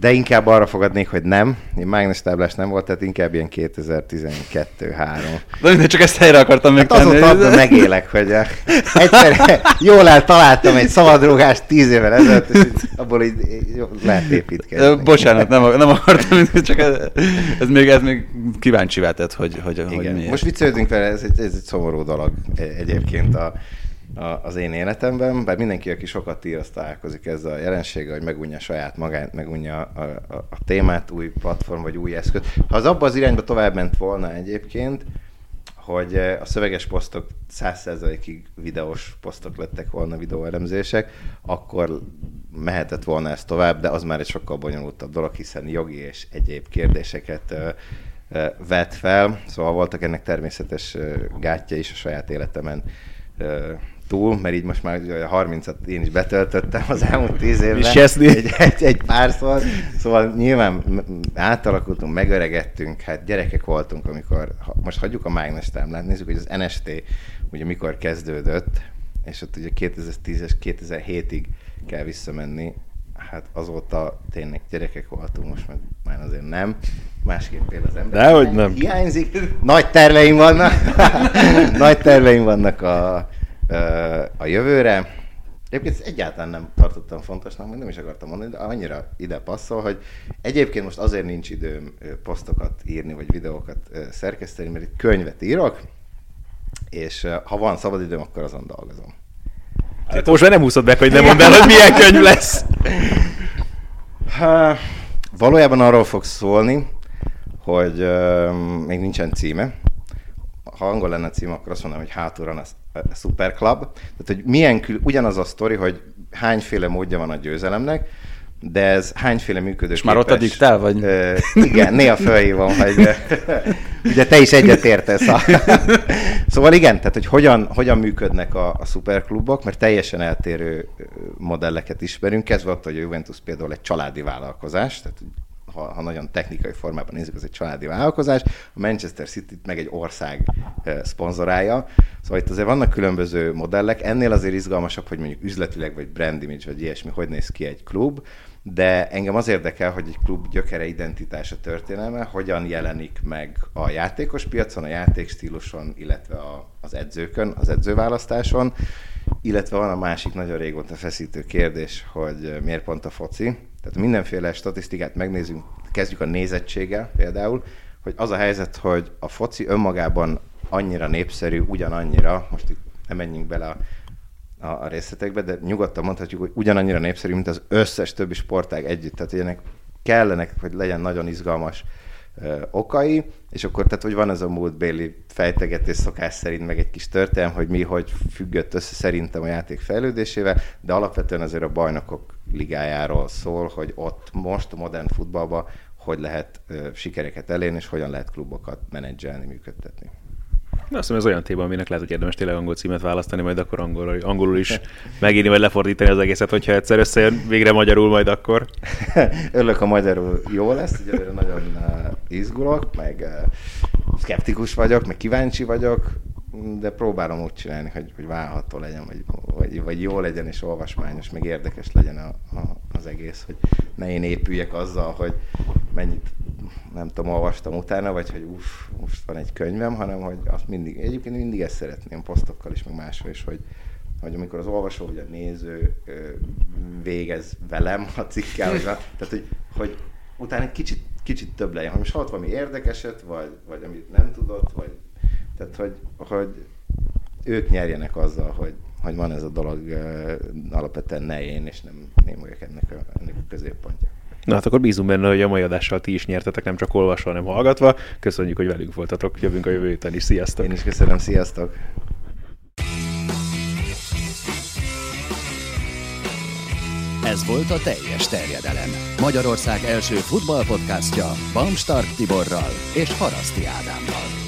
De 0.00 0.12
inkább 0.12 0.46
arra 0.46 0.66
fogadnék, 0.66 1.08
hogy 1.08 1.22
nem. 1.22 1.56
Én 1.78 1.86
mágnestáblás 1.86 2.54
nem 2.54 2.68
volt, 2.68 2.84
tehát 2.84 3.02
inkább 3.02 3.34
ilyen 3.34 3.48
2012-3. 3.56 4.64
De 5.60 5.68
mindegy, 5.68 5.86
csak 5.86 6.00
ezt 6.00 6.16
helyre 6.16 6.38
akartam 6.38 6.76
Hát 6.76 6.92
azóta 6.92 7.18
tenni. 7.18 7.42
abban 7.42 7.54
megélek, 7.54 8.10
hogy 8.10 8.30
eh, 8.30 8.48
egyszer 8.94 9.60
jól 9.80 10.08
eltaláltam 10.08 10.76
egy 10.76 10.88
szabadrúgást 10.88 11.64
tíz 11.66 11.90
évvel 11.90 12.12
ezelőtt, 12.12 12.48
és 12.48 12.60
abból 12.96 13.22
így 13.22 13.34
lehet 14.04 14.30
építkezni. 14.30 15.02
Bocsánat, 15.02 15.48
nem, 15.48 15.76
nem 15.76 15.88
akartam, 15.88 16.38
csak 16.62 16.78
ez, 16.78 16.94
ez 17.60 17.68
még, 17.68 17.88
ez 17.88 18.02
még 18.02 18.26
kíváncsi 18.58 19.00
tett, 19.00 19.32
hogy, 19.32 19.60
hogy, 19.64 19.84
hogy 19.88 19.92
Igen. 19.92 20.14
miért. 20.14 20.30
Most 20.30 20.44
viccelődünk 20.44 20.88
vele, 20.88 21.04
ez 21.06 21.22
egy, 21.22 21.40
ez 21.40 21.54
egy 21.54 21.64
szomorú 21.64 22.04
dolog 22.04 22.30
e- 22.56 22.62
egyébként. 22.62 23.34
A, 23.34 23.52
az 24.42 24.56
én 24.56 24.72
életemben, 24.72 25.44
bár 25.44 25.56
mindenki, 25.56 25.90
aki 25.90 26.06
sokat 26.06 26.44
ír, 26.44 26.58
azt 26.58 26.72
találkozik 26.72 27.26
ezzel 27.26 27.52
a 27.52 27.58
jelenséggel, 27.58 28.12
hogy 28.12 28.24
megunja 28.24 28.58
saját 28.58 28.96
magát, 28.96 29.32
megunja 29.32 29.80
a, 29.80 30.02
a, 30.28 30.34
a 30.34 30.64
témát, 30.64 31.10
új 31.10 31.28
platform 31.28 31.82
vagy 31.82 31.96
új 31.96 32.16
eszköz. 32.16 32.42
Ha 32.68 32.76
az 32.76 32.84
abba 32.84 33.06
az 33.06 33.14
irányba 33.14 33.44
tovább 33.44 33.74
ment 33.74 33.96
volna 33.96 34.34
egyébként, 34.34 35.04
hogy 35.74 36.16
a 36.16 36.44
szöveges 36.44 36.86
posztok 36.86 37.26
100%-ig 37.58 38.46
videós 38.54 39.16
posztok 39.20 39.56
lettek 39.56 39.90
volna, 39.90 40.16
videóelemzések, 40.16 41.10
akkor 41.42 42.00
mehetett 42.56 43.04
volna 43.04 43.30
ez 43.30 43.44
tovább, 43.44 43.80
de 43.80 43.88
az 43.88 44.02
már 44.02 44.20
egy 44.20 44.28
sokkal 44.28 44.56
bonyolultabb 44.56 45.12
dolog, 45.12 45.34
hiszen 45.34 45.68
jogi 45.68 45.96
és 45.96 46.26
egyéb 46.32 46.68
kérdéseket 46.68 47.54
vet 48.68 48.94
fel, 48.94 49.40
szóval 49.46 49.72
voltak 49.72 50.02
ennek 50.02 50.22
természetes 50.22 50.96
gátja 51.40 51.76
is 51.76 51.90
a 51.92 51.94
saját 51.94 52.30
életemen 52.30 52.82
túl, 54.08 54.38
mert 54.38 54.54
így 54.54 54.64
most 54.64 54.82
már 54.82 55.00
a 55.30 55.44
30-at 55.44 55.86
én 55.86 56.02
is 56.02 56.10
betöltöttem 56.10 56.84
az 56.88 57.02
elmúlt 57.02 57.38
10 57.38 57.62
évben. 57.62 57.82
Egy, 58.36 58.54
egy, 58.58 58.82
egy 58.82 59.02
párszor. 59.06 59.62
Szóval 59.98 60.34
nyilván 60.36 60.82
átalakultunk, 61.34 62.12
megöregettünk, 62.12 63.00
hát 63.00 63.24
gyerekek 63.24 63.64
voltunk, 63.64 64.06
amikor, 64.06 64.48
most 64.82 64.98
hagyjuk 64.98 65.24
a 65.24 65.30
mágnes 65.30 65.70
támlát, 65.70 66.06
nézzük, 66.06 66.26
hogy 66.26 66.36
az 66.36 66.48
NST 66.58 67.02
ugye 67.50 67.64
mikor 67.64 67.98
kezdődött, 67.98 68.80
és 69.24 69.42
ott 69.42 69.56
ugye 69.56 69.68
2010 69.68 70.40
és 70.40 70.52
2007-ig 70.62 71.44
kell 71.86 72.04
visszamenni, 72.04 72.74
hát 73.30 73.44
azóta 73.52 74.20
tényleg 74.30 74.60
gyerekek 74.70 75.08
voltunk, 75.08 75.48
most 75.48 75.68
meg 75.68 75.76
már 76.04 76.20
azért 76.20 76.48
nem. 76.48 76.76
Másképp 77.24 77.72
él 77.72 77.82
az 77.88 77.96
ember. 77.96 78.22
Dehogy 78.22 78.50
nem. 78.50 78.72
Hiányzik. 78.72 79.38
Nagy 79.62 79.90
terveim 79.90 80.36
vannak. 80.36 80.72
Nagy 81.78 81.98
terveim 81.98 82.44
vannak 82.44 82.82
a, 82.82 83.28
a 84.36 84.46
jövőre. 84.46 85.14
Egyébként 85.70 86.06
egyáltalán 86.06 86.48
nem 86.48 86.68
tartottam 86.76 87.20
fontosnak, 87.20 87.78
nem 87.78 87.88
is 87.88 87.96
akartam 87.96 88.28
mondani, 88.28 88.50
de 88.50 88.58
annyira 88.58 89.08
ide 89.16 89.38
passzol, 89.38 89.82
hogy 89.82 90.02
egyébként 90.42 90.84
most 90.84 90.98
azért 90.98 91.24
nincs 91.24 91.50
időm 91.50 91.94
posztokat 92.22 92.72
írni, 92.84 93.12
vagy 93.12 93.32
videókat 93.32 93.78
szerkeszteni, 94.10 94.68
mert 94.68 94.84
itt 94.84 94.96
könyvet 94.96 95.42
írok, 95.42 95.80
és 96.88 97.26
ha 97.44 97.56
van 97.56 97.76
szabadidőm, 97.76 98.20
akkor 98.20 98.42
azon 98.42 98.64
dolgozom. 98.66 99.14
Hát 100.08 100.26
most 100.26 100.42
már 100.42 100.50
nem 100.50 100.62
úszod 100.62 100.84
meg, 100.84 100.98
hogy 100.98 101.12
nem 101.12 101.24
mondd 101.24 101.40
el, 101.40 101.50
hogy 101.50 101.66
milyen 101.66 101.94
könyv 101.94 102.22
lesz. 102.22 102.64
Ha, 104.38 104.76
valójában 105.38 105.80
arról 105.80 106.04
fog 106.04 106.24
szólni, 106.24 106.88
hogy 107.62 108.00
uh, 108.00 108.86
még 108.86 109.00
nincsen 109.00 109.32
címe. 109.32 109.74
Ha 110.78 110.88
angol 110.88 111.08
lenne 111.08 111.30
címe, 111.30 111.52
akkor 111.52 111.72
azt 111.72 111.82
mondom, 111.82 112.00
hogy 112.00 112.10
hátulra 112.10 112.50
a 112.50 112.54
Super 113.14 113.54
Club. 113.54 113.78
Tehát, 113.92 114.26
hogy 114.26 114.42
milyen 114.44 114.80
kül, 114.80 115.00
ugyanaz 115.02 115.36
a 115.36 115.44
sztori, 115.44 115.74
hogy 115.74 116.02
hányféle 116.30 116.88
módja 116.88 117.18
van 117.18 117.30
a 117.30 117.36
győzelemnek, 117.36 118.08
de 118.60 118.84
ez 118.84 119.12
hányféle 119.14 119.60
működő 119.60 119.92
És 119.92 120.02
már 120.02 120.16
ott 120.16 120.30
a 120.30 120.36
diktál, 120.36 120.78
vagy? 120.78 120.96
Uh, 121.04 121.38
igen, 121.54 121.94
néha 121.94 122.16
fölhívom, 122.16 122.76
hogy 122.76 123.08
ugye 124.10 124.26
te 124.26 124.38
is 124.38 124.52
egyet 124.52 124.84
értesz. 124.84 125.28
A... 125.28 125.40
szóval 126.46 126.72
igen, 126.72 126.96
tehát 126.96 127.14
hogy 127.14 127.26
hogyan, 127.26 127.66
hogyan 127.74 127.98
működnek 127.98 128.54
a, 128.54 128.74
a 128.78 128.84
szuperklubok, 128.84 129.64
mert 129.64 129.78
teljesen 129.78 130.20
eltérő 130.20 130.88
modelleket 131.36 132.02
ismerünk. 132.02 132.44
Kezdve 132.44 132.70
ott, 132.70 132.84
hogy 132.84 132.96
a 132.96 133.00
Juventus 133.00 133.36
például 133.44 133.72
egy 133.72 133.80
családi 133.80 134.22
vállalkozás, 134.22 135.02
tehát 135.02 135.18
ha, 135.72 135.92
ha 135.92 136.02
nagyon 136.02 136.30
technikai 136.32 136.72
formában 136.72 137.14
nézzük, 137.14 137.34
az 137.34 137.44
egy 137.44 137.50
családi 137.50 137.86
vállalkozás, 137.86 138.42
a 138.44 138.80
Manchester 138.80 139.28
City 139.28 139.58
meg 139.66 139.78
egy 139.78 139.88
ország 139.90 140.40
szponzorálja. 141.02 141.86
Szóval 142.28 142.42
itt 142.42 142.50
azért 142.50 142.66
vannak 142.66 142.90
különböző 142.90 143.54
modellek, 143.54 144.02
ennél 144.02 144.32
azért 144.32 144.54
izgalmasabb, 144.54 145.08
hogy 145.08 145.18
mondjuk 145.18 145.44
üzletileg 145.44 145.94
vagy 145.94 146.08
brand 146.08 146.42
image 146.42 146.64
vagy 146.66 146.82
ilyesmi, 146.82 147.10
hogy 147.10 147.28
néz 147.28 147.48
ki 147.48 147.64
egy 147.64 147.84
klub, 147.84 148.26
de 148.62 149.08
engem 149.08 149.36
az 149.36 149.48
érdekel, 149.48 149.90
hogy 149.90 150.04
egy 150.08 150.18
klub 150.24 150.48
gyökere 150.50 150.86
identitása 150.86 151.60
történelme 151.60 152.24
hogyan 152.24 152.66
jelenik 152.66 153.20
meg 153.24 153.58
a 153.72 153.90
játékos 153.90 154.46
piacon, 154.46 154.84
a 154.84 154.88
játékstíluson, 154.88 155.94
illetve 155.96 156.36
a, 156.36 156.68
az 156.80 156.94
edzőkön, 156.94 157.54
az 157.56 157.68
edzőválasztáson, 157.68 158.74
illetve 159.42 159.76
van 159.76 159.90
a 159.90 159.98
másik 159.98 160.34
nagyon 160.34 160.58
régóta 160.58 160.94
feszítő 160.94 161.44
kérdés, 161.44 162.06
hogy 162.12 162.58
miért 162.62 162.84
pont 162.84 163.04
a 163.04 163.10
foci. 163.10 163.44
Tehát 163.82 163.98
mindenféle 163.98 164.52
statisztikát 164.52 165.14
megnézünk, 165.14 165.64
kezdjük 165.92 166.20
a 166.20 166.24
nézettséggel 166.24 167.10
például, 167.16 167.62
hogy 168.02 168.14
az 168.16 168.30
a 168.30 168.36
helyzet, 168.36 168.76
hogy 168.76 169.10
a 169.18 169.28
foci 169.28 169.66
önmagában 169.66 170.40
annyira 170.68 171.06
népszerű, 171.06 171.60
ugyanannyira, 171.60 172.48
most 172.50 172.70
itt 172.70 172.80
nem 173.08 173.16
menjünk 173.16 173.46
bele 173.46 173.66
a 173.66 173.76
a, 174.60 174.66
a 174.66 174.88
részletekbe, 174.88 175.42
de 175.42 175.58
nyugodtan 175.62 176.04
mondhatjuk, 176.04 176.40
hogy 176.40 176.50
ugyanannyira 176.54 176.98
népszerű, 176.98 177.34
mint 177.34 177.48
az 177.48 177.62
összes 177.68 178.12
többi 178.12 178.34
sportág 178.34 178.84
együtt. 178.84 179.14
Tehát 179.14 179.32
ilyenek 179.32 179.60
kellenek, 180.02 180.54
hogy 180.60 180.72
legyen 180.72 181.00
nagyon 181.00 181.26
izgalmas 181.26 181.84
ö, 182.42 182.62
okai, 182.70 183.24
és 183.50 183.64
akkor 183.64 183.84
tehát, 183.84 184.02
hogy 184.02 184.14
van 184.14 184.30
ez 184.30 184.40
a 184.40 184.48
múltbéli 184.48 185.24
fejtegetés 185.28 185.96
szokás 185.96 186.34
szerint, 186.34 186.66
meg 186.66 186.78
egy 186.78 186.90
kis 186.90 187.08
történelm, 187.08 187.52
hogy 187.52 187.68
mi 187.68 187.82
hogy 187.82 188.12
függött 188.30 188.74
össze 188.74 188.94
szerintem 188.94 189.42
a 189.42 189.46
játék 189.46 189.80
fejlődésével, 189.80 190.60
de 190.80 190.92
alapvetően 190.92 191.40
azért 191.40 191.62
a 191.62 191.72
bajnokok 191.72 192.38
ligájáról 192.52 193.28
szól, 193.28 193.70
hogy 193.74 193.92
ott 193.94 194.28
most 194.32 194.74
modern 194.74 195.08
futballban 195.08 195.64
hogy 195.96 196.18
lehet 196.18 196.60
ö, 196.66 196.88
sikereket 196.94 197.50
elérni, 197.50 197.76
és 197.76 197.86
hogyan 197.86 198.10
lehet 198.10 198.30
klubokat 198.30 198.78
menedzselni, 198.90 199.46
működtetni. 199.46 200.10
Na, 200.88 200.98
azt 200.98 201.06
hiszem, 201.08 201.16
ez 201.16 201.26
olyan 201.26 201.42
téma, 201.42 201.62
aminek 201.62 201.88
lehet, 201.88 202.04
hogy 202.04 202.12
érdemes 202.12 202.34
tényleg 202.34 202.56
angol 202.56 202.74
címet 202.74 203.00
választani, 203.00 203.42
majd 203.42 203.58
akkor 203.58 203.80
angolul, 203.80 204.20
angolul 204.20 204.58
is 204.58 204.80
megírni, 205.20 205.48
vagy 205.48 205.60
lefordítani 205.60 206.10
az 206.10 206.18
egészet, 206.18 206.50
hogyha 206.50 206.72
egyszer 206.72 206.98
összejön 206.98 207.40
végre 207.48 207.72
magyarul, 207.72 208.08
majd 208.08 208.28
akkor. 208.28 208.66
Örülök, 209.52 209.80
a 209.80 209.86
magyarul 209.86 210.40
jó 210.52 210.72
lesz, 210.72 211.00
ugye 211.06 211.18
nagyon 211.32 211.62
uh, 211.74 212.12
izgulok, 212.28 212.96
meg 212.96 213.16
uh, 213.20 213.52
szkeptikus 214.18 214.74
vagyok, 214.74 215.06
meg 215.06 215.16
kíváncsi 215.16 215.64
vagyok, 215.64 216.10
de 216.80 216.90
próbálom 216.90 217.42
úgy 217.42 217.52
csinálni, 217.52 217.88
hogy, 217.88 218.12
hogy 218.16 218.26
válható 218.26 218.78
legyen, 218.78 219.04
vagy, 219.06 219.24
vagy, 219.44 219.82
vagy 219.82 220.02
jó 220.02 220.20
legyen, 220.20 220.46
és 220.46 220.62
olvasmányos, 220.62 221.30
meg 221.30 221.44
érdekes 221.44 221.92
legyen 221.92 222.16
a, 222.16 222.56
a, 222.56 222.76
az 222.92 223.06
egész, 223.06 223.42
hogy 223.46 223.56
ne 223.94 224.10
én 224.10 224.22
épüljek 224.22 224.72
azzal, 224.74 225.12
hogy 225.12 225.34
mennyit 225.94 226.30
nem 226.94 227.08
tudom, 227.08 227.32
olvastam 227.32 227.76
utána, 227.76 228.12
vagy 228.12 228.30
hogy 228.30 228.42
uff, 228.42 228.64
most 229.00 229.24
van 229.26 229.36
egy 229.36 229.52
könyvem, 229.52 229.94
hanem 229.94 230.20
hogy 230.20 230.38
azt 230.46 230.68
mindig, 230.68 230.98
egyébként 230.98 231.36
mindig 231.36 231.60
ezt 231.60 231.76
szeretném 231.76 232.22
posztokkal 232.22 232.72
is, 232.72 232.82
meg 232.82 232.94
máshol 232.94 233.30
is, 233.30 233.44
hogy, 233.44 233.60
hogy 234.20 234.34
amikor 234.34 234.58
az 234.58 234.66
olvasó 234.66 235.06
vagy 235.06 235.18
a 235.18 235.30
néző 235.30 235.94
végez 237.02 237.56
velem 237.68 238.06
a 238.16 238.20
cikkel, 238.20 238.80
tehát 238.80 239.28
hogy, 239.28 239.48
hogy 239.76 239.96
utána 240.36 240.62
egy 240.62 240.72
kicsit, 240.72 241.02
kicsit 241.22 241.54
több 241.54 241.74
legyen. 241.74 241.92
Ha 241.92 241.98
most 241.98 242.12
hallott 242.12 242.30
valami 242.30 242.48
érdekeset, 242.48 243.20
vagy, 243.20 243.50
vagy 243.66 243.82
amit 243.84 244.16
nem 244.16 244.32
tudott, 244.32 244.72
vagy 244.72 244.96
tehát 245.58 245.76
hogy, 245.76 245.94
hogy 246.16 246.64
ők 247.44 247.70
nyerjenek 247.70 248.16
azzal, 248.16 248.50
hogy, 248.56 248.74
hogy 249.02 249.16
van 249.16 249.32
ez 249.32 249.42
a 249.42 249.48
dolog 249.48 249.78
alapvetően 250.70 251.22
ne 251.22 251.42
én, 251.42 251.66
és 251.66 251.80
nem 251.80 252.08
én 252.26 252.40
vagyok 252.40 252.60
ennek 252.60 252.90
a, 252.90 253.20
ennek 253.20 253.34
a 253.36 253.44
középpontja. 253.48 254.08
Na 254.44 254.54
hát 254.54 254.66
akkor 254.66 254.80
bízunk 254.80 255.08
benne, 255.08 255.28
hogy 255.28 255.42
a 255.42 255.48
mai 255.48 255.62
adással 255.62 256.00
ti 256.00 256.14
is 256.14 256.26
nyertetek, 256.26 256.64
nem 256.64 256.76
csak 256.76 256.94
olvasva, 256.94 257.30
hanem 257.30 257.44
hallgatva. 257.44 257.96
Köszönjük, 258.20 258.56
hogy 258.56 258.66
velünk 258.66 258.94
voltatok. 258.94 259.40
Jövünk 259.40 259.66
a 259.66 259.70
jövő 259.70 259.88
héten 259.88 260.14
is. 260.14 260.22
Sziasztok! 260.22 260.64
Én 260.64 260.72
is 260.72 260.82
köszönöm, 260.82 261.18
sziasztok! 261.18 261.74
Ez 267.24 267.46
volt 267.46 267.70
a 267.70 267.78
teljes 267.82 268.28
terjedelem. 268.28 268.88
Magyarország 269.20 269.84
első 269.84 270.14
futballpodcastja 270.14 271.26
Bamstark 271.52 272.14
Tiborral 272.16 272.72
és 272.94 273.18
Haraszti 273.18 273.66
Ádámmal. 273.66 274.47